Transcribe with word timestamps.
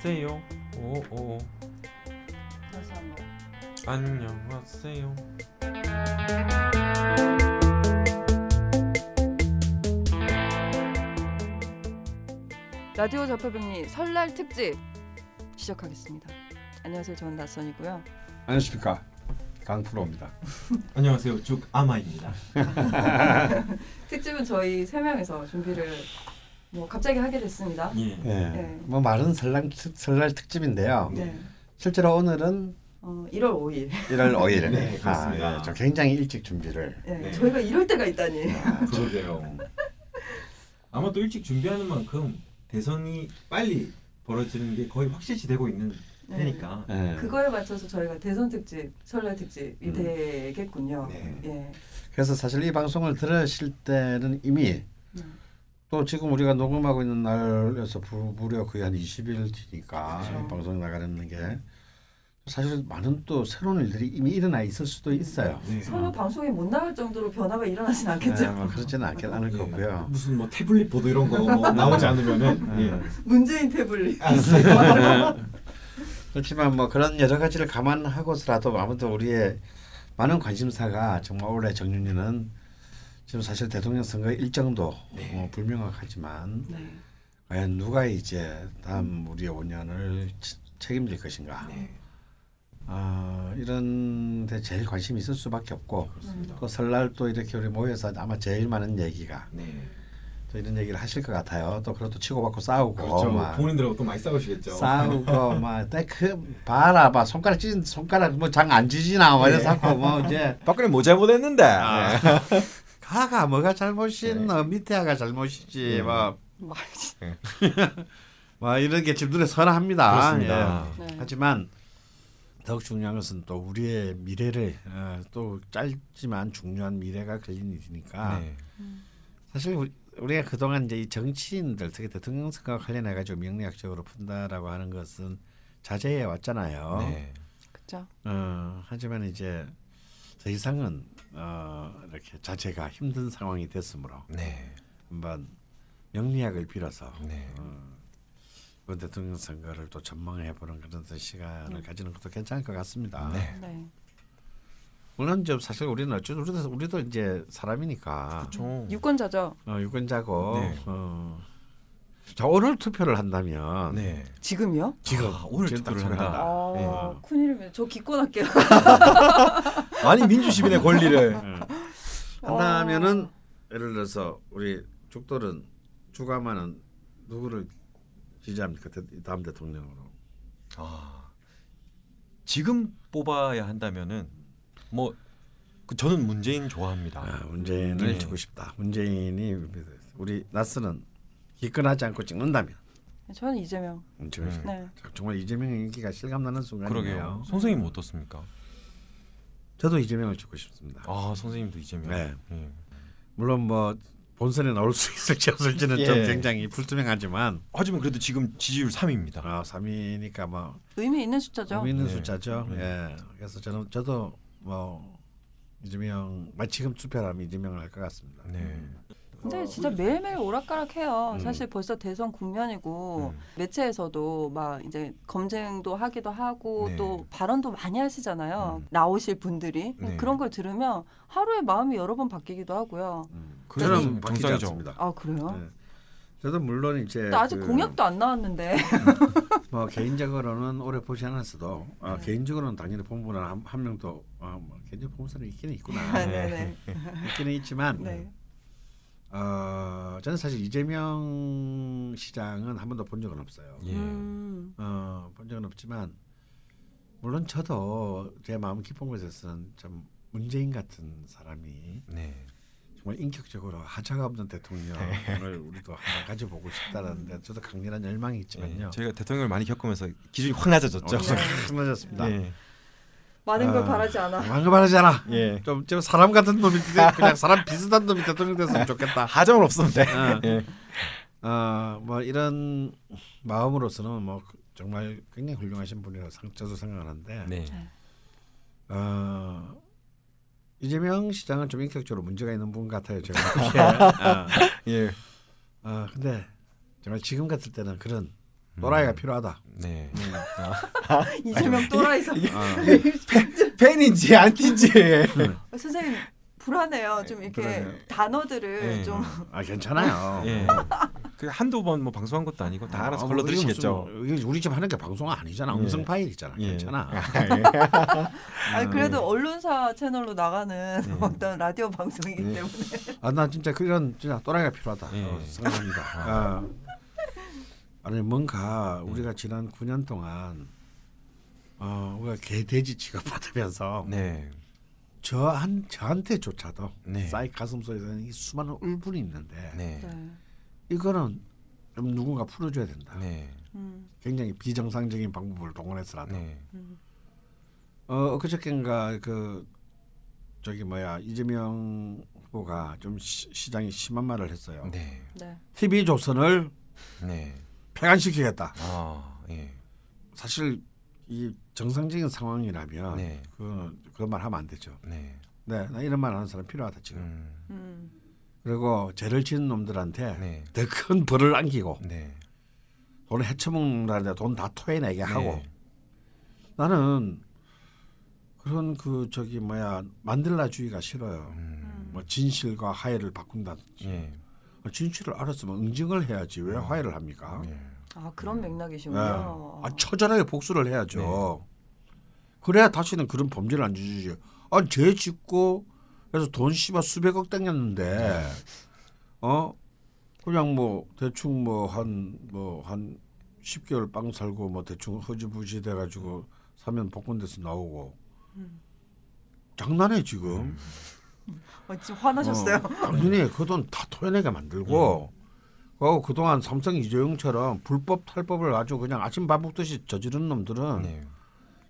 안녕하세요. 0.00 0.42
오오. 0.76 1.38
다시 2.72 2.92
한 2.92 3.14
번. 3.16 3.26
안녕하세요. 3.84 5.16
라디오 12.96 13.26
잡혀병리 13.26 13.88
설날 13.88 14.32
특집 14.32 14.76
시작하겠습니다. 15.56 16.28
안녕하세요. 16.84 17.16
저는 17.16 17.34
낯선이고요. 17.34 18.00
안녕하십니까 18.46 19.02
강프로입니다. 19.64 20.30
안녕하세요. 20.94 21.42
죽 21.42 21.66
아마입니다. 21.72 22.32
특집은 24.08 24.44
저희 24.44 24.86
세 24.86 25.00
명에서 25.00 25.44
준비를 25.44 25.92
뭐 26.70 26.86
갑자기 26.86 27.18
하게 27.18 27.40
됐습니다. 27.40 27.92
예. 27.96 28.10
예, 28.10 28.16
네. 28.24 28.80
뭐 28.84 29.00
말은 29.00 29.32
설날, 29.34 29.68
특- 29.70 29.96
설날 29.96 30.34
특집인데요. 30.34 31.10
네. 31.14 31.38
실제로 31.78 32.14
오늘은 32.16 32.74
어, 33.00 33.26
1월 33.32 33.52
5일. 33.52 33.90
1월 33.90 34.34
5일. 34.36 34.70
네, 34.70 34.98
그렇습니다. 34.98 35.48
아, 35.50 35.58
예, 35.58 35.62
저 35.64 35.72
굉장히 35.72 36.12
일찍 36.14 36.44
준비를. 36.44 36.96
네. 37.06 37.18
네. 37.18 37.32
저희가 37.32 37.60
이럴 37.60 37.86
때가 37.86 38.04
있다니. 38.04 38.42
그러게요. 38.90 39.56
아마 40.90 41.12
또 41.12 41.20
일찍 41.20 41.44
준비하는 41.44 41.86
만큼 41.86 42.38
대선이 42.68 43.28
빨리 43.48 43.92
벌어지는 44.26 44.76
게 44.76 44.88
거의 44.88 45.08
확실시 45.08 45.46
되고 45.46 45.68
있는 45.68 45.92
네. 46.26 46.36
테니까. 46.38 46.84
예. 46.90 47.16
그거에 47.18 47.48
맞춰서 47.48 47.86
저희가 47.86 48.18
대선 48.18 48.50
특집, 48.50 48.90
설날 49.04 49.34
특집이 49.36 49.76
음. 49.86 49.92
되겠군요. 49.94 51.06
네. 51.10 51.40
예. 51.44 51.72
그래서 52.12 52.34
사실 52.34 52.62
이 52.64 52.72
방송을 52.72 53.14
들으실 53.16 53.72
때는 53.84 54.40
이미 54.42 54.72
음. 54.72 54.84
또 55.90 56.04
지금 56.04 56.32
우리가 56.32 56.54
녹음하고 56.54 57.02
있는 57.02 57.22
날에서 57.22 58.00
부- 58.00 58.34
무려 58.36 58.66
거의 58.66 58.84
한 58.84 58.92
20일 58.92 59.50
뒤니까 59.70 60.20
그렇죠. 60.22 60.44
이 60.44 60.48
방송이 60.48 60.78
나가는 60.78 61.28
게 61.28 61.58
사실 62.46 62.82
많은 62.88 63.22
또 63.26 63.44
새로운 63.44 63.80
일들이 63.80 64.06
이미 64.08 64.30
일어나 64.32 64.62
있을 64.62 64.86
수도 64.86 65.12
있어요. 65.12 65.60
네. 65.66 65.80
서로 65.82 66.10
방송에 66.12 66.48
못 66.50 66.68
나갈 66.70 66.94
정도로 66.94 67.30
변화가 67.30 67.64
일어나진 67.66 68.08
않겠죠. 68.08 68.44
네, 68.44 68.50
뭐 68.50 68.66
그렇지는 68.66 69.06
않겠 69.06 69.30
않을 69.32 69.52
예. 69.52 69.58
거고요. 69.58 70.06
무슨 70.10 70.36
뭐 70.38 70.48
태블릿 70.50 70.88
보드 70.90 71.08
이런 71.08 71.28
거 71.28 71.38
뭐 71.38 71.70
나오지 71.70 72.04
않으면은 72.06 72.80
예. 72.80 73.00
문재인 73.24 73.68
태블릿. 73.70 74.18
그렇지만 76.32 76.76
뭐 76.76 76.88
그런 76.88 77.18
여러 77.20 77.38
가지를 77.38 77.66
감안하고서라도 77.66 78.78
아무튼 78.78 79.08
우리의 79.08 79.58
많은 80.16 80.38
관심사가 80.38 81.20
정말 81.22 81.50
올해 81.50 81.72
정윤이는 81.74 82.50
지금 83.28 83.42
사실 83.42 83.68
대통령 83.68 84.02
선거 84.02 84.32
일정도 84.32 84.94
네. 85.14 85.30
뭐 85.34 85.48
불명확하지만 85.50 86.64
네. 86.68 86.78
과연 87.50 87.76
누가 87.76 88.06
이제 88.06 88.66
다음 88.82 89.26
우리의 89.28 89.50
5년을 89.50 90.30
책임질 90.78 91.18
것인가 91.20 91.66
네. 91.68 91.90
아 92.86 93.52
이런 93.58 94.46
데 94.46 94.62
제일 94.62 94.86
관심이 94.86 95.20
있을 95.20 95.34
수밖에 95.34 95.74
없고 95.74 96.08
그렇습니다. 96.08 96.56
또 96.58 96.66
설날 96.66 97.12
또 97.12 97.28
이렇게 97.28 97.58
우리 97.58 97.68
모여서 97.68 98.10
아마 98.16 98.38
제일 98.38 98.66
많은 98.66 98.98
얘기가 98.98 99.46
네. 99.50 99.62
또 100.50 100.56
이런 100.56 100.78
얘기를 100.78 100.98
하실 100.98 101.22
것 101.22 101.30
같아요. 101.32 101.82
또 101.84 101.92
그것도 101.92 102.18
치고받고 102.18 102.62
싸우고 102.62 102.94
그렇죠. 102.94 103.30
막 103.30 103.58
본인들하고 103.58 103.94
또 103.94 104.04
많이 104.04 104.18
싸우시겠죠. 104.18 104.74
싸우고 104.74 105.56
막그 105.60 106.62
봐라 106.64 107.12
봐 107.12 107.26
손가락 107.26 107.58
찢은 107.58 107.82
손가락 107.84 108.38
뭐 108.38 108.50
장 108.50 108.72
안 108.72 108.88
찢이나 108.88 109.36
뭐 109.36 109.46
이래서 109.50 109.64
자꾸 109.64 109.94
뭐 109.98 110.18
이제 110.20 110.58
박근혜 110.64 110.88
뭐 110.88 111.02
잘못했는데. 111.02 111.62
아. 111.62 112.18
네. 112.48 112.62
가가 113.08 113.46
뭐가 113.46 113.74
잘못이노 113.74 114.64
밑에 114.64 114.94
하가 114.94 115.16
잘못이지 115.16 115.96
네. 115.96 116.02
뭐, 116.02 116.38
말지. 116.58 117.16
뭐 118.58 118.78
이런 118.78 119.02
게집 119.02 119.30
눈에 119.30 119.46
선합니다. 119.46 120.10
그렇습니다. 120.10 120.86
예. 120.98 121.06
네. 121.06 121.16
하지만 121.18 121.70
더욱 122.66 122.84
중요한 122.84 123.14
것은 123.14 123.44
또 123.46 123.56
우리의 123.56 124.14
미래를 124.16 124.78
어, 124.88 125.22
또 125.30 125.58
짧지만 125.70 126.52
중요한 126.52 126.98
미래가 126.98 127.40
걸린 127.40 127.72
일이니까 127.72 128.40
네. 128.40 128.54
사실 129.54 129.74
우리, 129.74 129.90
우리가 130.18 130.42
그동안 130.42 130.84
이제 130.84 131.00
이 131.00 131.08
정치인들 131.08 131.90
특히 131.92 132.10
대통령 132.10 132.50
선거와 132.50 132.76
관련해 132.76 133.14
가지고 133.14 133.40
명리학적으로 133.40 134.02
푼다라고 134.02 134.68
하는 134.68 134.90
것은 134.90 135.38
자제해 135.80 136.24
왔잖아요. 136.24 136.98
네. 137.08 137.32
그죠. 137.72 138.06
어, 138.24 138.82
하지만 138.84 139.24
이제 139.24 139.64
더 140.42 140.50
이상은 140.50 141.06
어, 141.32 141.94
이렇게 142.10 142.38
자체가 142.40 142.88
힘든 142.88 143.30
상황이 143.30 143.68
됐으므로 143.68 144.22
네. 144.28 144.74
한번 145.08 145.48
명리학을 146.12 146.66
빌어서 146.66 147.12
네. 147.22 147.48
어, 147.58 147.96
이번 148.84 148.98
대통령 148.98 149.36
선거를 149.36 149.88
또 149.90 150.00
전망해 150.02 150.52
보는 150.54 150.80
그런 150.80 151.04
시간을 151.04 151.76
음. 151.76 151.82
가지는 151.82 152.12
것도 152.12 152.30
괜찮을 152.30 152.64
것 152.64 152.72
같습니다. 152.72 153.28
네. 153.32 153.56
네. 153.60 153.86
물론 155.16 155.44
좀 155.44 155.58
사실 155.58 155.86
우리는 155.86 156.14
어쩌 156.14 156.32
우리도 156.34 156.70
우리도 156.70 157.00
이제 157.00 157.44
사람이니까 157.48 158.46
그렇죠. 158.50 158.86
유권자죠. 158.88 159.56
어, 159.66 159.80
유권자고 159.80 160.60
네. 160.60 160.78
어, 160.86 161.40
자 162.36 162.46
오늘 162.46 162.76
투표를 162.76 163.18
한다면 163.18 163.96
네. 163.96 164.24
지금요? 164.40 164.94
지금 165.02 165.26
아, 165.26 165.44
오늘 165.50 165.68
투표를 165.70 166.04
한다. 166.04 166.40
아, 166.40 166.72
네. 166.72 167.20
큰일이면 167.28 167.72
저 167.72 167.84
기권할게요. 167.84 168.44
아니 170.08 170.26
민주 170.26 170.50
시민의 170.50 170.80
권리를 170.80 171.36
한다면은 172.42 173.28
예를 173.72 173.92
들어서 173.92 174.40
우리 174.50 174.82
죽돌은 175.10 175.64
주가만은 176.12 176.80
누구를 177.26 177.66
지지합니까 178.42 178.88
대- 178.90 179.22
다음 179.22 179.42
대통령으로? 179.42 180.10
아 180.76 181.30
지금 182.44 182.94
뽑아야 183.12 183.66
한다면은 183.68 184.28
뭐 184.90 185.14
그 185.88 185.96
저는 185.96 186.26
문재인 186.26 186.68
좋아합니다. 186.68 187.18
아, 187.22 187.46
문재인을 187.46 187.96
네. 188.12 188.18
주고 188.18 188.36
싶다. 188.36 188.74
문재인이 188.76 189.54
우리 190.18 190.44
나스는 190.50 191.02
기권하지 191.56 192.04
않고 192.04 192.24
찍는다면 192.24 192.76
저는 193.34 193.56
이재명. 193.56 194.02
문재인 194.18 194.48
음. 194.48 194.62
네. 194.66 194.86
정말 195.14 195.38
이재명의 195.38 195.80
인기가 195.80 196.12
실감나는 196.12 196.60
순간이네요. 196.60 197.02
그러게요. 197.02 197.42
선생님 197.46 197.86
어떻습니까? 197.86 198.42
저도 199.78 199.98
이재명을 199.98 200.36
찍고 200.36 200.56
싶습니다. 200.56 201.02
아 201.06 201.34
선생님도 201.36 201.78
이재명. 201.78 202.10
네. 202.10 202.34
예. 202.52 202.68
물론 203.36 203.60
뭐 203.62 203.96
본선에 204.36 204.72
나올 204.72 204.92
수 204.92 205.10
있을지 205.14 205.50
없을지는 205.50 206.04
좀 206.04 206.16
예. 206.18 206.26
굉장히 206.26 206.66
불투명하지만 206.68 207.62
하지만 207.72 208.00
그래도 208.00 208.18
지금 208.18 208.54
지지율 208.58 208.88
3위입니다. 208.90 209.38
아, 209.44 209.62
3위니까 209.62 210.48
뭐 210.48 210.78
의미 210.96 211.22
있는 211.22 211.40
숫자죠. 211.40 211.76
의미 211.76 211.90
있는 211.90 212.06
네. 212.06 212.12
숫자죠. 212.12 212.66
네. 212.70 212.80
예. 213.10 213.16
그래서 213.36 213.60
저는 213.60 213.88
저도 213.90 214.36
뭐 214.60 215.18
이재명 215.84 216.50
만 216.56 216.68
지금 216.68 216.92
투표하면 216.94 217.46
이재명을 217.46 217.80
할 217.80 217.90
것 217.90 218.00
같습니다. 218.00 218.42
네. 218.48 218.84
근데 219.40 219.64
진짜 219.66 219.90
매일매일 219.90 220.36
오락가락해요. 220.38 221.32
음. 221.34 221.38
사실 221.38 221.68
벌써 221.68 221.96
대선 221.96 222.32
국면이고 222.32 223.32
음. 223.32 223.38
매체에서도 223.56 224.50
막 224.50 224.84
이제 224.84 225.12
검증도 225.26 225.94
하기도 225.94 226.30
하고 226.30 226.88
네. 226.88 226.96
또 226.96 227.26
발언도 227.30 227.72
많이 227.72 227.98
하시잖아요. 227.98 228.80
음. 228.82 228.86
나오실 228.90 229.36
분들이 229.36 229.94
네. 229.96 230.16
그런 230.16 230.38
걸 230.38 230.50
들으면 230.50 231.04
하루에 231.28 231.60
마음이 231.60 231.96
여러 231.96 232.16
번 232.16 232.28
바뀌기도 232.28 232.74
하고요. 232.74 233.22
음. 233.30 233.58
바뀌지 234.20 234.42
정상이죠. 234.42 234.66
않습니다. 234.66 234.94
아 234.98 235.12
그래요? 235.12 235.56
네. 235.58 235.68
저도 236.40 236.60
물론 236.60 237.02
이제 237.04 237.30
아직 237.34 237.58
그 237.58 237.66
공약도 237.66 238.02
안 238.02 238.18
나왔는데. 238.18 238.76
뭐 239.70 239.86
개인적으로는 239.86 240.80
오래 240.80 241.00
보지 241.00 241.26
않았어도 241.26 241.86
아, 242.00 242.16
네. 242.16 242.24
개인적으로는 242.24 242.76
당연히 242.76 243.02
본부는 243.02 243.40
한, 243.40 243.62
한 243.64 243.82
명도 243.82 244.24
아, 244.40 244.56
뭐 244.60 244.78
개인적 244.88 245.14
본부는 245.16 245.48
있기는 245.48 245.74
있구나 245.74 246.00
아, 246.00 246.12
네네. 246.24 246.76
있기는 247.30 247.52
있지만 247.52 248.02
네. 248.02 248.30
어, 249.30 250.18
저는 250.22 250.36
사실 250.36 250.60
이재명 250.60 252.14
시장은 252.16 252.76
한 252.78 252.88
번도 252.88 253.04
본 253.04 253.20
적은 253.20 253.38
없어요. 253.38 253.78
예. 253.84 253.94
음. 253.94 254.74
어, 254.78 255.30
본 255.34 255.48
적은 255.48 255.64
없지만 255.64 256.14
물론 257.20 257.46
저도 257.46 258.34
제 258.42 258.56
마음 258.56 258.82
깊은 258.82 259.06
곳에서는 259.06 259.72
좀 259.76 260.08
문재인 260.30 260.70
같은 260.70 261.24
사람이 261.26 262.02
네. 262.06 262.46
정말 262.96 263.20
인격적으로 263.20 263.78
하자가 263.78 264.26
없는 264.26 264.48
대통령을 264.48 265.56
우리도 265.56 265.94
하나 265.94 266.26
가져보고 266.26 266.68
싶다는데 266.70 267.40
저도 267.42 267.60
강렬한 267.60 268.04
열망이 268.04 268.40
있지만요. 268.40 268.86
예. 268.86 268.90
저희가 268.90 269.12
대통령을 269.12 269.48
많이 269.48 269.64
겪으면서 269.64 270.08
기준이 270.32 270.52
확 270.52 270.68
낮아졌죠. 270.68 271.16
어, 271.16 271.18
네. 271.20 271.34
확 271.66 271.74
낮았습니다. 271.74 272.30
예. 272.30 272.52
많은 273.48 273.72
걸 273.72 273.82
아, 273.82 273.84
바라지 273.86 274.18
않아. 274.18 274.40
많은 274.42 274.70
말 274.70 274.82
하지 274.82 274.96
않아. 274.98 275.24
예. 275.30 275.62
좀, 275.64 275.86
좀 275.86 276.00
사람 276.02 276.32
같은 276.32 276.60
놈이 276.60 276.78
되- 276.78 277.10
그냥 277.16 277.34
사람 277.34 277.64
비슷한 277.64 278.04
놈이 278.04 278.22
대통령 278.24 278.56
됐으면 278.58 278.86
좋겠다. 278.86 279.24
하정은 279.26 279.64
없으면 279.64 279.90
돼. 279.92 280.02
어. 280.02 280.40
예. 280.44 280.64
어, 281.40 281.98
뭐 282.02 282.20
이런 282.22 282.92
마음으로서는 283.42 284.22
뭐 284.22 284.42
정말 284.74 285.20
굉장히 285.34 285.58
훌륭하신 285.58 286.02
분이라고 286.02 286.30
상- 286.30 286.52
저도 286.54 286.76
생각하는데 286.76 287.44
네. 287.48 287.64
어, 288.88 289.80
이재명 290.80 291.32
시장은 291.32 291.68
좀 291.70 291.80
인격적으로 291.82 292.22
문제가 292.22 292.52
있는 292.52 292.70
분 292.70 292.86
같아요. 292.86 293.22
제가 293.22 293.38
보기에. 293.54 293.80
어, 294.28 294.46
예. 294.88 295.10
어, 295.82 296.06
근데 296.12 296.44
정말 297.02 297.20
지금 297.22 297.48
같을 297.48 297.72
때는 297.72 297.98
그런 297.98 298.30
또라이가 298.80 299.12
음. 299.12 299.14
필요하다. 299.14 299.60
네. 299.80 300.10
이재명 301.44 301.88
또라이서 301.88 302.32
어. 302.32 302.36
팬인지 303.78 304.34
안티인지. 304.36 304.88
선생님 305.76 306.14
불안해요. 306.58 307.24
좀 307.26 307.42
이렇게 307.42 307.62
그러네요. 307.62 307.92
단어들을 308.08 308.80
네. 308.80 309.04
좀 309.04 309.24
아 309.52 309.62
괜찮아요. 309.62 310.42
예. 310.46 310.66
그 311.38 311.46
한두 311.46 311.82
번 311.84 312.02
뭐 312.02 312.10
방송한 312.12 312.44
것도 312.44 312.64
아니고 312.64 312.88
다 312.88 313.06
알아서 313.06 313.24
아, 313.24 313.28
걸러 313.28 313.42
뭐 313.42 313.50
이게 313.50 313.60
들으시겠죠. 313.60 314.08
우리 314.44 314.60
집 314.60 314.74
하는 314.74 314.88
게 314.88 314.96
방송 314.96 315.30
아니잖아. 315.30 315.72
예. 315.76 315.80
음성 315.80 316.04
파일이잖아. 316.04 316.54
예. 316.58 316.70
괜찮아. 316.70 317.08
아니 318.74 318.90
그래도 318.90 319.24
언론사 319.24 319.94
채널로 319.94 320.34
나가는 320.34 321.00
네. 321.00 321.14
어떤 321.20 321.58
라디오 321.58 321.88
방송이기 321.90 322.42
네. 322.42 322.54
때문에 322.54 322.72
아 323.22 323.30
나 323.30 323.48
진짜 323.48 323.72
그런 323.72 324.14
진짜 324.18 324.40
또라이가 324.42 324.70
필요하다. 324.70 325.08
예. 325.14 325.24
어, 325.24 325.40
생각합니다. 325.46 326.02
아. 326.16 326.62
아니 328.08 328.22
뭔가 328.22 329.02
우리가 329.02 329.34
지난 329.34 329.70
9년 329.70 330.06
동안 330.06 330.66
어, 331.76 332.16
우리가 332.18 332.36
개돼지 332.40 332.96
취급받으면서 332.96 334.06
네. 334.08 334.50
저한 335.20 335.84
저한테조차도 335.88 336.90
네. 337.04 337.26
싸이 337.26 337.50
가슴 337.50 337.82
속에서는 337.82 338.24
이 338.24 338.32
수많은 338.32 338.78
울분이 338.80 339.18
있는데 339.18 339.72
네. 339.76 340.00
네. 340.02 340.30
이거는 340.88 341.38
좀 341.94 342.14
누군가 342.14 342.44
풀어줘야 342.44 342.86
된다. 342.86 343.14
네. 343.18 343.50
음, 343.74 344.08
굉장히 344.22 344.54
비정상적인 344.54 345.30
방법을 345.30 345.74
동원해서라도 345.74 346.32
네. 346.32 346.58
음. 346.72 346.98
어 348.06 348.38
그저께인가 348.38 349.18
그 349.18 349.68
저기 350.62 350.82
뭐야 350.82 351.18
이재명 351.18 352.24
후보가 352.44 352.96
좀 353.00 353.18
시, 353.18 353.50
시장이 353.52 353.90
심한 353.90 354.24
말을 354.24 354.50
했어요. 354.50 354.88
네. 354.90 355.20
네. 355.38 355.58
TV 355.74 356.06
조선을 356.06 356.70
네. 357.26 357.54
폐간시키겠다. 357.98 358.74
아, 358.78 359.38
예. 359.50 359.72
사실 360.34 360.80
이 361.28 361.52
정상적인 361.74 362.28
상황이라면 362.28 363.16
네. 363.16 363.42
그 363.56 363.96
그런 364.14 364.30
말 364.30 364.42
하면 364.42 364.58
안 364.60 364.66
되죠. 364.66 364.96
네. 365.04 365.38
네, 365.64 365.86
나 365.88 366.00
이런 366.00 366.20
말 366.20 366.34
하는 366.34 366.46
사람 366.46 366.66
필요하다 366.66 367.00
지금. 367.02 367.20
음. 367.22 367.54
음. 367.70 368.10
그리고 368.62 369.12
죄를 369.14 369.44
지은 369.44 369.68
놈들한테 369.68 370.38
네. 370.38 370.64
더큰 370.72 371.26
벌을 371.26 371.54
안기고 371.54 371.98
네. 372.02 372.34
돈을 373.28 373.44
헤쳐먹는다는데 373.46 374.34
돈 374.34 374.54
다 374.54 374.68
토해내게 374.74 375.22
하고 375.22 375.40
네. 375.56 375.70
나는 376.76 377.42
그런 378.58 378.96
그 378.96 379.28
저기 379.30 379.60
뭐야 379.60 380.02
만들라주의가 380.22 381.00
싫어요. 381.00 381.52
음. 381.56 382.10
뭐 382.12 382.22
진실과 382.24 382.92
화해를 382.92 383.30
바꾼다든지 383.32 384.04
예. 384.06 384.34
진실을 384.92 385.34
알았으면 385.34 385.76
응징을 385.78 386.28
해야지 386.28 386.60
왜 386.62 386.76
화해를 386.76 387.14
합니까? 387.14 387.60
예. 387.66 387.78
아 388.14 388.32
그런 388.34 388.60
네. 388.60 388.68
맥락이시군요. 388.68 389.80
아, 389.82 389.90
처절하게 389.96 390.44
복수를 390.44 390.86
해야죠. 390.86 391.20
네. 391.20 391.66
그래야 392.60 392.88
다시는 392.88 393.28
그런 393.28 393.48
범죄를 393.48 393.84
안 393.84 393.94
저지르죠. 393.94 394.36
아, 394.70 394.84
죄 394.84 395.14
짓고 395.14 395.86
그래서 396.30 396.48
돈 396.50 396.72
씨발 396.72 397.02
수백억 397.02 397.48
땡겼는데 397.50 398.42
어 399.40 399.72
그냥 400.44 400.74
뭐 400.74 401.06
대충 401.16 401.64
뭐 401.64 401.86
한 401.86 402.38
뭐한 402.50 403.18
10개월 403.62 404.10
빵 404.10 404.32
살고 404.32 404.68
뭐 404.70 404.84
대충 404.84 405.18
허지부지 405.18 405.82
돼 405.82 405.92
가지고 405.94 406.46
사면 406.76 407.08
복권돼서 407.10 407.60
나오고 407.60 408.16
음. 408.56 408.80
장난해 409.76 410.22
지금. 410.24 410.76
어, 411.88 411.96
지금 411.96 412.14
화나셨어요. 412.16 412.76
어, 412.76 412.88
당연히 412.88 413.50
그 413.50 413.64
돈 413.66 413.86
다 413.90 414.06
토해내게 414.10 414.50
만들고 414.50 415.32
어, 416.00 416.22
그동안 416.22 416.60
삼성 416.60 416.94
이재용처럼 416.96 417.80
불법 417.82 418.24
탈법을 418.26 418.74
아주 418.74 418.98
그냥 418.98 419.22
아침 419.22 419.46
밥 419.46 419.60
먹듯이 419.60 420.04
저지른 420.06 420.48
놈들은 420.48 421.02
네. 421.02 421.22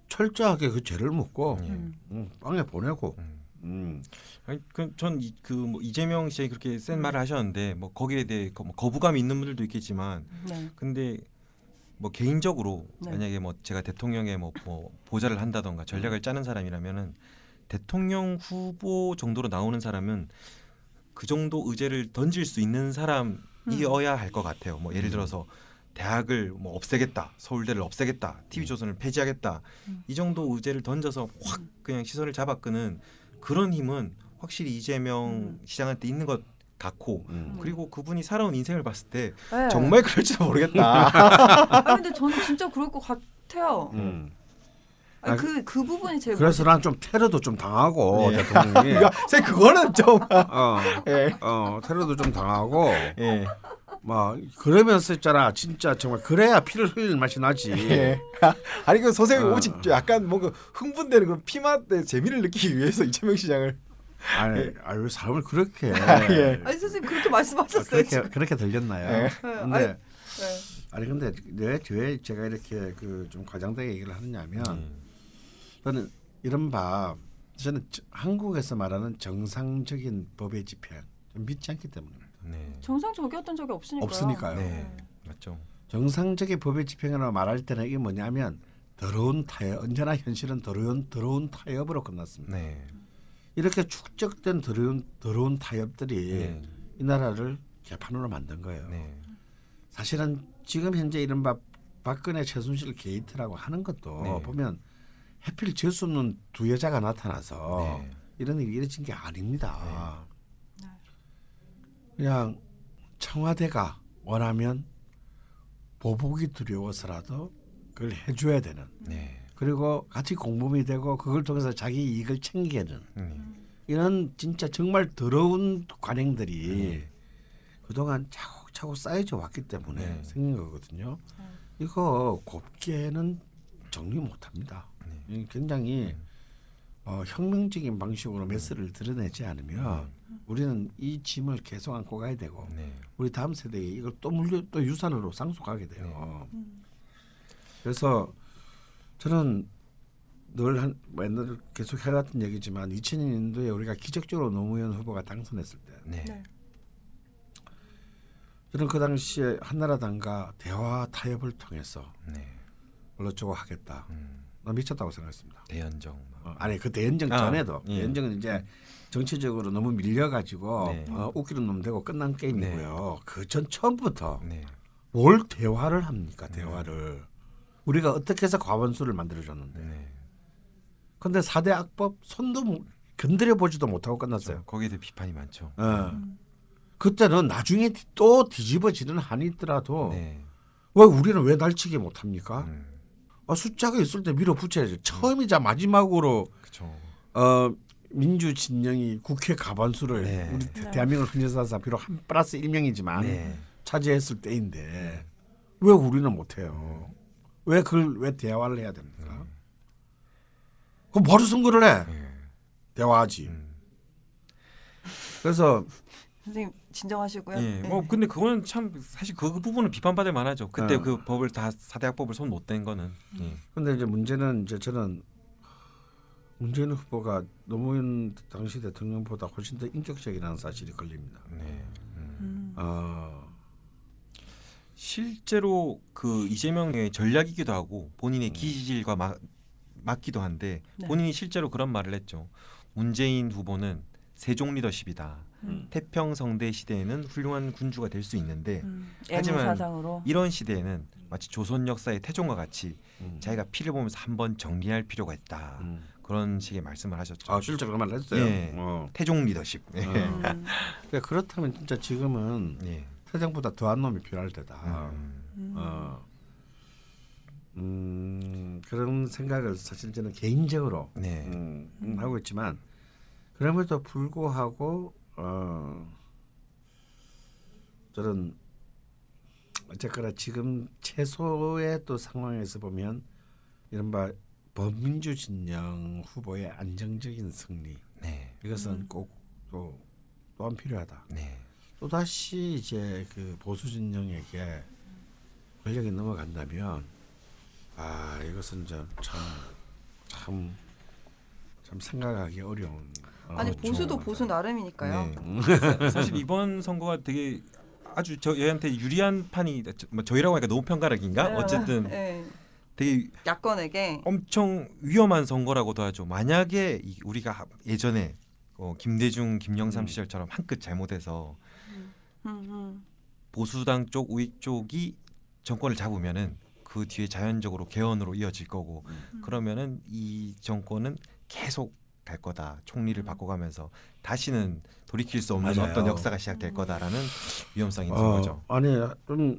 철저하게 0.08 0.70
그 0.70 0.82
죄를 0.82 1.10
묻고 1.10 1.58
예. 1.62 1.66
음. 1.68 1.94
음, 2.12 2.30
빵에 2.40 2.62
보내고 2.64 3.14
음. 3.18 3.38
음. 3.64 4.02
아니 4.46 4.60
그전그뭐 4.72 5.80
이재명 5.82 6.30
씨가 6.30 6.48
그렇게 6.48 6.78
센 6.78 7.00
말을 7.00 7.18
하셨는데 7.20 7.74
뭐 7.74 7.92
거기에 7.92 8.24
대해 8.24 8.50
거- 8.50 8.64
뭐 8.64 8.72
거부감이 8.74 9.18
있는 9.20 9.36
분들도 9.36 9.62
있겠지만 9.64 10.24
네. 10.48 10.70
근데 10.76 11.18
뭐 11.98 12.10
개인적으로 12.12 12.86
네. 13.00 13.10
만약에 13.10 13.38
뭐 13.40 13.54
제가 13.64 13.82
대통령의 13.82 14.38
뭐, 14.38 14.52
뭐 14.64 14.90
보좌를 15.04 15.40
한다던가 15.40 15.84
전략을 15.84 16.22
짜는 16.22 16.44
사람이라면은 16.44 17.14
대통령 17.68 18.36
후보 18.40 19.14
정도로 19.16 19.48
나오는 19.48 19.78
사람은 19.80 20.28
그 21.14 21.26
정도 21.26 21.64
의제를 21.66 22.12
던질 22.12 22.44
수 22.46 22.60
있는 22.60 22.92
사람이어야 22.92 24.16
할 24.16 24.30
것 24.30 24.42
같아요. 24.42 24.78
뭐 24.78 24.94
예를 24.94 25.10
들어서 25.10 25.46
대학을 25.94 26.52
뭐 26.56 26.74
없애겠다, 26.76 27.32
서울대를 27.38 27.82
없애겠다, 27.82 28.40
TV 28.50 28.66
조선을 28.66 28.94
폐지하겠다 28.94 29.60
음. 29.88 30.04
이 30.06 30.14
정도 30.14 30.54
의제를 30.54 30.82
던져서 30.82 31.28
확 31.42 31.60
그냥 31.82 32.04
시선을 32.04 32.32
잡아끄는 32.32 33.00
그런 33.40 33.72
힘은 33.74 34.14
확실히 34.38 34.76
이재명 34.76 35.26
음. 35.30 35.60
시장한테 35.64 36.06
있는 36.06 36.24
것 36.24 36.42
같고 36.78 37.26
음. 37.30 37.58
그리고 37.60 37.90
그분이 37.90 38.22
살아온 38.22 38.54
인생을 38.54 38.84
봤을 38.84 39.08
때 39.08 39.32
네. 39.50 39.68
정말 39.68 40.02
그럴지도 40.02 40.44
모르겠다. 40.44 41.08
아 41.76 41.82
근데 41.96 42.12
저는 42.12 42.40
진짜 42.44 42.70
그럴 42.70 42.88
것 42.92 43.00
같아요. 43.00 43.90
음. 43.94 44.30
아니, 45.20 45.32
아, 45.32 45.36
그, 45.36 45.64
그 45.64 45.82
부분이 45.82 46.20
제일 46.20 46.36
그래서 46.36 46.62
난 46.64 46.80
좀 46.80 46.94
테러도 47.00 47.40
좀 47.40 47.56
당하고 47.56 48.30
예. 48.32 48.36
대통령이 48.36 48.94
쌤 49.28 49.42
그거는 49.42 49.92
좀 49.92 50.20
어, 50.30 50.78
예. 51.08 51.36
어, 51.40 51.80
테러도 51.84 52.14
좀 52.16 52.32
당하고 52.32 52.88
예. 53.18 53.44
막 54.00 54.38
그러면서 54.58 55.14
있잖아 55.14 55.52
진짜 55.52 55.94
정말 55.96 56.22
그래야 56.22 56.60
피를 56.60 56.86
흘릴 56.86 57.16
맛이 57.16 57.40
나지 57.40 57.72
예. 57.72 58.20
아니 58.86 59.00
그 59.00 59.12
선생님 59.12 59.48
어. 59.52 59.56
오직 59.56 59.74
약간 59.86 60.26
뭔가 60.28 60.52
흥분되는 60.74 61.26
그런 61.26 61.42
피맛의 61.44 62.06
재미를 62.06 62.40
느끼기 62.42 62.78
위해서 62.78 63.02
이재명 63.02 63.34
시장을 63.34 63.76
아니 64.38 64.70
아왜 64.84 65.08
사람을 65.08 65.42
그렇게 65.42 65.88
예. 65.88 66.60
아니 66.64 66.78
선생님 66.78 67.08
그렇게 67.08 67.28
아, 67.28 67.32
말씀하셨어요. 67.32 67.84
그렇게 67.90 68.08
지금. 68.08 68.30
그렇게 68.30 68.54
들렸나요? 68.56 69.08
예. 69.08 69.22
네, 69.22 69.30
근데 69.42 69.76
아니, 69.76 69.84
아니, 70.92 71.02
네. 71.04 71.08
근데 71.08 71.32
왜, 71.56 71.78
왜 71.90 72.22
제가 72.22 72.46
이렇게 72.46 72.92
그 72.98 73.26
좀 73.30 73.44
과장되게 73.44 73.90
얘기를 73.94 74.14
하느냐면 74.14 74.64
음. 74.68 75.07
저는 75.88 76.10
이른바 76.42 77.16
저는 77.56 77.86
저- 77.90 78.02
한국에서 78.10 78.76
말하는 78.76 79.18
정상적인 79.18 80.28
법의 80.36 80.64
집행 80.66 81.02
좀 81.32 81.46
믿지 81.46 81.70
않기 81.70 81.88
때문에 81.88 82.14
네. 82.44 82.76
정상적이었던 82.82 83.56
적이 83.56 83.72
없으니까요. 83.72 84.04
없으니까요. 84.04 84.56
네. 84.58 84.96
맞죠. 85.26 85.58
정상적인 85.88 86.60
법의 86.60 86.84
집행이라고 86.84 87.32
말할 87.32 87.62
때는 87.62 87.86
이게 87.86 87.96
뭐냐면 87.96 88.60
더러운 88.98 89.46
타협 89.46 89.82
언제나 89.82 90.14
현실은 90.14 90.60
더러운 90.60 91.08
더러운 91.08 91.50
타협으로 91.50 92.04
끝났습니다. 92.04 92.54
네. 92.54 92.86
이렇게 93.56 93.82
축적된 93.84 94.60
더러운 94.60 95.06
더러운 95.20 95.58
타협들이 95.58 96.16
네. 96.34 96.62
이 97.00 97.02
나라를 97.04 97.56
개판으로 97.84 98.28
만든 98.28 98.60
거예요. 98.60 98.86
네. 98.90 99.16
사실은 99.88 100.44
지금 100.66 100.94
현재 100.94 101.22
이른바 101.22 101.56
박근혜 102.04 102.44
최순실 102.44 102.94
게이트라고 102.94 103.56
하는 103.56 103.82
것도 103.82 104.22
네. 104.22 104.42
보면 104.42 104.78
해필 105.46 105.74
질수 105.74 106.06
없는 106.06 106.38
두 106.52 106.70
여자가 106.70 107.00
나타나서 107.00 108.00
네. 108.02 108.10
이런 108.38 108.60
일이 108.60 108.74
이루어진 108.74 109.04
게 109.04 109.12
아닙니다. 109.12 110.26
네. 110.80 110.88
그냥 112.16 112.60
청와대가 113.18 114.00
원하면 114.24 114.84
보복이 115.98 116.48
두려워서라도 116.48 117.52
그걸 117.94 118.12
해줘야 118.12 118.60
되는 118.60 118.86
네. 119.00 119.44
그리고 119.54 120.06
같이 120.08 120.34
공범이 120.34 120.84
되고 120.84 121.16
그걸 121.16 121.42
통해서 121.42 121.72
자기 121.72 122.04
이익을 122.04 122.40
챙기는 122.40 123.02
음. 123.16 123.66
이런 123.88 124.32
진짜 124.36 124.68
정말 124.68 125.10
더러운 125.16 125.84
관행들이 126.00 127.04
그동안 127.82 128.26
차곡차곡 128.30 128.96
쌓여져 128.96 129.36
왔기 129.38 129.62
때문에 129.62 130.06
네. 130.06 130.22
생긴 130.22 130.56
거거든요. 130.56 131.18
네. 131.38 131.44
이거 131.80 132.40
곱게는 132.44 133.40
정리 133.90 134.18
못합니다. 134.18 134.86
네. 135.28 135.36
이 135.36 135.46
굉장히 135.48 136.14
어, 137.04 137.22
혁명적인 137.26 137.98
방식으로 137.98 138.44
메시를 138.46 138.92
드러내지 138.92 139.44
않으면 139.44 140.10
우리는 140.46 140.90
이 140.98 141.22
짐을 141.22 141.58
계속 141.58 141.94
안고 141.94 142.18
가야 142.18 142.36
되고 142.36 142.66
네. 142.74 142.92
우리 143.16 143.30
다음 143.30 143.54
세대에 143.54 143.82
이걸 143.82 144.12
또 144.20 144.30
물려 144.30 144.62
또 144.70 144.82
유산으로 144.82 145.32
상속하게 145.32 145.88
돼요. 145.88 146.46
음. 146.52 146.84
그래서 147.82 148.32
저는 149.18 149.68
늘한 150.54 150.98
맨날 151.08 151.56
계속 151.72 152.04
해왔던 152.04 152.42
얘기지만 152.42 152.90
2002년도에 152.90 153.74
우리가 153.74 153.94
기적적으로 153.94 154.50
노무현 154.50 154.92
후보가 154.92 155.22
당선했을 155.22 155.78
때 155.80 155.92
네. 156.04 156.24
네. 156.24 156.42
저는 158.72 158.86
그 158.86 158.98
당시에 158.98 159.58
한나라당과 159.62 160.52
대화 160.58 161.06
타협을 161.10 161.52
통해서 161.52 162.12
네. 162.26 162.46
어쩌고 163.18 163.54
하겠다. 163.54 164.06
음. 164.10 164.47
나 164.68 164.74
미쳤다고 164.74 165.10
생각했습니다. 165.10 165.64
대연정. 165.66 166.14
어, 166.44 166.54
아니 166.58 166.78
그 166.78 166.92
대연정 166.92 167.32
아, 167.32 167.38
전에도 167.38 167.82
예. 167.88 167.96
대연정은 168.00 168.36
이제 168.36 168.62
정치적으로 169.08 169.70
너무 169.70 169.92
밀려가지고 169.92 170.88
네. 170.92 171.04
어, 171.08 171.32
웃기는 171.34 171.66
놈 171.66 171.80
되고 171.80 172.04
끝난 172.04 172.36
게임이고요. 172.36 173.20
그전 173.24 173.66
처음부터 173.70 174.40
네. 174.44 174.62
뭘 175.12 175.42
대화를 175.48 176.02
합니까? 176.02 176.48
대화를 176.48 177.24
우리가 177.86 178.12
어떻게 178.12 178.44
해서 178.44 178.58
과반수를 178.58 179.14
만들어줬는데. 179.14 179.80
네. 179.80 180.12
근데 181.18 181.40
4대 181.40 181.70
악법 181.70 182.16
손도 182.22 182.62
못- 182.64 182.84
건드려 183.16 183.54
보지도 183.54 183.86
못하고 183.86 184.18
끝났어요. 184.18 184.64
거기에 184.64 184.88
대해 184.90 185.00
비판이 185.00 185.32
많죠. 185.32 185.72
어. 185.78 186.12
그때는 186.98 187.48
나중에 187.48 187.90
또 188.14 188.44
뒤집어지는 188.44 189.18
한이 189.18 189.46
있더라도 189.46 190.10
네. 190.12 190.44
왜 190.94 191.04
우리는 191.04 191.40
왜 191.42 191.56
날치기 191.56 191.96
못합니까? 191.98 192.60
음, 192.60 192.86
아, 192.86 192.97
숫자가 193.54 193.98
있을 194.00 194.22
때 194.22 194.32
밀어붙여야죠. 194.32 194.98
처음이자 195.02 195.58
마지막으로 195.60 196.46
그렇죠. 196.60 196.84
어, 197.34 197.70
민주 198.10 198.54
진영이 198.54 199.20
국회 199.22 199.54
가반수를 199.54 200.22
네. 200.24 200.50
우리 200.52 200.66
대- 200.72 200.90
대한민국 200.90 201.32
헌정사상 201.34 201.80
비록 201.82 202.06
한 202.08 202.18
플러스 202.26 202.58
1명이지만 202.60 203.22
네. 203.22 203.58
차지했을 203.84 204.40
때인데 204.40 205.24
왜 205.80 205.92
우리는 205.92 206.30
못해요? 206.32 207.10
왜 207.64 207.82
그걸 207.82 208.16
왜 208.18 208.36
대화를 208.36 208.78
해야 208.78 208.92
됩니까? 208.92 209.44
그럼 211.10 211.24
바로 211.24 211.44
선거를 211.44 211.84
해. 211.84 212.04
네. 212.04 212.28
대화하지. 212.94 213.48
음. 213.48 213.68
그래서 215.42 215.84
선생님 216.44 216.72
진정하시고요. 217.02 217.56
예, 217.56 217.80
네. 217.82 217.88
뭐 217.88 218.04
근데 218.06 218.26
그거는 218.26 218.64
참 218.64 218.92
사실 219.00 219.34
그 219.36 219.60
부분은 219.60 219.90
비판받을 219.90 220.32
만하죠. 220.32 220.68
그때 220.70 220.96
어. 220.96 221.00
그 221.02 221.18
법을 221.24 221.50
다 221.50 221.70
사대학법을 221.70 222.34
손 222.34 222.48
못 222.48 222.66
댄 222.66 222.82
거는. 222.84 223.10
예. 223.40 223.56
근데 223.74 223.94
이제 223.94 224.04
문제는 224.04 224.64
이제 224.64 224.78
저는 224.78 225.22
문재인 226.58 226.90
후보가 226.92 227.44
노무현 227.66 228.34
당시 228.50 228.80
대통령보다 228.80 229.46
훨씬 229.46 229.78
더 229.78 229.86
인격적이라는 229.86 230.56
사실이 230.56 230.92
걸립니다. 230.92 231.40
네. 231.50 231.84
음. 232.16 232.36
음. 232.40 232.74
어, 232.76 233.48
실제로 234.96 236.00
그 236.12 236.46
이재명의 236.48 237.12
전략이기도 237.12 237.72
하고 237.72 238.10
본인의 238.16 238.50
기질과 238.50 239.14
마, 239.14 239.34
맞기도 240.02 240.40
한데 240.40 240.82
네. 240.96 241.06
본인이 241.06 241.32
실제로 241.32 241.70
그런 241.70 241.90
말을 241.90 242.12
했죠. 242.14 242.48
문재인 242.94 243.52
후보는 243.52 244.02
세종 244.34 244.74
리더십이다. 244.74 245.38
음. 245.64 245.86
태평성대 245.90 246.70
시대에는 246.72 247.24
훌륭한 247.24 247.72
군주가 247.72 248.08
될 248.08 248.22
수 248.22 248.36
있는데 248.36 248.80
음. 248.84 249.10
하지만 249.30 249.60
애무사상으로 249.60 250.22
이런 250.24 250.50
시대에는 250.50 251.06
마치 251.30 251.48
조선 251.48 251.86
역사의 251.88 252.20
태종과 252.20 252.54
같이 252.54 252.96
음. 253.20 253.36
자기가 253.40 253.64
피를 253.72 253.92
보면서 253.92 254.18
한번 254.18 254.56
정리할 254.56 255.02
필요가 255.04 255.34
있다. 255.34 255.78
음. 255.82 256.02
그런 256.22 256.60
식의 256.60 256.82
말씀을 256.82 257.18
하셨죠. 257.18 257.52
아 257.52 257.60
실제 257.60 257.86
그런 257.86 257.98
말을 258.00 258.14
했어요. 258.14 258.44
예. 258.44 258.72
어. 258.76 259.08
태종 259.14 259.44
리더십. 259.44 259.82
예. 259.94 260.04
어. 260.04 260.12
음. 260.12 260.42
그러니까 260.42 261.20
그렇다면 261.26 261.72
진짜 261.74 261.96
지금은 261.96 262.78
예. 262.84 263.04
태정보다 263.32 263.74
더한 263.74 264.02
놈이 264.02 264.20
필요할 264.20 264.50
때다. 264.50 265.10
음. 265.14 265.42
음. 265.56 265.74
어. 265.76 266.28
음, 267.76 268.82
그런 268.88 269.26
생각을 269.26 269.76
사실 269.76 270.12
저는 270.12 270.32
개인적으로 270.32 271.10
네. 271.14 271.44
음, 271.46 271.90
음, 272.02 272.18
하고 272.18 272.36
있지만 272.38 272.78
그럼에도 273.56 274.02
불구하고 274.02 275.14
어, 275.40 276.04
저는 278.12 278.56
어쨌거나 279.88 280.32
지금 280.32 280.88
최소의 281.00 282.04
또 282.04 282.18
상황에서 282.18 282.80
보면 282.80 283.22
이른바 283.92 284.32
범민주 284.74 285.36
진영 285.36 286.24
후보의 286.26 286.70
안정적인 286.72 287.52
승리 287.52 287.96
네. 288.20 288.52
이것은 288.64 289.08
꼭또 289.08 289.96
또한 290.56 290.74
필요하다. 290.74 291.26
네. 291.30 291.56
또 292.00 292.08
다시 292.08 292.74
이제 292.74 293.24
그 293.32 293.56
보수 293.60 293.88
진영에게 293.88 294.82
권력이 295.84 296.10
넘어간다면 296.10 297.04
아 297.94 298.40
이것은 298.42 298.84
참참참 298.84 300.76
참 301.84 302.00
생각하기 302.00 302.60
어려운 302.60 303.08
어, 303.22 303.37
아니 303.56 303.70
그렇죠. 303.70 303.88
보수도 303.88 304.16
보수 304.18 304.44
나름이니까요. 304.46 305.34
네. 306.00 306.10
사실 306.10 306.36
이번 306.36 306.82
선거가 306.82 307.18
되게 307.22 307.62
아주 308.14 308.38
저희한테 308.38 308.94
유리한 308.96 309.48
판이 309.50 309.84
뭐 310.10 310.24
저희라고 310.24 310.56
하니까 310.56 310.66
너무 310.66 310.82
편가르기인가? 310.82 311.48
네. 311.50 311.54
어쨌든 311.56 312.04
네. 312.04 312.44
되게 312.96 313.28
야권에게 313.46 314.22
엄청 314.24 314.88
위험한 315.00 315.46
선거라고도 315.46 316.02
하죠. 316.04 316.26
만약에 316.26 317.00
이- 317.04 317.18
우리가 317.24 317.52
하- 317.52 317.66
예전에 317.86 318.36
어, 318.76 318.94
김대중, 318.98 319.58
김영삼 319.58 320.04
음. 320.04 320.06
시절처럼 320.06 320.48
한 320.50 320.66
끗 320.66 320.80
잘못해서 320.80 321.56
음, 321.94 322.12
음. 322.46 323.04
보수당 323.52 324.06
쪽, 324.06 324.30
우익 324.30 324.60
쪽이 324.60 325.16
정권을 325.64 325.96
잡으면은 325.96 326.56
그 326.84 327.06
뒤에 327.06 327.26
자연적으로 327.28 327.86
개헌으로 327.88 328.34
이어질 328.34 328.66
거고 328.68 329.04
음. 329.06 329.42
그러면은 329.44 330.00
이 330.08 330.54
정권은 330.60 331.16
계속 331.48 331.94
갈 332.28 332.36
거다. 332.38 332.80
총리를 332.84 333.22
음. 333.22 333.24
바꿔가면서 333.24 333.90
다시는 334.20 334.82
돌이킬 335.06 335.40
수 335.40 335.54
없는 335.54 335.74
맞아요. 335.74 335.90
어떤 335.90 336.06
역사가 336.06 336.36
시작될 336.36 336.74
거다라는 336.74 337.18
위험성이 337.74 338.08
있는 338.08 338.20
어, 338.20 338.32
거죠. 338.32 338.62
아니 338.68 338.88
좀 339.26 339.58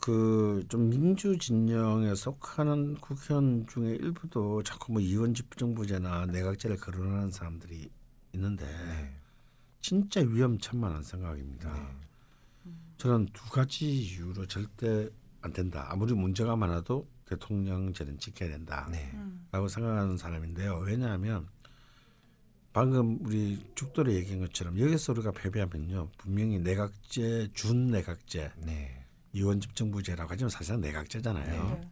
그좀 0.00 0.90
민주 0.90 1.36
진영에 1.38 2.14
속하는 2.14 2.94
국회의원 2.96 3.66
중에 3.66 3.96
일부도 3.96 4.62
자꾸 4.62 4.92
뭐 4.92 5.02
이원 5.02 5.34
집정부제나 5.34 6.26
내각제를 6.26 6.76
거론하는 6.76 7.30
사람들이 7.30 7.90
있는데 8.32 8.64
네. 8.64 9.12
진짜 9.80 10.20
위험천만한 10.20 11.02
생각입니다. 11.02 11.72
네. 11.72 12.72
저는 12.96 13.28
두 13.32 13.50
가지 13.50 13.86
이유로 13.90 14.46
절대 14.46 15.08
안 15.42 15.52
된다. 15.52 15.86
아무리 15.90 16.14
문제가 16.14 16.56
많아도 16.56 17.08
대통령제는 17.26 18.18
지켜야 18.18 18.50
된다. 18.50 18.88
네. 18.90 19.10
음. 19.14 19.46
라고 19.50 19.68
생각하는 19.68 20.16
사람인데요. 20.16 20.78
왜냐하면 20.78 21.48
방금 22.76 23.18
우리 23.24 23.58
죽돌이 23.74 24.14
얘기한 24.16 24.40
것처럼 24.40 24.78
여기서 24.78 25.12
우리가 25.12 25.30
패배하면요. 25.30 26.10
분명히 26.18 26.58
내각제, 26.58 27.48
준 27.54 27.86
내각제, 27.86 28.52
네. 28.66 29.02
이원 29.32 29.62
집정부제라고 29.62 30.28
하지만 30.30 30.50
사실상 30.50 30.82
내각제잖아요. 30.82 31.80
네. 31.80 31.88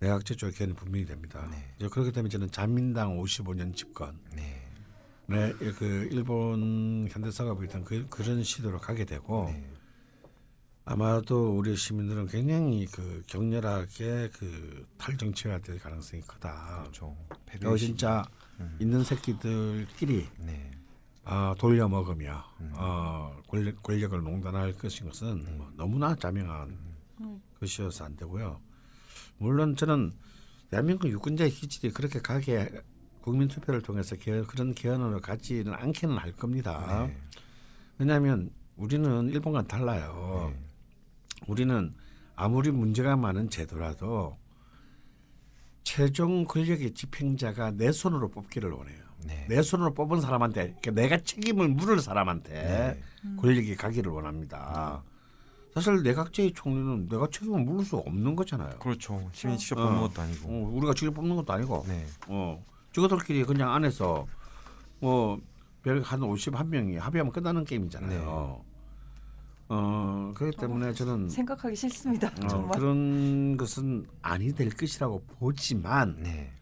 내각제 0.00 0.36
쪽 0.36 0.50
개헌이 0.54 0.76
분명히 0.76 1.04
됩니다. 1.04 1.46
네. 1.50 1.74
이제 1.76 1.88
그렇기 1.88 2.10
때문에 2.10 2.30
저는 2.30 2.50
자민당 2.50 3.18
55년 3.18 3.76
집권, 3.76 4.18
네. 4.34 4.66
네, 5.26 5.52
그 5.52 6.08
일본 6.10 7.06
현대사가 7.10 7.54
있던 7.62 7.84
그, 7.84 8.06
그런 8.08 8.42
시도로 8.42 8.78
가게 8.78 9.04
되고 9.04 9.44
네. 9.52 9.62
아마도 10.86 11.54
우리 11.54 11.76
시민들은 11.76 12.28
굉장히 12.28 12.86
그 12.86 13.22
격렬하게 13.26 14.30
그 14.32 14.86
탈정치화될 14.96 15.80
가능성이 15.80 16.22
크다. 16.22 16.78
그렇죠. 16.80 17.14
이거 17.54 17.76
진짜 17.76 18.24
음. 18.60 18.76
있는 18.80 19.04
새끼들끼리 19.04 20.28
네. 20.38 20.70
아, 21.24 21.54
돌려 21.58 21.88
먹으며 21.88 22.44
음. 22.60 22.72
어, 22.74 23.36
권력, 23.48 23.82
권력을 23.82 24.22
농단할 24.22 24.72
것인 24.74 25.06
것은 25.06 25.56
뭐 25.56 25.70
너무나 25.76 26.14
자명한 26.14 26.78
음. 27.20 27.42
것이어서 27.60 28.04
안 28.04 28.16
되고요. 28.16 28.60
물론 29.38 29.76
저는 29.76 30.12
대한민국 30.70 31.08
유권자의 31.10 31.50
기질이 31.50 31.92
그렇게 31.92 32.20
가게 32.20 32.70
국민 33.20 33.48
투표를 33.48 33.82
통해서 33.82 34.16
개, 34.16 34.42
그런 34.42 34.74
개헌으로 34.74 35.20
가지는 35.20 35.72
않기는 35.74 36.16
할 36.16 36.32
겁니다. 36.32 37.06
네. 37.06 37.16
왜냐하면 37.98 38.50
우리는 38.76 39.28
일본과는 39.28 39.68
달라요. 39.68 40.52
네. 40.52 40.60
우리는 41.46 41.94
아무리 42.34 42.70
문제가 42.70 43.16
많은 43.16 43.50
제도라도 43.50 44.36
최종 45.84 46.44
권력의 46.44 46.92
집행자가 46.92 47.72
내 47.72 47.92
손으로 47.92 48.28
뽑기를 48.28 48.70
원해요. 48.70 49.02
네. 49.24 49.46
내 49.48 49.62
손으로 49.62 49.94
뽑은 49.94 50.20
사람한테 50.20 50.76
그러니까 50.80 50.90
내가 50.90 51.18
책임을 51.18 51.68
물을 51.68 52.00
사람한테 52.00 52.52
네. 52.52 53.02
음. 53.24 53.36
권력이 53.40 53.76
가기를 53.76 54.10
원합니다. 54.10 55.02
사실 55.74 56.02
내각제의 56.02 56.52
총리는 56.52 57.08
내가 57.08 57.26
책임을 57.30 57.64
물을 57.64 57.84
수 57.84 57.96
없는 57.96 58.36
거잖아요. 58.36 58.78
그렇죠. 58.78 59.30
시민이 59.32 59.58
직접 59.58 59.78
어. 59.78 59.84
보는 59.86 60.00
것도 60.02 60.22
아니고. 60.22 60.48
어, 60.48 60.70
우리가 60.74 60.92
직접 60.94 61.12
뽑는 61.14 61.34
것도 61.36 61.52
아니고, 61.52 61.84
네. 61.88 62.04
어, 62.28 62.62
저들끼리 62.92 63.44
그냥 63.44 63.72
안에서 63.72 64.26
뭐한 65.00 65.40
51명이 65.84 66.98
합의하면 66.98 67.32
끝나는 67.32 67.64
게임이잖아요. 67.64 68.62
어, 69.68 70.32
그렇기 70.34 70.56
때문에 70.58 70.92
저는 70.92 71.28
생각하기 71.28 71.74
싫습니다. 71.76 72.28
어, 72.44 72.48
정말. 72.48 72.78
그런 72.78 73.56
것은 73.56 74.06
아니 74.20 74.52
될 74.52 74.70
것이라고 74.70 75.24
보지만 75.24 76.16
네. 76.22 76.52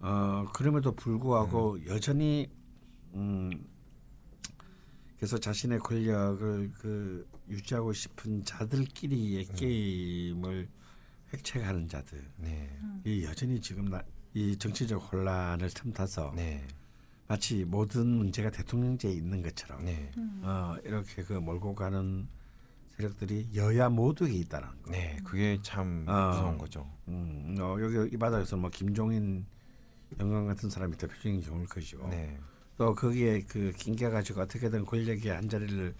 어, 0.00 0.46
그럼에도 0.52 0.92
불구하고 0.92 1.84
여전히 1.86 2.48
음, 3.14 3.50
그래서 5.16 5.38
자신의 5.38 5.80
권력을 5.80 6.72
그 6.78 7.28
유지하고 7.48 7.92
싶은 7.92 8.44
자들끼리의 8.44 9.46
게임을 9.46 10.68
획책하는 11.32 11.88
자들 11.88 12.24
네. 12.36 12.70
이 13.04 13.24
여전히 13.24 13.60
지금 13.60 13.86
나, 13.86 14.02
이 14.34 14.56
정치적 14.56 15.12
혼란을 15.12 15.68
틈타서 15.70 16.32
네. 16.34 16.66
마치 17.30 17.64
모든 17.64 18.08
문제가 18.08 18.50
대통령제에 18.50 19.12
있는 19.12 19.40
것처럼 19.40 19.84
네. 19.84 20.10
음. 20.16 20.40
어, 20.42 20.74
이렇게 20.84 21.22
그 21.22 21.34
몰고 21.34 21.76
가는 21.76 22.26
세력들이 22.88 23.50
여야 23.54 23.88
모두에 23.88 24.32
있다는 24.32 24.66
거. 24.82 24.90
네, 24.90 25.16
그게 25.22 25.56
참 25.62 26.04
아. 26.08 26.30
무서운 26.30 26.58
거죠. 26.58 26.84
음, 27.06 27.54
어, 27.60 27.76
여기 27.80 28.12
이 28.12 28.18
바닥에서 28.18 28.56
뭐 28.56 28.68
김종인 28.68 29.46
영광 30.18 30.48
같은 30.48 30.68
사람이 30.68 30.96
대표적인 30.96 31.40
경우일 31.42 31.68
것이고 31.68 32.08
네, 32.08 32.36
또 32.76 32.96
거기에 32.96 33.42
그 33.42 33.70
낑겨 33.76 34.10
가지고 34.10 34.40
어떻게든 34.40 34.84
권력의 34.84 35.30
한 35.30 35.48
자리를 35.48 35.94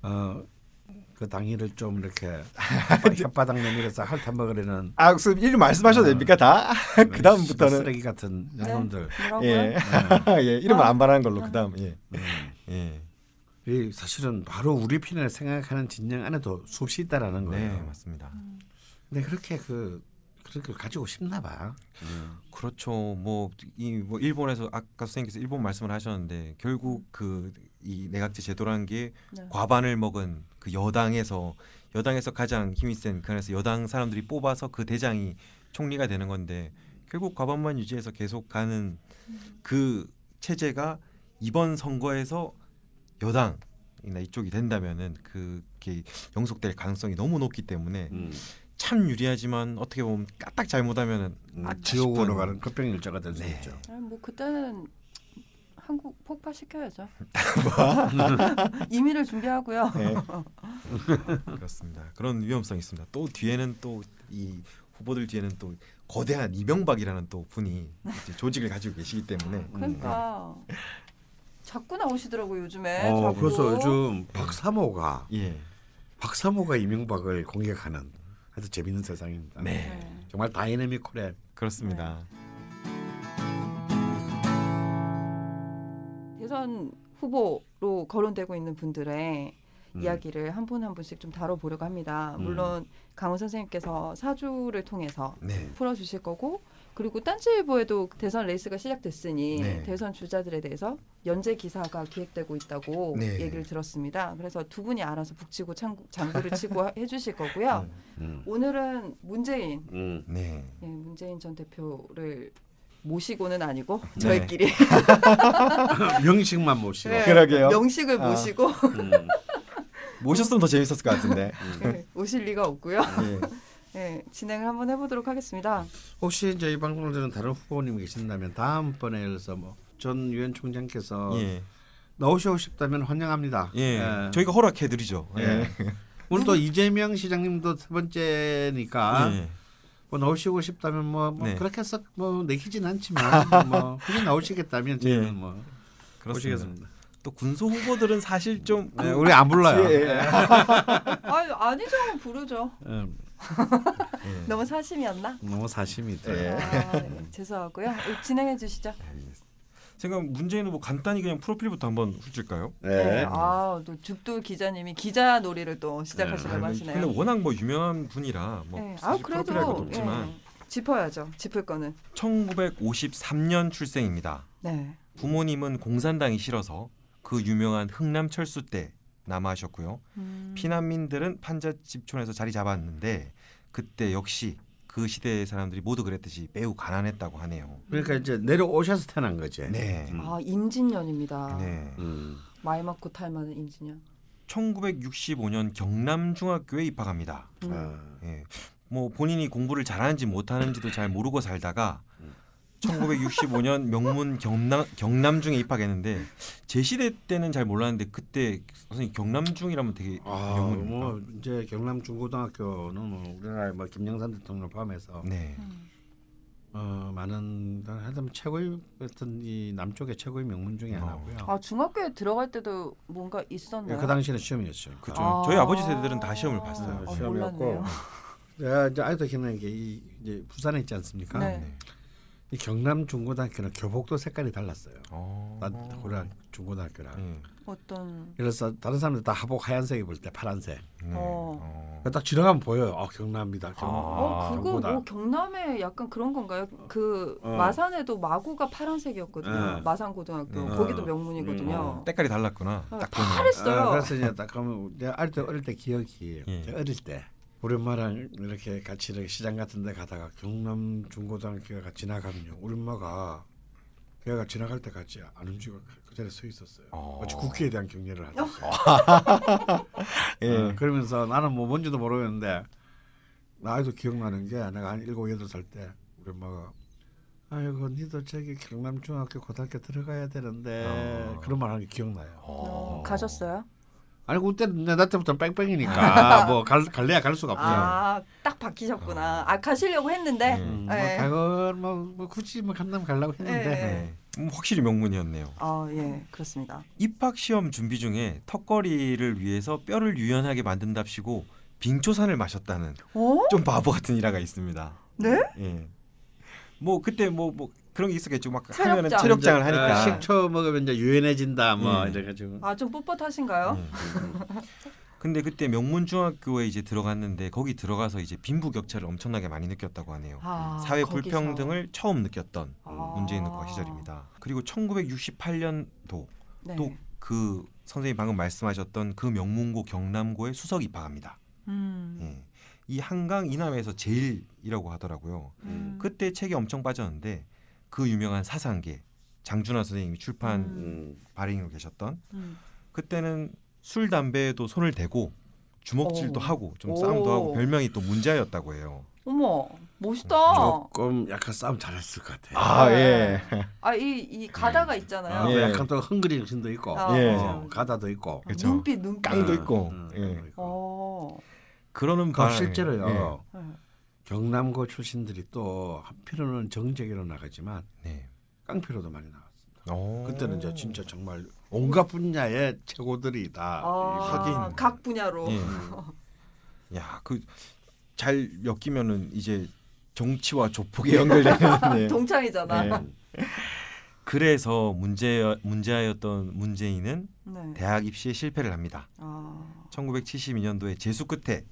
어 0.00 0.42
그 1.14 1.28
당일을 1.28 1.70
좀 1.74 1.98
이렇게 1.98 2.28
혓바닥 2.54 3.54
내밀어서 3.54 4.04
핥아 4.04 4.32
먹으려는 4.32 4.92
아, 4.96 5.12
무슨 5.12 5.36
이름 5.38 5.58
말씀하셔도 5.60 6.06
됩니까 6.06 6.36
다? 6.36 6.72
그 6.94 7.22
다음부터는 7.22 7.78
쓰레기 7.78 8.00
같은 8.00 8.48
네. 8.54 8.72
놈들. 8.72 9.08
뭐라고요? 9.30 9.48
예, 9.48 9.76
예, 10.38 10.58
이름은 10.58 10.84
안 10.84 10.96
말하는 10.96 11.22
걸로 11.22 11.40
그 11.42 11.50
다음 11.50 11.76
예, 11.78 11.96
예, 12.68 13.02
이 13.66 13.90
사실은 13.92 14.44
바로 14.44 14.72
우리 14.74 15.00
편을 15.00 15.28
생각하는 15.28 15.88
진영 15.88 16.24
안에도 16.24 16.64
수없이 16.66 17.02
있다라는 17.02 17.46
거예요. 17.46 17.72
네, 17.72 17.82
맞습니다. 17.82 18.30
근데 19.08 19.22
그렇게 19.22 19.56
그걸 19.58 20.00
가지고 20.76 21.06
싶나 21.06 21.40
봐. 21.40 21.74
그렇죠. 22.52 22.92
뭐이뭐 22.92 24.20
일본에서 24.20 24.68
아까 24.72 24.86
선생님께서 25.00 25.40
일본 25.40 25.62
말씀을 25.62 25.90
하셨는데 25.90 26.54
결국 26.58 27.10
그 27.10 27.52
이 27.82 28.08
내각제 28.10 28.42
제도라는 28.42 28.86
게 28.86 29.12
네. 29.32 29.46
과반을 29.50 29.96
먹은 29.96 30.44
그 30.58 30.72
여당에서 30.72 31.54
여당에서 31.94 32.30
가장 32.30 32.72
힘이 32.72 32.94
센 32.94 33.22
그래서 33.22 33.52
여당 33.52 33.86
사람들이 33.86 34.26
뽑아서 34.26 34.68
그 34.68 34.84
대장이 34.84 35.36
총리가 35.72 36.06
되는 36.06 36.28
건데 36.28 36.72
결국 37.10 37.34
과반만 37.34 37.78
유지해서 37.78 38.10
계속 38.10 38.48
가는 38.48 38.98
그 39.62 40.10
체제가 40.40 40.98
이번 41.40 41.76
선거에서 41.76 42.52
여당이나 43.22 44.20
이쪽이 44.22 44.50
된다면은 44.50 45.16
그게 45.22 46.02
영속될 46.36 46.76
가능성이 46.76 47.14
너무 47.14 47.38
높기 47.38 47.62
때문에 47.62 48.08
음. 48.12 48.32
참 48.76 49.08
유리하지만 49.10 49.76
어떻게 49.78 50.02
보면 50.02 50.26
까딱 50.38 50.68
잘못하면은 50.68 51.36
아, 51.64 51.70
아차 51.70 51.80
지옥으로 51.80 52.36
가는 52.36 52.60
급병 52.60 52.86
일자가 52.86 53.20
될수 53.20 53.42
네. 53.42 53.50
있죠. 53.56 53.76
아니, 53.88 54.00
뭐 54.00 54.20
그때는 54.20 54.86
한국 55.88 56.22
폭파시켜야죠. 56.24 57.08
뭐? 57.64 58.84
이민을 58.90 59.24
준비하고요. 59.24 59.90
예. 59.96 60.14
그렇습니다. 61.56 62.04
그런 62.14 62.42
위험성이 62.42 62.80
있습니다. 62.80 63.08
또 63.10 63.26
뒤에는 63.26 63.78
또 63.80 64.02
이 64.30 64.60
후보들 64.98 65.26
뒤에는 65.26 65.52
또 65.58 65.74
거대한 66.06 66.54
이명박이라는 66.54 67.28
또 67.30 67.46
분이 67.48 67.88
이제 68.22 68.36
조직을 68.36 68.68
가지고 68.68 68.96
계시기 68.96 69.26
때문에 69.26 69.66
그러니까 69.72 70.54
자꾸 71.62 71.96
나오시더라고요 71.96 72.64
요즘에. 72.64 73.10
어, 73.10 73.22
자꾸. 73.32 73.40
그래서 73.40 73.72
요즘 73.74 74.26
박사모가 74.26 75.28
예, 75.32 75.58
박사모가 76.20 76.76
이명박을 76.76 77.44
공격하는 77.44 78.12
아주 78.54 78.68
재밌는 78.68 79.02
세상입니다. 79.02 79.62
네, 79.62 79.88
네. 79.88 80.20
정말 80.30 80.50
다이내믹 80.52 81.02
코레. 81.02 81.34
그렇습니다. 81.54 82.26
대선 86.52 86.90
후보로 87.20 88.06
거론되고 88.08 88.54
있는 88.56 88.74
분들의 88.74 89.52
음. 89.96 90.02
이야기를 90.02 90.50
한 90.56 90.64
분 90.64 90.82
한 90.82 90.94
분씩 90.94 91.20
좀 91.20 91.30
다뤄보려고 91.30 91.84
합니다. 91.84 92.34
음. 92.38 92.44
물론 92.44 92.86
강훈 93.14 93.36
선생님께서 93.36 94.14
사주를 94.14 94.82
통해서 94.84 95.34
네, 95.40 95.70
풀어주실 95.74 96.22
거고 96.22 96.62
그리고 96.94 97.20
딴지일보에도 97.20 98.08
대선 98.16 98.46
레이스가 98.46 98.76
시작됐으니 98.78 99.60
네. 99.60 99.82
대선 99.82 100.12
주자들에 100.14 100.60
대해서 100.62 100.96
연재 101.26 101.56
기사가 101.56 102.04
기획되고 102.04 102.56
있다고 102.56 103.16
네. 103.18 103.40
얘기를 103.40 103.62
들었습니다. 103.62 104.34
그래서 104.38 104.62
두 104.68 104.82
분이 104.82 105.02
알아서 105.02 105.34
북치고 105.34 105.74
창구, 105.74 106.04
장구를 106.10 106.52
치고 106.52 106.80
하- 106.82 106.92
해주실 106.96 107.34
거고요. 107.36 107.86
음. 108.20 108.42
오늘은 108.46 109.16
문재인, 109.20 109.84
음. 109.92 110.24
네, 110.28 110.64
예, 110.82 110.86
문재인 110.86 111.38
전 111.40 111.54
대표를 111.54 112.52
모시고는 113.02 113.62
아니고 113.62 114.02
네. 114.14 114.20
저희끼리 114.20 114.72
명식만 116.24 116.78
모시고. 116.78 117.08
네. 117.14 117.24
그러게요. 117.24 117.68
명식을 117.68 118.20
아. 118.20 118.28
모시고 118.28 118.66
음. 118.68 119.10
모셨으면 120.22 120.60
더 120.60 120.66
재밌었을 120.66 121.02
것 121.02 121.10
같은데. 121.10 121.52
예, 121.84 122.04
오실 122.14 122.44
리가 122.44 122.64
없고요. 122.64 123.00
예. 123.00 123.40
예, 123.96 124.22
진행을 124.32 124.66
한번 124.66 124.90
해보도록 124.90 125.28
하겠습니다. 125.28 125.84
혹시 126.20 126.50
이제 126.50 126.72
이 126.72 126.76
방송을 126.76 127.12
들은 127.12 127.30
다른 127.30 127.52
후보님이 127.52 128.00
계신다면 128.00 128.52
다음번에 128.54 129.24
그래서 129.26 129.56
뭐전 129.56 130.32
유엔 130.32 130.52
총장께서 130.54 131.30
예, 131.40 131.62
나오시고 132.16 132.58
싶다면 132.58 133.02
환영합니다. 133.02 133.72
예, 133.76 134.30
저희가 134.34 134.52
허락해드리죠. 134.52 135.28
예. 135.38 135.42
예, 135.42 135.68
오늘 136.28 136.44
또 136.44 136.54
이재명 136.56 137.16
시장님도 137.16 137.76
세 137.76 137.86
번째니까 137.88 139.30
예. 139.32 139.48
뭐 140.10 140.18
나오시고 140.18 140.60
싶다면 140.60 141.04
뭐, 141.04 141.30
뭐 141.30 141.46
네. 141.48 141.54
그렇게 141.54 141.82
썩 141.82 142.04
뭐 142.14 142.42
내키진 142.44 142.84
않지만 142.84 143.68
뭐 143.68 143.98
굳이 144.04 144.22
나오시겠다면 144.24 145.00
저희는 145.00 145.26
예. 145.28 145.30
뭐 145.30 145.62
그렇습니다. 146.18 146.54
오시겠습니다. 146.56 146.88
또 147.22 147.30
군소 147.32 147.68
후보들은 147.68 148.20
사실 148.20 148.64
좀 148.64 148.90
네, 148.94 149.10
우리 149.10 149.32
안 149.32 149.48
불러요. 149.48 149.84
예. 149.90 150.02
예. 150.02 150.18
아유 151.22 151.52
아니죠, 151.52 151.96
부르죠. 152.20 152.70
음, 152.86 153.16
예. 154.24 154.46
너무 154.46 154.64
사심이었나? 154.64 155.38
너무 155.42 155.68
사심이 155.68 156.14
있더라고요. 156.14 156.46
예. 156.46 156.50
아, 156.52 156.92
네, 156.92 157.26
죄송하고요. 157.30 157.94
진행해 158.24 158.56
주시죠. 158.56 158.92
제가 159.98 160.20
문재인 160.20 160.66
후보 160.66 160.78
간단히 160.78 161.22
그냥 161.22 161.38
프로필부터 161.38 161.88
한번 161.88 162.12
훑을까요? 162.12 162.72
네. 162.80 163.26
아, 163.28 163.82
또 163.84 164.00
죽돌 164.00 164.40
기자님이 164.42 164.94
기자 164.94 165.40
놀이를 165.40 165.80
또 165.80 166.04
시작하시려고 166.04 166.58
네. 166.58 166.62
하시네요. 166.62 167.00
근데 167.00 167.18
워낙 167.18 167.40
뭐 167.40 167.52
유명한 167.52 168.06
분이라 168.06 168.64
뭐 168.68 168.80
네. 168.80 168.96
사실 168.98 169.22
프로필할 169.24 169.64
것도 169.64 169.82
없지만 169.82 170.28
예, 170.28 170.34
짚어야죠. 170.68 171.30
짚을 171.36 171.66
거는. 171.66 171.94
1953년 172.14 173.72
출생입니다. 173.72 174.46
네. 174.60 174.94
부모님은 175.16 175.78
공산당이 175.80 176.38
싫어서 176.38 176.88
그 177.22 177.42
유명한 177.42 177.90
흥남 177.90 178.30
철수 178.30 178.62
때 178.62 178.92
남아하셨고요. 179.24 180.00
음, 180.16 180.54
피난민들은 180.56 181.40
판자집촌에서 181.40 182.32
자리 182.32 182.52
잡았는데 182.52 183.32
그때 183.72 184.12
역시 184.12 184.56
그 184.88 185.06
시대의 185.06 185.46
사람들이 185.46 185.80
모두 185.82 186.02
그랬듯이 186.02 186.48
매우 186.52 186.74
가난했다고 186.74 187.38
하네요. 187.38 187.78
그러니까 187.88 188.14
이제 188.14 188.38
내려오셔서 188.38 189.06
태어난 189.06 189.36
거지. 189.36 189.62
네. 189.70 190.06
음. 190.10 190.20
아 190.20 190.40
임진년입니다. 190.40 191.58
네. 191.58 191.94
음. 191.98 192.36
말 192.62 192.82
맞고 192.82 193.10
탈만한 193.10 193.52
임진년. 193.52 194.00
1965년 194.48 195.72
경남 195.74 196.34
중학교에 196.34 196.86
입학합니다. 196.86 197.48
음. 197.64 197.70
아, 197.72 198.26
예. 198.26 198.44
뭐 198.88 199.10
본인이 199.10 199.46
공부를 199.48 199.84
잘하는지 199.84 200.24
못하는지도 200.24 200.90
잘 200.90 201.10
모르고 201.10 201.42
살다가 201.42 202.02
1965년 202.80 203.88
명문 203.88 204.38
경남 204.38 204.84
경남중에 204.96 205.56
입학했는데 205.56 206.22
제 206.66 206.82
시대 206.82 207.12
때는 207.26 207.52
잘 207.52 207.64
몰랐는데 207.64 208.06
그때 208.10 208.60
선생님 208.88 209.12
경남중이라면 209.12 209.94
되게 209.94 210.20
아? 210.24 210.56
뭐 210.84 211.20
이제 211.38 211.66
경남 211.68 212.02
중고등학교는 212.02 213.02
뭐 213.02 213.36
우리나라 213.38 213.72
뭐 213.72 213.86
김영삼 213.86 214.32
대통령을 214.32 214.70
포함해서 214.70 215.22
네. 215.24 215.56
음. 215.58 215.88
어, 216.74 217.10
많은 217.14 217.82
하여튼 217.86 218.28
최고의 218.32 218.78
어떤 219.00 219.40
이 219.42 219.72
남쪽의 219.74 220.16
최고의 220.16 220.44
명문 220.44 220.78
중에 220.78 220.94
어. 220.96 221.00
하나고요. 221.00 221.36
아 221.46 221.58
중학교에 221.58 222.12
들어갈 222.12 222.50
때도 222.50 222.94
뭔가 223.06 223.40
예, 223.40 223.46
있었나요? 223.50 223.98
그 223.98 224.06
당시에는 224.06 224.38
시험이었죠. 224.38 224.90
그죠. 225.00 225.20
아. 225.20 225.42
저희 225.44 225.56
아버지 225.56 225.82
세대들은 225.82 226.20
다 226.20 226.34
시험을 226.34 226.60
봤어요. 226.60 227.04
아, 227.08 227.14
시험이었고. 227.14 227.56
몰랐네요. 227.58 227.84
내가 228.58 228.88
이제 228.88 229.02
아직도 229.02 229.26
기억나는 229.26 229.58
게 229.58 229.68
이, 229.68 230.02
이제 230.20 230.44
부산에 230.48 230.80
있지 230.80 230.94
않습니까? 230.94 231.38
네. 231.38 231.76
이 232.50 232.56
경남 232.56 233.06
중고등학교는 233.06 233.72
교복도 233.72 234.16
색깔이 234.16 234.52
달랐어요. 234.52 234.94
어. 235.10 235.58
난 235.60 235.72
고등 236.00 236.30
중고등학교랑. 236.50 237.14
예. 237.18 237.42
어떤 237.66 238.32
그래서 238.38 238.72
다른 238.80 238.98
사람들 238.98 239.22
다 239.22 239.32
하복 239.32 239.68
하얀색 239.68 240.00
입을 240.00 240.16
때 240.16 240.30
파란색. 240.30 240.78
네. 241.04 241.12
어. 241.14 242.02
딱 242.10 242.24
지나가면 242.24 242.60
보여요. 242.60 242.94
아 242.96 243.06
경남입니다. 243.08 243.74
경남. 243.74 243.94
어 243.94 244.54
그거. 244.56 244.80
뭐 244.80 245.04
경남에 245.04 245.78
약간 245.80 246.08
그런 246.08 246.32
건가요? 246.32 246.66
그 246.88 247.38
어. 247.42 247.50
마산에도 247.58 248.18
마구가 248.18 248.70
파란색이었거든요. 248.70 249.74
네. 249.74 249.80
마산 249.82 250.14
고등학교 250.14 250.66
네. 250.70 250.74
거기도 250.74 251.02
어. 251.02 251.04
명문이거든요. 251.04 251.76
어, 251.76 252.02
때깔이 252.06 252.30
달랐구나. 252.30 252.86
어, 252.88 252.98
딱. 252.98 253.10
했어요. 253.44 253.80
아, 253.80 253.90
그래서 253.90 254.14
이제 254.14 254.34
딱 254.34 254.46
가면 254.46 254.96
내가 254.96 255.14
어릴 255.18 255.32
때 255.32 255.40
어릴 255.42 255.62
때 255.62 255.74
기억이 255.74 256.44
예. 256.48 256.72
어릴 256.72 256.96
때 257.04 257.26
우리 257.60 257.74
엄마랑 257.74 258.28
이렇게 258.38 258.80
같이 258.82 259.12
이렇게 259.12 259.26
시장 259.26 259.56
같은 259.56 259.82
데 259.82 259.92
가다가 259.92 260.30
경남 260.36 261.04
중고등학교가 261.10 261.90
지나가면요. 261.92 262.56
우리 262.60 262.74
엄마가 262.74 263.44
걔가 264.24 264.46
지나갈 264.46 264.78
때까지 264.80 265.22
안 265.34 265.48
움직이고 265.48 265.80
그 266.06 266.14
자리에 266.14 266.30
서 266.30 266.46
있었어요. 266.46 266.86
어. 266.92 267.18
마치 267.20 267.34
국회에 267.34 267.68
대한 267.70 267.88
경례를 267.88 268.26
하듯이. 268.26 268.60
예. 270.42 270.56
어, 270.56 270.74
그러면서 270.76 271.26
나는 271.26 271.52
뭐 271.52 271.66
뭔지도 271.66 271.98
모르겠는데 271.98 272.62
나 273.60 273.74
아직도 273.74 273.96
기억나는 273.96 274.46
게 274.46 274.56
내가 274.70 274.90
한 274.90 275.00
일곱 275.02 275.28
여덟 275.30 275.48
살 275.48 275.64
때 275.64 275.90
우리 276.20 276.30
엄마가 276.30 276.72
아이고 277.50 277.88
니도 277.88 278.22
저기 278.24 278.54
경남 278.54 279.00
중학교 279.00 279.40
고등학교 279.40 279.78
들어가야 279.80 280.28
되는데 280.28 280.84
어. 280.86 281.40
그런 281.40 281.58
말 281.58 281.70
하는 281.70 281.80
게 281.80 281.86
기억나요. 281.86 282.30
어, 282.42 283.02
가셨어요? 283.04 283.64
아니 284.28 284.38
그때는 284.42 284.84
내- 284.84 284.94
나 284.94 285.06
때부터 285.06 285.38
뺑뺑이니까 285.38 286.44
뭐 286.44 286.62
갈, 286.62 286.84
갈래야 286.84 287.22
갈 287.22 287.34
수가 287.34 287.54
없죠. 287.54 287.64
아, 287.66 288.20
딱 288.42 288.58
바뀌셨구나. 288.58 289.44
아, 289.48 289.58
가시려고 289.58 290.10
했는데. 290.10 290.54
네. 290.54 290.60
음, 290.62 290.84
뭐 290.86 290.94
네. 290.94 291.16
가걸 291.16 291.72
뭐, 291.74 291.94
뭐 292.14 292.28
굳이 292.28 292.60
뭐 292.60 292.74
간다면 292.74 293.06
가려고 293.06 293.32
했는데 293.32 293.64
네. 293.64 293.74
네. 293.74 294.14
음, 294.38 294.50
확실히 294.52 294.82
명문이었네요. 294.82 295.46
아, 295.58 295.88
예, 295.92 296.22
그렇습니다. 296.30 296.82
입학 296.98 297.38
시험 297.38 297.70
준비 297.70 297.98
중에 297.98 298.42
턱걸이를 298.44 299.40
위해서 299.40 299.80
뼈를 299.86 300.18
유연하게 300.18 300.62
만든답시고 300.62 301.46
빙초산을 301.80 302.36
마셨다는 302.36 302.94
어? 303.14 303.38
좀 303.50 303.64
바보 303.64 303.92
같은 303.92 304.14
일화가 304.16 304.38
있습니다. 304.40 304.92
네? 305.16 305.40
예. 305.58 305.86
뭐 306.80 307.00
그때 307.00 307.30
뭐뭐 307.30 307.70
그런 307.98 308.10
게 308.10 308.16
있었겠죠. 308.16 308.52
막 308.52 308.62
체력장. 308.64 308.90
하면은 308.92 309.10
체력장을 309.18 309.60
이제, 309.60 309.70
하니까. 309.70 309.92
아, 309.92 310.04
식초 310.04 310.48
먹으면 310.50 310.84
이제 310.84 310.96
유연해진다 310.96 311.74
뭐 311.74 312.06
예. 312.06 312.10
이래 312.10 312.26
가지고 312.26 312.60
아, 312.62 312.76
좀 312.76 312.92
뻣뻣하신가요? 312.92 313.76
예. 313.76 314.60
근데 315.18 315.42
그때 315.42 315.66
명문중학교에 315.66 316.68
이제 316.68 316.82
들어갔는데 316.82 317.50
거기 317.50 317.74
들어가서 317.74 318.20
이제 318.20 318.36
빈부격차를 318.36 319.04
엄청나게 319.04 319.48
많이 319.48 319.66
느꼈다고 319.66 320.14
하네요. 320.14 320.38
아, 320.44 320.80
사회 320.86 321.02
거기서. 321.02 321.22
불평등을 321.22 321.88
처음 321.90 322.22
느꼈던 322.22 322.72
아. 322.84 323.14
문재인 323.16 323.44
후보 323.44 323.66
시절입니다. 323.66 324.28
그리고 324.38 324.60
1968년도 324.60 326.26
네. 326.66 326.76
또그 326.76 327.64
선생님 327.84 328.16
방금 328.16 328.36
말씀하셨던 328.36 329.16
그 329.16 329.26
명문고 329.26 329.82
경남고에 329.82 330.52
수석 330.52 330.84
입학합니다. 330.84 331.40
음. 331.66 332.16
예. 332.20 332.44
이 332.86 333.00
한강 333.00 333.50
이남에서 333.50 333.94
제일이라고 333.94 334.92
하더라고요. 334.92 335.50
음. 335.64 335.98
그때 336.00 336.32
책이 336.32 336.54
엄청 336.54 336.84
빠졌는데 336.84 337.44
그 337.90 338.08
유명한 338.08 338.44
사상계 338.44 339.02
장준하 339.42 339.82
선생님이 339.84 340.18
출판 340.18 340.60
음. 340.60 341.16
발행으로 341.34 341.70
계셨던 341.70 342.20
음. 342.34 342.58
그때는 342.92 343.52
술 343.80 344.10
담배에도 344.10 344.66
손을 344.66 344.92
대고 344.92 345.32
주먹질도 345.80 346.38
오. 346.38 346.42
하고 346.42 346.74
좀 346.78 346.90
오. 346.92 346.96
싸움도 346.96 347.30
하고 347.30 347.52
별명이 347.54 347.90
또 347.92 348.00
문자였다고 348.00 348.74
해요. 348.74 349.04
어머, 349.24 349.68
멋있다. 349.98 350.36
조금 350.54 351.28
약간 351.28 351.52
싸움 351.52 351.78
잘했을 351.78 352.22
것 352.22 352.40
같아. 352.40 352.58
아 352.58 352.90
예. 352.92 353.40
아, 353.80 353.94
이, 353.94 354.20
이 354.20 354.48
가다가 354.48 354.94
있잖아요. 354.96 355.34
아, 355.34 355.50
예. 355.50 355.62
약간 355.62 355.86
또 355.86 356.00
흥그리 356.00 356.38
정신도 356.38 356.70
있고 356.72 356.98
아, 356.98 357.18
예. 357.18 357.34
어, 357.34 357.66
가다도 357.70 358.08
있고 358.10 358.40
그렇죠. 358.42 358.68
눈빛, 358.68 359.00
눈빛. 359.00 359.22
깡도 359.22 359.54
있고. 359.54 359.88
음, 359.90 360.10
예. 360.14 360.20
깡도 360.34 360.46
있고. 360.48 360.52
어. 360.56 361.38
그러는 361.92 362.32
그 362.32 362.38
바람에 362.38 362.56
실제로요 362.56 363.44
네. 363.52 363.60
경남고 364.28 364.86
출신들이 364.86 365.44
또 365.50 366.02
한편으로는 366.04 366.68
정제기로 366.68 367.24
나가지만 367.24 367.82
네. 368.04 368.28
깡패로도 368.66 369.08
많이 369.08 369.30
나왔습니다. 369.30 369.84
어. 369.88 370.24
그때는 370.26 370.58
이제 370.58 370.74
진짜 370.74 371.02
정말 371.06 371.46
온갖 371.70 372.06
분야의 372.06 372.78
최고들이 372.84 373.50
다 373.52 373.80
아, 373.82 374.44
하긴. 374.66 374.76
각 374.76 375.02
분야로. 375.02 375.48
예. 375.50 376.96
야, 376.98 377.20
그 377.24 377.40
잘 378.18 378.50
엮이면은 378.64 379.30
이제 379.32 379.66
정치와 380.14 380.70
조폭이 380.70 381.14
연결되는 381.14 381.58
예. 382.02 382.08
동창이잖아. 382.08 382.82
네. 382.82 383.08
그래서 384.24 384.92
문제 384.92 385.56
문제였던 385.62 386.58
문재인은 386.58 387.28
네. 387.44 387.74
대학 387.74 388.04
입시에 388.04 388.32
실패를 388.32 388.72
합니다. 388.72 389.08
아. 389.18 389.86
1972년도에 389.90 390.98
재수 390.98 391.26
끝에 391.26 391.64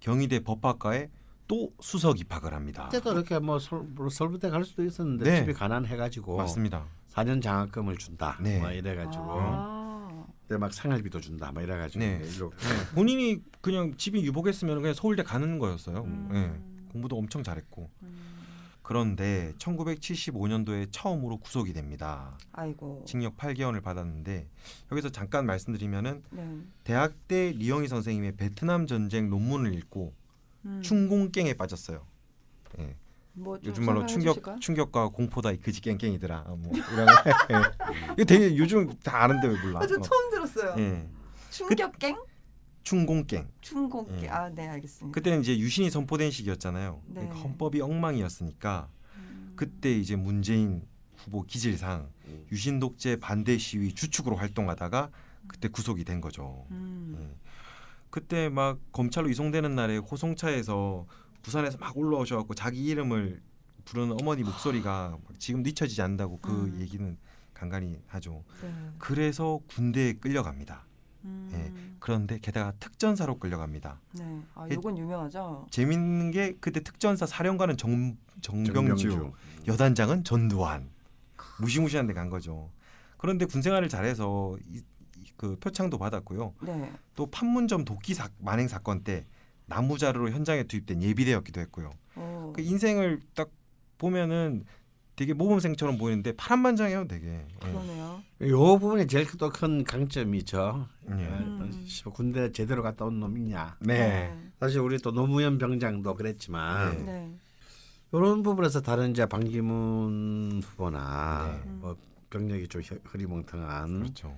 경희대 0.00 0.40
법학과에 0.40 1.10
또 1.50 1.72
수석 1.80 2.20
입학을 2.20 2.54
합니다. 2.54 2.84
그때도 2.84 3.12
이렇게 3.12 3.40
뭐 3.40 3.58
설, 3.58 3.80
뭐 3.80 4.08
설부대 4.08 4.50
갈 4.50 4.64
수도 4.64 4.84
있었는데 4.84 5.24
네. 5.28 5.40
집이 5.40 5.52
가난해가지고 5.52 6.36
맞습니다. 6.36 6.86
4년 7.10 7.42
장학금을 7.42 7.96
준다. 7.96 8.38
네. 8.40 8.60
뭐 8.60 8.70
이래가지고 8.70 9.24
아. 9.26 10.26
막 10.48 10.72
생활비도 10.72 11.20
준다. 11.20 11.50
뭐 11.50 11.60
이래가지고 11.60 12.04
네. 12.04 12.20
네, 12.20 12.94
본인이 12.94 13.42
그냥 13.60 13.96
집이 13.96 14.24
유복했으면 14.26 14.80
그냥 14.80 14.94
서울대 14.94 15.24
가는 15.24 15.58
거였어요. 15.58 16.04
음. 16.04 16.28
예, 16.32 16.92
공부도 16.92 17.18
엄청 17.18 17.42
잘했고. 17.42 17.90
음. 18.04 18.30
그런데 18.82 19.52
1975년도에 19.58 20.86
처음으로 20.92 21.38
구속이 21.38 21.72
됩니다. 21.72 22.38
아이고. 22.52 23.02
징역 23.08 23.36
8개월을 23.36 23.82
받았는데 23.82 24.48
여기서 24.92 25.08
잠깐 25.08 25.46
말씀드리면은 25.46 26.22
네. 26.30 26.58
대학 26.84 27.26
때 27.26 27.50
리영희 27.50 27.88
선생님의 27.88 28.36
베트남 28.36 28.86
전쟁 28.86 29.30
논문을 29.30 29.74
읽고 29.74 30.14
음. 30.64 30.80
충공갱에 30.82 31.54
빠졌어요. 31.54 32.06
예. 32.78 32.96
뭐좀 33.32 33.70
요즘 33.70 33.84
말로 33.84 34.06
충격 34.06 34.32
주실까요? 34.34 34.58
충격과 34.58 35.08
공포다 35.08 35.52
이 35.52 35.58
그지 35.58 35.80
깽깽이더라. 35.80 36.44
어, 36.46 36.56
뭐 36.56 36.72
이런 36.74 37.06
예. 37.50 38.12
이거 38.14 38.24
되게 38.24 38.56
요즘 38.56 38.92
다 39.02 39.22
아는데 39.22 39.48
왜 39.48 39.60
몰라? 39.60 39.80
아, 39.80 39.86
저 39.86 39.94
어. 39.96 40.00
처음 40.00 40.30
들었어요. 40.30 40.74
예. 40.78 41.08
충격갱? 41.50 42.16
충공갱. 42.82 43.48
충공갱. 43.60 44.22
예. 44.24 44.28
아, 44.28 44.48
네, 44.48 44.68
알겠습니다. 44.68 45.14
그때는 45.14 45.40
이제 45.42 45.58
유신이 45.58 45.90
선포된 45.90 46.30
시기였잖아요. 46.30 47.02
네. 47.06 47.20
그러니까 47.20 47.36
헌법이 47.40 47.80
엉망이었으니까 47.80 48.88
음. 49.16 49.52
그때 49.56 49.92
이제 49.92 50.16
문재인 50.16 50.82
후보 51.16 51.42
기질상 51.42 52.08
유신 52.50 52.78
독재 52.80 53.16
반대 53.16 53.58
시위 53.58 53.94
주축으로 53.94 54.36
활동하다가 54.36 55.10
그때 55.46 55.68
구속이 55.68 56.04
된 56.04 56.20
거죠. 56.20 56.66
음. 56.70 57.16
예. 57.20 57.49
그때 58.10 58.48
막 58.48 58.78
검찰로 58.92 59.28
이송되는 59.28 59.74
날에 59.74 59.96
호송차에서 59.98 61.06
부산에서 61.42 61.78
막 61.78 61.96
올라오셔갖고 61.96 62.54
자기 62.54 62.84
이름을 62.86 63.40
부르는 63.84 64.16
어머니 64.20 64.42
목소리가 64.42 65.16
막 65.24 65.40
지금도 65.40 65.70
잊혀지지 65.70 66.02
않는다고 66.02 66.38
그 66.42 66.50
음. 66.50 66.78
얘기는 66.80 67.16
간간히 67.54 68.00
하죠. 68.08 68.44
네. 68.62 68.72
그래서 68.98 69.60
군대에 69.68 70.14
끌려갑니다. 70.14 70.84
음. 71.24 71.50
예. 71.52 71.94
그런데 71.98 72.38
게다가 72.38 72.72
특전사로 72.80 73.38
끌려갑니다. 73.38 74.00
네. 74.18 74.42
아, 74.54 74.66
예. 74.70 74.74
요건 74.74 74.96
유명하죠. 74.98 75.66
재밌는 75.70 76.30
게 76.30 76.56
그때 76.60 76.80
특전사 76.80 77.26
사령관은 77.26 77.76
정, 77.76 78.16
정병주, 78.40 79.10
정병주. 79.10 79.32
여단장은 79.66 80.24
전두환 80.24 80.90
무시무시한 81.60 82.06
데 82.06 82.14
간 82.14 82.30
거죠. 82.30 82.70
그런데 83.18 83.44
군 83.44 83.60
생활을 83.60 83.90
잘해서 83.90 84.56
이, 84.66 84.78
이- 84.78 84.82
그 85.40 85.56
표창도 85.58 85.96
받았고요. 85.96 86.52
네. 86.66 86.92
또 87.16 87.24
판문점 87.24 87.86
도끼 87.86 88.12
사, 88.12 88.28
만행 88.40 88.68
사건 88.68 89.02
때 89.02 89.24
나무 89.64 89.96
자루로 89.96 90.28
현장에 90.32 90.64
투입된 90.64 91.00
예비대였기도 91.02 91.62
했고요. 91.62 91.90
어. 92.16 92.52
그 92.54 92.60
인생을 92.60 93.20
딱 93.34 93.48
보면은 93.96 94.66
되게 95.16 95.32
모범생처럼 95.32 95.96
보이는데 95.96 96.32
파란만장해요, 96.32 97.08
되게. 97.08 97.26
예. 97.26 97.46
그러네요. 97.58 98.20
요 98.42 98.58
부분이 98.78 99.06
제일 99.06 99.26
또 99.38 99.48
큰 99.48 99.82
강점이죠. 99.84 100.86
예. 101.08 101.12
음. 101.12 101.84
씨, 101.86 102.04
군대 102.04 102.52
제대로 102.52 102.82
갔다 102.82 103.06
온 103.06 103.18
놈이냐. 103.20 103.78
네. 103.80 104.36
사실 104.60 104.80
우리 104.80 104.98
또 104.98 105.10
노무현 105.10 105.56
병장도 105.56 106.16
그랬지만 106.16 106.96
네. 106.98 107.02
네. 107.04 107.34
이런 108.12 108.42
부분에서 108.42 108.82
다른 108.82 109.12
이제 109.12 109.24
반기문 109.24 110.60
후보나 110.62 111.60
네. 111.64 111.70
뭐 111.80 111.96
병력이 112.28 112.68
좀 112.68 112.82
흐- 112.82 113.00
흐리멍텅한 113.04 114.00
그렇죠. 114.00 114.34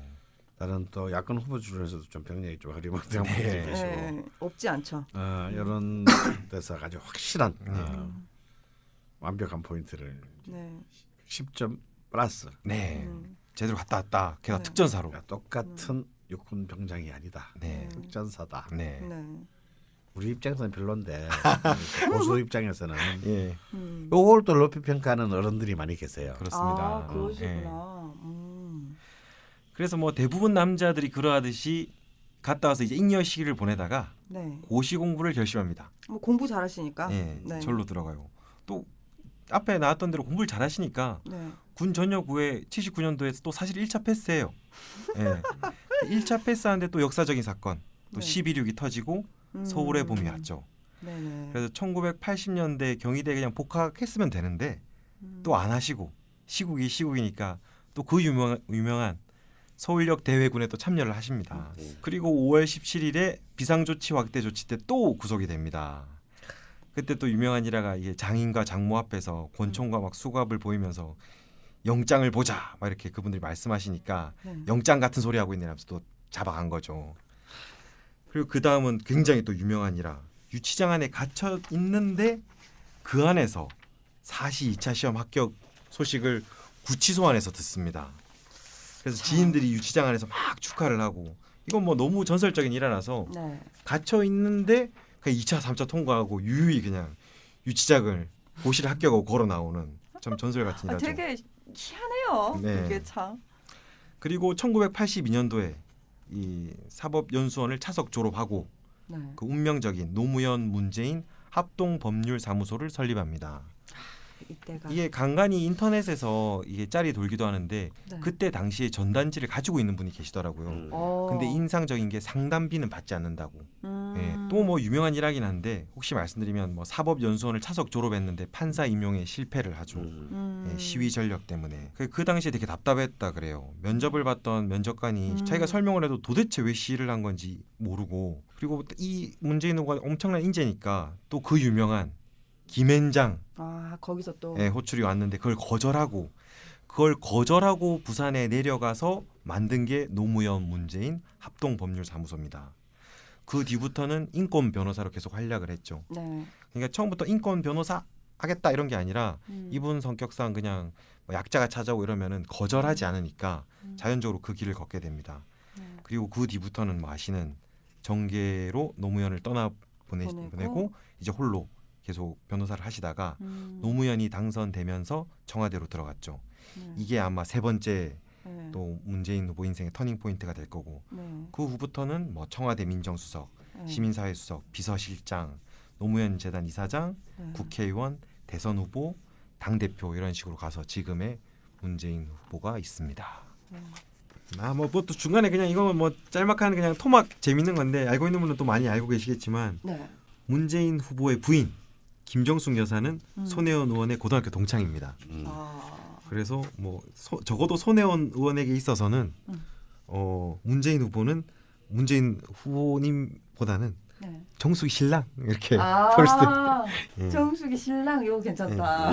다른 0.62 0.86
또 0.92 1.10
야권 1.10 1.38
후보 1.38 1.58
중에서도 1.58 2.04
좀 2.04 2.22
병력이 2.22 2.56
좀 2.60 2.72
흐리멍텅한 2.72 3.24
네. 3.24 3.42
분들이 3.42 3.66
계시고 3.66 3.88
네. 3.88 4.24
없지 4.38 4.68
않죠. 4.68 5.04
어, 5.12 5.48
이런 5.50 6.04
데서 6.48 6.78
아주 6.80 7.00
확실한 7.02 7.52
네. 7.64 7.72
어, 7.72 8.22
완벽한 9.18 9.60
포인트를 9.60 10.20
네. 10.46 10.78
10점 11.26 11.80
플러스 12.10 12.48
네. 12.62 13.02
음. 13.08 13.36
제대로 13.56 13.76
갔다 13.76 13.96
왔다. 13.96 14.38
걔가 14.42 14.58
네. 14.58 14.62
특전사로. 14.62 15.08
그러니까 15.08 15.26
똑같은 15.26 16.04
육군 16.30 16.68
병장이 16.68 17.10
아니다. 17.10 17.48
네. 17.58 17.88
특전사다. 17.88 18.68
네. 18.70 19.00
네. 19.00 19.44
우리 20.14 20.28
입장에서는 20.28 20.70
별론데 20.70 21.28
보수 22.12 22.38
입장에서는 22.38 22.94
예. 23.26 23.56
음. 23.74 24.08
요걸 24.12 24.44
또 24.44 24.54
높이 24.54 24.78
평가하는 24.80 25.32
어른들이 25.32 25.74
많이 25.74 25.96
계세요. 25.96 26.34
그렇습니다. 26.38 26.82
아, 26.82 27.06
그러시구나. 27.08 27.91
그래서 29.72 29.96
뭐 29.96 30.12
대부분 30.12 30.54
남자들이 30.54 31.10
그러하듯이 31.10 31.90
갔다 32.42 32.68
와서 32.68 32.82
이제 32.84 32.94
잉여 32.94 33.22
시기를 33.22 33.54
보내다가 33.54 34.12
네. 34.28 34.58
고시 34.62 34.96
공부를 34.96 35.32
결심합니다. 35.32 35.90
뭐 36.08 36.20
공부 36.20 36.46
잘하시니까. 36.46 37.12
예, 37.12 37.40
네. 37.44 37.60
절로 37.60 37.84
들어가요. 37.84 38.28
또 38.66 38.84
앞에 39.50 39.78
나왔던 39.78 40.10
대로 40.10 40.24
공부를 40.24 40.46
잘하시니까 40.46 41.20
네. 41.26 41.50
군 41.74 41.94
전역 41.94 42.28
후에 42.28 42.62
79년도에 42.62 43.42
또 43.42 43.52
사실 43.52 43.76
1차 43.76 44.04
패스예요. 44.04 44.52
예. 45.16 45.42
1차 46.08 46.44
패스하는데 46.44 46.88
또 46.88 47.00
역사적인 47.00 47.42
사건, 47.42 47.80
또 48.12 48.20
네. 48.20 48.26
12.6이 48.26 48.76
터지고 48.76 49.24
음. 49.54 49.64
서울의 49.64 50.04
봄이 50.04 50.28
왔죠. 50.28 50.64
네네. 51.00 51.50
그래서 51.52 51.68
1980년대 51.68 52.98
경희대 52.98 53.34
그냥 53.34 53.52
복학했으면 53.54 54.30
되는데 54.30 54.80
음. 55.22 55.40
또안 55.42 55.70
하시고 55.70 56.12
시국이 56.46 56.88
시국이니까 56.88 57.58
또 57.94 58.02
그 58.02 58.22
유명, 58.22 58.58
유명한 58.70 59.18
서울역 59.82 60.22
대회군에 60.22 60.68
또 60.68 60.76
참여를 60.76 61.16
하십니다. 61.16 61.72
그리고 62.02 62.30
5월 62.30 62.62
17일에 62.62 63.40
비상조치 63.56 64.14
확대 64.14 64.40
조치 64.40 64.68
때 64.68 64.76
또 64.86 65.16
구속이 65.16 65.48
됩니다. 65.48 66.06
그때 66.94 67.16
또 67.16 67.28
유명한 67.28 67.64
일화가 67.64 67.96
이게 67.96 68.14
장인과 68.14 68.64
장모 68.64 68.96
앞에서 68.96 69.48
권총과 69.56 69.98
막 69.98 70.14
수갑을 70.14 70.58
보이면서 70.58 71.16
영장을 71.84 72.30
보자 72.30 72.76
막 72.78 72.86
이렇게 72.86 73.10
그분들이 73.10 73.40
말씀하시니까 73.40 74.34
네. 74.44 74.54
영장 74.68 75.00
같은 75.00 75.20
소리 75.20 75.36
하고 75.36 75.52
있네라면서 75.54 75.84
또 75.86 76.00
잡아간 76.30 76.68
거죠. 76.68 77.16
그리고 78.28 78.46
그 78.46 78.60
다음은 78.60 78.98
굉장히 78.98 79.42
또 79.42 79.52
유명한 79.52 79.96
일화. 79.96 80.20
유치장 80.54 80.92
안에 80.92 81.10
갇혀 81.10 81.58
있는데 81.72 82.40
그 83.02 83.26
안에서 83.26 83.66
사시 84.22 84.70
2차 84.70 84.94
시험 84.94 85.16
합격 85.16 85.54
소식을 85.90 86.44
구치소 86.84 87.28
안에서 87.28 87.50
듣습니다. 87.50 88.12
그래서 89.02 89.22
지인들이 89.24 89.72
유치장 89.72 90.06
안에서 90.06 90.26
막 90.26 90.60
축하를 90.60 91.00
하고 91.00 91.36
이건 91.68 91.84
뭐 91.84 91.94
너무 91.94 92.24
전설적인 92.24 92.72
일화라서 92.72 93.26
네. 93.34 93.60
갇혀 93.84 94.22
있는데 94.24 94.90
그냥 95.20 95.38
2차, 95.38 95.60
3차 95.60 95.88
통과하고 95.88 96.42
유유히 96.42 96.82
그냥 96.82 97.14
유치장을 97.66 98.28
고시를 98.62 98.90
합격하고 98.90 99.24
걸어 99.24 99.46
나오는 99.46 99.98
참 100.20 100.36
전설 100.36 100.64
같은 100.64 100.88
아, 100.88 100.92
일화죠. 100.92 101.06
되게 101.06 101.36
희한해요. 101.74 102.60
네. 102.60 102.86
이게 102.86 103.02
참. 103.02 103.42
그리고 104.18 104.54
1982년도에 104.54 105.74
이 106.30 106.72
사법연수원을 106.88 107.80
차석 107.80 108.12
졸업하고 108.12 108.68
네. 109.08 109.18
그 109.34 109.44
운명적인 109.44 110.14
노무현 110.14 110.60
문재인 110.60 111.24
합동법률사무소를 111.50 112.88
설립합니다. 112.88 113.62
이때가 114.48 114.88
이게 114.90 115.08
간간히 115.10 115.64
인터넷에서 115.64 116.62
이게 116.66 116.88
짤이 116.88 117.12
돌기도 117.12 117.46
하는데 117.46 117.90
네. 118.10 118.20
그때 118.20 118.50
당시에 118.50 118.90
전단지를 118.90 119.48
가지고 119.48 119.78
있는 119.78 119.94
분이 119.94 120.10
계시더라고요. 120.10 120.68
음. 120.68 120.88
어. 120.92 121.26
근데 121.30 121.46
인상적인 121.46 122.08
게 122.08 122.18
상담비는 122.18 122.88
받지 122.88 123.14
않는다고. 123.14 123.60
음. 123.84 124.14
예, 124.16 124.48
또뭐 124.50 124.80
유명한 124.80 125.14
일하긴 125.14 125.44
한데 125.44 125.86
혹시 125.94 126.14
말씀드리면 126.14 126.74
뭐 126.74 126.84
사법연수원을 126.84 127.60
차석 127.60 127.90
졸업했는데 127.90 128.46
판사 128.52 128.86
임용에 128.86 129.24
실패를 129.24 129.78
하죠. 129.80 130.00
음. 130.00 130.28
음. 130.32 130.70
예, 130.72 130.78
시위 130.78 131.10
전력 131.10 131.46
때문에 131.46 131.90
그, 131.94 132.08
그 132.08 132.24
당시에 132.24 132.50
되게 132.50 132.66
답답했다 132.66 133.32
그래요. 133.32 133.72
면접을 133.82 134.24
봤던 134.24 134.68
면접관이 134.68 135.32
음. 135.32 135.44
자기가 135.44 135.66
설명을 135.66 136.04
해도 136.04 136.20
도대체 136.22 136.62
왜 136.62 136.72
시위를 136.72 137.10
한 137.10 137.22
건지 137.22 137.62
모르고 137.76 138.42
그리고 138.56 138.84
이 138.98 139.32
문재인 139.40 139.78
후보가 139.78 140.00
엄청난 140.02 140.42
인재니까 140.42 141.14
또 141.28 141.42
그 141.42 141.60
유명한 141.60 142.12
김앤장 142.72 143.38
아 143.56 143.98
거기서 144.00 144.34
또 144.40 144.56
예, 144.58 144.68
호출이 144.68 145.02
왔는데 145.02 145.36
그걸 145.36 145.56
거절하고 145.56 146.32
그걸 146.86 147.14
거절하고 147.20 148.00
부산에 148.02 148.48
내려가서 148.48 149.24
만든 149.42 149.84
게 149.84 150.06
노무현 150.10 150.62
문재인 150.62 151.20
합동 151.38 151.76
법률 151.76 152.06
사무소입니다. 152.06 152.72
그 153.44 153.64
뒤부터는 153.64 154.28
인권 154.32 154.72
변호사로 154.72 155.10
계속 155.10 155.34
활약을 155.34 155.68
했죠. 155.68 156.02
네. 156.08 156.46
그러니까 156.70 156.90
처음부터 156.90 157.26
인권 157.26 157.60
변호사 157.60 158.04
하겠다 158.38 158.72
이런 158.72 158.88
게 158.88 158.96
아니라 158.96 159.38
음. 159.50 159.68
이분 159.70 160.00
성격상 160.00 160.54
그냥 160.54 160.92
뭐 161.26 161.36
약자가 161.36 161.68
찾아오고 161.68 162.04
이러면은 162.04 162.42
거절하지 162.48 163.04
않으니까 163.04 163.64
음. 163.84 163.96
자연적으로 163.98 164.40
그 164.40 164.54
길을 164.54 164.72
걷게 164.72 165.00
됩니다. 165.00 165.44
네. 165.78 165.84
그리고 166.02 166.28
그 166.28 166.46
뒤부터는 166.46 167.00
뭐 167.02 167.10
아시는 167.10 167.54
정계로 168.00 168.94
노무현을 168.96 169.40
떠나 169.40 169.70
보내, 170.08 170.24
보내고. 170.24 170.50
보내고 170.50 170.92
이제 171.20 171.30
홀로 171.30 171.68
계속 172.02 172.36
변호사를 172.48 172.84
하시다가 172.84 173.36
음. 173.40 173.78
노무현이 173.82 174.28
당선되면서 174.28 175.26
청와대로 175.46 175.86
들어갔죠. 175.86 176.40
네. 176.76 176.94
이게 176.96 177.18
아마 177.18 177.44
세 177.44 177.60
번째 177.60 178.16
네. 178.44 178.68
또 178.72 178.98
문재인 179.04 179.48
후보 179.48 179.64
인생의 179.64 179.92
터닝 179.92 180.18
포인트가 180.18 180.52
될 180.52 180.68
거고 180.68 181.02
네. 181.10 181.22
그 181.52 181.64
후부터는 181.64 182.34
뭐 182.34 182.46
청와대 182.48 182.84
민정수석, 182.84 183.50
네. 183.76 183.86
시민사회 183.86 184.34
수석, 184.34 184.70
비서실장, 184.72 185.58
노무현 185.98 186.38
재단 186.38 186.66
이사장, 186.66 187.16
네. 187.36 187.50
국회의원, 187.52 188.18
대선 188.46 188.78
후보, 188.78 189.16
당 189.58 189.78
대표 189.78 190.14
이런 190.16 190.32
식으로 190.32 190.56
가서 190.56 190.82
지금의 190.82 191.38
문재인 191.80 192.28
후보가 192.28 192.78
있습니다. 192.78 193.26
네. 193.70 193.78
아뭐 194.58 194.88
뭐 194.88 195.02
또 195.02 195.14
중간에 195.14 195.48
그냥 195.48 195.68
이거 195.68 195.94
뭐 195.94 196.12
짤막한 196.30 196.74
그냥 196.74 196.94
토막 196.94 197.40
재밌는 197.40 197.74
건데 197.74 198.06
알고 198.06 198.26
있는 198.26 198.40
분은 198.40 198.56
또 198.56 198.64
많이 198.64 198.86
알고 198.86 199.08
계시겠지만 199.08 199.80
네. 199.82 200.10
문재인 200.46 201.00
후보의 201.00 201.40
부인 201.40 201.72
김정숙 202.36 202.78
여사는 202.78 203.20
음. 203.36 203.44
손혜원 203.44 203.90
의원의 203.90 204.16
고등학교 204.16 204.48
동창입니다. 204.48 205.16
음. 205.28 205.44
아. 205.46 206.18
그래서 206.30 206.62
뭐 206.78 207.02
소- 207.12 207.38
적어도 207.44 207.76
손혜원 207.76 208.30
의원에게 208.34 208.74
있어서는 208.74 209.34
음. 209.50 209.62
어 210.06 210.58
문재인 210.62 211.02
후보는 211.02 211.42
문재인 211.88 212.40
후보님보다는 212.54 213.94
네. 214.22 214.42
정숙 214.56 214.88
신랑 214.90 215.24
이렇게 215.42 215.76
아. 215.78 216.08
볼 216.16 216.26
수도 216.26 216.40
있- 217.18 217.22
예. 217.24 217.28
정숙이 217.28 217.76
신랑 217.76 218.24
이거 218.24 218.40
괜찮다. 218.40 219.12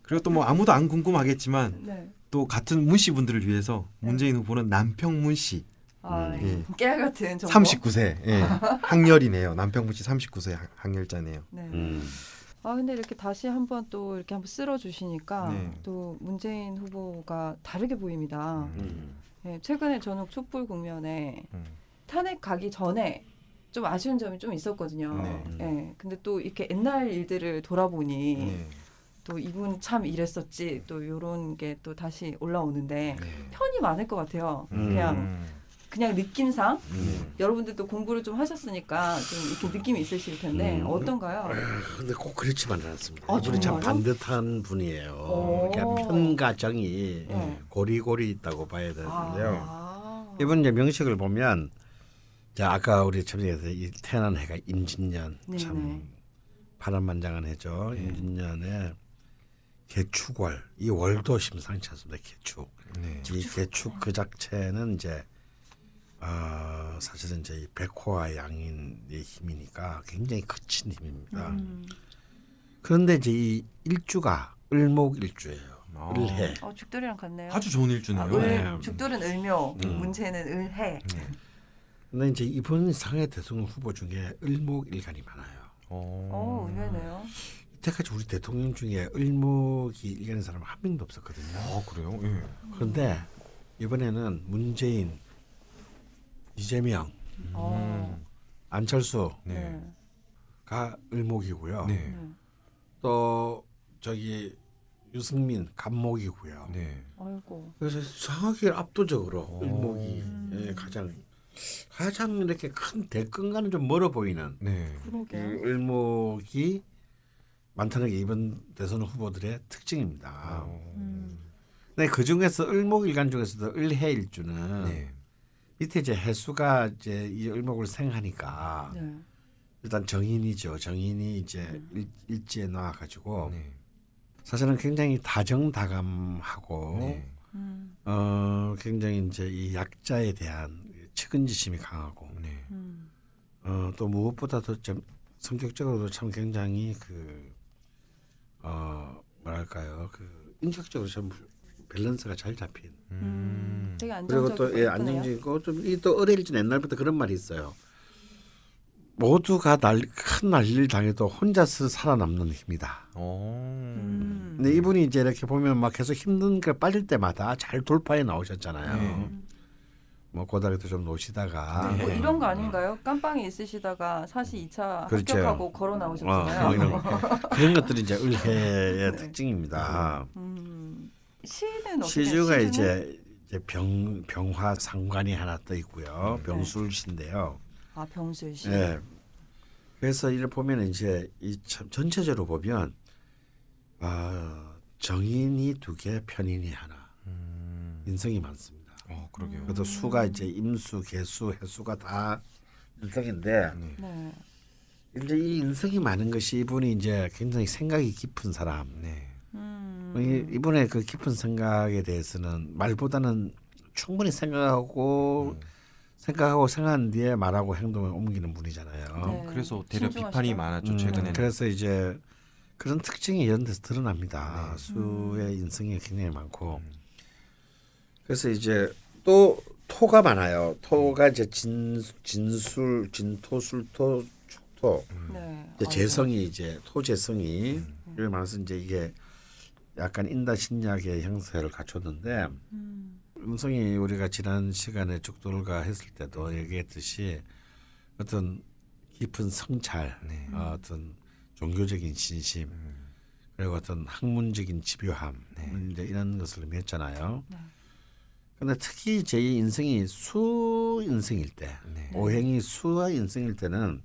그리고 0.00 0.22
또 0.22 0.30
뭐 0.30 0.44
아무도 0.44 0.72
안 0.72 0.88
궁금하겠지만 0.88 1.82
네. 1.84 2.10
또 2.30 2.46
같은 2.46 2.82
문씨 2.86 3.10
분들을 3.10 3.46
위해서 3.46 3.86
문재인 4.00 4.36
후보는 4.36 4.70
남평문 4.70 5.34
씨 5.34 5.66
아, 6.00 6.32
예. 6.40 6.64
깨알 6.78 6.98
같은 6.98 7.38
정보. 7.38 7.52
39세 7.52 8.26
예. 8.26 8.40
학렬이네요. 8.84 9.54
남평문 9.54 9.92
씨 9.92 10.02
39세 10.02 10.52
학- 10.52 10.70
학렬자네요. 10.76 11.42
네. 11.50 11.60
음. 11.74 12.02
아 12.68 12.74
근데 12.74 12.92
이렇게 12.92 13.14
다시 13.14 13.46
한번 13.48 13.86
또 13.88 14.16
이렇게 14.16 14.34
한번 14.34 14.46
쓸어 14.46 14.76
주시니까 14.76 15.48
네. 15.48 15.72
또 15.82 16.18
문재인 16.20 16.76
후보가 16.76 17.56
다르게 17.62 17.94
보입니다. 17.94 18.68
음. 18.76 19.14
네, 19.40 19.58
최근에 19.62 20.00
저는 20.00 20.26
촛불 20.28 20.66
국면에 20.66 21.42
음. 21.54 21.64
탄핵 22.06 22.42
가기 22.42 22.70
전에 22.70 23.24
좀 23.72 23.86
아쉬운 23.86 24.18
점이 24.18 24.38
좀 24.38 24.52
있었거든요. 24.52 25.14
네. 25.14 25.44
네, 25.56 25.94
근데 25.96 26.18
또 26.22 26.42
이렇게 26.42 26.68
옛날 26.70 27.10
일들을 27.10 27.62
돌아보니 27.62 28.34
네. 28.36 28.68
또 29.24 29.38
이분 29.38 29.80
참 29.80 30.04
이랬었지 30.04 30.82
또 30.86 31.02
이런 31.02 31.56
게 31.56 31.78
또 31.82 31.94
다시 31.94 32.36
올라오는데 32.38 33.16
네. 33.18 33.26
편이 33.50 33.80
많을 33.80 34.06
것 34.06 34.16
같아요. 34.16 34.68
음. 34.72 34.88
그냥 34.90 35.16
음. 35.16 35.46
그냥 35.98 36.14
느낌상 36.14 36.80
음. 36.92 37.34
여러분들도 37.40 37.88
공부를 37.88 38.22
좀 38.22 38.38
하셨으니까 38.38 39.18
좀 39.18 39.50
이렇게 39.50 39.78
느낌이 39.78 40.00
있으실 40.02 40.38
텐데 40.38 40.78
음. 40.80 40.86
어떤가요? 40.86 41.40
아, 41.40 41.96
근데 41.96 42.14
꼭 42.14 42.36
그렇지만은 42.36 42.86
않습니다. 42.90 43.26
아, 43.28 43.38
이분이 43.38 43.60
참? 43.60 43.80
반듯한 43.80 44.62
분이에요. 44.62 45.10
오. 45.12 45.70
그러니까 45.72 46.02
편과 46.06 46.54
정이 46.54 47.26
네. 47.28 47.58
고리고리 47.68 48.30
있다고 48.30 48.68
봐야 48.68 48.94
되는데요. 48.94 49.64
아. 49.66 50.36
이분 50.40 50.60
이제 50.60 50.70
명식을 50.70 51.16
보면 51.16 51.70
자 52.54 52.72
아까 52.72 53.02
우리 53.02 53.18
이 53.18 53.90
태어난 54.00 54.36
해가 54.36 54.56
임진년 54.66 55.36
네네. 55.46 55.58
참 55.58 56.08
파란만장한 56.78 57.44
해죠. 57.44 57.90
네. 57.96 58.04
임진년에 58.04 58.92
개축월 59.88 60.62
이 60.78 60.90
월도 60.90 61.40
심상치 61.40 61.90
않습니다. 61.90 62.22
개축. 62.22 62.70
네. 63.00 63.20
이 63.32 63.42
개축 63.42 63.98
그 63.98 64.12
자체는 64.12 64.94
이제 64.94 65.24
어, 66.20 66.98
사실은 67.00 67.40
이제 67.40 67.54
이 67.54 67.66
백호와 67.74 68.34
양인의 68.36 69.22
힘이니까 69.22 70.02
굉장히 70.06 70.42
거친 70.42 70.92
힘입니다. 70.92 71.48
음. 71.50 71.84
그런데 72.82 73.14
이제 73.14 73.30
이 73.30 73.64
일주가 73.84 74.54
을목일주예요. 74.72 75.78
아. 75.94 76.14
을해. 76.16 76.54
어, 76.62 76.72
죽돌이랑 76.74 77.16
같네요. 77.16 77.52
아주 77.52 77.70
좋은 77.70 77.90
일주네요. 77.90 78.22
아, 78.22 78.26
을, 78.26 78.40
네. 78.40 78.80
죽돌은 78.80 79.22
을묘, 79.22 79.76
음. 79.84 79.98
문체는 79.98 80.46
을해. 80.46 81.00
네. 81.12 81.28
근데 82.10 82.28
이제 82.28 82.44
이번 82.44 82.92
상해 82.92 83.26
대통령 83.26 83.66
후보 83.66 83.92
중에 83.92 84.32
을목일간이 84.42 85.22
많아요. 85.22 85.58
어. 85.88 86.28
어, 86.32 86.68
의외네요. 86.70 87.24
이때까지 87.78 88.12
우리 88.14 88.24
대통령 88.24 88.74
중에 88.74 89.08
을목이 89.14 90.08
일간인 90.08 90.42
사람 90.42 90.62
한 90.62 90.78
명도 90.82 91.04
없었거든요. 91.04 91.58
아 91.58 91.82
그래요? 91.86 92.18
예. 92.22 92.42
그런데 92.74 93.18
이번에는 93.78 94.44
문재인, 94.46 95.18
이재명, 96.58 97.12
어. 97.52 98.20
안철수가 98.68 99.38
네. 99.44 99.80
을목이고요. 101.12 101.86
네. 101.86 101.94
네. 101.94 102.28
또 103.00 103.64
저기 104.00 104.56
유승민 105.14 105.68
간목이고요. 105.76 106.70
네. 106.72 107.04
아이고. 107.16 107.72
그래서 107.78 108.00
정확히 108.18 108.68
압도적으로 108.68 109.42
오. 109.42 109.62
을목이 109.62 110.24
예, 110.52 110.74
가장 110.74 111.14
가장 111.90 112.38
이렇게 112.38 112.68
큰 112.68 113.08
대권과는 113.08 113.70
좀 113.70 113.86
멀어 113.86 114.10
보이는 114.10 114.56
네. 114.60 114.96
을목이 115.32 116.82
많다는 117.74 118.08
게 118.08 118.18
이번 118.18 118.60
대선 118.74 119.02
후보들의 119.02 119.60
특징입니다. 119.68 120.64
어. 120.64 120.92
음. 120.96 121.38
근데 121.94 122.10
그 122.10 122.24
중에서 122.24 122.64
을목일간 122.68 123.30
중에서도 123.30 123.78
을해일주는 123.78 124.84
네. 124.86 125.17
밑에 125.78 126.00
이제 126.00 126.14
해수가 126.14 126.88
이제 126.88 127.28
이 127.28 127.48
을목을 127.48 127.86
생하니까 127.86 128.92
네. 128.94 129.14
일단 129.82 130.04
정인이죠. 130.04 130.78
정인이 130.78 131.38
이제 131.38 131.80
일, 131.92 132.08
일지에 132.26 132.66
나와 132.66 132.90
가지고 132.90 133.50
네. 133.52 133.72
사실은 134.42 134.76
굉장히 134.76 135.20
다정다감하고 135.22 136.96
네. 137.00 137.30
음. 137.54 137.96
어 138.04 138.74
굉장히 138.80 139.26
이제 139.26 139.48
이 139.48 139.74
약자에 139.74 140.32
대한 140.32 140.88
측은지심이 141.14 141.78
강하고 141.78 142.28
네. 142.40 142.64
음. 142.70 143.08
어, 143.62 143.92
또 143.96 144.08
무엇보다도 144.08 144.82
좀 144.82 145.00
성격적으로도 145.38 146.10
참 146.10 146.30
굉장히 146.30 146.94
그 146.98 147.52
어, 148.62 149.22
뭐랄까요 149.42 150.08
그 150.12 150.56
인격적으로 150.60 151.08
좀 151.08 151.30
밸런스가 151.88 152.34
잘 152.34 152.54
잡힌 152.54 152.90
음. 153.12 153.96
되게 153.98 154.12
그리고 154.26 154.46
안정적이고 154.46 154.54
또 154.54 154.78
예. 154.78 154.86
안정적이고 154.86 155.62
좀이또 155.62 156.18
어릴줄 156.18 156.56
옛날부터 156.56 156.96
그런 156.96 157.16
말이 157.16 157.34
있어요. 157.34 157.74
모두가 159.16 159.76
날, 159.76 160.00
큰 160.14 160.50
난리를 160.50 160.86
당해도 160.86 161.26
혼자서 161.26 161.88
살아남는 161.88 162.52
힘이다. 162.52 163.08
오. 163.16 163.50
음. 163.52 164.54
근데 164.56 164.72
이분이 164.74 165.04
이제 165.04 165.20
이렇게 165.20 165.44
보면 165.44 165.76
막 165.78 165.92
계속 165.92 166.12
힘든 166.12 166.60
게 166.60 166.72
빠질 166.72 167.06
때마다 167.06 167.56
잘 167.56 167.80
돌파해 167.80 168.22
나오셨잖아요. 168.22 168.96
네. 168.96 169.30
뭐 170.30 170.44
고등학교 170.44 170.86
좀 170.86 171.04
노시다가 171.04 171.96
뭐 171.98 172.10
이런 172.10 172.38
거 172.38 172.46
아닌가요? 172.46 172.98
깜빵에 173.02 173.46
있으시다가 173.46 174.26
사실 174.26 174.68
2차 174.68 175.08
그렇죠. 175.08 175.36
합격하고 175.36 175.72
걸어 175.72 175.94
어, 175.94 175.96
나오셨잖아요. 175.96 176.66
뭐 176.66 176.74
이런, 176.74 176.90
거. 176.92 177.48
그런 177.48 177.74
것들이 177.74 178.02
이제 178.02 178.14
을해의 178.22 179.16
특징입니다. 179.16 180.26
음. 180.36 181.10
시는 181.48 182.02
어떻게 182.02 182.24
시주가 182.24 182.60
시주는? 182.60 182.68
이제, 182.68 183.20
이제 183.46 183.58
병 183.66 184.22
병화 184.26 184.74
상관이 184.76 185.32
하나 185.34 185.58
떠 185.64 185.74
있고요. 185.76 186.36
네. 186.38 186.42
병술시인데요. 186.44 187.58
아 187.94 188.06
병술 188.12 188.54
씨. 188.54 188.68
예. 188.70 188.98
그래서 190.00 190.30
이를 190.30 190.48
보면 190.48 190.86
이제 190.88 191.28
이 191.40 191.58
참- 191.64 191.88
전체적으로 191.90 192.46
보면 192.46 192.94
아 194.00 194.74
정인이 194.98 195.74
두 195.80 195.94
개, 195.96 196.20
편인이 196.26 196.70
하나. 196.72 197.08
음. 197.26 198.02
인성이 198.06 198.40
많습니다. 198.40 198.92
어, 199.08 199.28
그러게요. 199.32 199.62
그래도 199.64 199.84
수가 199.84 200.26
이제 200.26 200.44
임수, 200.46 201.02
개수, 201.06 201.52
해수가 201.62 201.96
다 201.96 202.40
인성인데 203.02 203.72
네. 203.74 203.96
네. 203.98 204.32
이제 205.16 205.36
이 205.36 205.58
인성이 205.58 205.98
많은 205.98 206.30
것이 206.30 206.58
이분이 206.58 206.92
이제 206.92 207.28
굉장히 207.34 207.66
생각이 207.66 208.12
깊은 208.12 208.52
사람. 208.52 208.88
네. 209.00 209.27
음. 209.58 210.14
이- 210.16 210.54
이분의 210.54 210.88
그 210.88 211.00
깊은 211.02 211.32
생각에 211.34 212.02
대해서는 212.02 212.70
말보다는 212.76 213.52
충분히 213.94 214.30
생각하고 214.30 215.56
음. 215.60 215.60
생각하고 216.16 216.66
생각한 216.66 217.10
뒤에 217.10 217.36
말하고 217.36 217.76
행동을 217.76 218.10
옮기는 218.10 218.52
분이잖아요. 218.54 219.26
네. 219.26 219.44
그래서 219.48 219.84
대려 219.88 220.06
신중하시다. 220.06 220.30
비판이 220.30 220.54
많았죠 220.54 220.92
음, 220.92 220.98
최근에는. 220.98 221.32
그래서 221.32 221.66
이제 221.66 222.18
그런 222.76 222.98
특징이 223.00 223.42
이런 223.42 223.64
데서 223.64 223.80
드러납니다. 223.82 224.72
네. 224.72 224.78
수의 224.78 225.58
인성이 225.58 225.98
굉장히 225.98 226.30
많고 226.30 226.80
음. 226.82 226.92
그래서 228.24 228.48
이제 228.50 228.92
또 229.24 229.60
토가 229.86 230.22
많아요. 230.22 230.76
토가 230.82 231.28
이제 231.28 231.46
진 231.50 232.02
진술, 232.22 233.08
진토, 233.12 233.58
술토, 233.58 234.24
축토. 234.48 235.04
네. 235.32 235.64
이제 235.76 235.84
아이고. 235.86 235.90
재성이 235.90 236.44
이제 236.44 236.78
토재성이 236.84 237.78
음. 238.18 238.30
많아서 238.30 238.58
이제 238.58 238.76
이게 238.78 239.12
약간 239.98 240.28
인다신약의 240.28 241.22
형태를 241.22 241.70
갖췄는데 241.70 242.48
음. 242.72 243.20
음성이 243.38 243.96
우리가 243.96 244.28
지난 244.28 244.72
시간에 244.72 245.18
죽돌가 245.18 245.82
했을 245.82 246.10
때도 246.10 246.56
얘기했듯이 246.56 247.40
어떤 248.18 248.62
깊은 249.18 249.50
성찰, 249.50 250.18
네. 250.26 250.48
어, 250.52 250.74
어떤 250.76 251.14
종교적인 251.54 252.14
신심, 252.14 252.68
음. 252.68 253.12
그리고 253.56 253.74
어떤 253.74 254.06
학문적인 254.06 254.82
집요함 254.82 255.40
네. 255.56 255.72
이제 255.90 256.02
이런 256.02 256.38
것을 256.38 256.62
의미했잖아요. 256.64 257.44
네. 257.48 257.58
근데 258.58 258.74
특히 258.76 259.22
제 259.22 259.40
인성이 259.40 260.06
수 260.06 261.00
인성일 261.04 261.50
때, 261.50 261.76
네. 261.94 262.10
오행이 262.14 262.60
수와 262.60 263.10
인성일 263.10 263.56
때는 263.56 264.02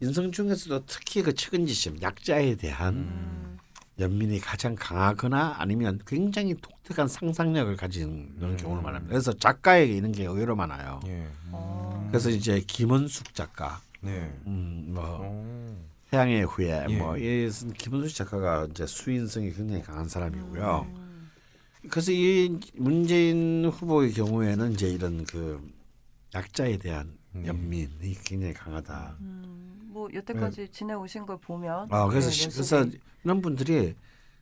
인성 0.00 0.32
중에서도 0.32 0.86
특히 0.86 1.22
그 1.22 1.34
측은지심, 1.34 2.02
약자에 2.02 2.56
대한 2.56 2.94
음. 2.94 3.58
연민이 4.00 4.40
가장 4.40 4.74
강하거나 4.74 5.56
아니면 5.58 6.00
굉장히 6.06 6.54
독특한 6.60 7.06
상상력을 7.06 7.76
가진 7.76 8.34
그런 8.38 8.56
경우를 8.56 8.82
말합니다. 8.82 9.10
그래서 9.12 9.32
작가에게 9.32 9.92
이런 9.92 10.10
게 10.12 10.24
의외로 10.24 10.56
많아요. 10.56 11.00
예. 11.06 11.26
어. 11.52 12.06
그래서 12.10 12.30
이제 12.30 12.60
김원숙 12.66 13.34
작가, 13.34 13.80
네. 14.00 14.32
음, 14.46 14.86
뭐 14.88 15.04
어. 15.04 15.76
태양의 16.10 16.44
후예, 16.46 16.86
예. 16.88 16.96
뭐 16.96 17.16
이 17.16 17.48
김원숙 17.76 18.16
작가가 18.16 18.66
이제 18.70 18.86
수인성이 18.86 19.52
굉장히 19.52 19.82
강한 19.82 20.08
사람이고요. 20.08 20.86
음. 20.88 21.30
그래서 21.90 22.10
이 22.12 22.58
문재인 22.74 23.66
후보의 23.66 24.12
경우에는 24.12 24.72
이제 24.72 24.88
이런 24.88 25.24
그 25.24 25.60
약자에 26.34 26.78
대한 26.78 27.12
네. 27.32 27.46
연민이 27.46 28.14
굉장히 28.24 28.52
강하다. 28.54 29.16
음. 29.20 29.88
뭐 29.92 30.08
여태까지 30.14 30.68
지내오신 30.70 31.26
걸 31.26 31.36
보면 31.38 31.88
아 31.90 32.06
그래서 32.06 32.30
네, 32.30 32.48
그래서 32.52 32.86
이런 33.24 33.40
분들이 33.42 33.94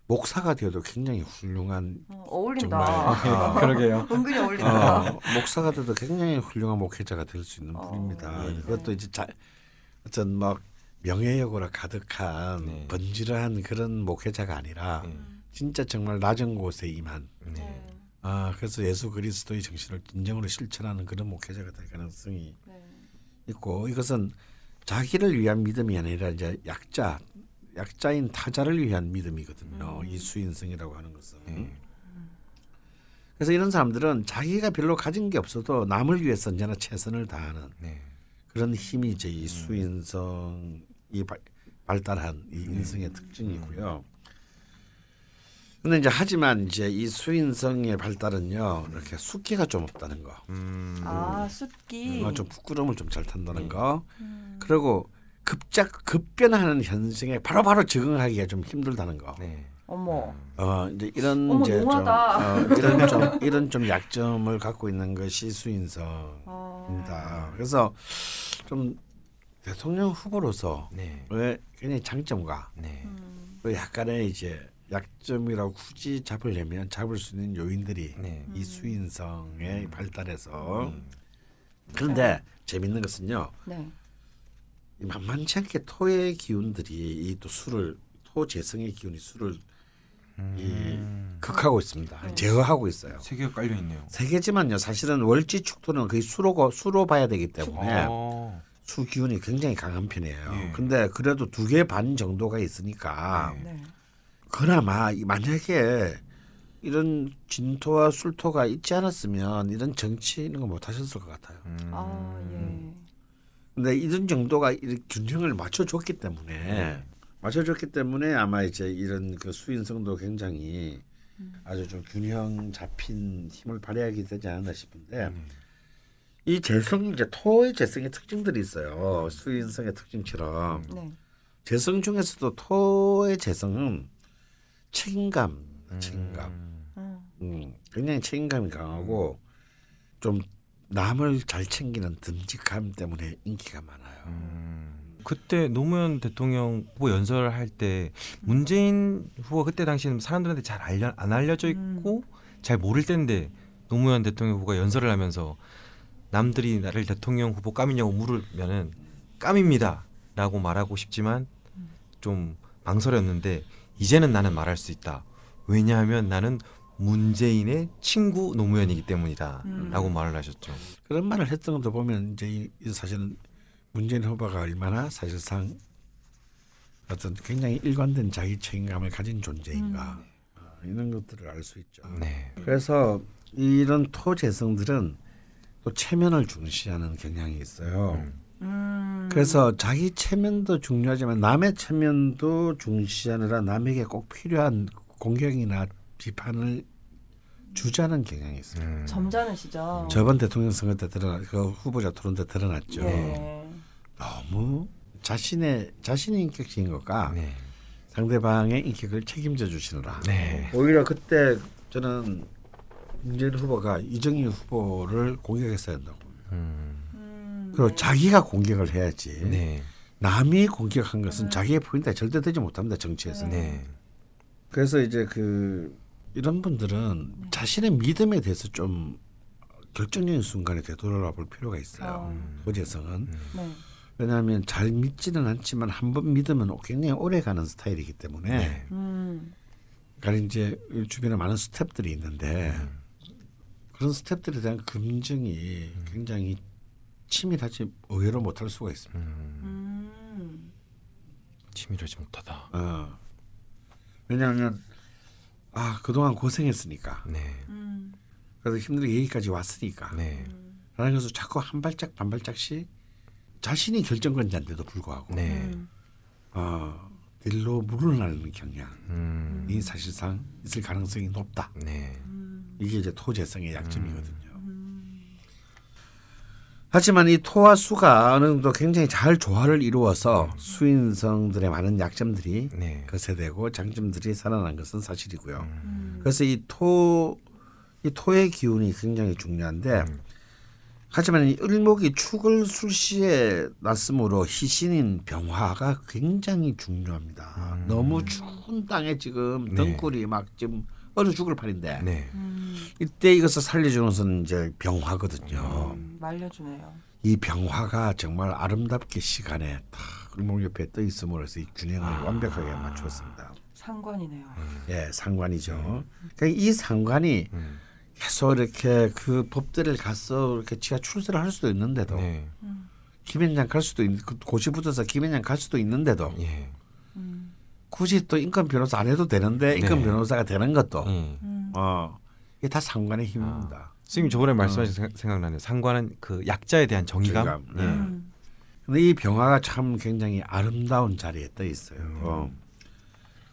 목사가 0.07 0.55
되어도 0.55 0.81
굉장히 0.81 1.21
훌륭한 1.21 1.99
어, 2.09 2.25
어울린다. 2.29 3.17
정말 3.23 3.41
어, 3.41 3.55
그러게요. 3.61 4.09
은근히 4.11 4.39
어울린다. 4.39 5.01
어, 5.13 5.21
목사가 5.35 5.71
돼도 5.71 5.93
굉장히 5.95 6.37
훌륭한 6.39 6.79
목회자가 6.79 7.25
될 7.25 7.45
수 7.45 7.61
있는 7.61 7.77
어, 7.77 7.89
분입니다. 7.91 8.45
네. 8.47 8.61
그것도 8.63 8.93
이제 8.93 9.07
자, 9.11 9.27
어떤 10.07 10.35
막 10.35 10.61
명예욕으로 11.01 11.69
가득한 11.73 12.65
네. 12.67 12.87
번지르한 12.89 13.63
그런 13.63 14.01
목회자가 14.03 14.57
아니라 14.57 15.03
네. 15.05 15.17
진짜 15.53 15.85
정말 15.85 16.19
낮은 16.19 16.55
곳에 16.55 16.89
임한 16.89 17.29
네. 17.55 17.87
아 18.23 18.53
그래서 18.57 18.83
예수 18.85 19.11
그리스도의 19.11 19.63
정신을 19.63 20.01
진정으로 20.11 20.49
실천하는 20.49 21.05
그런 21.05 21.29
목회자가 21.29 21.71
될 21.73 21.87
가능성이 21.91 22.55
네. 22.67 22.75
있고 23.49 23.89
이것은 23.89 24.31
자기를 24.87 25.39
위한 25.39 25.63
믿음이 25.63 25.99
아니라 25.99 26.31
이제 26.31 26.57
약자 26.67 27.19
약자인 27.79 28.29
타자를 28.31 28.79
위한 28.85 29.13
믿음이거든요. 29.13 30.03
이 30.05 30.19
수인성이라고 30.19 30.95
하는 30.97 31.13
것은. 31.13 31.39
네. 31.47 31.71
그래서 33.37 33.53
이런 33.53 33.71
사람들은 33.71 34.27
자기가 34.27 34.71
별로 34.71 34.97
가진 34.97 35.31
게 35.31 35.39
없어도 35.39 35.85
남을 35.85 36.23
위해서 36.23 36.51
언제나 36.51 36.75
최선을 36.75 37.27
다하는 37.27 37.71
네. 37.79 38.01
그런 38.49 38.75
힘이 38.75 39.11
이제 39.13 39.29
이 39.29 39.47
수인성이 39.47 41.25
발, 41.27 41.39
발달한 41.87 42.43
이 42.53 42.57
인성의 42.57 43.13
특징이고요. 43.13 44.05
근데 45.81 45.99
이제 45.99 46.09
하지만 46.13 46.67
이제 46.67 46.89
이 46.91 47.07
수인성의 47.07 47.97
발달은요 47.99 48.89
이렇게 48.91 49.17
숙기가 49.17 49.65
좀 49.67 49.85
없다는 49.85 50.25
거, 50.25 50.35
음. 50.49 51.01
아 51.05 51.47
숫기. 51.49 52.25
어, 52.25 52.33
좀 52.35 52.47
부끄러움을 52.47 52.97
좀 52.97 53.09
잘 53.09 53.23
탄다는 53.23 53.69
거, 53.69 54.05
음. 54.21 54.57
그리고 54.59 55.09
급작 55.49 56.05
급변하는 56.05 56.83
현상에 56.83 57.39
바로바로 57.39 57.85
적응하기가 57.85 58.45
좀 58.47 58.63
힘들다는 58.63 59.17
거. 59.17 59.35
네. 59.39 59.65
어머. 59.87 60.35
어 60.59 60.91
이제 60.91 61.11
이런 61.15 61.51
어머, 61.51 61.63
이제 61.63 61.81
좀. 61.81 61.91
어, 61.91 62.61
이런 62.77 63.09
좀 63.09 63.39
이런 63.41 63.71
좀 63.71 63.89
약점을 63.89 64.59
갖고 64.59 64.91
있는 64.91 65.15
것이 65.15 65.51
수인성입니다. 65.51 66.43
어. 66.45 67.51
그래서 67.55 67.95
좀 68.67 68.99
대통령 69.63 70.11
후보로서 70.11 70.91
네. 70.93 71.25
왜 71.31 71.57
굉장히 71.79 72.03
장점과 72.03 72.71
네. 72.75 73.05
음. 73.07 73.59
또 73.63 73.73
약간의 73.73 74.29
이제 74.29 74.61
약점이라고 74.93 75.73
굳이 75.73 76.21
잡으려면 76.25 76.91
잡을 76.91 77.17
수 77.17 77.37
있는 77.37 77.57
요인들이 77.57 78.17
네. 78.19 78.45
이 78.53 78.63
수인성의 78.63 79.87
발달에서 79.91 80.89
음. 80.89 81.09
그런데 81.95 82.43
재밌는 82.67 83.01
것은요 83.01 83.51
네. 83.65 83.91
이 85.01 85.05
만만치 85.07 85.59
않게 85.61 85.85
토의 85.87 86.35
기운들이 86.35 86.95
이 86.95 87.37
또 87.41 87.49
술을 87.49 87.97
토 88.25 88.47
재성의 88.47 88.93
기운이 88.93 89.19
술을 89.19 89.55
음. 90.39 91.39
극하고 91.41 91.81
있습니다. 91.81 92.21
네. 92.27 92.35
제어하고 92.35 92.87
있어요. 92.89 93.19
세 93.21 93.37
개가 93.37 93.53
깔려 93.53 93.75
있네요. 93.77 94.05
세 94.09 94.27
개지만요. 94.27 94.79
사실은 94.79 95.23
월지 95.23 95.63
축토는 95.63 96.09
거의 96.09 96.23
수로고 96.23 96.71
수로 96.71 97.07
봐야 97.07 97.27
되기 97.27 97.49
때문에 97.49 98.07
어. 98.09 98.63
수 98.83 99.05
기운이 99.05 99.41
굉장히 99.41 99.75
강한 99.75 100.09
편이에요. 100.09 100.53
예. 100.55 100.73
근데 100.73 101.09
그래도 101.09 101.51
두 101.51 101.67
개 101.67 101.85
반 101.85 102.17
정도가 102.17 102.59
있으니까 102.61 103.53
네. 103.63 103.73
네. 103.75 103.83
그나마 104.51 105.11
이 105.11 105.25
만약에 105.25 106.15
이런 106.83 107.33
진토와 107.49 108.11
술토가 108.13 108.65
있지 108.67 108.95
않았으면 108.95 109.71
이런 109.71 109.95
정치 109.97 110.45
이런 110.45 110.61
거 110.61 110.67
못 110.69 110.89
하셨을 110.89 111.21
것 111.21 111.29
같아요. 111.29 111.59
음. 111.67 111.91
아 111.93 112.41
예. 112.53 112.95
근데 113.79 113.97
이런 113.97 114.27
정도가 114.27 114.73
이 114.73 114.99
균형을 115.09 115.55
맞춰줬기 115.55 116.15
때문에 116.15 116.53
네. 116.53 117.05
맞춰줬기 117.43 117.87
때문에 117.87 118.35
아마 118.35 118.65
이제 118.65 118.91
이런 118.91 119.37
그 119.37 119.53
수인성도 119.53 120.17
굉장히 120.17 121.01
음. 121.39 121.53
아주 121.63 121.87
좀 121.87 122.03
균형 122.03 122.73
잡힌 122.73 123.49
힘을 123.49 123.79
발휘하게 123.79 124.25
되지 124.25 124.49
않았나 124.49 124.73
싶은데 124.73 125.27
음. 125.27 125.47
이 126.45 126.61
재성이 126.61 127.13
이제 127.13 127.25
토의 127.31 127.73
재성의 127.73 128.11
특징들이 128.11 128.59
있어요. 128.59 129.29
수인성의 129.31 129.95
특징처럼 129.95 130.83
네. 130.93 131.13
재성 131.65 132.03
중에서도 132.03 132.57
토의 132.57 133.39
재성은 133.39 134.09
책임감, 134.91 135.57
책임감, 136.01 136.51
음. 136.51 136.85
음. 136.97 137.21
음, 137.43 137.75
굉장히 137.93 138.21
책임감이 138.21 138.71
강하고 138.71 139.39
좀 140.19 140.41
남을 140.89 141.43
잘 141.47 141.65
챙기는 141.67 142.17
듬직함 142.21 142.93
때문에 142.93 143.37
인기가 143.45 143.81
많아요. 143.81 144.25
음. 144.27 144.99
그때 145.25 145.69
노무현 145.69 146.21
대통령 146.21 146.87
후보 146.95 147.11
연설할 147.11 147.69
때 147.69 148.13
문재인 148.41 149.29
후보가 149.43 149.65
그때 149.65 149.85
당시에는 149.85 150.21
사람들한테 150.21 150.63
잘 150.63 150.81
알려, 150.81 151.13
안 151.17 151.33
알려져 151.33 151.69
있고 151.69 152.23
잘 152.63 152.79
모를 152.79 153.05
때인데 153.05 153.51
노무현 153.89 154.23
대통령 154.23 154.57
후보가 154.57 154.79
연설을 154.79 155.11
하면서 155.11 155.57
남들이 156.31 156.81
나를 156.81 157.05
대통령 157.05 157.53
후보 157.53 157.73
까미냐고 157.73 158.13
물으면은 158.13 158.93
깜입니다라고 159.39 160.59
말하고 160.61 160.97
싶지만 160.97 161.47
좀 162.21 162.57
망설였는데 162.85 163.65
이제는 163.99 164.33
나는 164.33 164.55
말할 164.55 164.77
수 164.77 164.93
있다. 164.93 165.25
왜냐하면 165.67 166.29
나는 166.29 166.59
문재인의 166.99 167.89
친구 168.01 168.55
노무현이기 168.57 169.07
때문이다라고 169.07 170.09
음. 170.09 170.15
말을 170.15 170.35
하셨죠. 170.37 170.73
그런 171.07 171.27
말을 171.27 171.51
했던 171.51 171.77
것도 171.77 171.93
보면 171.93 172.33
이제 172.35 172.71
사실은 172.93 173.37
문재인 173.93 174.25
후보가 174.25 174.61
얼마나 174.61 175.09
사실상 175.09 175.79
어떤 177.11 177.35
굉장히 177.35 177.81
일관된 177.83 178.31
자기 178.33 178.59
책임감을 178.59 179.11
가진 179.11 179.41
존재인가 179.41 180.23
어, 180.57 180.61
이런 180.85 181.11
것들을 181.11 181.49
알 181.49 181.63
수 181.63 181.79
있죠. 181.79 182.03
네. 182.21 182.53
그래서 182.57 183.21
이런 183.53 184.07
토재성들은 184.13 185.17
또 185.85 185.95
체면을 185.95 186.47
중시하는 186.47 187.17
경향이 187.17 187.59
있어요. 187.59 188.15
음. 188.15 188.41
음. 188.61 189.29
그래서 189.31 189.75
자기 189.77 190.11
체면도 190.11 190.81
중요하지만 190.81 191.41
남의 191.41 191.75
체면도 191.75 192.77
중시하느라 192.79 193.61
남에게 193.63 194.05
꼭 194.05 194.29
필요한 194.29 194.89
공격이나 195.19 195.87
비판을 196.19 196.85
주자는 197.75 198.25
경향이 198.25 198.59
있어요. 198.59 198.85
음. 198.85 199.07
점잖으시죠. 199.07 200.09
저번 200.11 200.37
대통령 200.39 200.71
선거 200.73 200.95
때 200.97 201.09
드러나 201.09 201.39
그 201.49 201.71
후보자 201.71 202.11
토론 202.11 202.35
때 202.35 202.45
드러났죠. 202.45 203.03
네. 203.03 203.71
너무 204.19 204.89
자신의 205.23 205.93
자신의 206.03 206.43
인격적인 206.43 206.91
것과 206.91 207.33
네. 207.35 207.53
상대방의 208.09 208.87
인격을 208.87 209.23
책임져 209.23 209.67
주시느라. 209.67 210.21
네. 210.27 210.71
오히려 210.75 211.05
그때 211.05 211.57
저는 211.91 212.45
문재인 213.23 213.55
후보가 213.55 213.99
이정희 214.01 214.45
후보를 214.45 215.37
공격했어야 215.37 215.97
한다고. 215.97 216.19
음. 216.53 217.09
음, 217.15 217.73
그리고 217.73 217.91
네. 217.91 217.95
자기가 217.95 218.45
공격을 218.45 218.93
해야지. 218.93 219.41
네. 219.45 219.83
남이 220.19 220.67
공격한 220.67 221.23
것은 221.23 221.51
자기의 221.51 221.81
포인트가 221.81 222.13
절대 222.13 222.41
되지 222.41 222.59
못합니다 222.59 222.97
정치에서. 222.97 223.47
는 223.47 223.51
네. 223.51 223.87
그래서 224.71 225.01
이제 225.01 225.25
그 225.25 225.97
이런 226.39 226.63
분들은 226.63 227.49
자신의 227.51 227.91
믿음에 227.91 228.41
대해서 228.41 228.69
좀 228.69 229.19
결정적인 229.93 230.41
순간에 230.41 230.81
되돌아 230.83 231.33
볼 231.33 231.49
필요가 231.49 231.77
있어요. 231.77 232.31
어. 232.31 232.63
호재성은 232.65 233.27
네. 233.57 233.73
왜냐하면 234.19 234.63
잘 234.65 234.93
믿지는 234.93 235.49
않지만 235.49 235.91
한 235.91 236.13
번 236.13 236.33
믿으면 236.35 236.77
굉장히 236.85 237.13
오래 237.13 237.41
가는 237.41 237.65
스타일이기 237.65 238.13
때문에 238.13 238.51
네. 238.57 238.87
음. 238.93 239.53
그러니까 240.21 240.45
이제 240.47 240.79
주변에 241.09 241.35
많은 241.35 241.57
스텝들이 241.57 242.13
있는데 242.13 242.73
그런 243.93 244.13
스텝들에 244.13 244.61
대한 244.61 244.81
검증이 244.87 245.91
굉장히 246.13 246.57
치밀하지 247.29 247.93
의외로 248.11 248.41
못할 248.41 248.71
수가 248.71 248.93
있습니다. 248.93 249.21
음. 249.21 249.61
음. 249.65 250.73
치밀하지 251.75 252.17
못하다. 252.17 252.69
어. 252.73 253.19
왜냐하면 254.29 254.81
아 255.79 256.01
그동안 256.03 256.35
고생했으니까 256.35 257.23
네. 257.29 257.39
음. 257.69 258.13
그래서 258.61 258.79
힘들게 258.79 259.15
여기까지 259.19 259.49
왔으니까 259.49 260.13
네. 260.17 260.45
라는 260.97 261.15
것을 261.15 261.31
자꾸 261.31 261.61
한 261.61 261.81
발짝 261.81 262.17
반 262.17 262.29
발짝씩 262.31 262.89
자신이 263.61 264.03
결정권자인데도 264.03 264.83
불구하고 264.83 265.33
네. 265.37 265.71
음. 265.73 265.89
어, 266.51 267.09
일로 267.45 267.83
물러나는 267.83 268.51
경향이 268.51 268.91
음. 269.11 269.81
사실상 269.81 270.45
있을 270.65 270.83
가능성이 270.83 271.29
높다. 271.29 271.71
네. 271.77 272.21
이게 272.81 272.99
이제 272.99 273.13
토재성의 273.15 273.73
약점이거든요. 273.75 274.38
음. 276.89 276.91
하지만 276.91 277.29
이 277.29 277.39
토와 277.39 277.75
수가 277.75 278.35
어느 278.35 278.47
정도 278.47 278.73
굉장히 278.73 279.09
잘 279.09 279.39
조화를 279.39 279.83
이루어서 279.83 280.51
수인성들의 280.57 281.69
많은 281.71 282.01
약점들이 282.01 282.71
네. 282.75 283.05
거세되고 283.09 283.71
장점들이 283.71 284.35
살아난 284.35 284.77
것은 284.77 285.01
사실이고요. 285.01 285.59
음. 285.59 286.19
그래서 286.21 286.45
이 286.45 286.63
토, 286.67 287.39
이 288.05 288.11
토의 288.11 288.51
기운이 288.51 288.93
굉장히 288.95 289.35
중요한데 289.35 290.05
하지만 291.11 291.47
이 291.49 291.57
을목이 291.61 292.13
축을 292.13 292.67
술시에 292.67 293.69
났으므로 293.81 294.45
희신인 294.45 295.23
병화가 295.25 296.03
굉장히 296.09 296.77
중요합니다. 296.77 297.79
너무 297.87 298.25
추운 298.25 298.87
땅에 298.87 299.17
지금 299.17 299.67
네. 299.71 299.75
등굴이 299.75 300.27
막 300.27 300.47
지금 300.57 300.87
얼어 301.19 301.33
죽을 301.33 301.57
판인데 301.57 302.01
네. 302.03 302.31
음. 302.35 302.77
이때 303.01 303.35
이것을 303.35 303.61
살려주는 303.61 304.07
것은 304.07 304.43
이제 304.45 304.73
병화거든요. 304.79 305.95
음. 305.97 306.17
말려주네요. 306.21 306.93
이 307.25 307.37
병화가 307.37 308.13
정말 308.13 308.53
아름답게 308.53 309.19
시간에 309.19 309.81
탁 309.91 310.39
을목 310.39 310.63
옆에 310.63 310.93
떠 310.93 311.03
있음으로써 311.03 311.59
이 311.59 311.67
균형을 311.75 312.25
완벽하게 312.25 312.71
맞추었습니다. 312.71 313.53
상관이네요. 313.75 314.45
예, 314.91 315.11
상관이죠. 315.13 316.05
그러니까 316.37 316.47
이 316.47 316.73
상관이 316.73 317.49
음. 317.53 317.81
계속 318.15 318.53
이렇게 318.57 319.11
그 319.17 319.49
법대를 319.51 319.97
가서 319.97 320.57
이렇게 320.57 320.79
지가 320.79 320.99
출세를 320.99 321.41
할 321.41 321.51
수도 321.51 321.69
있는데도 321.71 322.15
네. 322.17 322.49
김현장 323.25 323.67
갈 323.67 323.83
수도 323.83 324.05
있는 324.05 324.19
그 324.25 324.39
고시 324.39 324.71
붙어서 324.71 325.03
김현장 325.03 325.43
갈 325.43 325.57
수도 325.57 325.79
있는데도 325.79 326.33
예. 326.39 326.71
음. 327.89 327.91
굳이 327.91 328.27
또 328.29 328.37
인권 328.37 328.69
변호사 328.69 328.99
안 328.99 329.09
해도 329.09 329.27
되는데 329.27 329.77
인권 329.79 329.99
네. 330.01 330.05
변호사가 330.05 330.45
되는 330.45 330.73
것도 330.73 331.05
예. 331.07 331.11
음. 331.43 331.73
어 331.77 332.19
이게 332.59 332.69
다 332.69 332.81
상관의 332.81 333.27
힘입니다. 333.27 333.93
선생님 334.05 334.31
저번에 334.31 334.53
말씀하신 334.55 334.95
생- 334.95 335.09
생각나네요. 335.15 335.59
상관은 335.59 336.17
그 336.21 336.43
약자에 336.47 336.87
대한 336.87 337.05
정의감. 337.07 337.45
정의감, 337.45 337.67
예. 337.79 337.83
네. 337.83 337.93
음. 337.95 338.33
근데 338.87 339.01
이 339.03 339.15
병화가 339.15 339.61
참 339.61 339.97
굉장히 339.99 340.41
아름다운 340.47 341.17
자리에 341.19 341.49
떠 341.55 341.65
있어요. 341.65 341.99
어. 342.23 342.51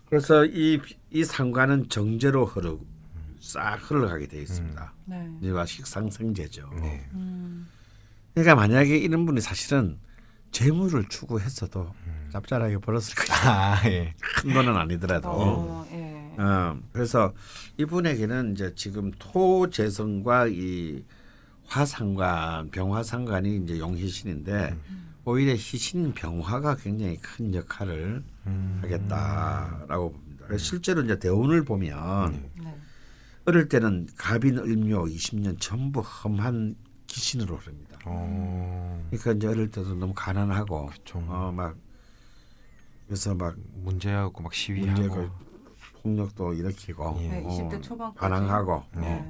그래서 0.09 0.45
이 0.45 0.79
이 1.11 1.23
상관은 1.23 1.87
정제로 1.89 2.45
흐르 2.45 2.77
싹 3.39 3.75
흘러가게 3.89 4.27
돼 4.27 4.41
있습니다. 4.41 4.93
네. 5.05 5.29
이와 5.43 5.65
식상생제죠. 5.65 6.69
네. 6.81 7.07
음. 7.13 7.67
그러니까 8.33 8.55
만약에 8.55 8.97
이런 8.97 9.25
분이 9.25 9.39
사실은 9.39 9.97
재물을 10.55 11.03
추구했어도 11.09 11.93
짭짤하게 12.31 12.77
벌었을 12.77 13.13
거예요. 13.15 13.41
아 13.43 13.81
예. 13.87 14.13
큰 14.37 14.53
돈은 14.53 14.73
아니더라도. 14.73 15.29
어, 15.29 15.85
예. 15.91 16.41
어, 16.41 16.79
그래서 16.93 17.33
이분에게는 17.77 18.53
이제 18.53 18.71
지금 18.73 19.11
토 19.19 19.69
재성과 19.69 20.47
이 20.47 21.03
화상관, 21.65 22.71
병화상관이 22.71 23.63
이제 23.63 23.79
용희신인데 23.79 24.77
오히려 25.25 25.51
희신 25.51 26.13
병화가 26.13 26.77
굉장히 26.77 27.17
큰 27.17 27.53
역할을 27.53 28.23
음. 28.47 28.79
하겠다라고 28.81 30.13
봅니다. 30.13 30.45
그래서 30.47 30.63
실제로 30.63 31.01
이제 31.03 31.19
대운을 31.19 31.65
보면 31.65 32.49
네. 32.63 32.77
어릴 33.43 33.67
때는 33.67 34.07
갑인 34.15 34.59
을묘 34.59 35.03
20년 35.03 35.57
전부 35.59 35.99
험한 35.99 36.77
기신으로 37.07 37.57
흐릅니다. 37.57 37.84
어. 38.05 39.01
그러니까 39.09 39.31
이제 39.33 39.47
어릴 39.47 39.71
때도 39.71 39.95
너무 39.95 40.13
가난하고 40.15 40.87
그쵸. 40.87 41.19
어막 41.27 41.75
그래서 43.07 43.35
막 43.35 43.55
문제하고 43.83 44.41
막 44.43 44.53
시위하고. 44.53 45.01
문제가 45.01 45.31
폭력도 46.01 46.53
일으키고 46.53 47.17
예. 47.21 47.27
네, 47.29 47.43
어, 47.45 47.49
20대 47.49 47.81
초반까지. 47.81 48.19
반항하고 48.19 48.83
네. 48.97 49.27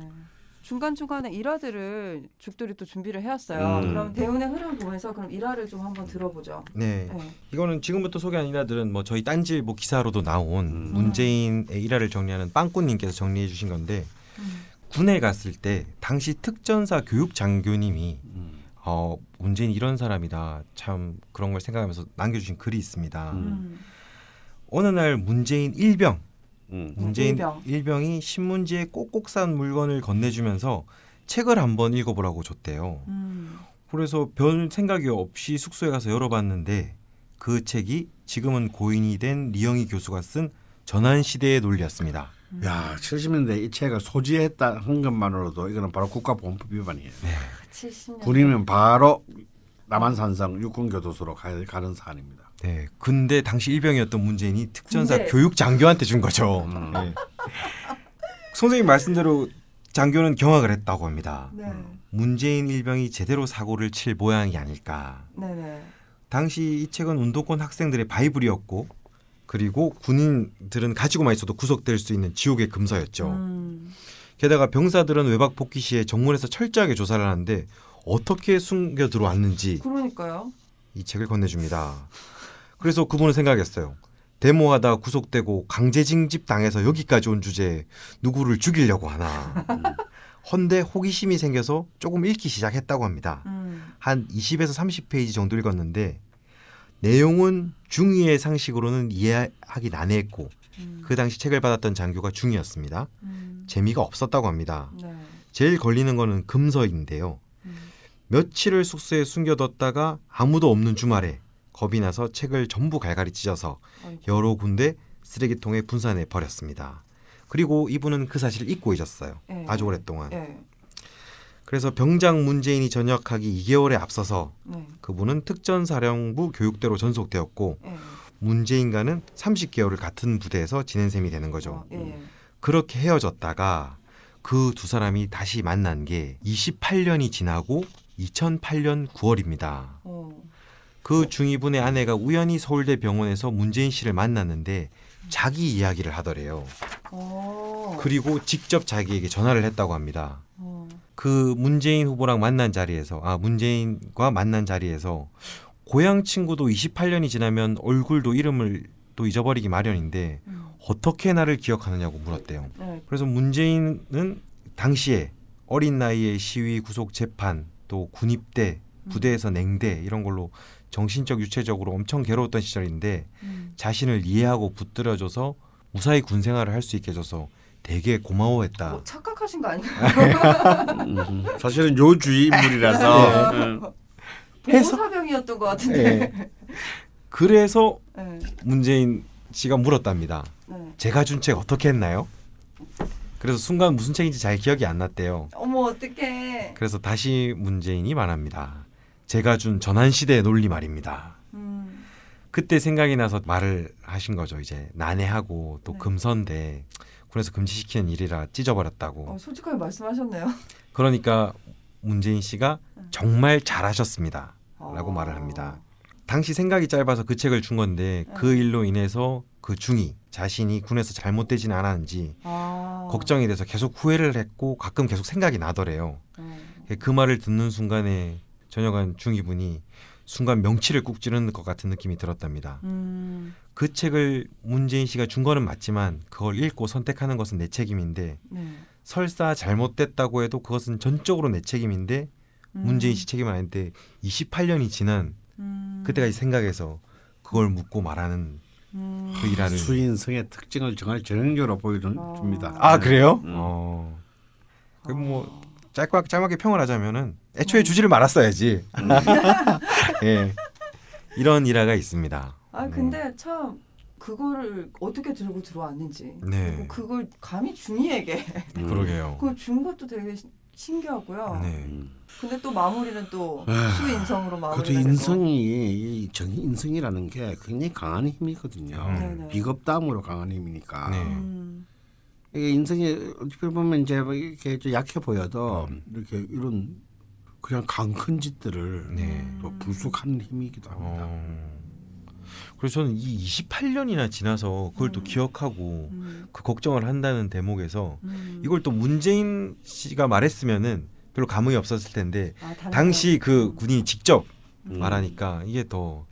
중간 0.62 0.96
중간에 0.96 1.32
일화들을 1.32 2.28
죽들이 2.40 2.74
또 2.74 2.86
준비를 2.86 3.22
해왔어요. 3.22 3.78
음. 3.84 3.90
그럼 3.90 4.14
대운의 4.14 4.48
흐름 4.50 4.78
보면서 4.80 5.14
그럼 5.14 5.30
일화를 5.32 5.68
좀 5.68 5.82
한번 5.82 6.06
들어보죠. 6.06 6.66
네. 6.74 7.08
네. 7.14 7.32
이거는 7.54 7.82
지금부터 7.82 8.18
소개한 8.20 8.48
일화들은 8.48 8.92
뭐 8.92 9.04
저희 9.04 9.24
딴지 9.24 9.62
뭐 9.62 9.76
기사로도 9.76 10.24
나온 10.24 10.66
음. 10.66 10.94
문재인의 10.94 11.84
일화를 11.84 12.10
정리하는 12.10 12.52
빵꾸님께서 12.52 13.14
정리해 13.14 13.48
주신 13.48 13.70
건데 13.70 14.06
음. 14.40 14.66
군에 14.90 15.20
갔을 15.20 15.52
때 15.54 15.86
당시 16.00 16.34
특전사 16.42 17.02
교육 17.06 17.36
장교님이 17.36 18.20
음. 18.24 18.35
어 18.86 19.18
문재인 19.40 19.72
이런 19.72 19.98
사람이다 19.98 20.64
참 20.76 21.18
그런 21.32 21.52
걸 21.52 21.60
생각하면서 21.60 22.06
남겨주신 22.16 22.58
글이 22.58 22.78
있습니다. 22.78 23.32
음. 23.32 23.38
음. 23.38 23.80
어느 24.70 24.88
날 24.88 25.18
문재인 25.18 25.74
일병 25.76 26.20
음. 26.72 26.94
문재인 26.96 27.30
일병. 27.30 27.62
일병 27.66 28.04
이 28.04 28.22
신문지에 28.22 28.86
꼭꼭 28.92 29.30
싼 29.30 29.58
물건을 29.58 30.02
건네주면서 30.02 30.86
책을 31.26 31.58
한번 31.58 31.96
읽어보라고 31.96 32.44
줬대요. 32.44 33.02
음. 33.08 33.58
그래서 33.90 34.30
별 34.36 34.70
생각이 34.72 35.10
없이 35.10 35.58
숙소에 35.58 35.90
가서 35.90 36.12
열어봤는데 36.12 36.96
그 37.40 37.64
책이 37.64 38.10
지금은 38.26 38.70
고인이 38.70 39.18
된 39.18 39.52
리영희 39.52 39.88
교수가 39.88 40.22
쓴 40.22 40.52
전환 40.86 41.24
시대의 41.24 41.62
논리였습니다. 41.62 42.30
야, 42.64 42.96
70년대 43.00 43.62
이 43.64 43.72
책을 43.72 44.00
소지했다 44.00 44.82
한 44.82 45.02
것만으로도 45.02 45.70
이거는 45.70 45.92
바로 45.92 46.08
국가보안법 46.10 46.72
위반이에요. 46.72 47.12
70년. 47.72 48.20
군이면 48.22 48.66
바로 48.66 49.26
남한산성 49.88 50.62
육군교도소로 50.62 51.36
가, 51.36 51.50
가는 51.66 51.94
사안입니다. 51.94 52.52
네, 52.64 52.88
근데 52.98 53.42
당시 53.42 53.72
일병이었던 53.72 54.20
문재인이 54.20 54.68
특전사 54.74 55.18
군대. 55.18 55.32
교육 55.32 55.56
장교한테 55.56 56.06
준 56.06 56.22
거죠. 56.22 56.66
음. 56.66 56.92
네. 56.94 57.14
선생님 58.56 58.86
말씀대로 58.86 59.50
장교는 59.92 60.36
경악을 60.36 60.72
했다고 60.72 61.06
합니다. 61.06 61.52
네. 61.54 61.72
문재인 62.10 62.70
일병이 62.70 63.12
제대로 63.12 63.46
사고를 63.46 63.92
칠 63.92 64.16
모양이 64.16 64.58
아닐까. 64.58 65.26
네네. 65.38 65.84
당시 66.30 66.62
이 66.64 66.88
책은 66.90 67.18
운동권 67.18 67.62
학생들의 67.62 68.08
바이블이었고 68.08 68.88
그리고 69.46 69.92
군인들은 70.02 70.94
가지고만 70.94 71.34
있어도 71.34 71.54
구속될 71.54 72.00
수 72.00 72.14
있는 72.14 72.34
지옥의 72.34 72.70
금서였죠. 72.70 73.28
음. 73.30 73.94
게다가 74.38 74.68
병사들은 74.68 75.28
외박 75.28 75.56
복귀 75.56 75.80
시에 75.80 76.04
정문에서 76.04 76.48
철저하게 76.48 76.94
조사를 76.94 77.26
하는데 77.26 77.68
어떻게 78.06 78.60
숨겨 78.60 79.10
들어왔는지 79.10 79.80
그러니까요. 79.80 80.52
이 80.94 81.04
책을 81.04 81.28
건네줍니다. 81.28 82.08
그래서 82.78 83.06
그분은 83.06 83.34
생각했어요. 83.34 83.96
데모하다 84.40 84.98
구속되고 84.98 85.66
강제 85.68 86.04
징집 86.04 86.46
당해서 86.46 86.84
여기까지 86.84 87.30
온 87.30 87.42
주제에 87.42 87.86
누구를 88.22 88.60
죽이려고 88.60 89.08
하나. 89.08 89.66
헌데 90.52 90.82
호기심이 90.82 91.38
생겨서 91.38 91.88
조금 91.98 92.26
읽기 92.26 92.50
시작했다고 92.50 93.04
합니다. 93.04 93.42
음. 93.48 93.84
한 93.98 94.28
20에서 94.28 94.76
30페이지 94.76 95.34
정도 95.34 95.58
읽었는데 95.58 96.20
내용은 97.00 97.74
중위의 97.90 98.40
상식으로는 98.40 99.12
이해하기 99.12 99.90
난해했고 99.92 100.50
음. 100.80 101.02
그 101.06 101.16
당시 101.16 101.40
책을 101.40 101.62
받았던 101.62 101.94
장교가 101.94 102.32
중이었습니다. 102.32 103.08
음. 103.24 103.64
재미가 103.68 104.02
없었다고 104.02 104.48
합니다. 104.48 104.92
네. 105.02 105.14
제일 105.52 105.78
걸리는 105.78 106.16
거는 106.16 106.46
금서인데요. 106.48 107.40
음. 107.66 107.76
며칠을 108.28 108.84
숙소에 108.84 109.24
숨겨뒀다가 109.24 110.18
아무도 110.28 110.72
없는 110.72 110.96
주말에 110.96 111.40
겁이 111.74 112.00
나서 112.00 112.32
책을 112.32 112.68
전부 112.68 113.00
갈갈이 113.00 113.32
찢어서 113.32 113.80
아이고. 114.06 114.22
여러 114.28 114.56
군데 114.56 114.96
쓰레기통에 115.24 115.82
분산해 115.84 116.26
버렸습니다. 116.26 117.04
그리고 117.48 117.90
이분은 117.90 118.28
그 118.28 118.40
사실을 118.40 118.70
잊고 118.70 118.94
잊었어요. 118.94 119.40
예. 119.52 119.66
아주 119.68 119.86
오랫동안. 119.86 120.32
예. 120.34 120.58
그래서 121.66 121.94
병장 121.94 122.46
문재인이 122.46 122.90
전역하기 122.90 123.64
2개월에 123.64 124.00
앞서서 124.00 124.54
네. 124.64 124.86
그분은 125.02 125.46
특전사령부 125.46 126.52
교육대로 126.52 126.96
전속되었고 126.96 127.80
예. 127.86 127.96
문재인과는 128.40 129.24
30개월을 129.36 129.98
같은 129.98 130.40
부대에서 130.40 130.84
지낸 130.84 131.10
셈이 131.10 131.32
되는 131.32 131.52
거죠. 131.52 131.72
어, 131.72 131.86
예. 131.92 132.20
그렇게 132.60 133.00
헤어졌다가 133.00 133.98
그 134.46 134.72
두 134.76 134.86
사람이 134.86 135.30
다시 135.32 135.64
만난 135.64 136.06
게 136.06 136.38
28년이 136.46 137.32
지나고 137.32 137.84
2008년 138.20 139.08
9월입니다. 139.08 139.88
어. 140.04 140.30
그 141.02 141.28
중위분의 141.28 141.82
아내가 141.82 142.14
우연히 142.14 142.60
서울대 142.60 142.98
병원에서 142.98 143.50
문재인 143.50 143.90
씨를 143.90 144.14
만났는데 144.14 144.92
자기 145.30 145.72
이야기를 145.76 146.12
하더래요. 146.12 146.64
어. 147.10 147.98
그리고 148.02 148.40
직접 148.46 148.86
자기에게 148.86 149.30
전화를 149.30 149.64
했다고 149.64 149.96
합니다. 149.96 150.38
어. 151.16 151.22
그 151.26 151.56
문재인 151.58 152.08
후보랑 152.08 152.40
만난 152.40 152.72
자리에서 152.72 153.22
아 153.24 153.38
문재인과 153.38 154.32
만난 154.32 154.66
자리에서 154.66 155.30
고향 155.86 156.24
친구도 156.24 156.68
28년이 156.68 157.30
지나면 157.30 157.78
얼굴도 157.80 158.34
이름을 158.34 158.84
또 159.16 159.26
잊어버리기 159.26 159.70
마련인데 159.70 160.42
음. 160.48 160.66
어떻게 160.88 161.32
나를 161.34 161.58
기억하느냐고 161.58 162.20
물었대요. 162.20 162.70
네. 162.78 163.02
그래서 163.08 163.26
문재인은 163.26 164.42
당시에 164.76 165.32
어린 165.68 165.98
나이에 165.98 166.38
시위, 166.38 166.80
구속, 166.80 167.14
재판, 167.14 167.66
또 167.88 168.10
군입대, 168.12 168.82
부대에서 169.10 169.52
냉대 169.52 170.02
이런 170.04 170.24
걸로 170.24 170.52
정신적, 170.90 171.40
유체적으로 171.40 171.92
엄청 171.94 172.24
괴로웠던 172.24 172.62
시절인데 172.62 173.26
음. 173.44 173.74
자신을 173.76 174.26
이해하고 174.26 174.74
붙들어줘서 174.74 175.56
무사히 175.92 176.22
군 176.22 176.42
생활을 176.42 176.74
할 176.74 176.82
수 176.82 176.96
있게 176.98 177.12
해줘서 177.12 177.48
되게 177.86 178.18
고마워했다. 178.18 178.90
뭐 178.90 179.04
착각하신 179.04 179.62
거 179.62 179.68
아닌가요? 179.70 180.96
음, 181.06 181.46
사실은 181.60 181.96
요 182.00 182.18
주의 182.18 182.46
인물이라서 182.48 183.52
음. 183.52 183.82
해서- 184.68 184.96
보호사병이었던 184.98 185.60
것 185.60 185.66
같은데. 185.66 186.04
예. 186.34 186.50
그래서 187.30 188.00
네. 188.18 188.40
문재인 188.64 189.24
씨가 189.52 189.78
물었답니다. 189.78 190.44
네. 190.68 190.94
제가 190.98 191.24
준 191.24 191.42
책 191.42 191.58
어떻게 191.60 191.90
했나요? 191.90 192.28
그래서 193.38 193.60
순간 193.60 193.96
무슨 193.96 194.16
책인지 194.16 194.40
잘 194.40 194.58
기억이 194.58 194.86
안 194.88 194.98
났대요. 194.98 195.50
어머 195.54 195.82
어떡해. 195.82 196.74
그래서 196.76 196.98
다시 196.98 197.54
문재인이 197.56 198.12
말합니다. 198.16 198.86
제가 199.28 199.58
준 199.58 199.80
전환시대의 199.80 200.42
논리 200.42 200.68
말입니다. 200.68 201.36
음. 201.54 202.04
그때 202.50 202.80
생각이 202.80 203.16
나서 203.16 203.42
말을 203.46 203.90
하신 204.02 204.36
거죠. 204.36 204.60
이제 204.60 204.90
난해하고 204.94 205.82
또 205.84 205.92
네. 205.92 206.00
금서인 206.00 206.46
데 207.36 207.36
군에서 207.36 207.52
금지시키는 207.52 208.10
일이라 208.10 208.48
찢어버렸다고. 208.54 209.32
어, 209.32 209.38
솔직하게 209.38 209.78
말씀하셨네요. 209.78 210.48
그러니까 210.94 211.54
문재인 212.00 212.40
씨가 212.42 212.80
음. 212.98 213.08
정말 213.12 213.60
잘하셨습니다. 213.60 214.54
라고 214.80 215.10
어. 215.10 215.14
말을 215.14 215.36
합니다. 215.36 215.80
당시 216.26 216.54
생각이 216.54 216.88
짧아서 216.88 217.24
그 217.24 217.36
책을 217.36 217.62
준 217.62 217.78
건데 217.78 218.26
그 218.36 218.46
네. 218.48 218.58
일로 218.58 218.86
인해서 218.86 219.44
그 219.62 219.76
중이 219.76 220.16
자신이 220.32 220.82
군에서 220.82 221.14
잘못되지는 221.14 221.76
않았는지 221.76 222.36
아. 222.44 223.08
걱정이 223.12 223.48
돼서 223.48 223.64
계속 223.66 223.94
후회를 223.96 224.36
했고 224.36 224.78
가끔 224.78 225.08
계속 225.08 225.26
생각이 225.26 225.58
나더래요. 225.58 226.20
어. 226.38 226.58
그 227.00 227.10
말을 227.10 227.40
듣는 227.40 227.70
순간에 227.70 228.40
전역한 228.70 229.16
중위분이 229.18 229.82
순간 230.26 230.62
명치를 230.62 231.04
꾹 231.04 231.22
찌르는 231.22 231.54
것 231.54 231.64
같은 231.64 231.90
느낌이 231.90 232.18
들었답니다. 232.18 232.80
음. 232.84 233.54
그 233.76 233.92
책을 233.92 234.48
문재인 234.64 235.06
씨가 235.06 235.28
준 235.28 235.44
거는 235.44 235.64
맞지만 235.64 236.22
그걸 236.30 236.58
읽고 236.58 236.88
선택하는 236.88 237.36
것은 237.38 237.58
내 237.58 237.68
책임인데 237.68 238.40
네. 238.50 238.78
설사 239.04 239.54
잘못됐다고 239.54 240.44
해도 240.44 240.60
그것은 240.60 240.98
전적으로 240.98 241.50
내 241.50 241.62
책임인데 241.62 242.30
음. 242.78 242.82
문재인 242.84 243.14
씨 243.14 243.28
책임은 243.28 243.52
아닌데 243.52 243.92
28년이 244.24 244.90
지난 244.90 245.36
음. 245.60 246.04
그때까지 246.06 246.32
생각해서 246.32 247.00
그걸 247.44 247.70
묻고 247.70 248.02
말하는 248.02 248.62
음. 248.94 249.34
그 249.42 249.48
일화를 249.48 249.78
수인성의 249.78 250.50
특징을 250.50 250.96
정말 250.96 251.22
전형적으로 251.22 251.78
보여줍니다. 251.78 252.78
아 252.80 252.98
그래요? 252.98 253.42
음. 253.44 253.54
어. 253.58 254.20
그뭐 255.04 255.62
짧고 255.92 256.24
짧게 256.24 256.56
평을 256.56 256.80
하자면은 256.80 257.36
애초에 257.58 257.84
주지를 257.84 258.08
말았어야지. 258.08 258.86
예. 260.24 260.54
이런 261.38 261.68
일화가 261.68 261.94
있습니다. 261.94 262.56
아 262.76 262.90
근데 262.90 263.34
참 263.36 263.80
그거를 264.20 264.92
어떻게 265.00 265.34
들고 265.34 265.62
들어왔는지 265.62 266.36
네. 266.42 266.76
그리고 266.78 266.88
그걸 266.88 267.30
감히 267.42 267.74
중이에게 267.74 268.46
음. 268.78 268.88
그러게요. 268.88 269.38
그걸 269.40 269.56
준 269.56 269.84
것도 269.84 270.08
되게 270.08 270.36
시- 270.36 270.50
신기하고요. 270.76 271.60
네. 271.62 271.86
음. 271.88 272.12
근데 272.40 272.60
또 272.62 272.72
마무리는 272.72 273.26
또 273.32 273.64
아, 273.68 273.90
수인성으로 273.98 274.58
마무리가 274.60 274.84
그것도. 274.84 274.92
인성이 275.10 276.24
이 276.24 276.30
정, 276.34 276.50
인성이라는 276.52 277.30
게 277.30 277.56
굉장히 277.64 277.94
강한 277.94 278.28
힘이거든요. 278.28 278.98
음. 278.98 279.16
네네. 279.16 279.48
비겁담으로 279.50 280.22
강한 280.22 280.52
힘이니까. 280.52 281.10
네. 281.12 281.22
음. 281.24 281.88
이게 282.54 282.72
인성이 282.72 283.12
어떻게 283.40 283.68
보면 283.70 284.02
이제 284.02 284.22
뭐 284.22 284.34
이렇게 284.34 284.78
좀 284.80 284.92
약해 284.94 285.20
보여도 285.20 285.88
음. 285.90 286.02
이렇게 286.14 286.46
이런 286.50 287.02
그냥 287.62 287.84
강큰 287.88 288.40
짓들을 288.40 289.16
네. 289.16 289.48
또 289.62 289.72
불쑥하는 289.80 290.42
힘이기도 290.42 290.90
합니다. 290.90 291.26
어. 291.26 291.85
그래서 292.86 293.02
저는 293.02 293.18
이 293.18 293.44
28년이나 293.44 294.30
지나서 294.30 294.92
그걸 294.94 295.12
또 295.12 295.22
음. 295.22 295.24
기억하고 295.24 296.10
음. 296.12 296.48
그 296.52 296.62
걱정을 296.62 297.06
한다는 297.06 297.50
대목에서 297.50 298.20
음. 298.24 298.62
이걸 298.64 298.84
또 298.84 298.92
문재인 298.92 299.76
씨가 299.82 300.28
말했으면은 300.28 301.08
별로 301.34 301.48
감흥이 301.48 301.76
없었을 301.76 302.14
텐데 302.14 302.54
아, 302.62 302.76
당시 302.92 303.40
그 303.42 303.70
음. 303.70 303.76
군인이 303.76 304.06
직접 304.06 304.46
음. 304.86 305.00
말하니까 305.00 305.64
이게 305.66 305.88
더 305.88 306.28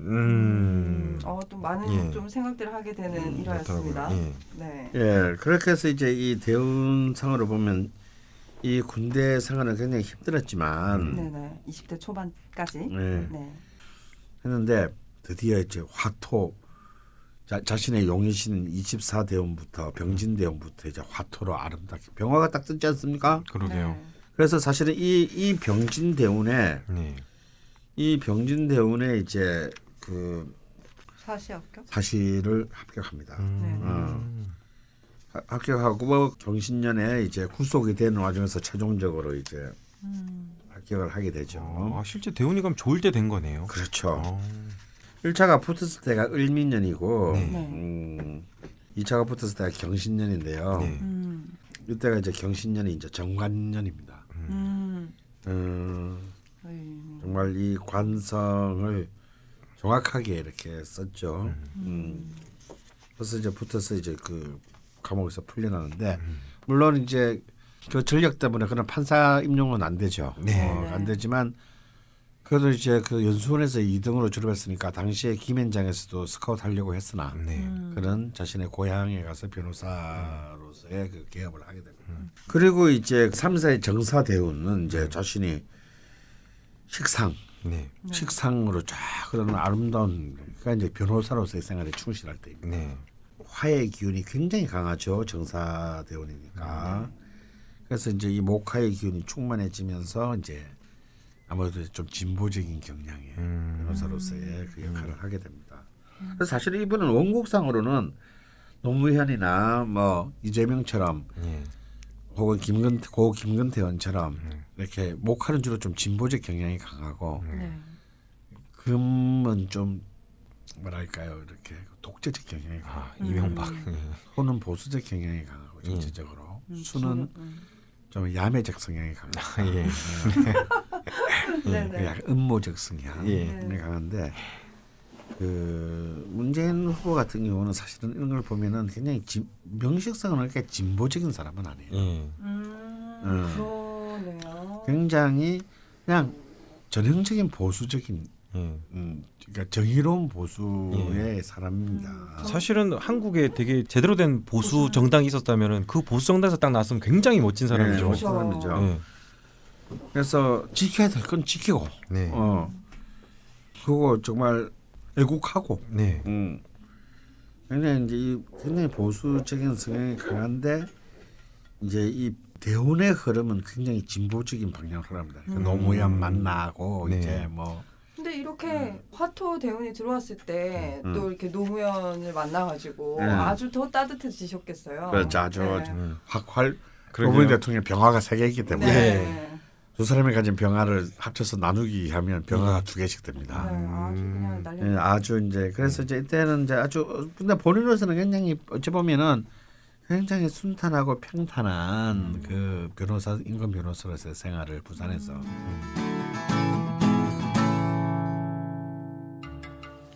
음. 0.00 1.18
어, 1.24 1.40
또 1.48 1.56
많은 1.56 2.08
예. 2.08 2.10
좀 2.10 2.28
생각들을 2.28 2.72
하게 2.72 2.94
되는 2.94 3.12
그렇더라고요. 3.12 3.40
일화였습니다. 3.40 4.12
예. 4.14 4.32
네. 4.58 4.90
예, 4.94 5.36
그렇게 5.40 5.70
해서 5.70 5.88
이제 5.88 6.12
이 6.12 6.38
대운상으로 6.38 7.46
보면 7.46 7.90
이 8.62 8.82
군대 8.82 9.40
생활은 9.40 9.76
굉장히 9.76 10.04
힘들었지만 10.04 11.00
음. 11.00 11.16
네네. 11.16 11.62
20대 11.66 11.98
초반까지. 11.98 12.88
네, 12.88 13.26
네. 13.32 13.52
했는데 14.44 14.88
드디어 15.28 15.58
이제 15.58 15.82
화토 15.90 16.54
자, 17.44 17.60
자신의 17.62 18.06
용의신 18.06 18.72
24대원부터 18.72 19.92
병진대원부터 19.94 20.88
이제 20.88 21.02
화토로 21.06 21.54
아름답게 21.58 22.12
병화가 22.14 22.50
딱 22.50 22.64
뜨지 22.64 22.86
않습니까? 22.86 23.42
그러게요. 23.50 23.88
네. 23.90 24.04
그래서 24.36 24.58
사실은 24.58 24.94
이, 24.94 25.22
이 25.24 25.56
병진대운에 25.56 26.80
네. 26.88 27.16
이 27.96 28.18
병진대운에 28.20 29.18
이제 29.18 29.68
그 30.00 30.54
사시 31.18 31.52
합격? 31.52 31.84
사시를 31.86 32.66
합격합니다. 32.70 33.36
음. 33.38 33.80
어. 33.82 34.48
하- 35.38 35.42
합격하고 35.46 36.06
뭐 36.06 36.34
경신년에 36.38 37.22
이제 37.24 37.44
구속이 37.46 37.94
되는 37.96 38.18
와중에서 38.18 38.60
최종적으로 38.60 39.34
이제 39.34 39.70
음. 40.04 40.56
합격을 40.70 41.08
하게 41.08 41.30
되죠. 41.32 41.60
아, 41.94 42.02
실제 42.04 42.30
대운이 42.30 42.62
가면 42.62 42.76
좋을 42.76 43.02
때 43.02 43.10
된 43.10 43.28
거네요. 43.28 43.66
그렇죠. 43.66 44.22
어. 44.24 44.40
1차가 45.24 45.60
붙었을 45.60 46.02
때가 46.02 46.26
을민년이고 46.26 47.32
네. 47.34 47.46
네. 47.46 47.68
음, 47.72 48.46
2차가 48.96 49.26
붙었을 49.26 49.56
때가 49.56 49.70
경신년인데요. 49.70 50.78
네. 50.78 50.98
음. 51.00 51.56
이때가 51.88 52.18
이제 52.18 52.30
경신년이 52.30 52.92
이제 52.92 53.08
정관년입니다. 53.08 54.24
음. 54.50 55.12
음, 55.46 56.32
어이. 56.64 57.20
정말 57.22 57.56
이 57.56 57.76
관성을 57.86 59.08
정확하게 59.78 60.34
이렇게 60.36 60.84
썼죠. 60.84 61.54
음. 61.76 62.30
그래서 63.14 63.38
이제 63.38 63.50
붙어서 63.50 63.94
이제 63.96 64.14
그 64.22 64.60
감옥에서 65.02 65.42
풀려나는데 65.46 66.18
물론 66.66 67.02
이제 67.02 67.42
그 67.90 68.04
전력 68.04 68.38
때문에 68.38 68.66
그런 68.66 68.86
판사 68.86 69.40
임용은 69.42 69.82
안 69.82 69.96
되죠. 69.96 70.34
네. 70.40 70.68
어, 70.68 70.90
안 70.92 71.04
되지만 71.04 71.54
그래도 72.48 72.70
이제 72.70 73.02
그 73.02 73.26
연수원에서 73.26 73.80
2등으로 73.80 74.32
졸업했으니까 74.32 74.90
당시에 74.90 75.34
김현장에서도 75.34 76.24
스카우트 76.24 76.62
하려고 76.62 76.94
했으나 76.94 77.34
네. 77.34 77.58
음. 77.58 77.92
그런 77.94 78.32
자신의 78.32 78.68
고향에 78.68 79.22
가서 79.22 79.48
변호사로서의 79.50 81.10
그 81.10 81.26
개업을 81.28 81.60
하게 81.60 81.82
됩니다. 81.82 82.04
그리고 82.46 82.88
이제 82.88 83.28
3사의 83.28 83.82
정사 83.82 84.24
대우는 84.24 84.86
이제 84.86 85.10
자신이 85.10 85.62
식상 86.86 87.34
네. 87.64 87.90
식상으로 88.10 88.80
쫙 88.80 88.96
그런 89.30 89.54
아름다운 89.54 90.38
그러니까 90.60 90.72
이제 90.72 90.90
변호사로서의 90.94 91.60
생활에 91.60 91.90
충실할 91.90 92.38
때입니다. 92.38 92.66
네. 92.66 92.96
화의 93.44 93.90
기운이 93.90 94.24
굉장히 94.24 94.66
강하죠 94.66 95.26
정사 95.26 96.02
대원이니까 96.08 97.10
그래서 97.88 98.08
이제 98.08 98.30
이 98.30 98.40
목화의 98.40 98.92
기운이 98.92 99.24
충만해지면서 99.26 100.36
이제 100.36 100.64
아무래도 101.48 101.82
좀 101.88 102.06
진보적인 102.06 102.80
경향의 102.80 103.34
음. 103.38 103.76
변호사로서의 103.78 104.66
그 104.66 104.84
역할을 104.84 105.22
하게 105.22 105.38
됩니다. 105.38 105.82
그래서 106.34 106.44
사실 106.44 106.74
이분은 106.74 107.08
원곡상으로는 107.08 108.12
노무현이나 108.82 109.84
뭐 109.84 110.32
이재명처럼 110.42 111.26
예. 111.44 111.64
혹은 112.36 112.58
김근 112.58 113.00
고 113.00 113.32
김근태 113.32 113.80
의원처럼 113.80 114.38
이렇게 114.76 115.14
목화는 115.14 115.62
주로 115.62 115.78
좀 115.78 115.94
진보적 115.94 116.42
경향이 116.42 116.78
강하고 116.78 117.42
네. 117.46 117.78
금은 118.72 119.68
좀 119.68 120.02
뭐랄까요 120.76 121.42
이렇게 121.44 121.76
독재적 122.02 122.46
경향이 122.46 122.80
강하고 122.82 123.10
아 123.10 123.14
이명박. 123.24 123.72
호는 124.36 124.60
보수적 124.60 125.04
경향이 125.04 125.44
강하고 125.44 125.80
예. 125.84 125.90
정치적으로 125.90 126.62
수는 126.76 127.28
음. 128.24 128.24
좀 128.24 128.34
야매적 128.34 128.80
성향이 128.80 129.14
강하고 129.14 129.74
예. 129.74 129.86
네 131.64 131.88
네. 131.88 132.06
약간 132.06 132.22
음모적 132.28 132.78
성향이 132.78 133.30
예. 133.30 133.78
강한데 133.78 134.32
그 135.38 136.26
문재인 136.30 136.88
후보 136.88 137.14
같은 137.14 137.44
경우는 137.46 137.72
사실은 137.72 138.12
이런 138.14 138.28
걸 138.28 138.42
보면은 138.42 138.88
굉장히 138.88 139.22
진, 139.24 139.48
명식상은 139.62 140.38
그렇게 140.38 140.66
진보적인 140.66 141.30
사람은 141.32 141.66
아니에요. 141.66 141.90
예. 141.92 142.30
음, 142.40 143.20
음. 143.22 143.54
그러네요. 143.54 144.82
굉장히 144.86 145.60
그냥 146.04 146.34
전형적인 146.90 147.48
보수적인 147.48 148.26
예. 148.54 148.58
음, 148.92 149.24
그러니까 149.44 149.64
정의로운 149.70 150.28
보수의 150.28 151.42
사람입니다. 151.42 152.44
사실은 152.44 152.92
한국에 152.94 153.52
되게 153.54 153.84
제대로 153.84 154.16
된 154.16 154.44
보수 154.44 154.90
정당이 154.90 155.26
있었다면은 155.26 155.86
그 155.86 156.00
보수 156.02 156.26
정당에서 156.28 156.56
딱 156.56 156.70
나왔으면 156.70 157.00
굉장히 157.00 157.40
멋진 157.40 157.68
사람이죠. 157.68 157.96
네, 157.96 158.02
그렇죠. 158.04 158.26
사람이죠. 158.26 158.82
예. 158.82 159.00
그래서 160.12 160.66
지켜야 160.74 161.08
될 161.08 161.22
건 161.22 161.44
지키고, 161.44 161.86
네. 162.10 162.30
어, 162.32 162.72
그거 163.84 164.18
정말 164.22 164.70
애국하고, 165.16 165.80
네. 165.90 166.22
음, 166.26 166.60
굉장히 167.70 168.04
이제 168.04 168.16
이 168.16 168.42
굉장히 168.62 168.88
보수적인 168.88 169.74
성향이 169.74 170.16
강한데 170.16 170.84
이제 171.82 172.06
이 172.12 172.34
대운의 172.60 173.12
흐름은 173.12 173.62
굉장히 173.66 174.04
진보적인 174.04 174.72
방향을 174.72 175.04
흐릅니다. 175.04 175.40
그러니까 175.44 175.70
노무현 175.70 176.18
만나고 176.18 177.08
네. 177.08 177.18
이제 177.18 177.46
뭐 177.50 177.82
근데 178.28 178.36
이렇게 178.36 179.00
화토 179.10 179.58
대운이 179.58 179.94
들어왔을 179.94 180.36
때또 180.36 181.08
음. 181.08 181.28
이렇게 181.28 181.48
노무현을 181.48 182.34
만나가지고 182.34 183.20
음. 183.20 183.22
아주 183.22 183.70
더 183.70 183.90
따뜻해지셨겠어요. 183.90 185.10
그렇죠. 185.10 185.38
아주 185.38 185.60
네. 185.62 185.84
음. 185.88 186.18
확활 186.26 186.76
그러게요. 187.12 187.32
노무현 187.32 187.48
대통령 187.48 187.82
병화가 187.82 188.20
세 188.20 188.36
개이기 188.36 188.64
때문에 188.64 188.92
네. 188.92 189.58
두 189.96 190.04
사람이 190.04 190.34
가진 190.34 190.56
병화를 190.56 191.08
합쳐서 191.16 191.56
나누기 191.56 192.10
하면 192.10 192.42
병화가 192.42 192.82
두 192.82 192.96
개씩 192.96 193.22
됩니다. 193.22 193.66
네, 193.70 193.86
아주 193.88 194.22
그냥 194.22 194.62
난리. 194.62 194.82
예, 194.82 194.96
아주 194.98 195.40
이제 195.48 195.72
그래서 195.74 196.02
이제 196.02 196.18
이때는 196.18 196.64
이제 196.64 196.74
아주 196.74 197.30
근데 197.34 197.54
본인으로서는 197.56 198.14
굉장히 198.14 198.60
어찌 198.70 198.90
보면은 198.90 199.46
굉장히 200.06 200.50
순탄하고 200.50 201.18
평탄한 201.20 202.42
그 202.46 202.90
변호사 202.94 203.38
인권 203.46 203.72
변호사로서의 203.72 204.34
생활을 204.34 204.82
부산에서 204.82 205.32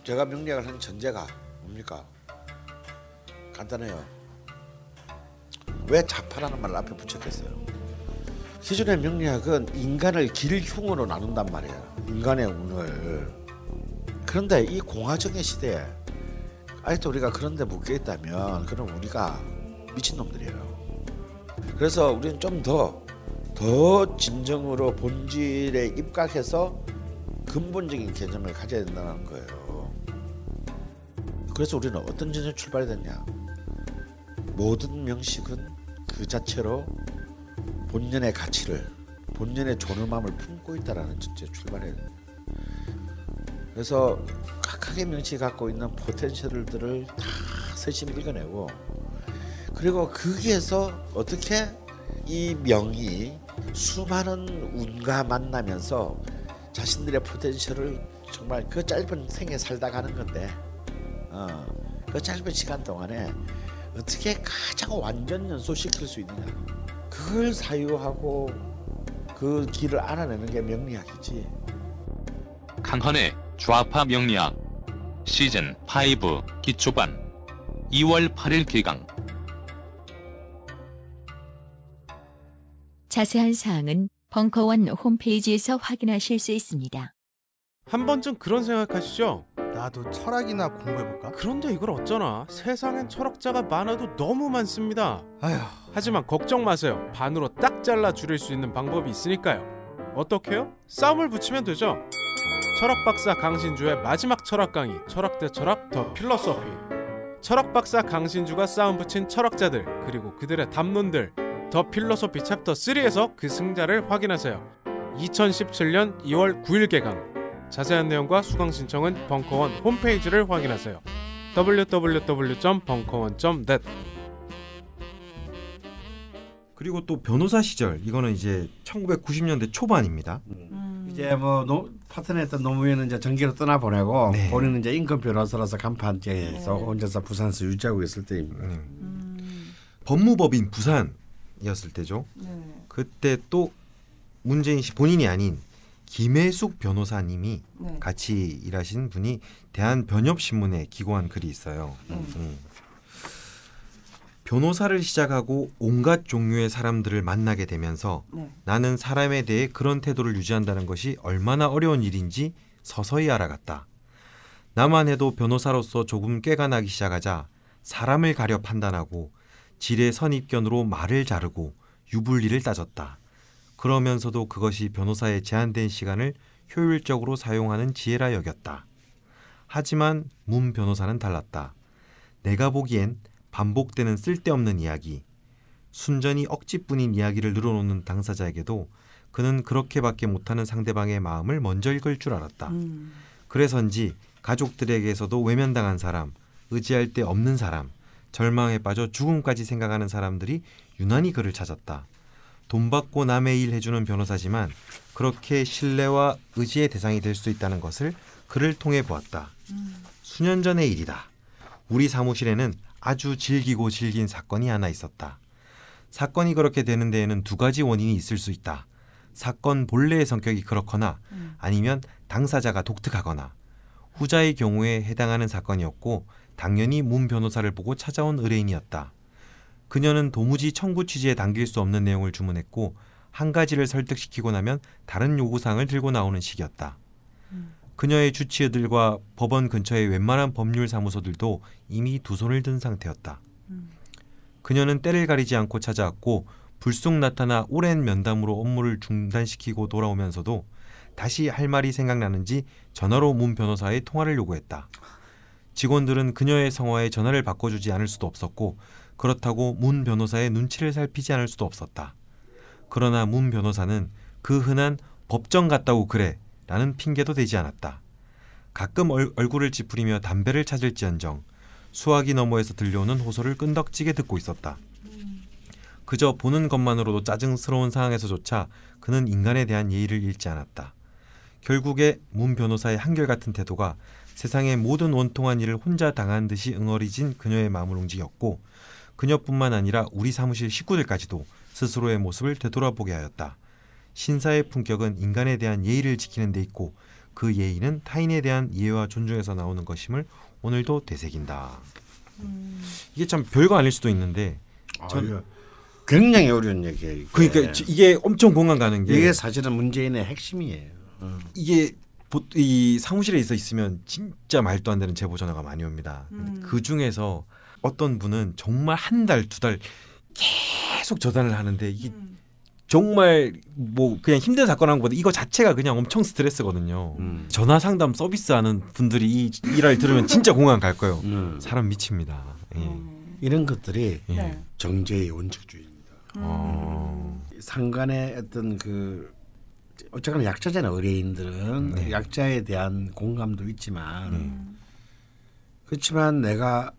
제가 0.03 0.25
명리학을 0.25 0.67
한 0.67 0.79
전제가 0.79 1.25
뭡니까? 1.61 2.03
간단해요. 3.55 4.03
왜 5.87 6.05
자파라는 6.05 6.61
말을 6.61 6.75
앞에 6.75 6.95
붙였겠어요? 6.97 7.49
기존의 8.61 8.99
명리학은 8.99 9.75
인간을 9.75 10.27
길흉으로 10.33 11.05
나눈단 11.05 11.45
말이에요. 11.45 11.95
인간의 12.07 12.45
운을. 12.47 13.33
그런데 14.25 14.63
이 14.63 14.79
공화정의 14.81 15.41
시대에 15.41 15.85
아직도 16.83 17.09
우리가 17.09 17.31
그런데 17.31 17.63
묶여 17.63 17.93
있다면 17.93 18.65
그럼 18.65 18.89
우리가 18.97 19.39
미친 19.95 20.17
놈들이에요. 20.17 20.73
그래서 21.77 22.11
우리는 22.11 22.39
좀더더 22.41 24.17
진정으로 24.17 24.95
본질에 24.95 25.87
입각해서 25.97 26.77
근본적인 27.47 28.13
개념을 28.13 28.51
가져야 28.51 28.83
된다는 28.83 29.23
거예요. 29.25 29.62
그래서 31.53 31.77
우리는 31.77 31.97
어떤 31.97 32.33
출발이 32.33 32.87
됐냐? 32.87 33.25
모든 34.53 35.03
명식은 35.03 35.69
그 36.07 36.25
자체로 36.25 36.85
본연의 37.89 38.33
가치를 38.33 38.87
본연의 39.33 39.77
존엄함을 39.77 40.35
품고 40.37 40.75
있다라는 40.77 41.19
전제 41.19 41.45
출발해야 41.51 41.95
돼요. 41.95 42.07
그래서 43.73 44.19
각각의 44.63 45.05
명칭이 45.05 45.39
갖고 45.39 45.69
있는 45.69 45.95
포텐셜들을 45.95 47.05
다 47.07 47.25
세심히 47.75 48.19
읽어내고 48.19 48.67
그리고 49.75 50.09
거기에서 50.09 51.03
어떻게 51.13 51.67
이 52.27 52.55
명이 52.55 53.37
수많은 53.73 54.47
운과 54.75 55.23
만나면서 55.23 56.15
자신들의 56.71 57.23
포텐셜을 57.23 58.07
정말 58.31 58.67
그 58.69 58.83
짧은 58.83 59.27
생에 59.29 59.57
살다 59.57 59.91
가는 59.91 60.15
건데 60.15 60.49
어, 61.33 61.65
그 62.11 62.21
짧은 62.21 62.51
시간 62.53 62.83
동안에 62.83 63.31
어떻게 63.97 64.33
가장 64.35 64.99
완전 64.99 65.49
연소시킬 65.49 66.07
수 66.07 66.19
있느냐 66.19 66.45
그걸 67.09 67.53
사유하고 67.53 68.49
그 69.35 69.65
길을 69.65 69.99
알아내는 69.99 70.45
게 70.45 70.61
명리학이지 70.61 71.47
강헌의 72.83 73.35
좌파 73.57 74.05
명리학 74.05 74.55
시즌 75.25 75.75
5 75.83 76.61
기초반 76.61 77.19
2월 77.91 78.33
8일 78.35 78.67
개강 78.67 79.05
자세한 83.09 83.53
사항은 83.53 84.09
벙커원 84.29 84.87
홈페이지에서 84.87 85.77
확인하실 85.77 86.39
수 86.39 86.51
있습니다. 86.51 87.13
한 87.85 88.05
번쯤 88.07 88.35
그런 88.35 88.63
생각하시죠? 88.63 89.45
나도 89.73 90.09
철학이나 90.11 90.69
공부해볼까? 90.69 91.31
그런데 91.31 91.71
이걸 91.73 91.91
어쩌나 91.91 92.45
세상엔 92.49 93.09
철학자가 93.09 93.63
많아도 93.63 94.15
너무 94.15 94.49
많습니다. 94.49 95.21
아휴 95.41 95.57
하지만 95.93 96.25
걱정 96.25 96.63
마세요. 96.63 97.09
반으로 97.13 97.49
딱 97.49 97.83
잘라 97.83 98.11
줄일 98.11 98.37
수 98.37 98.53
있는 98.53 98.73
방법이 98.73 99.09
있으니까요. 99.09 99.63
어떻게요? 100.15 100.73
싸움을 100.87 101.29
붙이면 101.29 101.63
되죠. 101.63 101.97
철학 102.79 103.03
박사 103.05 103.33
강신주의 103.33 103.95
마지막 104.01 104.43
철학 104.45 104.71
강의 104.71 104.99
철학 105.07 105.39
대 105.39 105.49
철학 105.49 105.89
The 105.89 106.13
Philosophy. 106.13 106.67
철학 107.41 107.73
박사 107.73 108.01
강신주가 108.01 108.67
싸움 108.67 108.97
붙인 108.97 109.27
철학자들 109.27 109.85
그리고 110.05 110.35
그들의 110.35 110.69
담론들 110.69 111.33
The 111.71 111.89
Philosophy 111.89 112.43
chapter 112.43 112.73
3에서 112.73 113.35
그 113.35 113.49
승자를 113.49 114.09
확인하세요. 114.11 114.61
2017년 115.17 116.23
2월 116.23 116.63
9일 116.63 116.89
개강. 116.89 117.32
자세한 117.73 118.07
내용과 118.07 118.41
수강 118.43 118.71
신청은 118.71 119.27
벙커원 119.27 119.71
홈페이지를 119.83 120.47
확인하세요. 120.47 121.01
www.벙커원.net 121.57 123.83
그리고 126.75 127.03
또 127.07 127.23
변호사 127.23 127.63
시절 127.63 127.99
이거는 128.05 128.33
이제 128.33 128.69
1990년대 128.83 129.73
초반입니다. 129.73 130.41
음. 130.51 131.09
이제 131.11 131.35
뭐 131.35 131.65
노, 131.65 131.89
파트너했던 132.09 132.61
노무현은 132.61 133.07
이제 133.07 133.19
전기로 133.19 133.55
떠나 133.55 133.79
보내고 133.79 134.29
네. 134.33 134.51
본인은 134.51 134.81
이제 134.81 134.93
인권 134.93 135.19
변호사로서 135.19 135.77
간판계에서 135.77 136.75
네. 136.75 136.83
혼자서 136.83 137.21
부산에서 137.21 137.65
유지하고 137.65 138.03
있을 138.03 138.23
때입니다. 138.23 138.67
네. 138.67 138.75
음. 139.01 139.73
법무법인 140.05 140.69
부산이었을 140.69 141.89
때죠. 141.91 142.25
네. 142.35 142.47
그때 142.87 143.37
또 143.49 143.71
문재인 144.43 144.83
씨 144.83 144.93
본인이 144.93 145.27
아닌 145.27 145.57
김혜숙 146.13 146.77
변호사님이 146.77 147.63
네. 147.79 147.97
같이 147.99 148.47
일하신 148.63 149.09
분이 149.09 149.39
대한 149.71 150.05
변협 150.05 150.39
신문에 150.39 150.85
기고한 150.91 151.27
글이 151.27 151.47
있어요. 151.47 151.97
음. 152.11 152.31
음. 152.35 152.59
변호사를 154.43 155.01
시작하고 155.01 155.71
온갖 155.79 156.25
종류의 156.25 156.69
사람들을 156.69 157.23
만나게 157.23 157.65
되면서 157.65 158.25
네. 158.31 158.47
나는 158.63 158.95
사람에 158.95 159.41
대해 159.41 159.67
그런 159.67 160.01
태도를 160.01 160.35
유지한다는 160.35 160.85
것이 160.85 161.17
얼마나 161.23 161.67
어려운 161.67 162.03
일인지 162.03 162.53
서서히 162.83 163.31
알아갔다. 163.31 163.87
나만 164.75 165.07
해도 165.07 165.33
변호사로서 165.33 166.05
조금 166.05 166.43
꾀가 166.43 166.67
나기 166.67 166.89
시작하자 166.89 167.47
사람을 167.81 168.35
가려 168.35 168.59
판단하고 168.59 169.31
질의 169.79 170.13
선입견으로 170.13 170.83
말을 170.83 171.25
자르고 171.25 171.73
유불리를 172.13 172.61
따졌다. 172.61 173.17
그러면서도 173.83 174.45
그것이 174.45 174.87
변호사의 174.87 175.43
제한된 175.43 175.89
시간을 175.89 176.35
효율적으로 176.73 177.35
사용하는 177.35 177.93
지혜라 177.93 178.31
여겼다. 178.31 178.85
하지만 179.67 180.23
문 180.45 180.71
변호사는 180.71 181.19
달랐다. 181.19 181.73
내가 182.43 182.69
보기엔 182.69 183.17
반복되는 183.51 184.15
쓸데없는 184.15 184.79
이야기, 184.79 185.25
순전히 185.91 186.45
억지뿐인 186.47 187.13
이야기를 187.13 187.53
늘어놓는 187.53 188.05
당사자에게도 188.05 188.87
그는 189.33 189.63
그렇게밖에 189.63 190.27
못하는 190.27 190.63
상대방의 190.63 191.19
마음을 191.19 191.59
먼저 191.59 191.91
읽을 191.91 192.19
줄 192.19 192.35
알았다. 192.35 192.69
음. 192.69 193.11
그래서인지 193.49 194.15
가족들에게서도 194.43 195.43
외면당한 195.43 195.97
사람, 195.97 196.31
의지할 196.71 197.11
데 197.11 197.21
없는 197.21 197.57
사람, 197.57 197.89
절망에 198.31 198.77
빠져 198.77 199.11
죽음까지 199.11 199.65
생각하는 199.65 200.07
사람들이 200.07 200.61
유난히 201.01 201.33
그를 201.33 201.51
찾았다. 201.51 202.07
돈 202.73 202.89
받고 202.89 203.25
남의 203.25 203.61
일 203.61 203.71
해주는 203.75 204.03
변호사지만 204.03 204.71
그렇게 205.13 205.63
신뢰와 205.63 206.37
의지의 206.55 206.87
대상이 206.87 207.21
될 207.21 207.35
수 207.35 207.51
있다는 207.51 207.79
것을 207.79 208.15
그를 208.47 208.73
통해 208.73 209.03
보았다. 209.03 209.51
수년 210.23 210.63
전의 210.63 210.91
일이다. 210.91 211.25
우리 211.87 212.09
사무실에는 212.09 212.73
아주 212.99 213.37
질기고 213.37 213.91
질긴 213.91 214.25
사건이 214.25 214.69
하나 214.69 214.89
있었다. 214.89 215.37
사건이 216.09 216.55
그렇게 216.55 216.81
되는 216.81 217.11
데에는 217.11 217.43
두 217.43 217.57
가지 217.57 217.83
원인이 217.83 218.15
있을 218.15 218.39
수 218.39 218.49
있다. 218.49 218.87
사건 219.35 219.85
본래의 219.85 220.25
성격이 220.25 220.63
그렇거나 220.63 221.19
음. 221.31 221.55
아니면 221.59 222.01
당사자가 222.27 222.81
독특하거나 222.81 223.53
후자의 224.13 224.55
경우에 224.55 225.03
해당하는 225.03 225.47
사건이었고 225.47 226.25
당연히 226.55 227.03
문 227.03 227.27
변호사를 227.27 227.69
보고 227.69 227.93
찾아온 227.93 228.39
의뢰인이었다. 228.39 229.13
그녀는 229.93 230.31
도무지 230.31 230.71
청구 230.71 231.05
취지에 231.05 231.35
당길 231.35 231.67
수 231.67 231.79
없는 231.79 232.03
내용을 232.03 232.31
주문했고 232.31 232.95
한 233.29 233.51
가지를 233.51 233.85
설득시키고 233.85 234.49
나면 234.49 234.79
다른 235.05 235.37
요구사항을 235.37 235.85
들고 235.85 236.09
나오는 236.09 236.41
식이었다. 236.41 236.97
그녀의 237.95 238.31
주치의들과 238.31 239.19
법원 239.35 239.69
근처의 239.69 240.07
웬만한 240.07 240.55
법률 240.55 240.87
사무소들도 240.87 241.61
이미 241.89 242.19
두 242.23 242.35
손을 242.35 242.63
든 242.63 242.79
상태였다. 242.79 243.39
그녀는 244.63 245.03
때를 245.03 245.27
가리지 245.27 245.55
않고 245.55 245.79
찾아왔고 245.79 246.47
불쑥 246.79 247.13
나타나 247.13 247.67
오랜 247.69 248.03
면담으로 248.03 248.59
업무를 248.59 248.99
중단시키고 248.99 249.89
돌아오면서도 249.89 250.65
다시 251.15 251.49
할 251.49 251.67
말이 251.67 251.91
생각나는지 251.91 252.63
전화로 252.93 253.35
문 253.35 253.53
변호사의 253.53 254.01
통화를 254.05 254.37
요구했다. 254.37 254.89
직원들은 255.75 256.33
그녀의 256.33 256.71
성화에 256.71 257.09
전화를 257.09 257.43
바꿔주지 257.43 257.91
않을 257.91 258.07
수도 258.07 258.25
없었고 258.25 258.77
그렇다고 259.17 259.73
문 259.73 260.03
변호사의 260.03 260.49
눈치를 260.49 260.93
살피지 260.93 261.33
않을 261.33 261.47
수도 261.47 261.65
없었다. 261.65 262.13
그러나 262.89 263.25
문 263.25 263.49
변호사는 263.49 264.09
그 264.41 264.59
흔한 264.59 264.97
법정 265.27 265.67
갔다고 265.67 266.07
그래 266.07 266.37
라는 266.67 266.95
핑계도 266.95 267.33
되지 267.33 267.57
않았다. 267.57 268.01
가끔 268.73 269.11
얼, 269.11 269.31
얼굴을 269.35 269.71
찌푸리며 269.71 270.19
담배를 270.19 270.65
찾을지언정 270.65 271.43
수화기 271.91 272.33
너머에서 272.33 272.73
들려오는 272.73 273.19
호소를 273.19 273.55
끈덕지게 273.55 274.13
듣고 274.13 274.37
있었다. 274.37 274.77
그저 276.05 276.35
보는 276.37 276.67
것만으로도 276.67 277.23
짜증스러운 277.23 277.91
상황에서조차 277.91 278.67
그는 278.99 279.27
인간에 279.27 279.65
대한 279.65 279.91
예의를 279.91 280.21
잃지 280.23 280.49
않았다. 280.49 280.93
결국에 281.61 282.19
문 282.29 282.55
변호사의 282.55 282.97
한결같은 282.97 283.53
태도가 283.53 283.95
세상의 284.35 284.77
모든 284.77 285.13
원통한 285.13 285.61
일을 285.61 285.77
혼자 285.77 286.11
당한 286.11 286.47
듯이 286.47 286.73
응어리진 286.73 287.37
그녀의 287.37 287.69
마음을 287.69 287.95
움직였고 287.97 288.59
그녀뿐만 289.27 289.71
아니라 289.71 290.05
우리 290.11 290.33
사무실 290.33 290.69
식구들까지도 290.69 291.45
스스로의 291.71 292.17
모습을 292.17 292.57
되돌아보게 292.57 293.13
하였다. 293.13 293.55
신사의 294.13 294.63
품격은 294.63 295.17
인간에 295.17 295.55
대한 295.55 295.85
예의를 295.85 296.17
지키는 296.17 296.51
데 296.51 296.59
있고 296.59 296.93
그 297.33 297.55
예의는 297.55 298.01
타인에 298.03 298.41
대한 298.41 298.67
이해와 298.73 299.07
존중에서 299.07 299.55
나오는 299.55 299.85
것임을 299.85 300.25
오늘도 300.61 301.03
되새긴다. 301.05 301.79
이게 303.15 303.25
참 303.25 303.45
별거 303.49 303.77
아닐 303.77 303.93
수도 303.93 304.09
있는데 304.09 304.59
아, 304.99 305.07
전- 305.07 305.41
굉장히 306.05 306.49
어려운 306.49 306.83
얘기예요. 306.83 307.15
이게. 307.15 307.27
그러니까 307.31 307.71
지- 307.71 307.85
이게 307.87 308.17
엄청 308.23 308.53
공감 308.53 308.77
가는 308.77 309.05
게 309.05 309.13
이게 309.17 309.31
사실은 309.31 309.71
문재인의 309.71 310.25
핵심이에요. 310.25 310.91
어. 311.21 311.39
이게 311.55 311.95
보- 312.29 312.43
이 312.55 312.99
사무실에 312.99 313.39
있어 313.39 313.53
있으면 313.53 314.01
진짜 314.05 314.61
말도 314.61 314.91
안 314.91 314.99
되는 314.99 315.15
제보 315.15 315.37
전화가 315.37 315.61
많이 315.63 315.81
옵니다. 315.85 316.25
음. 316.33 316.61
그 316.65 316.81
중에서 316.81 317.45
어떤 317.83 318.17
분은 318.19 318.53
정말 318.55 318.95
한 318.95 319.25
달 319.25 319.47
두 319.47 319.59
달 319.59 319.77
계속 320.33 321.19
전화를 321.19 321.55
하는데 321.57 321.89
이게 321.89 322.09
음. 322.09 322.37
정말 322.87 323.53
뭐 323.75 324.17
그냥 324.21 324.39
힘든 324.39 324.65
사건 324.67 324.89
한 324.89 324.99
것보다 324.99 325.15
이거 325.15 325.31
자체가 325.31 325.73
그냥 325.75 325.97
엄청 325.97 326.23
스트레스거든요. 326.23 327.15
음. 327.19 327.45
전화 327.47 327.79
상담 327.79 328.13
서비스 328.13 328.51
하는 328.51 328.79
분들이 328.93 329.29
이 329.29 329.51
일화를 329.75 329.97
들으면 329.97 330.27
진짜 330.27 330.53
공감 330.53 330.79
갈 330.79 330.95
거예요. 330.97 331.19
음. 331.23 331.57
사람 331.61 331.89
미칩니다. 331.89 332.55
예. 332.75 332.79
음. 332.79 333.37
이런 333.41 333.65
것들이 333.65 334.21
예. 334.29 334.33
네. 334.35 334.63
정제의 334.77 335.31
원칙주의입니다. 335.31 336.09
어. 336.37 337.43
상관의 337.59 338.35
어떤 338.37 338.77
그 338.77 339.31
어쨌거나 340.11 340.45
약자잖아요. 340.45 340.93
의뢰인들은 340.93 341.91
네. 341.95 342.11
약자에 342.11 342.61
대한 342.63 343.11
공감도 343.11 343.67
있지만 343.69 344.33
음. 344.33 344.77
그렇지만 345.85 346.41
내가 346.41 346.91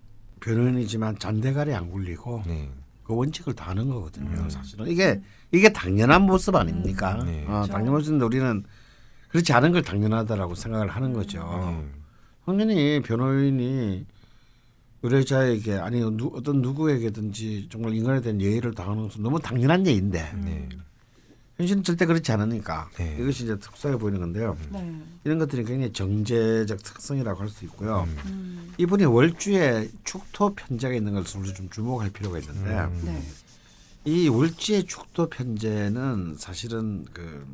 변호인이지만 0.44 1.18
잔대가리 1.18 1.74
안 1.74 1.90
굴리고 1.90 2.42
네. 2.46 2.68
그 3.02 3.14
원칙을 3.14 3.54
다 3.54 3.70
하는 3.70 3.88
거거든요. 3.88 4.30
음. 4.30 4.50
사실은 4.50 4.86
이게 4.88 5.20
이게 5.52 5.72
당연한 5.72 6.22
모습 6.22 6.54
아닙니까? 6.54 7.22
네. 7.24 7.44
어, 7.46 7.66
당연한 7.66 7.94
모습인데 7.94 8.24
우리는 8.24 8.62
그렇지 9.28 9.52
않은 9.54 9.72
걸 9.72 9.82
당연하다라고 9.82 10.54
생각을 10.54 10.88
하는 10.88 11.12
거죠. 11.12 11.38
네. 11.60 11.88
당연히 12.44 13.00
변호인이 13.02 14.06
의뢰자에게 15.02 15.74
아니 15.74 16.00
누, 16.00 16.30
어떤 16.34 16.60
누구에게든지 16.62 17.68
정말 17.70 17.94
인간에 17.94 18.20
대한 18.20 18.40
예의를 18.40 18.74
다하는 18.74 19.04
것은 19.04 19.22
너무 19.22 19.40
당연한 19.40 19.86
예인데 19.86 20.32
네. 20.44 20.68
현실은 21.56 21.84
절대 21.84 22.04
그렇지 22.04 22.32
않으니까 22.32 22.88
네. 22.96 23.16
이것이 23.20 23.44
이제 23.44 23.56
특수하게 23.58 23.98
보이는 23.98 24.18
건데요. 24.20 24.56
네. 24.70 25.02
이런 25.22 25.38
것들이 25.38 25.64
굉장히 25.64 25.92
정제적 25.92 26.82
특성이라고 26.82 27.40
할 27.40 27.48
수 27.48 27.64
있고요. 27.66 28.08
음. 28.08 28.16
음. 28.26 28.74
이분이 28.78 29.04
월주에 29.04 29.90
축토 30.02 30.54
편제가 30.54 30.94
있는 30.94 31.14
것을 31.14 31.40
우리 31.40 31.54
좀 31.54 31.68
주목할 31.70 32.10
필요가 32.10 32.38
있는데 32.40 32.70
음. 32.80 33.02
네. 33.04 33.22
이 34.04 34.28
월지의 34.28 34.84
축도 34.84 35.28
편제는 35.30 36.36
사실은 36.38 37.04
그 37.12 37.46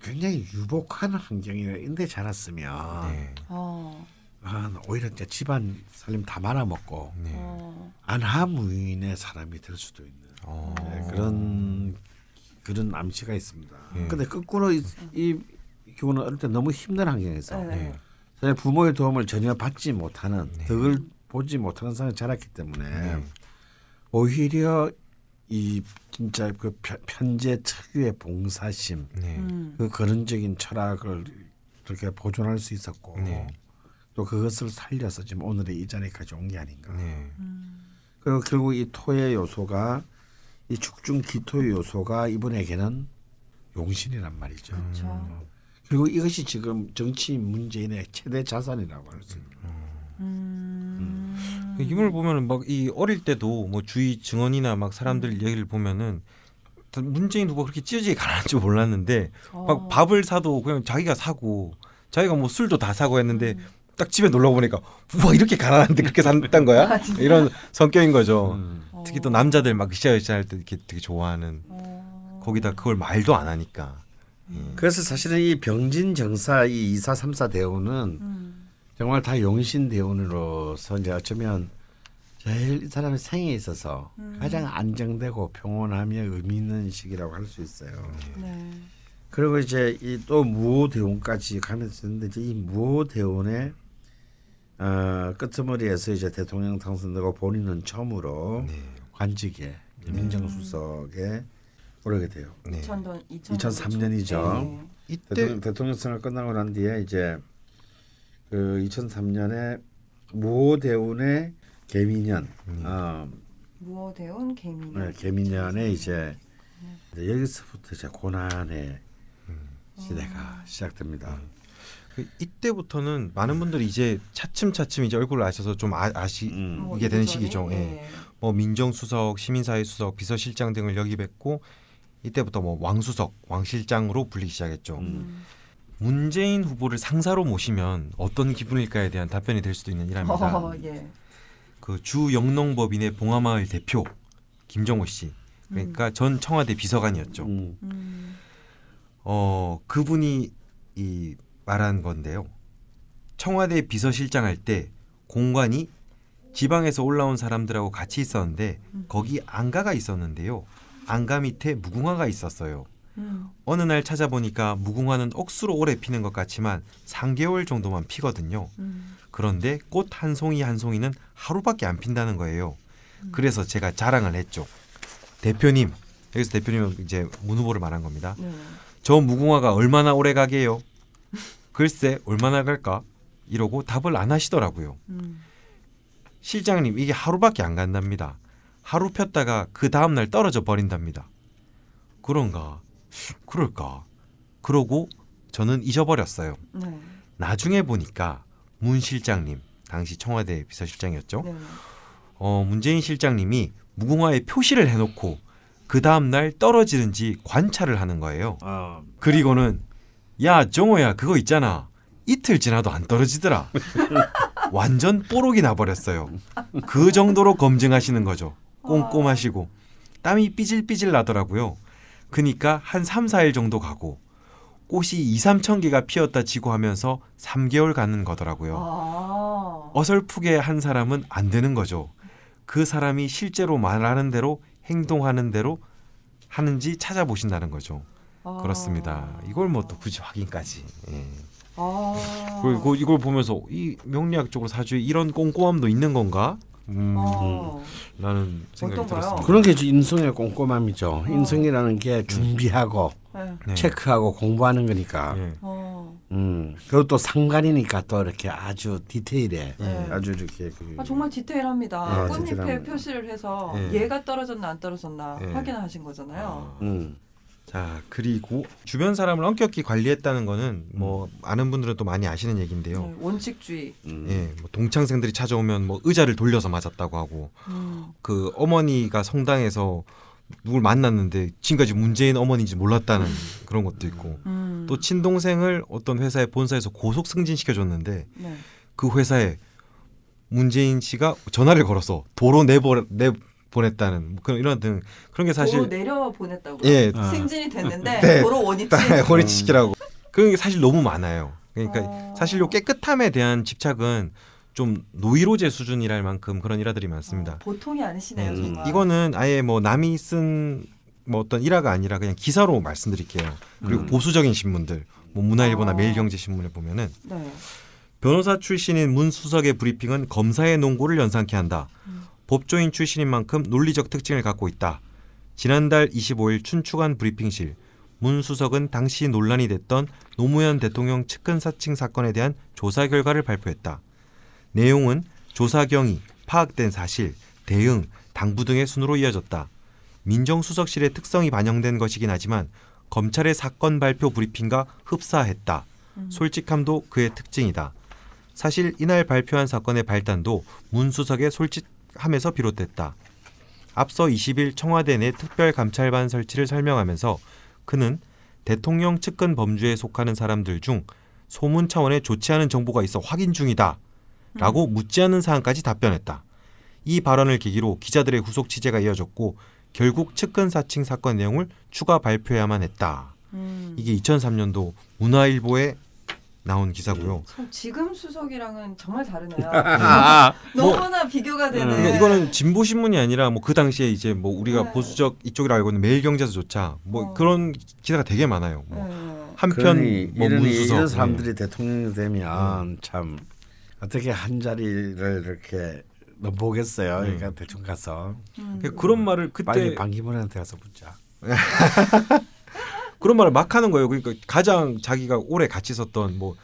굉장히 0.00 0.46
유복한 0.54 1.14
환경인데 1.14 2.06
자랐으면 2.06 3.10
네. 3.12 3.34
어. 3.48 4.06
아, 4.42 4.72
오히려 4.86 5.08
이제 5.08 5.26
집안 5.26 5.76
살림 5.90 6.22
다 6.22 6.38
말아먹고 6.38 7.12
네. 7.24 7.32
어. 7.34 7.92
안하무인의 8.06 9.16
사람이 9.16 9.60
될 9.60 9.76
수도 9.76 10.04
있는 10.04 10.18
어. 10.44 10.72
네, 10.78 11.04
그런 11.10 11.96
그런 12.68 12.94
암시가 12.94 13.32
있습니다. 13.32 13.76
예. 13.96 14.06
근데 14.08 14.26
거꾸로 14.26 14.70
이, 14.70 14.82
이 15.14 15.38
경우는 15.96 16.22
어릴 16.22 16.38
때 16.38 16.48
너무 16.48 16.70
힘든 16.70 17.08
환경에서 17.08 17.62
네. 17.64 17.76
네. 17.76 17.94
사실 18.40 18.54
부모의 18.54 18.92
도움을 18.92 19.24
전혀 19.26 19.54
받지 19.54 19.92
못하는 19.92 20.50
네. 20.58 20.66
덕을 20.66 20.98
보지 21.28 21.56
못하는 21.56 21.94
상황에 21.94 22.14
자랐기 22.14 22.48
때문에 22.48 22.88
네. 23.16 23.24
오히려 24.12 24.90
이 25.48 25.82
진짜 26.10 26.52
그 26.52 26.76
편- 26.82 26.98
편제 27.06 27.62
특유의 27.62 28.16
봉사심, 28.18 29.08
네. 29.14 29.36
음. 29.38 29.74
그 29.78 29.88
근원적인 29.88 30.58
철학을 30.58 31.24
이렇게 31.86 32.10
보존할 32.10 32.58
수 32.58 32.74
있었고 32.74 33.16
네. 33.22 33.46
또 34.12 34.24
그것을 34.26 34.68
살려서 34.68 35.24
지금 35.24 35.42
오늘의 35.44 35.74
이 35.80 35.86
자리까지 35.86 36.34
온 36.34 36.48
게 36.48 36.58
아닌가. 36.58 36.92
네. 36.92 37.30
그리고 38.20 38.40
결국 38.40 38.74
이 38.74 38.86
토의 38.92 39.32
요소가 39.34 40.04
이 40.68 40.76
축중 40.76 41.22
기토의 41.22 41.70
요소가 41.70 42.28
이분에게는 42.28 43.06
용신이란 43.76 44.38
말이죠. 44.38 44.76
그렇죠. 44.76 45.46
그리고 45.88 46.06
이것이 46.06 46.44
지금 46.44 46.92
정치인 46.94 47.50
문재인의 47.50 48.06
최대 48.12 48.44
자산이라고 48.44 49.10
할 49.10 49.20
수 49.22 49.38
있는. 49.38 49.48
음. 50.20 51.74
그 51.76 51.84
힘을 51.84 52.10
보면은 52.10 52.48
막 52.48 52.62
이 52.66 52.90
어릴 52.94 53.22
때도 53.24 53.68
뭐 53.68 53.82
주위 53.82 54.18
증언이나 54.18 54.76
막 54.76 54.92
사람들 54.92 55.34
얘기를 55.42 55.64
보면은 55.64 56.22
문재인 56.96 57.48
후보가 57.48 57.66
그렇게 57.66 57.80
찢어지게 57.82 58.14
가난한 58.16 58.46
줄 58.46 58.60
몰랐는데 58.60 59.30
어. 59.52 59.64
막 59.66 59.88
밥을 59.88 60.24
사도 60.24 60.60
그냥 60.62 60.82
자기가 60.82 61.14
사고 61.14 61.72
자기가 62.10 62.34
뭐 62.34 62.48
술도 62.48 62.78
다 62.78 62.92
사고 62.92 63.18
했는데 63.18 63.56
딱 63.98 64.10
집에 64.10 64.28
놀러 64.30 64.50
보니까 64.52 64.78
우와 65.16 65.34
이렇게 65.34 65.56
가난한데 65.56 66.02
그렇게 66.02 66.22
산단 66.22 66.64
거야? 66.64 66.88
아? 66.94 67.00
이런 67.18 67.50
성격인 67.72 68.12
거죠. 68.12 68.52
음. 68.54 68.82
어. 68.92 69.02
특히 69.06 69.20
또 69.20 69.28
남자들 69.28 69.74
막 69.74 69.90
으쌰으쌰 69.92 70.34
할때 70.34 70.56
이렇게 70.56 70.78
되게 70.86 71.00
좋아하는 71.00 71.62
어. 71.68 72.40
거기다 72.44 72.72
그걸 72.74 72.96
말도 72.96 73.34
안 73.36 73.48
하니까. 73.48 73.98
예. 74.54 74.56
그래서 74.76 75.02
사실은 75.02 75.40
이 75.40 75.60
병진 75.60 76.14
정사 76.14 76.64
이 76.64 76.92
이사 76.92 77.14
삼사 77.14 77.48
대우는 77.48 78.18
음. 78.20 78.68
정말 78.96 79.20
다 79.20 79.38
용신 79.40 79.88
대운으로서 79.90 80.96
이제 80.98 81.10
어쩌면 81.10 81.68
제일 82.38 82.84
이 82.84 82.88
사람의 82.88 83.18
생에 83.18 83.52
있어서 83.52 84.10
음. 84.18 84.38
가장 84.40 84.66
안정되고 84.66 85.50
평온하며 85.52 86.18
의미 86.22 86.56
있는 86.56 86.88
시기라고 86.90 87.34
할 87.34 87.44
수 87.46 87.60
있어요. 87.62 87.90
네. 88.36 88.70
그리고 89.30 89.58
이제 89.58 89.98
이 90.00 90.18
또 90.26 90.42
무호 90.44 90.88
대운까지 90.88 91.60
가면서 91.60 92.06
있는데 92.06 92.28
이제 92.28 92.40
이 92.40 92.54
무호 92.54 93.04
대운의 93.04 93.72
어, 94.78 95.34
끄트머리에서 95.36 96.12
이제 96.12 96.30
대통령 96.30 96.78
당선되고 96.78 97.34
본인은 97.34 97.84
처음으로 97.84 98.64
네. 98.66 98.74
관직에 99.12 99.74
민정수석에 100.06 101.44
오르게 102.04 102.28
돼요. 102.28 102.54
네. 102.64 102.80
2000년 102.80 103.22
2003 103.28 103.90
년이죠. 103.98 104.62
네. 104.62 104.88
이때 105.08 105.34
대통령, 105.34 105.60
대통령 105.60 105.94
선거 105.94 106.20
끝나고 106.20 106.52
난 106.52 106.72
뒤에 106.72 107.00
이제 107.02 107.36
그 108.50 108.84
2003년에 108.88 109.82
무호 110.32 110.78
대운의 110.78 111.54
개미년, 111.88 112.48
음. 112.68 112.82
어, 112.84 113.28
무어대운 113.78 114.54
개미. 114.54 114.86
네, 114.94 115.12
개미년에 115.12 115.90
이제 115.90 116.36
이제 117.12 117.30
여기서부터 117.30 117.94
이제 117.94 118.08
고난의 118.08 119.00
시대가 119.98 120.62
시작됩니다. 120.64 121.36
그 121.36 121.57
이때부터는 122.38 123.32
많은 123.34 123.58
분들이 123.58 123.86
이제 123.86 124.18
차츰차츰 124.32 125.04
이제 125.04 125.16
얼굴을 125.16 125.42
아셔서 125.44 125.76
좀 125.76 125.94
아, 125.94 126.10
아시 126.14 126.48
음. 126.48 126.82
뭐 126.86 126.98
되는? 126.98 127.24
시기죠. 127.26 127.68
예. 127.72 127.76
네. 127.76 128.08
뭐 128.40 128.52
민정수석, 128.52 129.38
시민사회 129.38 129.84
수석, 129.84 130.16
비서실장 130.16 130.72
등을 130.72 130.96
역임했고 130.96 131.60
이때부터 132.22 132.60
뭐 132.60 132.78
왕수석, 132.80 133.34
왕실장으로 133.48 134.28
불리기 134.28 134.50
시작했죠. 134.52 134.98
음. 134.98 135.44
문재인 135.98 136.62
후보를 136.62 136.96
상사로 136.98 137.44
모시면 137.44 138.12
어떤 138.16 138.54
기분일까에 138.54 139.10
대한 139.10 139.28
답변이 139.28 139.60
될 139.62 139.74
수도 139.74 139.90
있는 139.90 140.08
일합니다. 140.08 140.34
어, 140.56 140.72
예. 140.84 141.06
그 141.80 141.98
주 142.02 142.32
영농법인의 142.34 143.12
봉하마을 143.12 143.66
대표 143.66 144.04
김정호 144.68 145.06
씨, 145.06 145.32
그러니까 145.70 146.10
전 146.10 146.38
청와대 146.38 146.74
비서관이었죠. 146.74 147.44
음. 147.44 147.78
음. 147.82 148.36
어 149.24 149.80
그분이 149.86 150.52
이 150.96 151.34
말한 151.68 152.02
건데요. 152.02 152.46
청와대 153.36 153.82
비서실장 153.82 154.44
할 154.44 154.56
때 154.56 154.88
공관이 155.28 155.88
지방에서 156.54 157.04
올라온 157.04 157.36
사람들하고 157.36 157.90
같이 157.90 158.20
있었는데 158.22 158.80
거기 159.08 159.40
안가가 159.46 159.92
있었는데요. 159.92 160.64
안가 161.06 161.40
밑에 161.40 161.74
무궁화가 161.74 162.26
있었어요. 162.26 162.86
음. 163.18 163.48
어느 163.64 163.82
날 163.82 164.02
찾아보니까 164.02 164.76
무궁화는 164.76 165.30
억수로 165.34 165.74
오래 165.76 165.94
피는 165.94 166.22
것 166.22 166.32
같지만 166.32 166.82
3개월 167.06 167.66
정도만 167.66 168.04
피거든요. 168.08 168.68
음. 168.78 169.16
그런데 169.30 169.78
꽃 169.90 170.08
한 170.10 170.34
송이 170.34 170.62
한 170.62 170.78
송이는 170.78 171.12
하루밖에 171.34 171.84
안 171.86 171.98
핀다는 171.98 172.36
거예요. 172.36 172.76
그래서 173.32 173.64
제가 173.64 173.92
자랑을 173.92 174.34
했죠. 174.34 174.66
대표님, 175.42 175.92
여기서 176.34 176.50
대표님은 176.52 176.96
이제 177.00 177.28
문 177.42 177.58
후보를 177.58 177.80
말한 177.80 178.02
겁니다. 178.02 178.34
네. 178.38 178.50
저 179.02 179.20
무궁화가 179.20 179.74
얼마나 179.74 180.14
오래 180.14 180.34
가게요? 180.34 180.80
글쎄 181.78 182.18
얼마나 182.24 182.64
갈까? 182.64 183.02
이러고 183.46 183.84
답을 183.84 184.16
안 184.16 184.32
하시더라고요. 184.32 184.98
음. 185.10 185.40
실장님 186.40 186.98
이게 186.98 187.12
하루밖에 187.12 187.62
안 187.62 187.76
간답니다. 187.76 188.36
하루 188.82 189.10
폈다가 189.10 189.68
그 189.72 189.88
다음 189.88 190.12
날 190.12 190.26
떨어져 190.26 190.62
버린답니다. 190.62 191.28
그런가? 192.20 192.80
그럴까? 193.46 194.04
그러고 194.60 195.08
저는 195.52 195.84
잊어버렸어요. 195.84 196.56
네. 196.72 196.98
나중에 197.36 197.82
보니까 197.82 198.42
문 198.80 198.98
실장님 198.98 199.60
당시 199.88 200.16
청와대 200.16 200.64
비서실장이었죠. 200.66 201.42
네. 201.42 201.54
어, 202.40 202.66
문재인 202.68 203.00
실장님이 203.00 203.70
무궁화에 203.94 204.40
표시를 204.46 204.88
해놓고 204.88 205.38
그 205.86 206.00
다음 206.00 206.28
날 206.30 206.50
떨어지는지 206.50 207.36
관찰을 207.44 208.00
하는 208.00 208.18
거예요. 208.18 208.58
어, 208.62 209.04
그리고는 209.20 209.86
야 210.42 210.68
정호야 210.68 211.14
그거 211.14 211.36
있잖아 211.36 211.88
이틀 212.26 212.60
지나도 212.60 212.90
안 212.90 213.06
떨어지더라. 213.06 213.70
완전 214.70 215.22
뽀록이 215.22 215.62
나버렸어요. 215.62 216.28
그 216.86 217.10
정도로 217.10 217.54
검증하시는 217.54 218.22
거죠. 218.22 218.54
꼼꼼하시고 218.82 219.68
땀이 220.20 220.50
삐질삐질 220.50 221.10
나더라고요. 221.10 221.76
그니까 222.28 222.82
한 222.84 223.02
3, 223.02 223.26
4일 223.26 223.54
정도 223.54 223.80
가고 223.80 224.20
꽃이 224.88 225.12
2, 225.22 225.36
3천 225.36 225.80
개가 225.80 226.02
피었다 226.02 226.42
지고 226.42 226.70
하면서 226.70 227.20
3개월 227.38 227.94
가는 227.94 228.24
거더라고요. 228.24 228.76
아. 228.78 229.90
어설프게 229.94 230.56
한 230.58 230.80
사람은 230.80 231.24
안 231.30 231.48
되는 231.48 231.72
거죠. 231.72 232.10
그 232.66 232.84
사람이 232.84 233.28
실제로 233.28 233.78
말하는 233.78 234.30
대로 234.30 234.60
행동하는 234.84 235.50
대로 235.50 235.78
하는지 236.48 236.98
찾아보신다는 236.98 237.70
거죠. 237.70 238.02
아. 238.44 238.58
그렇습니다. 238.62 239.28
이걸 239.48 239.68
뭐 239.68 239.82
또 239.88 239.96
굳이 239.98 240.20
확인까지. 240.20 240.84
예. 241.12 241.24
아. 241.76 242.60
그리고 242.62 242.94
이걸 242.94 243.18
보면서 243.18 243.60
이 243.70 243.96
명리학적으로 244.04 244.68
사주에 244.68 244.98
이런 244.98 245.32
꼼꼼함도 245.32 245.88
있는 245.88 246.12
건가? 246.12 246.58
음, 246.88 247.14
어. 247.18 247.82
라는 248.18 248.66
생각이? 248.74 249.06
들었습니다. 249.06 249.46
그런 249.46 249.62
게 249.62 249.72
이제 249.72 249.86
인성의 249.86 250.32
꼼꼼함이죠. 250.34 251.24
인성이라는 251.28 251.98
게 251.98 252.26
준비하고 252.26 253.10
네. 253.34 253.54
네. 253.66 253.74
체크하고 253.74 254.32
공부하는 254.34 254.86
거니까. 254.86 255.34
예. 255.36 255.52
어. 255.60 256.16
음. 256.32 256.74
그리고 256.88 257.06
또 257.06 257.16
상관이니까 257.18 258.02
또 258.08 258.22
이렇게 258.22 258.48
아주 258.48 259.00
디테일해. 259.06 259.74
네. 259.78 260.08
아주 260.10 260.32
이렇게 260.32 260.70
그 260.70 260.96
아, 260.98 261.04
정말 261.04 261.28
디테일합니다. 261.30 261.98
아, 262.00 262.26
꽃잎에 262.28 262.44
디테일합니다. 262.44 262.90
표시를 262.92 263.30
해서 263.30 263.72
예. 263.76 263.92
얘가 264.00 264.24
떨어졌나 264.24 264.68
안 264.68 264.80
떨어졌나 264.80 265.38
예. 265.42 265.52
확인을 265.52 265.82
하신 265.82 266.02
거잖아요. 266.04 266.74
아. 266.74 266.78
음. 266.82 267.16
자 267.68 268.00
그리고 268.08 268.64
주변 268.84 269.14
사람을 269.14 269.44
엄격히 269.44 269.82
관리했다는 269.82 270.46
거는 270.46 270.86
뭐 270.94 271.28
아는 271.42 271.70
분들은 271.70 271.96
또 271.96 272.04
많이 272.04 272.26
아시는 272.26 272.58
얘기인데요. 272.58 273.02
네, 273.02 273.14
원칙주의. 273.20 273.94
음. 274.06 274.26
예, 274.30 274.60
뭐 274.60 274.70
동창생들이 274.72 275.32
찾아오면 275.32 275.86
뭐 275.86 276.00
의자를 276.04 276.34
돌려서 276.34 276.68
맞았다고 276.68 277.16
하고 277.18 277.50
음. 277.68 278.06
그 278.22 278.50
어머니가 278.56 279.22
성당에서 279.22 280.02
누굴 280.64 280.80
만났는데 280.80 281.50
지금까지 281.60 281.92
문재인 281.92 282.36
어머니인지 282.36 282.74
몰랐다는 282.76 283.26
그런 283.66 283.84
것도 283.84 284.06
있고 284.06 284.38
음. 284.46 284.86
또 284.88 284.98
친동생을 284.98 285.84
어떤 285.90 286.18
회사의 286.18 286.46
본사에서 286.46 286.90
고속 286.90 287.26
승진시켜줬는데 287.26 288.26
네. 288.34 288.56
그 288.96 289.10
회사에 289.16 289.58
문재인 290.48 291.00
씨가 291.00 291.34
전화를 291.52 291.84
걸어서 291.84 292.24
도로 292.34 292.64
내보 292.64 293.04
내 293.10 293.30
보냈다는 293.70 294.32
뭐 294.32 294.40
그런 294.42 294.58
이런 294.58 294.80
등 294.80 295.00
그런 295.32 295.46
게 295.46 295.52
사실 295.52 295.88
내려 295.88 296.30
보냈다고. 296.32 296.78
예 296.84 297.12
아. 297.14 297.30
승진이 297.30 297.68
됐는데 297.68 298.20
네. 298.20 298.42
도로 298.42 298.62
원위치. 298.62 298.94
허리치기라고 299.28 299.94
그런 300.30 300.50
게 300.50 300.56
사실 300.56 300.80
너무 300.80 301.02
많아요. 301.02 301.52
그러니까 301.74 302.00
어. 302.02 302.34
사실 302.36 302.58
요 302.58 302.68
깨끗함에 302.68 303.30
대한 303.30 303.64
집착은 303.64 304.32
좀 304.74 305.04
노이로제 305.12 305.70
수준이랄 305.70 306.22
만큼 306.22 306.60
그런 306.60 306.80
일화들이 306.80 307.08
많습니다. 307.08 307.52
어, 307.52 307.58
보통이 307.60 308.02
아니시네요, 308.02 308.50
음. 308.52 308.56
정말. 308.56 308.88
이거는 308.88 309.32
아예 309.34 309.62
뭐 309.62 309.80
남이 309.80 310.16
쓴 310.18 310.98
뭐 311.28 311.42
어떤 311.42 311.62
일화가 311.62 311.90
아니라 311.90 312.18
그냥 312.18 312.34
기사로 312.36 312.80
말씀드릴게요. 312.80 313.54
그리고 313.84 314.02
음. 314.02 314.06
보수적인 314.06 314.54
신문들, 314.54 315.04
뭐 315.32 315.44
문화일보나 315.44 315.92
아. 315.92 315.94
매일경제신문에 315.94 316.70
보면은 316.70 317.08
네. 317.24 317.52
변호사 318.20 318.58
출신인 318.58 319.12
문 319.12 319.30
수석의 319.30 319.74
브리핑은 319.74 320.28
검사의 320.28 320.78
농고를 320.78 321.18
연상케 321.18 321.54
한다. 321.54 321.88
음. 322.06 322.17
법조인 322.48 322.92
출신인 322.92 323.28
만큼 323.28 323.62
논리적 323.62 324.10
특징을 324.10 324.42
갖고 324.42 324.68
있다. 324.68 325.00
지난달 325.54 326.08
25일 326.08 326.64
춘추관 326.64 327.18
브리핑실 327.18 327.76
문 328.18 328.42
수석은 328.42 328.90
당시 328.90 329.28
논란이 329.28 329.68
됐던 329.68 330.08
노무현 330.36 330.80
대통령 330.80 331.26
측근 331.26 331.60
사칭 331.60 331.94
사건에 331.94 332.32
대한 332.32 332.54
조사 332.74 333.06
결과를 333.06 333.42
발표했다. 333.42 334.00
내용은 334.72 335.22
조사 335.52 335.84
경위, 335.84 336.20
파악된 336.46 336.90
사실, 336.90 337.34
대응, 337.66 338.06
당부 338.32 338.64
등의 338.64 338.86
순으로 338.86 339.16
이어졌다. 339.16 339.68
민정수석실의 340.22 341.12
특성이 341.12 341.50
반영된 341.50 341.98
것이긴 341.98 342.30
하지만 342.30 342.68
검찰의 343.10 343.54
사건 343.54 344.00
발표 344.00 344.30
브리핑과 344.30 344.86
흡사했다. 345.04 345.84
음. 346.16 346.30
솔직함도 346.30 347.06
그의 347.10 347.34
특징이다. 347.34 347.92
사실 348.54 348.94
이날 348.98 349.24
발표한 349.24 349.66
사건의 349.66 350.02
발단도 350.02 350.64
문 350.90 351.10
수석의 351.10 351.50
솔직 351.50 351.97
함에서 352.18 352.50
비롯됐다. 352.50 353.14
앞서 353.94 354.26
20일 354.26 354.76
청와대 354.76 355.16
내 355.16 355.32
특별감찰반 355.32 356.28
설치를 356.28 356.66
설명하면서 356.66 357.38
그는 357.84 358.20
대통령 358.64 359.18
측근 359.18 359.56
범주에 359.56 359.96
속하는 359.96 360.34
사람들 360.34 360.80
중 360.80 361.04
소문 361.48 361.88
차원의 361.88 362.20
좋지 362.22 362.52
않은 362.52 362.68
정보가 362.68 363.02
있어 363.02 363.18
확인 363.18 363.52
중이다. 363.52 363.98
라고 364.54 364.86
묻지 364.86 365.22
않은 365.22 365.40
사항까지 365.40 365.82
답변했다. 365.82 366.42
이 367.04 367.20
발언을 367.20 367.58
계기로 367.58 367.98
기자들의 368.00 368.40
후속 368.40 368.68
취재가 368.68 369.00
이어졌고 369.00 369.56
결국 369.92 370.36
측근 370.36 370.68
사칭 370.68 371.04
사건 371.04 371.38
내용을 371.38 371.68
추가 371.90 372.18
발표해야만 372.18 372.82
했다. 372.82 373.34
음. 373.54 373.94
이게 373.96 374.14
2003년도 374.16 374.92
문화일보에 375.18 375.94
나온 376.68 376.92
기사고요. 376.92 377.44
참 377.46 377.66
지금 377.70 378.12
수석이랑은 378.12 378.96
정말 378.98 379.24
다르네요. 379.24 379.70
아, 379.72 380.52
너무나 380.74 381.26
비교가 381.26 381.70
되네. 381.70 381.84
그러니까 381.86 382.16
이거는 382.16 382.52
진보 382.52 382.84
신문이 382.84 383.16
아니라 383.18 383.50
뭐 383.50 383.62
그 383.68 383.74
당시에 383.74 384.08
이제 384.10 384.32
뭐 384.32 384.50
우리가 384.58 384.82
네. 384.84 384.92
보수적 384.92 385.40
이쪽이라 385.44 385.74
알고 385.74 385.90
있는 385.90 386.00
매일경제에서조차 386.00 386.96
뭐 387.02 387.22
어. 387.22 387.34
그런 387.34 387.74
기사가 388.00 388.22
되게 388.22 388.46
많아요. 388.46 388.82
뭐 388.86 389.06
네. 389.06 389.52
한편 389.56 389.96
뭐 390.34 390.46
이런, 390.46 390.60
문수석 390.62 390.96
이런 390.96 391.06
사람들이 391.08 391.54
대통령이 391.54 392.14
되면 392.14 392.96
참 393.02 393.38
어떻게 394.00 394.30
한 394.30 394.60
자리를 394.60 395.42
이렇게 395.44 396.02
넘보겠어요. 396.38 397.18
그러니까 397.20 397.50
대충 397.50 397.82
가서 397.82 398.36
음. 398.58 398.78
네. 398.82 398.88
그런 398.88 399.22
말을 399.22 399.50
그때 399.52 399.64
빨리 399.66 399.94
반기문한테 399.94 400.60
가서 400.60 400.78
묻자. 400.82 401.14
그런 403.18 403.36
말을 403.36 403.52
막 403.52 403.74
하는 403.74 403.90
거예요. 403.90 404.08
그러니까 404.08 404.32
가장 404.46 404.98
자기가 405.00 405.38
오래 405.46 405.66
같이 405.68 405.92
있었던 405.92 406.38
뭐 406.38 406.56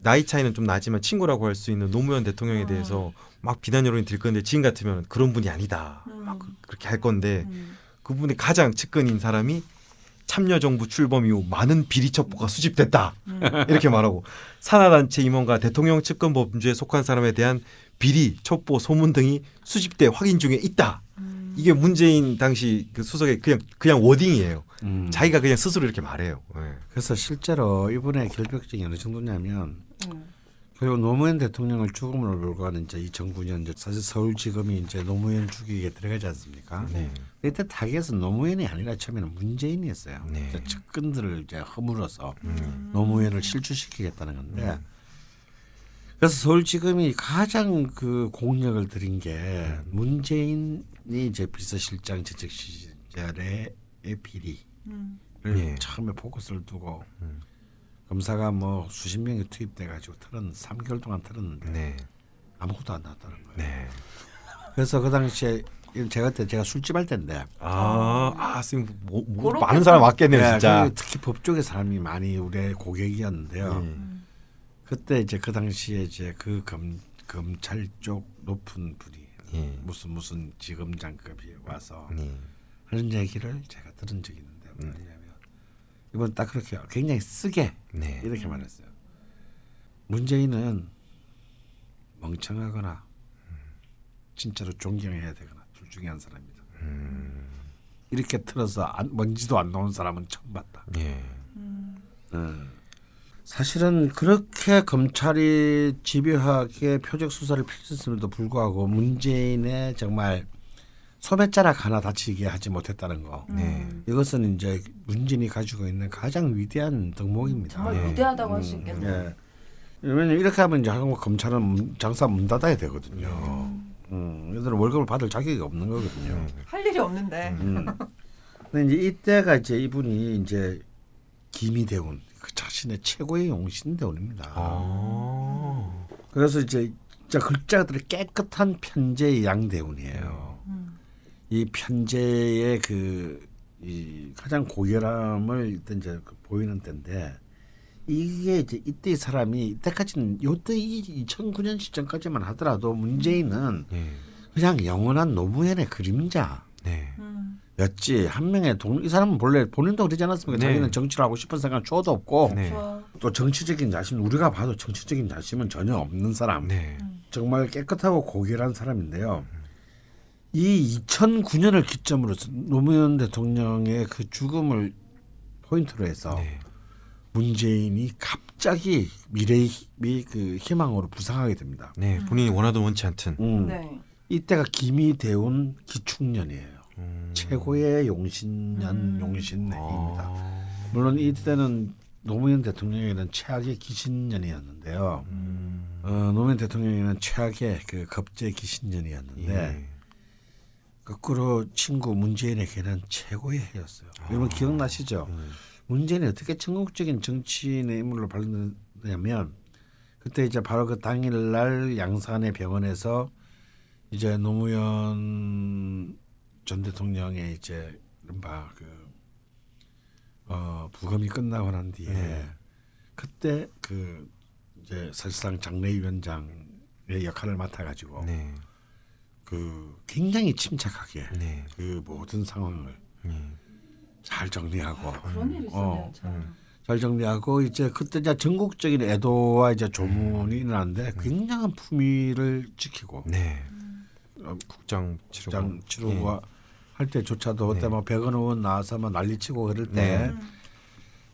나이 0.00 0.24
차이는 0.24 0.54
좀 0.54 0.64
나지만 0.64 1.02
친구라고 1.02 1.46
할 1.46 1.54
수 1.54 1.70
있는 1.70 1.90
노무현 1.90 2.24
대통령에 2.24 2.62
어. 2.62 2.66
대해서 2.66 3.12
막 3.40 3.60
비난 3.60 3.84
여론이 3.86 4.04
들 4.04 4.18
건데 4.18 4.42
지금 4.42 4.62
같으면 4.62 5.04
그런 5.08 5.32
분이 5.32 5.48
아니다. 5.48 6.02
막 6.24 6.42
음. 6.42 6.56
그렇게 6.62 6.88
할 6.88 7.00
건데 7.00 7.44
음. 7.48 7.76
그분의 8.02 8.36
가장 8.36 8.72
측근인 8.72 9.18
사람이 9.18 9.62
참여정부 10.26 10.88
출범 10.88 11.24
이후 11.26 11.44
많은 11.48 11.86
비리 11.88 12.10
첩보가 12.10 12.48
수집됐다. 12.48 13.14
음. 13.28 13.40
이렇게 13.68 13.88
말하고 13.88 14.24
산하단체 14.60 15.22
임원과 15.22 15.58
대통령 15.58 16.02
측근 16.02 16.32
범주에 16.32 16.74
속한 16.74 17.02
사람에 17.02 17.32
대한 17.32 17.60
비리, 17.98 18.36
첩보, 18.42 18.78
소문 18.78 19.12
등이 19.12 19.42
수집돼 19.64 20.06
확인 20.08 20.38
중에 20.38 20.54
있다. 20.54 21.00
음. 21.18 21.54
이게 21.56 21.72
문재인 21.72 22.36
당시 22.38 22.88
그 22.92 23.02
수석의 23.02 23.40
그냥 23.40 23.58
그냥 23.78 24.04
워딩이에요. 24.04 24.62
음. 24.82 25.10
자기가 25.10 25.40
그냥 25.40 25.56
스스로 25.56 25.84
이렇게 25.84 26.00
말해요. 26.00 26.40
예. 26.56 26.74
그래서 26.90 27.14
실제로 27.14 27.90
이분의 27.90 28.28
결벽증이 28.28 28.84
어느 28.84 28.96
정도냐면 28.96 29.82
음. 30.06 30.28
결국 30.78 31.00
노무현 31.00 31.38
대통령을 31.38 31.90
죽음으로 31.92 32.38
몰고 32.38 32.62
가는 32.62 32.84
이제 32.84 32.98
2009년 32.98 33.62
이제 33.62 33.72
사실 33.76 34.00
서울지검이 34.00 34.78
이제 34.78 35.02
노무현 35.02 35.48
죽이게 35.48 35.90
들어가지 35.90 36.28
않습니까? 36.28 36.86
네. 36.92 37.10
이때 37.44 37.66
타겟은 37.66 38.20
노무현이 38.20 38.64
아니라 38.64 38.94
처음에는 38.94 39.34
문재인이었어요. 39.34 40.24
네. 40.30 40.52
측근들을 40.64 41.42
이제 41.42 41.58
허물어서 41.58 42.32
음. 42.44 42.90
노무현을 42.92 43.42
실추시키겠다는 43.42 44.36
건데 44.36 44.78
그래서 46.18 46.34
서울지검이 46.36 47.14
가장 47.14 47.88
그 47.88 48.28
공력을 48.32 48.86
들인 48.88 49.18
게 49.18 49.78
문재인이 49.86 50.82
이제 51.10 51.46
비서실장 51.46 52.22
재직 52.22 52.50
시절의 52.52 53.74
비리를 54.22 54.67
음. 54.88 55.20
예. 55.46 55.74
처음에 55.76 56.12
포커스를 56.12 56.64
두고 56.66 57.04
음. 57.22 57.40
검사가 58.08 58.50
뭐 58.50 58.88
수십 58.90 59.20
명이 59.20 59.44
투입돼 59.44 59.86
가지고 59.86 60.16
틀은 60.18 60.52
3개월 60.52 61.00
동안 61.00 61.22
틀었는데 61.22 61.70
네. 61.70 61.96
아무것도 62.58 62.94
안 62.94 63.02
나왔다는 63.02 63.44
거예요. 63.44 63.56
네. 63.56 63.88
그래서 64.74 65.00
그 65.00 65.10
당시에 65.10 65.62
제가 66.08 66.30
그때 66.30 66.46
제가 66.46 66.64
술집 66.64 66.96
할 66.96 67.06
때인데 67.06 67.44
아, 67.58 68.32
아, 68.36 68.54
선생님 68.54 68.98
뭐, 69.02 69.24
뭐 69.26 69.52
많은 69.52 69.82
사람 69.82 70.02
왔겠네요, 70.02 70.40
네, 70.40 70.50
진짜. 70.52 70.84
그 70.84 70.94
특히 70.94 71.18
법조계 71.18 71.62
사람이 71.62 71.98
많이 71.98 72.36
우리의 72.36 72.74
고객이었는데요. 72.74 73.72
음. 73.72 74.26
그때 74.84 75.20
이제 75.20 75.38
그 75.38 75.52
당시에 75.52 76.02
이제 76.02 76.34
그 76.38 76.62
검, 76.64 77.00
검찰 77.26 77.86
쪽 78.00 78.26
높은 78.42 78.96
분이 78.98 79.18
예. 79.54 79.78
무슨 79.82 80.10
무슨 80.10 80.52
지검장급이 80.58 81.56
와서 81.64 82.08
네. 82.14 82.38
하는 82.86 83.12
얘기를 83.12 83.62
제가 83.68 83.90
들은 83.92 84.22
적이 84.22 84.38
있는데 84.38 84.47
음. 84.80 84.92
뭐냐면 84.92 85.34
이번 86.14 86.34
딱 86.34 86.46
그렇게 86.50 86.78
굉장히 86.90 87.20
쓰게 87.20 87.74
네. 87.92 88.20
이렇게 88.24 88.46
말했어요. 88.46 88.86
문재인은 90.06 90.88
멍청하거나 92.20 93.04
진짜로 94.36 94.72
존경해야 94.72 95.34
되거나 95.34 95.64
둘 95.74 95.90
중에 95.90 96.08
한 96.08 96.18
사람이다. 96.18 96.62
음. 96.82 97.48
이렇게 98.10 98.38
틀어서 98.38 98.84
안, 98.84 99.14
먼지도 99.14 99.58
안 99.58 99.70
나온 99.70 99.92
사람은 99.92 100.28
처음 100.28 100.52
봤다. 100.52 100.84
예. 100.96 101.22
음. 102.32 102.70
사실은 103.44 104.08
그렇게 104.10 104.82
검찰이 104.82 105.94
집요하게 106.02 106.98
표적 106.98 107.32
수사를 107.32 107.62
펼쳤음에도 107.64 108.28
불구하고 108.28 108.86
문재인의 108.86 109.96
정말 109.96 110.46
소매자락 111.28 111.84
하나 111.84 112.00
다치게 112.00 112.46
하지 112.46 112.70
못했다는 112.70 113.22
거. 113.22 113.44
네. 113.50 113.86
이것은 114.08 114.54
이제 114.54 114.82
문재인이 115.04 115.46
가지고 115.48 115.86
있는 115.86 116.08
가장 116.08 116.56
위대한 116.56 117.10
덕목입니다. 117.10 117.74
정말 117.74 117.96
예. 117.96 118.08
위대하다고 118.10 118.54
할 118.54 118.62
수 118.62 118.76
있겠네요. 118.76 119.12
예. 119.12 119.34
왜냐면 120.00 120.38
이렇게 120.40 120.62
하면 120.62 120.80
이제 120.80 120.88
한국 120.88 121.20
검찰은 121.20 121.60
문- 121.60 121.94
장사 121.98 122.26
문 122.26 122.46
닫아야 122.46 122.78
되거든요. 122.78 123.28
음, 124.10 124.54
얘들은 124.56 124.72
월급을 124.78 125.04
받을 125.04 125.28
자격이 125.28 125.60
없는 125.60 125.86
거거든요. 125.88 126.46
할 126.64 126.86
일이 126.86 126.98
없는데. 126.98 127.56
음. 127.60 127.84
근데 128.70 128.94
이제 128.94 129.06
이때가 129.08 129.56
이제 129.56 129.78
이분이 129.78 130.36
이제 130.36 130.80
김희대운 131.50 132.22
그 132.40 132.54
자신의 132.54 133.00
최고의 133.02 133.48
용신대운입니다. 133.48 134.50
아. 134.54 136.06
그래서 136.30 136.60
이제 136.60 136.90
글자들이 137.30 138.00
깨끗한 138.08 138.78
편제의 138.80 139.44
양대운이에요. 139.44 140.47
음. 141.50 141.56
이 141.56 141.64
편제의 141.66 142.78
그 142.80 143.48
이 143.82 144.32
가장 144.36 144.64
고결함을 144.64 145.68
일단 145.68 145.98
이제 145.98 146.18
그 146.24 146.34
보이는 146.42 146.80
때인데 146.80 147.34
이게 148.06 148.58
이제 148.58 148.80
이때 148.84 149.10
이 149.10 149.16
사람이 149.16 149.66
이때까지는 149.68 150.42
요때 150.42 150.76
이 150.76 151.24
2009년 151.26 151.78
시점까지만 151.78 152.42
하더라도 152.42 152.92
문재인은 152.94 153.84
예. 153.92 154.04
그냥 154.54 154.84
영원한 154.84 155.34
노무현의 155.34 155.86
그림자. 155.86 156.64
네. 156.82 157.12
음. 157.18 157.60
였지 157.78 158.26
한 158.26 158.50
명의 158.50 158.76
동 158.78 159.04
이 159.04 159.08
사람은 159.08 159.38
본래 159.38 159.64
본인도 159.70 160.04
그러지 160.06 160.24
않았습니까? 160.24 160.58
네. 160.60 160.72
자기는 160.72 160.90
정치를 160.90 161.24
하고 161.24 161.36
싶은 161.36 161.58
생각 161.58 161.84
초도 161.84 162.10
없고 162.10 162.52
네. 162.56 162.72
또 163.20 163.30
정치적인 163.30 163.92
자신 163.92 164.18
우리가 164.18 164.50
봐도 164.50 164.74
정치적인 164.74 165.28
자신은 165.28 165.68
전혀 165.68 165.94
없는 165.94 166.32
사람 166.32 166.66
네. 166.66 166.98
정말 167.30 167.68
깨끗하고 167.68 168.24
고결한 168.24 168.74
사람인데요. 168.74 169.44
이 170.52 170.98
2009년을 171.06 171.86
기점으로 171.86 172.34
노무현 172.50 173.16
대통령의 173.18 174.06
그 174.06 174.28
죽음을 174.30 174.92
포인트로 175.62 176.06
해서 176.06 176.34
네. 176.36 176.58
문재인이 177.32 178.10
갑자기 178.18 179.08
미래의 179.28 179.66
히- 179.66 180.24
그 180.24 180.56
희망으로 180.60 181.08
부상하게 181.08 181.54
됩니다. 181.54 181.92
네. 181.96 182.18
본인이 182.26 182.48
원하던 182.48 182.82
원치 182.82 183.06
않든. 183.06 183.36
음. 183.38 183.66
네. 183.68 184.00
이때가 184.30 184.64
김희대운 184.72 185.76
기축년이에요. 185.86 186.78
음. 186.98 187.30
최고의 187.34 188.06
용신년 188.08 188.96
음. 188.96 189.18
용신내입니다. 189.20 189.78
아. 190.24 190.66
물론 190.92 191.18
이때는 191.18 191.94
노무현 192.22 192.62
대통령에게는 192.62 193.28
최악의 193.30 193.76
기신년이었는데요. 193.78 195.24
음. 195.30 196.00
어, 196.02 196.32
노무현 196.34 196.56
대통령에게는 196.56 197.20
최악의 197.20 197.80
그 197.86 198.06
겁제 198.06 198.50
기신년이었는데 198.50 199.48
예. 199.54 199.87
거꾸로 201.08 201.64
친구 201.72 202.14
문재인에게는 202.14 203.00
최고의 203.08 203.60
해였어요. 203.60 204.10
여러분 204.28 204.50
기억나시죠? 204.50 205.26
음. 205.30 205.50
문재인이 205.86 206.26
어떻게 206.26 206.54
전국적인 206.54 207.22
정치인의 207.22 208.00
인물로 208.00 208.28
발렸냐면 208.28 209.54
그때 210.18 210.44
이제 210.44 210.60
바로 210.60 210.84
그 210.84 210.98
당일날 210.98 211.96
양산의 211.96 212.52
병원에서 212.52 213.30
이제 214.10 214.36
노무현 214.36 216.18
전 216.66 216.82
대통령의 216.82 217.54
이제 217.54 217.98
이른바 218.22 218.70
그 218.74 219.08
어, 220.44 220.90
부검이 220.92 221.28
끝나고 221.28 221.70
난 221.70 221.90
뒤에 221.90 222.12
네. 222.12 222.50
그때 223.14 223.66
그 223.80 224.30
이제 224.82 225.10
사실상 225.14 225.58
장례위원장의 225.58 227.24
역할을 227.24 227.56
맡아가지고 227.56 228.26
네. 228.26 228.54
그 229.48 229.96
굉장히 230.06 230.54
침착하게 230.54 231.26
네. 231.38 231.64
그 231.74 232.02
모든 232.04 232.44
상황을 232.44 232.94
음. 233.24 233.56
잘 234.22 234.50
정리하고 234.50 235.10
그런 235.22 235.54
일이 235.54 235.66
있었네요. 235.66 235.90
어, 235.90 236.12
참. 236.14 236.54
잘 236.86 237.00
정리하고 237.00 237.62
이제 237.62 237.90
그때 237.90 238.18
이제 238.18 238.36
전국적인 238.36 239.00
애도와 239.00 239.72
이제 239.72 239.88
조문이 239.88 240.58
일어났는데 240.58 241.14
굉장한 241.18 241.72
품위를 241.72 242.68
지키고 242.76 243.24
네. 243.24 243.64
어, 244.42 244.54
국장 244.68 245.16
치르고. 245.30 245.50
장 245.50 245.80
치르고 245.88 246.42
할 246.92 247.06
때조차도 247.06 247.68
그때 247.68 247.80
네. 247.80 247.88
뭐 247.88 248.02
백원 248.04 248.34
의원 248.34 248.60
나와서 248.60 248.98
막 248.98 249.12
난리치고 249.12 249.64
그럴 249.64 249.88
네. 249.92 250.30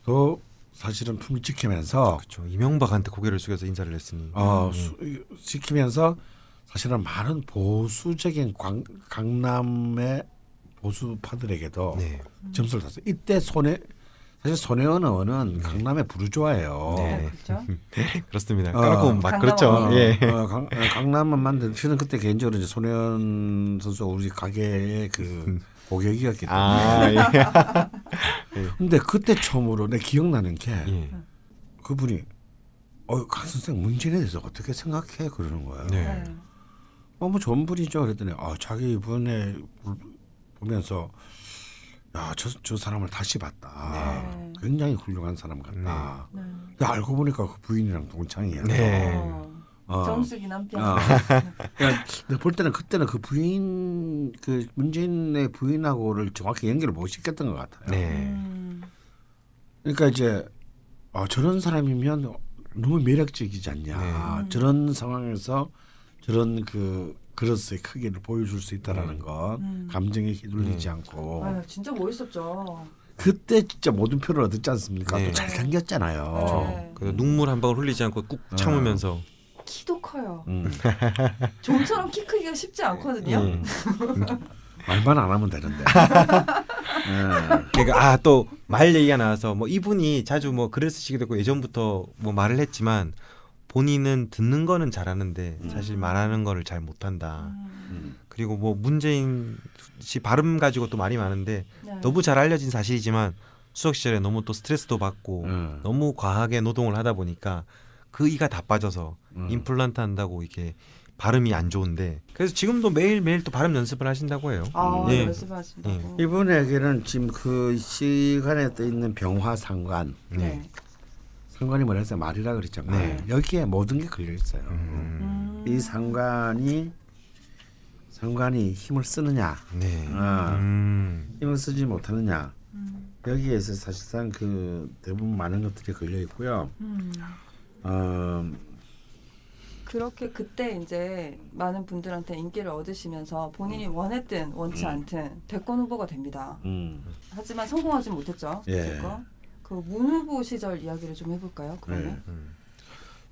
때도 0.05 0.41
사실은 0.71 1.17
품위 1.17 1.41
지키면서 1.41 2.15
그렇죠. 2.17 2.45
이명박한테 2.47 3.11
고개를 3.11 3.39
숙여서 3.39 3.65
인사를 3.65 3.93
했으니. 3.93 4.29
어, 4.33 4.71
예. 4.73 4.77
수, 4.77 5.25
지키면서 5.41 6.15
사실은 6.75 7.03
많은 7.03 7.39
보수적인 7.47 8.53
광, 8.57 8.83
강남의 9.09 10.23
보수파들에게도 10.81 11.95
네. 11.97 12.19
점수를 12.51 12.83
탔어요. 12.83 13.01
이때 13.07 13.39
손해 13.39 13.77
사실 14.43 14.57
손혜원 14.57 15.05
의원은 15.05 15.61
강남의 15.61 16.05
부르주아예요. 16.07 16.95
네. 16.97 17.31
그렇죠. 17.45 17.65
그렇습니다. 18.27 18.71
어. 18.71 19.13
막 19.13 19.21
강남 19.21 19.39
그렇죠. 19.39 19.89
예. 19.93 20.19
어, 20.27 20.47
강, 20.47 20.65
어, 20.65 20.69
강남만 20.93 21.39
만든 21.39 21.73
저는 21.73 21.95
그때 21.95 22.17
개인적으로 22.17 22.57
이제 22.57 22.67
손혜원 22.67 23.79
선수가 23.81 24.11
우리 24.11 24.27
가게의 24.27 25.09
그 25.09 25.57
고객이었기 25.87 26.41
때문에 26.41 26.55
아 26.59 27.09
예. 28.57 28.67
근데 28.77 28.97
그때 28.97 29.33
처음으로 29.33 29.87
내 29.87 29.97
기억나는 29.97 30.55
게 30.55 30.71
예. 30.73 31.09
그분이 31.83 32.21
어, 33.07 33.27
강 33.27 33.47
선생 33.47 33.81
문진에 33.81 34.17
대해서 34.17 34.41
어떻게 34.43 34.73
생각해 34.73 35.29
그러는 35.29 35.63
거예요. 35.63 35.87
네. 35.87 36.23
너무 37.19 37.39
좋은 37.39 37.65
분이죠. 37.65 38.01
그랬더니 38.01 38.33
아, 38.37 38.55
자기 38.59 38.97
물- 38.97 39.25
보면서 40.55 41.09
야, 42.15 42.33
저, 42.37 42.49
저 42.63 42.77
사람을 42.77 43.09
다시 43.09 43.37
봤다. 43.37 43.91
네. 44.37 44.53
굉장히 44.61 44.93
훌륭한 44.93 45.35
사람 45.35 45.61
같다. 45.61 46.27
네. 46.31 46.41
근데 46.69 46.85
알고 46.85 47.15
보니까 47.15 47.45
그 47.47 47.59
부인이랑 47.61 48.07
동창이야. 48.09 48.63
네. 48.63 49.13
어, 49.15 49.51
어. 49.87 50.03
정숙이 50.05 50.47
남편. 50.47 50.81
어. 50.83 50.95
그러니까 51.77 52.03
근데 52.27 52.41
볼 52.41 52.53
때는 52.53 52.71
그때는 52.71 53.05
그 53.05 53.17
부인 53.19 54.31
그 54.41 54.65
문재인의 54.75 55.49
부인하고를 55.51 56.31
정확히 56.31 56.69
연결을 56.69 56.93
못 56.93 57.07
시켰던 57.07 57.47
것 57.47 57.55
같아요. 57.55 57.89
네. 57.91 58.13
음. 58.27 58.81
그러니까 59.83 60.07
이제 60.07 60.47
아, 61.11 61.25
저런 61.27 61.59
사람이면 61.59 62.33
너무 62.75 62.99
매력적이지 63.01 63.69
않냐. 63.69 64.41
네. 64.43 64.49
저런 64.49 64.93
상황에서 64.93 65.69
저런 66.25 66.63
그 66.65 67.15
그릇의 67.35 67.79
크기를 67.83 68.21
보여줄 68.21 68.61
수 68.61 68.75
있다라는 68.75 69.19
것, 69.19 69.57
음. 69.59 69.87
감정에 69.91 70.31
휘둘리지 70.31 70.85
네. 70.87 70.89
않고 70.89 71.43
아유, 71.45 71.61
진짜 71.67 71.91
멋있었죠. 71.91 72.85
그때 73.17 73.61
진짜 73.67 73.91
모든 73.91 74.19
표를 74.19 74.43
얻었지 74.43 74.69
않습니까? 74.71 75.17
네. 75.17 75.27
또 75.27 75.33
잘 75.33 75.49
생겼잖아요. 75.49 76.63
네. 76.77 76.91
그 76.95 77.13
눈물 77.15 77.49
한 77.49 77.61
방울 77.61 77.77
흘리지 77.79 78.03
않고 78.05 78.23
꾹 78.23 78.39
참으면서 78.55 79.19
키도 79.65 80.01
커요. 80.01 80.43
음. 80.47 80.71
좀처럼 81.61 82.09
키 82.11 82.25
크기가 82.25 82.53
쉽지 82.53 82.83
않거든요. 82.83 83.37
음. 83.37 83.63
말만 84.87 85.17
안 85.17 85.31
하면 85.31 85.49
되는데. 85.49 85.83
예. 87.07 87.65
그러니까 87.73 88.11
아 88.11 88.17
또 88.17 88.47
말 88.67 88.95
얘기가 88.95 89.17
나와서 89.17 89.53
뭐 89.55 89.67
이분이 89.67 90.25
자주 90.25 90.51
뭐 90.51 90.69
글을 90.69 90.89
쓰시기도 90.89 91.23
했고 91.23 91.37
예전부터 91.37 92.05
뭐 92.17 92.33
말을 92.33 92.59
했지만 92.59 93.13
본인은 93.75 94.29
듣는 94.31 94.65
거는 94.65 94.89
잘하는데 94.89 95.59
사실 95.67 95.97
말하는 95.97 96.45
거를 96.45 96.63
잘 96.63 96.79
못한다. 96.79 97.51
음. 97.89 98.15
그리고 98.29 98.55
뭐 98.55 98.73
문재인 98.73 99.57
씨 99.99 100.19
발음 100.19 100.59
가지고 100.59 100.89
또 100.89 100.95
말이 100.95 101.17
많은데 101.17 101.65
네. 101.83 101.99
너무 102.01 102.21
잘 102.21 102.37
알려진 102.37 102.69
사실이지만 102.69 103.33
수석 103.73 103.95
시절에 103.95 104.21
너무 104.21 104.45
또 104.45 104.53
스트레스도 104.53 104.97
받고 104.97 105.43
음. 105.43 105.79
너무 105.83 106.13
과하게 106.13 106.61
노동을 106.61 106.95
하다 106.95 107.13
보니까 107.13 107.65
그 108.11 108.29
이가 108.29 108.47
다 108.47 108.61
빠져서 108.65 109.17
음. 109.35 109.47
임플란트 109.49 109.99
한다고 109.99 110.41
이게 110.41 110.73
발음이 111.17 111.53
안 111.53 111.69
좋은데 111.69 112.21
그래서 112.31 112.53
지금도 112.53 112.91
매일 112.91 113.19
매일 113.19 113.43
또 113.43 113.51
발음 113.51 113.75
연습을 113.75 114.07
하신다고 114.07 114.53
해요. 114.53 114.63
아, 114.71 115.05
예. 115.09 115.25
연습하신다고. 115.25 116.15
이분에게는 116.21 117.03
지금 117.03 117.27
그 117.27 117.75
시간에 117.77 118.73
떠 118.73 118.85
있는 118.85 119.13
병화 119.13 119.57
상관, 119.57 120.15
네. 120.29 120.63
상관이 121.57 121.85
뭐라 121.85 121.99
해서 121.99 122.17
말이라 122.17 122.53
그랬잖아요. 122.55 122.99
네. 122.99 123.25
여기에 123.29 123.65
모든 123.65 123.99
게 123.99 124.07
걸려 124.07 124.33
있어요. 124.33 124.61
음. 124.63 125.63
음. 125.65 125.65
이 125.67 125.79
상관이 125.79 126.91
상관이 128.09 128.71
힘을 128.71 129.03
쓰느냐, 129.03 129.55
네. 129.79 130.07
아. 130.13 130.55
음. 130.57 131.37
힘을 131.39 131.57
쓰지 131.57 131.85
못하느냐. 131.85 132.53
음. 132.73 133.13
여기에서 133.27 133.73
사실상 133.73 134.29
그 134.29 134.93
대부분 135.01 135.35
많은 135.37 135.63
것들이 135.63 135.93
걸려 135.93 136.19
있고요. 136.21 136.69
음. 136.81 137.11
어, 137.83 138.51
그렇게 139.85 140.29
그때 140.29 140.77
이제 140.81 141.39
많은 141.51 141.85
분들한테 141.85 142.37
인기를 142.37 142.69
얻으시면서 142.69 143.51
본인이 143.51 143.87
원했든 143.87 144.53
원치 144.53 144.83
음. 144.83 144.89
않든 144.89 145.41
대권 145.47 145.79
후보가 145.79 146.05
됩니다. 146.05 146.57
음, 146.65 147.03
하지만 147.29 147.67
성공하지 147.67 148.09
못했죠. 148.09 148.61
예. 148.67 148.81
어쨌건. 148.81 149.25
그문 149.67 150.05
후보 150.05 150.43
시절 150.43 150.79
이야기를 150.79 151.15
좀 151.15 151.33
해볼까요? 151.33 151.77
그러면 151.81 152.21
네. 152.27 152.33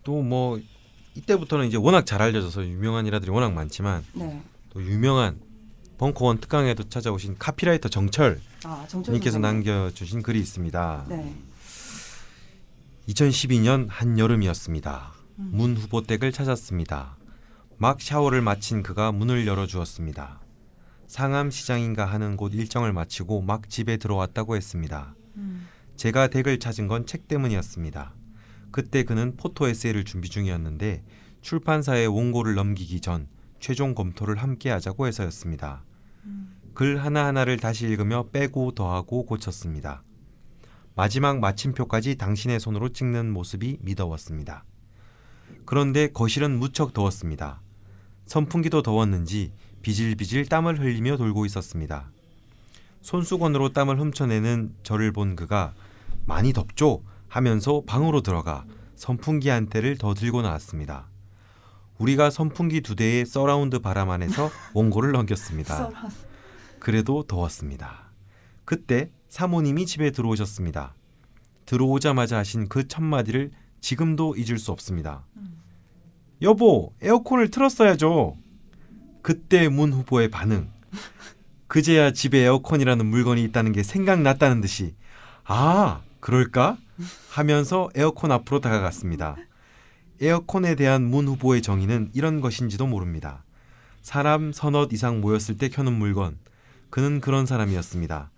또뭐 0.04 0.60
이때부터는 1.14 1.68
이제 1.68 1.78
워낙 1.78 2.08
잘 2.08 2.24
알려져서 2.24 2.66
유명한 2.66 3.06
일화들이 3.06 3.30
워낙 3.30 3.54
많지만 3.54 4.04
네. 4.14 4.42
또 4.72 4.82
유명한 4.82 5.40
벙커원 6.00 6.40
특강에도 6.40 6.90
찾아오신 6.90 7.36
카피라이터 7.38 7.90
정철 7.90 8.42
아 8.64 8.84
정철 8.88 9.14
님께서. 9.14 9.38
남겨주신 9.38 10.24
글이 10.24 10.40
있습니다. 10.40 11.06
네. 11.10 11.36
2012년 13.10 13.86
한여름이었습니다. 13.90 15.12
음. 15.38 15.50
문 15.54 15.78
후보 15.78 16.02
댁을 16.02 16.32
찾았습니다. 16.32 17.18
막 17.78 18.02
샤워를 18.02 18.42
마친 18.42 18.82
그가 18.82 19.12
문을 19.12 19.46
열어주었습니다. 19.46 20.42
상암 21.06 21.52
시장인가 21.52 22.06
하는 22.06 22.38
곳 22.38 22.56
일정을 22.56 22.92
마치고 22.92 23.42
막 23.42 23.70
집에 23.70 23.98
들어왔다고 23.98 24.56
했습니다. 24.56 25.14
음. 25.36 25.68
제가 25.96 26.28
댁을 26.28 26.60
찾은 26.60 26.88
건 26.88 27.06
책 27.06 27.28
때문이었습니다. 27.28 28.14
그때 28.72 29.04
그는 29.04 29.36
포토 29.38 29.68
에세이를 29.68 30.04
준비 30.04 30.30
중이었는데 30.30 31.04
출판사에 31.42 32.06
원고를 32.06 32.56
넘기기 32.56 33.02
전 33.02 33.28
최종 33.60 33.94
검토를 33.96 34.38
함께 34.38 34.70
하자고 34.70 35.08
해서였습니다. 35.08 35.84
음. 36.26 36.56
글 36.74 37.04
하나하나를 37.04 37.58
다시 37.58 37.86
읽으며 37.86 38.30
빼고 38.32 38.72
더하고 38.72 39.26
고쳤습니다. 39.26 40.04
마지막 40.96 41.40
마침표까지 41.40 42.16
당신의 42.16 42.60
손으로 42.60 42.90
찍는 42.90 43.32
모습이 43.32 43.78
미더웠습니다. 43.82 44.64
그런데 45.66 46.08
거실은 46.12 46.58
무척 46.58 46.94
더웠습니다. 46.94 47.62
선풍기도 48.26 48.82
더웠는지 48.82 49.54
비질비질 49.82 50.48
땀을 50.48 50.80
흘리며 50.80 51.18
돌고 51.18 51.46
있었습니다. 51.46 52.12
손수건으로 53.02 53.74
땀을 53.74 54.00
훔쳐내는 54.00 54.76
저를 54.84 55.12
본 55.12 55.36
그가 55.36 55.74
많이 56.26 56.54
덥죠? 56.54 57.04
하면서 57.28 57.82
방으로 57.86 58.22
들어가 58.22 58.66
선풍기 58.96 59.50
한 59.50 59.68
대를 59.68 59.98
더 59.98 60.14
들고 60.14 60.42
나왔습니다. 60.42 61.10
우리가 61.98 62.30
선풍기 62.30 62.82
두 62.82 62.96
대의 62.96 63.26
서라운드 63.26 63.80
바람 63.80 64.10
안에서 64.10 64.50
원고를 64.74 65.12
넘겼습니다. 65.12 65.90
그래도 66.80 67.24
더웠습니다. 67.24 68.12
그때 68.66 69.10
사모님이 69.30 69.86
집에 69.86 70.12
들어오셨습니다. 70.12 70.96
들어오자마자 71.66 72.38
하신 72.38 72.68
그 72.68 72.88
첫마디를 72.88 73.52
지금도 73.82 74.36
잊을 74.38 74.60
수 74.60 74.72
없습니다. 74.72 75.26
여보, 76.42 76.94
에어컨을 77.02 77.50
틀었어야죠. 77.50 78.36
그때 79.22 79.70
문 79.70 79.94
후보의 79.94 80.30
반응. 80.30 80.70
그제야 81.68 82.12
집에 82.12 82.40
에어컨이라는 82.40 83.06
물건이 83.06 83.44
있다는 83.46 83.72
게 83.72 83.82
생각났다는 83.82 84.62
듯이 84.62 84.96
아, 85.46 86.02
그럴까? 86.24 86.78
하면서 87.32 87.90
에어컨 87.96 88.32
앞으로 88.32 88.62
다가갔습니다. 88.62 89.36
에어컨에 90.22 90.76
대한 90.76 91.04
문 91.04 91.28
후보의 91.28 91.62
정의는 91.62 92.12
이런 92.14 92.40
것인지도 92.40 92.88
모릅니다. 92.88 93.44
사람 94.02 94.54
서너 94.54 94.88
이상 94.94 95.20
모였을 95.20 95.58
때 95.58 95.68
켜는 95.68 95.92
물건. 95.92 96.38
그는 96.90 97.20
그런 97.20 97.46
사람이었습니다. 97.46 98.32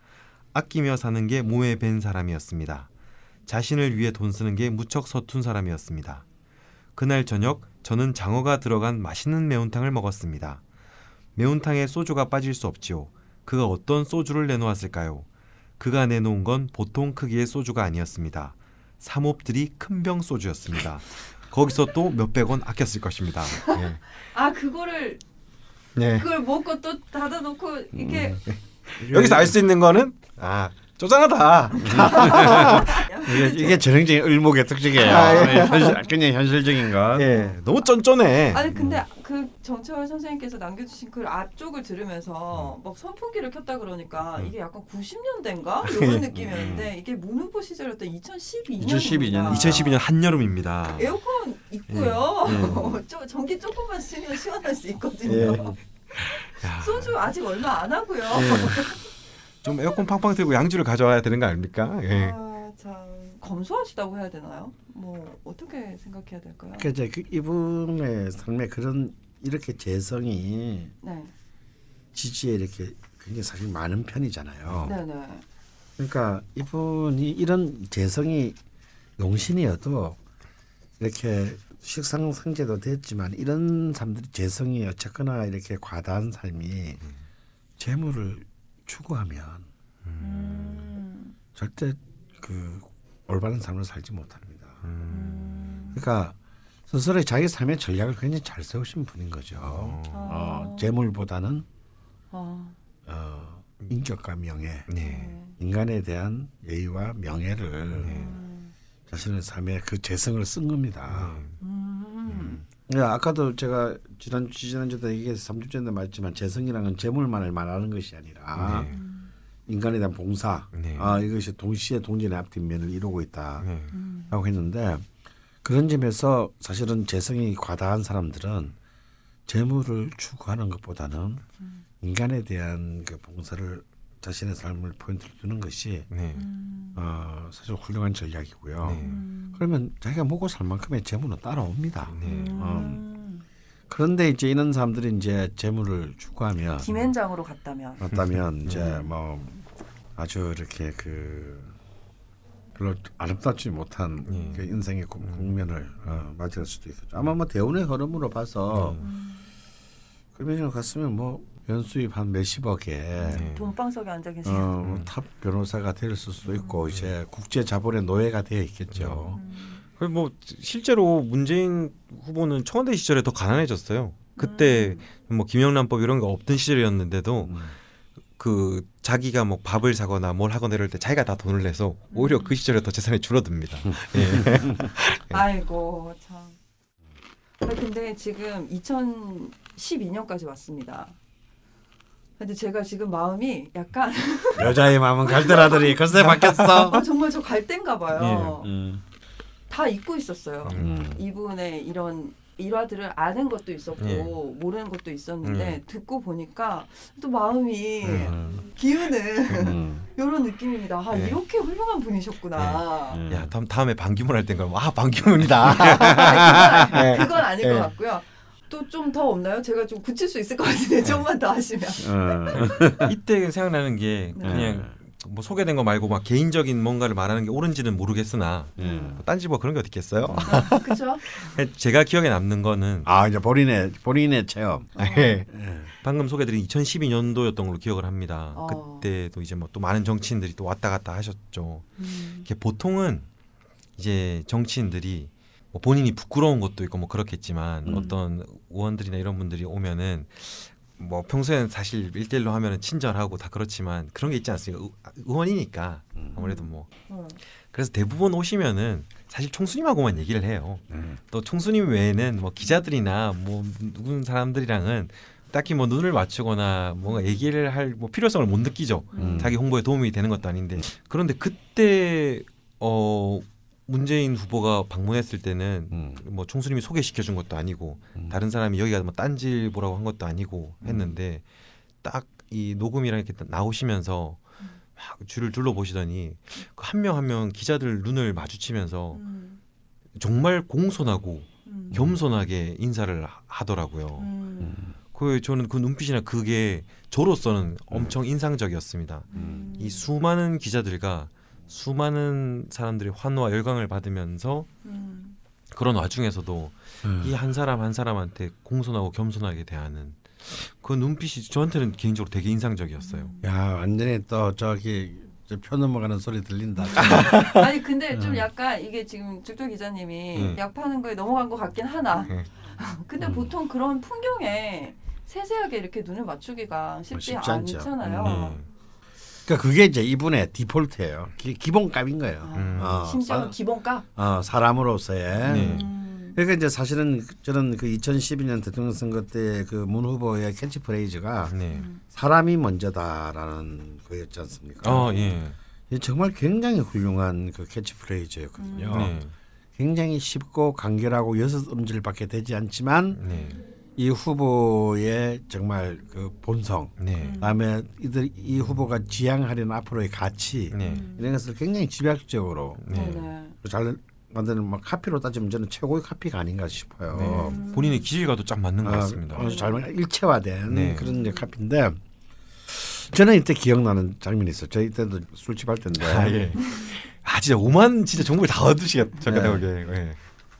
아끼며 0.53 0.97
사는 0.97 1.27
게 1.27 1.43
몸에 1.43 1.75
밴 1.75 1.99
사람이었습니다. 1.99 2.89
자신을 3.45 3.95
위해 3.97 4.09
돈 4.09 4.31
쓰는 4.31 4.55
게 4.55 4.71
무척 4.71 5.07
서툰 5.07 5.43
사람이었습니다. 5.43 6.25
그날 6.95 7.23
저녁 7.23 7.61
저는 7.83 8.15
장어가 8.15 8.59
들어간 8.61 8.99
맛있는 8.99 9.47
매운탕을 9.47 9.91
먹었습니다. 9.91 10.63
매운탕에 11.35 11.85
소주가 11.85 12.29
빠질 12.29 12.55
수 12.55 12.65
없지요. 12.65 13.09
그가 13.45 13.67
어떤 13.67 14.05
소주를 14.05 14.47
내놓았을까요? 14.47 15.23
그가 15.77 16.05
내놓은 16.05 16.43
건 16.43 16.69
보통 16.73 17.13
크기의 17.13 17.45
소주가 17.47 17.83
아니었습니다. 17.83 18.53
삼옵들이 18.99 19.73
큰 19.77 20.03
병 20.03 20.21
소주였습니다. 20.21 20.99
거기서 21.51 21.87
또 21.93 22.09
몇백 22.09 22.49
원 22.49 22.61
아꼈을 22.65 23.01
것입니다. 23.01 23.43
예. 23.79 23.97
아 24.33 24.51
그거를 24.51 25.19
네. 25.95 26.19
그걸 26.19 26.41
먹고 26.41 26.81
또 26.81 26.99
닫아놓고 27.01 27.85
이게 27.93 28.35
여기서 29.11 29.35
알 29.35 29.47
수 29.47 29.59
있는 29.59 29.79
거는 29.79 30.13
아 30.37 30.69
쪼잔하다. 30.97 31.71
이게 33.27 33.47
이게 33.63 33.77
전형적인 33.77 34.23
을목의 34.23 34.65
특징이에요. 34.65 35.11
아, 35.13 35.35
예. 35.35 35.45
네, 35.45 35.65
현실, 35.65 35.95
그냥 36.09 36.33
현실적인 36.33 36.91
것. 36.91 37.19
예, 37.19 37.53
너무 37.65 37.81
쫀쫀해. 37.83 38.53
아니 38.53 38.73
근데 38.73 39.03
그 39.21 39.45
정채월 39.61 40.07
선생님께서 40.07 40.57
남겨주신 40.57 41.11
글 41.11 41.27
앞쪽을 41.27 41.83
들으면서 41.83 42.79
막 42.83 42.97
선풍기를 42.97 43.49
켰다 43.49 43.77
그러니까 43.77 44.39
이게 44.47 44.59
약간 44.59 44.83
90년대인가 44.89 45.89
이런 46.01 46.21
느낌이었는데 46.21 46.97
이게 46.99 47.15
문 47.15 47.39
후보 47.39 47.61
시절이었던 47.61 48.07
2012년 48.07 48.85
2012년. 48.87 49.51
2012년 49.53 49.97
한여름입니다. 49.99 50.97
에어컨 51.01 51.57
있고요. 51.71 52.45
예. 52.49 53.03
저- 53.07 53.25
전기 53.25 53.59
조금만 53.59 53.99
쓰면 53.99 54.37
시원할 54.37 54.73
수 54.73 54.87
있거든요. 54.89 55.33
예. 55.53 56.67
야, 56.67 56.81
소주 56.85 57.17
아직 57.17 57.45
얼마 57.45 57.81
안 57.81 57.91
하고요. 57.91 58.21
좀 59.65 59.79
에어컨 59.79 60.05
팡팡 60.05 60.35
틀고 60.35 60.53
양주를 60.53 60.85
가져와야 60.85 61.23
되는 61.23 61.39
거 61.39 61.47
아닙니까? 61.47 61.99
예. 62.03 62.29
아, 62.31 62.71
참 62.77 62.93
검소하시다고 63.41 64.15
해야 64.15 64.29
되나요? 64.29 64.71
뭐 64.93 65.39
어떻게 65.43 65.97
생각해야 65.97 66.39
될까요? 66.39 66.73
그러니까 66.77 66.89
이제 66.89 67.09
그 67.09 67.23
이분의 67.31 68.31
삶에 68.31 68.67
그런 68.67 69.11
이렇게 69.41 69.75
재성이 69.75 70.87
네, 71.01 71.23
지지에 72.13 72.53
이렇게 72.53 72.93
굉장히 73.19 73.41
사실 73.41 73.67
많은 73.69 74.03
편이잖아요. 74.03 74.85
네, 74.87 75.03
네. 75.03 75.39
그러니까 75.95 76.43
이분이 76.53 77.31
이런 77.31 77.87
재성이 77.89 78.53
용신이어도 79.19 80.15
이렇게 80.99 81.57
식상성제도 81.81 82.79
됐지만 82.81 83.33
이런 83.33 83.93
사람들이 83.93 84.27
재성이 84.31 84.85
어쨌거나 84.85 85.45
이렇게 85.45 85.75
과다한 85.81 86.31
삶이 86.31 86.97
재물을 87.77 88.45
추구하면 88.85 89.63
음, 90.05 91.35
절대 91.53 91.93
그 92.41 92.79
올바른 93.27 93.59
삶을 93.59 93.83
살지 93.83 94.13
못합니다. 94.13 94.67
음. 94.83 95.93
그러니까 95.95 96.33
스스로 96.85 97.21
자기 97.23 97.47
삶의 97.47 97.77
전략을 97.79 98.15
굉장히 98.15 98.41
잘 98.41 98.63
세우신 98.63 99.05
분인 99.05 99.29
거죠. 99.29 99.57
아. 99.59 100.69
어, 100.69 100.75
재물보다는 100.79 101.63
아, 102.31 102.67
어, 103.07 103.63
인격과 103.89 104.35
명예, 104.35 104.83
네. 104.89 105.43
인간에 105.59 106.01
대한 106.01 106.49
예의와 106.67 107.13
명예를 107.13 107.65
음, 107.73 108.73
자신의 109.09 109.41
삶에 109.41 109.79
그 109.79 109.97
재성을 109.97 110.43
쓴 110.45 110.67
겁니다. 110.67 111.35
음, 111.61 111.84
예, 112.93 112.99
아까도 112.99 113.55
제가 113.55 113.97
지난 114.19 114.49
지난주도 114.51 115.09
얘기해서 115.09 115.41
삼주 115.41 115.69
전에 115.69 115.89
말했지만 115.89 116.35
재성이라는 116.35 116.83
건 116.83 116.97
재물만을 116.97 117.51
말하는 117.51 117.89
것이 117.89 118.15
아니라 118.15 118.81
네. 118.83 118.97
인간에 119.67 119.97
대한 119.97 120.13
봉사, 120.13 120.67
네. 120.71 120.95
아 120.99 121.19
이것이 121.19 121.57
동시에 121.57 121.99
동전의 121.99 122.37
앞뒷면을 122.37 122.91
이루고 122.91 123.21
있다라고 123.21 123.65
네. 123.65 123.81
음. 123.93 124.29
했는데 124.31 124.97
그런 125.63 125.89
점에서 125.89 126.51
사실은 126.59 127.07
재성이 127.07 127.55
과다한 127.55 128.03
사람들은 128.03 128.73
재물을 129.47 130.11
추구하는 130.17 130.69
것보다는 130.69 131.37
인간에 132.01 132.43
대한 132.43 133.03
그 133.03 133.17
봉사를 133.17 133.81
자신의 134.25 134.55
삶을 134.55 134.93
포인트로 134.97 135.31
두는 135.39 135.59
것이 135.59 136.03
네. 136.09 136.33
음, 136.39 136.93
어, 136.95 137.47
사실 137.53 137.75
훌륭한 137.75 138.11
전략이고요. 138.11 138.87
네. 138.87 139.09
그러면 139.53 139.93
자기가 139.99 140.23
먹고 140.23 140.47
살 140.47 140.65
만큼의 140.65 141.03
재물은 141.03 141.37
따라옵니다. 141.43 142.09
네. 142.19 142.25
음. 142.49 143.39
그런데 143.87 144.29
이제 144.29 144.49
이런 144.49 144.73
사람들이 144.73 145.15
이제 145.15 145.47
재물을 145.55 146.15
추구하면 146.17 146.77
김앤장으로 146.77 147.43
갔다면 147.43 148.61
이제 148.65 148.79
네. 148.83 148.99
뭐 149.01 149.39
아주 150.15 150.51
이렇게 150.57 150.91
그 150.97 151.63
별로 152.73 152.95
아름답지 153.19 153.69
못한 153.69 154.25
네. 154.27 154.51
그 154.55 154.63
인생의 154.63 155.03
국- 155.03 155.21
국면을 155.33 155.87
어, 156.07 156.33
맞이할 156.35 156.65
수도 156.65 156.89
있었죠. 156.89 157.15
아마 157.15 157.35
뭐 157.35 157.45
대운의 157.45 157.83
흐름으로 157.83 158.31
봐서 158.31 158.97
그러면 160.33 160.71
갔으면 160.71 161.15
뭐 161.15 161.45
연수입 161.67 162.15
한 162.15 162.31
몇십억에 162.31 162.85
네. 162.85 163.55
돈방석에 163.55 164.09
앉아 164.09 164.31
계신 164.33 164.53
어, 164.53 164.83
뭐탑 164.83 165.41
변호사가 165.41 165.93
될 165.93 166.15
수도 166.15 166.53
있고 166.53 166.87
이제 166.87 167.25
국제 167.31 167.63
자본의 167.63 168.03
노예가 168.03 168.43
되어 168.43 168.61
있겠죠. 168.61 169.39
그뭐 169.97 170.31
실제로 170.41 171.21
문재인 171.21 171.91
후보는 172.23 172.65
청와대 172.65 172.95
시절에 172.95 173.23
더 173.23 173.31
가난해졌어요. 173.31 174.13
그때 174.37 174.97
뭐 175.27 175.45
김영란법 175.45 176.01
이런 176.01 176.19
거 176.19 176.27
없던 176.27 176.57
시절이었는데도 176.57 177.47
음. 177.49 177.57
그 178.37 178.85
자기가 179.01 179.45
뭐 179.45 179.59
밥을 179.63 179.93
사거나 179.93 180.33
뭘 180.33 180.51
하거나 180.51 180.75
이럴 180.75 180.89
때 180.89 180.97
자기가 180.97 181.23
다 181.23 181.35
돈을 181.35 181.63
내서 181.63 181.95
오히려 182.13 182.39
그 182.39 182.53
시절에 182.53 182.81
더 182.81 182.91
재산이 182.91 183.21
줄어듭니다. 183.21 183.77
예. 184.15 184.75
아이고 185.31 186.13
참. 186.19 186.37
아, 187.61 187.67
근데 187.67 188.13
지금 188.13 188.67
2012년까지 188.69 190.45
왔습니다. 190.47 191.07
근데 192.37 192.53
제가 192.53 192.81
지금 192.83 193.11
마음이 193.11 193.69
약간 193.75 194.11
여자의 194.61 194.99
마음은 194.99 195.25
갈대라더니 195.25 195.95
글쎄 195.95 196.23
바뀌었어. 196.23 196.91
아 196.91 197.01
정말 197.01 197.29
저 197.29 197.41
갈대인가 197.41 197.97
봐요. 197.97 198.61
음. 198.65 199.01
다 199.69 199.87
잊고 199.87 200.15
있었어요. 200.15 200.67
음. 200.73 201.13
이분의 201.17 201.85
이런 201.85 202.33
일화들을 202.57 203.11
아는 203.15 203.49
것도 203.49 203.73
있었고 203.73 204.07
예. 204.07 204.23
모르는 204.23 204.89
것도 204.89 205.11
있었는데 205.11 205.75
음. 205.75 205.83
듣고 205.87 206.21
보니까 206.21 206.85
또 207.21 207.29
마음이 207.29 208.05
음. 208.05 208.71
기우는 208.75 209.67
음. 209.67 210.01
이런 210.17 210.43
느낌입니다. 210.43 210.97
아 210.97 211.19
예. 211.19 211.27
이렇게 211.27 211.57
훌륭한 211.57 211.99
분이셨구나. 211.99 213.13
음. 213.15 213.29
야 213.33 213.45
다음 213.49 213.65
다음에 213.65 213.93
반기문 213.93 214.35
할 214.35 214.45
땐가 214.45 214.69
아 214.73 214.91
반기문이다. 214.91 215.75
아니, 216.91 217.17
그건, 217.17 217.27
그건 217.27 217.43
아닐 217.43 217.65
예. 217.65 217.69
것 217.73 217.79
같고요. 217.79 218.21
또 218.69 218.87
좀 218.89 219.11
더 219.11 219.29
없나요? 219.29 219.61
제가 219.61 219.85
좀 219.85 220.01
굳힐 220.01 220.27
수 220.27 220.39
있을 220.39 220.57
것 220.57 220.63
같은데 220.63 221.03
좀만 221.03 221.39
더 221.39 221.51
하시면. 221.51 221.89
어. 222.09 223.07
이때 223.11 223.49
생각나는 223.51 223.95
게 223.97 224.33
네. 224.35 224.47
그냥 224.47 224.95
뭐 225.27 225.41
소개된 225.43 225.75
거 225.75 225.83
말고 225.83 226.07
막 226.07 226.23
개인적인 226.23 226.81
뭔가를 226.83 227.15
말하는 227.15 227.45
게 227.45 227.49
옳은지는 227.49 227.97
모르겠으나 227.97 228.67
음. 228.77 229.13
뭐 229.15 229.23
딴지 229.25 229.47
뭐 229.47 229.57
그런 229.57 229.73
게 229.73 229.79
어디 229.79 229.87
있겠어요? 229.87 230.27
그렇죠? 230.83 231.17
제가 231.77 232.03
기억에 232.03 232.29
남는 232.29 232.61
거는 232.61 233.01
아 233.05 233.27
이제 233.27 233.39
본인의 233.39 233.93
본인의 234.03 234.45
체험. 234.45 234.87
예. 234.99 235.21
예. 235.21 235.45
방금 236.03 236.27
소개드린 236.27 236.63
2012년도였던 236.67 237.55
걸로 237.55 237.77
기억을 237.79 238.05
합니다. 238.05 238.53
어. 238.55 238.67
그때도 239.01 239.41
이제 239.41 239.55
뭐 239.55 239.67
또 239.73 239.79
많은 239.79 240.03
정치인들이 240.05 240.53
또 240.53 240.63
왔다 240.63 240.89
갔다 240.91 241.13
하셨죠. 241.15 241.81
음. 241.99 242.37
이게 242.41 242.53
보통은 242.53 243.23
이제 243.97 244.43
정치인들이 244.45 245.27
뭐 245.75 245.81
본인이 245.81 246.13
부끄러운 246.13 246.61
것도 246.61 246.85
있고 246.85 246.97
뭐 246.97 247.09
그렇겠지만 247.09 247.87
음. 247.89 247.97
어떤 247.97 248.45
의원들이나 248.69 249.17
이런 249.17 249.37
분들이 249.37 249.65
오면은 249.65 250.25
뭐 250.97 251.21
평소에는 251.23 251.67
사실 251.67 252.15
일대일로 252.15 252.49
하면은 252.53 252.79
친절하고 252.79 253.35
다 253.35 253.49
그렇지만 253.51 254.09
그런 254.13 254.31
게 254.31 254.37
있지 254.37 254.49
않습니까? 254.51 254.81
의- 254.85 254.89
의원이니까 255.25 256.01
아무래도 256.37 256.63
뭐 256.63 256.87
어. 257.09 257.27
그래서 257.73 257.91
대부분 257.91 258.33
오시면은 258.33 259.03
사실 259.27 259.51
총수님하고만 259.51 260.17
얘기를 260.17 260.45
해요. 260.45 260.79
음. 260.91 261.17
또 261.29 261.41
총수님 261.41 261.89
외에는 261.89 262.39
뭐 262.39 262.51
기자들이나 262.55 263.33
뭐 263.35 263.65
누군 263.93 264.23
사람들이랑은 264.23 265.09
딱히 265.51 265.73
뭐 265.73 265.87
눈을 265.87 266.13
맞추거나 266.13 266.93
뭔가 266.95 267.25
얘기를 267.25 267.75
할 267.75 267.95
뭐 267.97 268.09
필요성을 268.09 268.47
못 268.47 268.61
느끼죠. 268.61 269.03
음. 269.15 269.37
자기 269.41 269.57
홍보에 269.57 269.81
도움이 269.81 270.11
되는 270.11 270.29
것도 270.29 270.47
아닌데 270.47 270.79
그런데 271.09 271.33
그때 271.33 272.41
어 272.79 273.41
문재인 273.87 274.35
후보가 274.35 274.85
방문했을 274.89 275.39
때는 275.41 275.89
음. 275.91 276.15
뭐 276.25 276.45
총수님이 276.45 276.81
소개시켜 276.81 277.21
준 277.21 277.35
것도 277.35 277.55
아니고 277.57 277.99
음. 278.15 278.29
다른 278.29 278.49
사람이 278.49 278.79
여기가 278.79 279.03
뭐 279.03 279.11
딴지 279.13 279.69
보라고 279.73 279.95
한 279.95 280.03
것도 280.03 280.25
아니고 280.25 280.75
했는데 280.85 281.41
딱 282.01 282.25
이 282.51 282.75
녹음이랑 282.77 283.19
이렇게 283.19 283.33
나오시면서 283.47 284.37
막 284.95 285.27
줄을 285.27 285.51
둘러보시더니 285.51 286.37
그한명 286.75 287.17
한 287.17 287.25
명 287.25 287.49
기자들 287.49 288.03
눈을 288.03 288.33
마주치면서 288.33 289.13
음. 289.15 289.59
정말 290.19 290.61
공손하고 290.61 291.41
음. 291.65 291.91
겸손하게 291.95 292.75
인사를 292.77 293.25
하- 293.25 293.41
하더라고요. 293.47 294.05
음. 294.21 294.93
그 295.11 295.41
저는 295.41 295.67
그 295.69 295.77
눈빛이나 295.77 296.21
그게 296.21 296.83
저로서는 297.09 297.77
엄청 297.87 298.25
인상적이었습니다. 298.27 299.23
음. 299.33 299.73
이 299.79 299.89
수많은 299.89 300.59
기자들과 300.59 301.27
수많은 301.67 302.67
사람들의 302.69 303.13
환호와 303.15 303.51
열광을 303.51 303.87
받으면서 303.87 304.65
음. 304.85 305.37
그런 305.75 305.95
와중에서도 305.95 306.71
음. 307.05 307.23
이한 307.25 307.53
사람 307.53 307.81
한 307.81 307.93
사람한테 307.93 308.49
공손하고 308.63 309.11
겸손하게 309.11 309.63
대하는 309.63 310.13
그 310.81 310.93
눈빛이 310.93 311.45
저한테는 311.45 311.93
개인적으로 311.93 312.29
되게 312.29 312.49
인상적이었어요. 312.51 313.29
야 313.45 313.73
완전히 313.73 314.25
또 314.27 314.55
저기 314.55 315.19
저표 315.47 315.77
넘어가는 315.77 316.17
소리 316.19 316.41
들린다. 316.41 316.83
아니 317.61 317.81
근데 317.81 318.17
좀 318.19 318.35
약간 318.37 318.81
이게 318.81 319.05
지금 319.05 319.43
죽도 319.43 319.67
기자님이 319.67 320.37
음. 320.37 320.55
약 320.57 320.73
파는 320.73 321.01
거에 321.01 321.15
넘어간 321.15 321.49
것 321.49 321.55
같긴 321.55 321.85
하나. 321.85 322.21
음. 322.21 322.43
근데 323.07 323.27
음. 323.27 323.33
보통 323.33 323.67
그런 323.67 324.01
풍경에 324.01 324.93
세세하게 325.25 325.77
이렇게 325.77 326.01
눈을 326.01 326.23
맞추기가 326.23 327.01
쉽지, 327.03 327.33
쉽지. 327.33 327.49
않잖아요. 327.49 328.55
음. 329.45 329.47
그러니까 329.47 329.67
그게 329.67 329.85
이제 329.85 330.01
이분의 330.03 330.51
디폴트예요. 330.53 331.29
기, 331.37 331.53
기본값인 331.53 332.19
거예요. 332.19 332.51
음. 332.55 332.79
어, 332.81 333.05
심지어 333.05 333.41
사- 333.41 333.49
기본값. 333.49 334.03
어, 334.15 334.41
사람으로서의. 334.43 335.53
네. 335.53 335.77
음. 335.83 336.31
그러니까 336.35 336.55
이제 336.55 336.67
사실은 336.67 337.21
저는 337.43 337.77
그 337.77 337.85
2012년 337.87 338.61
대통령 338.63 338.91
선거 338.91 339.21
때 339.25 339.63
그 339.69 339.85
문 339.85 340.03
후보의 340.03 340.53
캐치프레이즈가 340.55 341.49
네. 341.53 341.81
사람이 342.09 342.57
먼저다라는 342.57 343.99
거였지 344.09 344.39
않습니까? 344.41 344.91
어, 344.93 345.13
예. 345.13 345.41
정말 346.01 346.33
굉장히 346.33 346.79
훌륭한 346.81 347.51
그 347.53 347.63
캐치프레이즈였거든요. 347.65 348.97
네. 348.97 349.19
굉장히 349.77 350.19
쉽고 350.19 350.73
간결하고 350.73 351.39
여섯 351.39 351.71
음절밖에 351.71 352.25
되지 352.25 352.55
않지만 352.55 353.17
네. 353.29 353.47
이 353.97 354.09
후보의 354.09 355.41
정말 355.47 355.99
그 356.11 356.29
본성, 356.41 356.91
네. 356.99 357.29
그다음에 357.33 357.81
이들 358.01 358.29
이 358.37 358.59
후보가 358.59 358.99
지향하려는 359.07 359.71
앞으로의 359.71 360.09
가치 360.09 360.69
네. 360.75 360.93
이런 361.17 361.31
것을 361.31 361.55
굉장히 361.55 361.87
집약적으로 361.87 362.75
네. 362.87 363.47
잘 363.69 363.95
만드는 364.33 364.65
막 364.65 364.81
카피로 364.83 365.21
따지면 365.21 365.49
저는 365.49 365.69
최고의 365.69 366.03
카피가 366.03 366.39
아닌가 366.39 366.67
싶어요. 366.67 367.53
네. 367.55 367.71
본인의 367.71 368.01
기질과도 368.01 368.43
딱 368.43 368.59
맞는 368.59 368.83
것 368.83 368.91
같습니다. 368.91 369.37
어, 369.37 369.49
잘 369.49 369.73
일체화된 369.97 370.73
네. 370.73 370.95
그런 370.95 371.33
카피인데 371.33 371.91
저는 373.13 373.35
이때 373.35 373.53
기억나는 373.53 374.15
장면이 374.19 374.49
있어요. 374.49 374.69
저 374.69 374.81
이때도 374.81 375.21
술집 375.33 375.69
할 375.69 375.77
때인데 375.77 376.05
아, 376.05 376.29
예. 376.31 376.51
아 377.23 377.39
진짜 377.39 377.57
오만 377.57 378.03
진짜 378.05 378.25
정보를 378.25 378.49
다 378.49 378.63
얻으시겠 378.63 379.09
잠깐 379.21 379.61
네. 379.61 379.85
네. 379.85 379.93
예. 379.93 380.11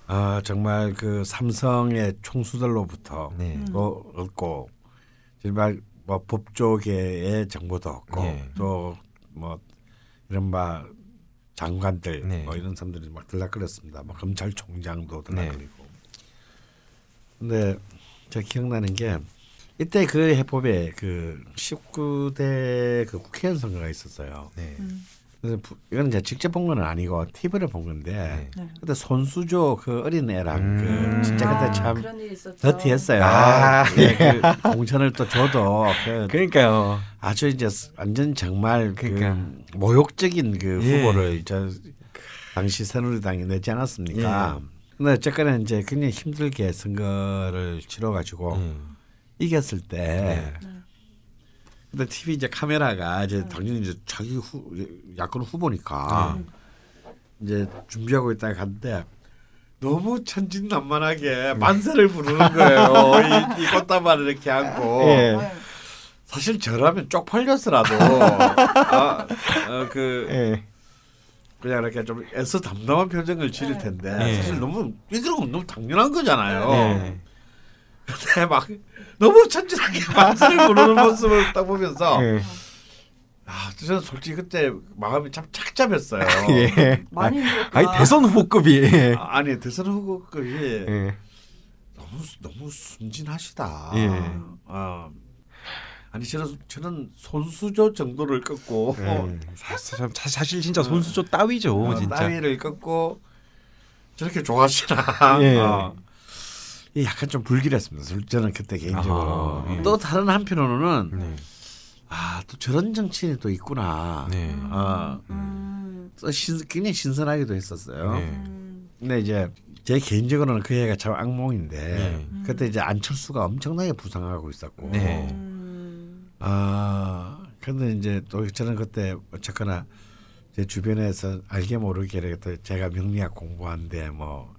아 0.07 0.41
정말 0.44 0.94
그 0.94 1.23
삼성의 1.23 2.18
총수들로부터 2.22 3.34
네. 3.38 3.64
또 3.72 4.11
얻고 4.15 4.69
정말 5.41 5.82
뭐 6.06 6.23
법조계의 6.27 7.48
정보도 7.48 7.90
얻고 7.90 8.22
네. 8.22 8.49
또뭐 8.56 9.60
이런 10.30 10.52
바 10.52 10.86
장관들 11.56 12.27
네. 12.27 12.44
뭐 12.44 12.56
이런 12.56 12.76
사람들이 12.76 13.10
막 13.10 13.27
들락거렸습니다. 13.27 14.03
뭐 14.03 14.15
검찰총장도 14.15 15.23
네. 15.23 15.36
들락거리고. 15.36 15.86
근데 17.40 17.77
제가 18.30 18.45
기억나는 18.48 18.94
게 18.94 19.18
이때 19.80 20.06
그 20.06 20.36
해법에 20.36 20.91
그 20.95 21.44
19대 21.56 23.07
그 23.07 23.19
국회의원 23.19 23.60
선거가 23.60 23.90
있었어요. 23.90 24.52
네. 24.56 24.77
그래서 25.45 25.61
이거는 25.91 26.11
제가 26.11 26.22
직접 26.22 26.51
본 26.51 26.65
건 26.67 26.81
아니고 26.81 27.26
TV를 27.34 27.67
본 27.67 27.85
건데 27.85 28.49
네. 28.57 28.67
그때 28.80 28.93
손수조 28.93 29.77
그 29.81 30.01
어린 30.03 30.30
애랑 30.30 30.57
음. 30.57 30.77
그 31.22 31.22
진짜 31.27 31.47
그때 31.49 31.65
아, 31.65 31.72
참. 31.72 32.03
더티했어요. 32.61 33.23
아. 33.23 33.85
예, 33.97 34.15
그 34.61 34.61
공천을 34.73 35.11
또 35.13 35.27
줘도 35.27 35.85
그 36.05 36.27
그러니까요. 36.31 36.99
아주 37.19 37.47
이제 37.47 37.67
완전 37.97 38.34
정말 38.34 38.93
그러니까. 38.95 39.35
그 39.72 39.77
모욕적인 39.77 40.57
그 40.57 40.80
예. 40.84 40.99
후보를 41.03 41.43
저 41.45 41.69
당시 42.55 42.84
새누리당이 42.85 43.45
내지 43.45 43.69
않았습니까? 43.72 44.59
예. 44.61 44.65
근데 44.97 45.11
어쨌거나 45.11 45.57
이제 45.57 45.84
굉장히 45.85 46.11
힘들게 46.11 46.72
선거를 46.72 47.81
치러가지고 47.88 48.55
음. 48.55 48.95
이겼을 49.39 49.81
때 49.81 49.97
네. 49.97 50.53
근데 51.95 52.09
TV 52.09 52.34
이제 52.34 52.49
카메라가 52.49 53.19
네. 53.19 53.26
이제 53.26 53.45
당연히 53.47 53.80
이제 53.80 53.93
자기 54.05 54.35
후 54.35 54.69
야권 55.17 55.43
네. 55.43 55.47
후보니까 55.49 56.38
이제 57.39 57.65
준비하고 57.88 58.34
있다가 58.34 58.53
갔는데 58.53 59.05
너무 59.80 60.22
천진난만하게 60.26 61.53
만세를 61.53 62.09
부르는 62.09 62.51
거예요. 62.53 63.55
이, 63.57 63.63
이 63.63 63.67
꽃다발을 63.67 64.27
이렇게 64.27 64.51
안고 64.51 65.03
예. 65.03 65.38
네. 65.38 65.51
사실 66.26 66.59
저라면 66.59 67.07
쪽팔렸으라도 67.07 67.95
아, 67.95 69.27
어, 69.69 69.88
그 69.89 70.27
예. 70.30 70.63
그냥 71.61 71.81
이렇게 71.81 72.03
좀 72.03 72.26
애써 72.35 72.59
담담한 72.59 73.07
표정을 73.07 73.53
지을 73.53 73.77
텐데 73.77 74.17
네. 74.17 74.35
사실 74.35 74.59
너무 74.59 74.91
이런 75.11 75.38
건 75.38 75.51
너무 75.51 75.65
당연한 75.65 76.11
거잖아요. 76.11 76.72
네. 76.72 77.22
근데 78.05 78.45
막 78.47 78.67
너무 79.19 79.47
천진하게 79.47 79.99
만세를 80.15 80.67
부르는 80.67 80.95
모습을 80.95 81.53
딱 81.53 81.63
보면서 81.63 82.23
예. 82.23 82.41
아, 83.47 83.69
저는 83.75 84.01
솔직히 84.01 84.35
그때 84.37 84.71
마음이 84.95 85.31
참 85.31 85.45
착잡했어요. 85.51 86.23
예. 86.49 87.03
많이 87.11 87.37
힘들었구나. 87.41 87.69
아니 87.91 87.97
대선 87.97 88.25
후보급이. 88.25 89.15
아, 89.17 89.37
아니 89.37 89.59
대선 89.59 89.85
후보급이 89.87 90.53
예. 90.87 91.15
너무 91.95 92.23
너무 92.41 92.71
순진하시다. 92.71 93.91
예. 93.95 94.09
어. 94.65 95.11
아니 96.11 96.25
저는 96.25 96.57
저는 96.67 97.11
손수조 97.15 97.93
정도를 97.93 98.41
끊고 98.41 98.95
예. 98.99 99.39
사실, 99.55 99.97
사- 99.97 100.29
사실 100.29 100.61
진짜 100.61 100.81
손수조 100.81 101.23
따위죠, 101.23 101.77
어, 101.79 101.95
진짜. 101.95 102.15
따위를 102.15 102.57
끊고 102.57 103.21
저렇게 104.15 104.41
좋아하시나. 104.41 105.03
예. 105.41 105.57
어. 105.57 105.95
이 106.95 107.03
약간 107.03 107.27
좀 107.27 107.43
불길했습니다. 107.43 108.07
솔- 108.07 108.26
저는 108.26 108.53
그때 108.53 108.77
개인적으로. 108.77 109.63
아하, 109.65 109.76
예. 109.77 109.81
또 109.81 109.97
다른 109.97 110.30
한편으로는 110.30 111.19
네. 111.19 111.35
아또 112.07 112.57
저런 112.57 112.93
정치인이 112.93 113.38
또 113.39 113.49
있구나. 113.49 114.27
네. 114.31 114.53
어, 114.72 115.19
음. 115.30 116.09
또 116.19 116.31
신, 116.31 116.57
굉장히 116.69 116.93
신선하기도 116.93 117.53
했었어요. 117.53 118.13
네. 118.13 118.19
음. 118.22 118.89
근데 118.99 119.19
이제 119.19 119.51
제 119.84 119.99
개인적으로는 119.99 120.63
그 120.63 120.73
애가 120.73 120.95
참 120.95 121.13
악몽인데 121.13 121.77
네. 121.77 122.27
그때 122.45 122.65
이제 122.67 122.80
안철수가 122.80 123.43
엄청나게 123.43 123.91
부상하고 123.93 124.49
있었고 124.49 124.89
네. 124.93 125.27
음. 125.31 126.31
아 126.39 127.43
근데 127.59 127.91
이제 127.91 128.22
또 128.30 128.47
저는 128.47 128.76
그때 128.76 129.15
어쨌거나 129.34 129.85
제 130.55 130.63
주변에서 130.63 131.41
알게 131.49 131.77
모르게 131.77 132.38
제가 132.63 132.88
명리학 132.89 133.35
공부한데 133.35 134.11
뭐 134.11 134.55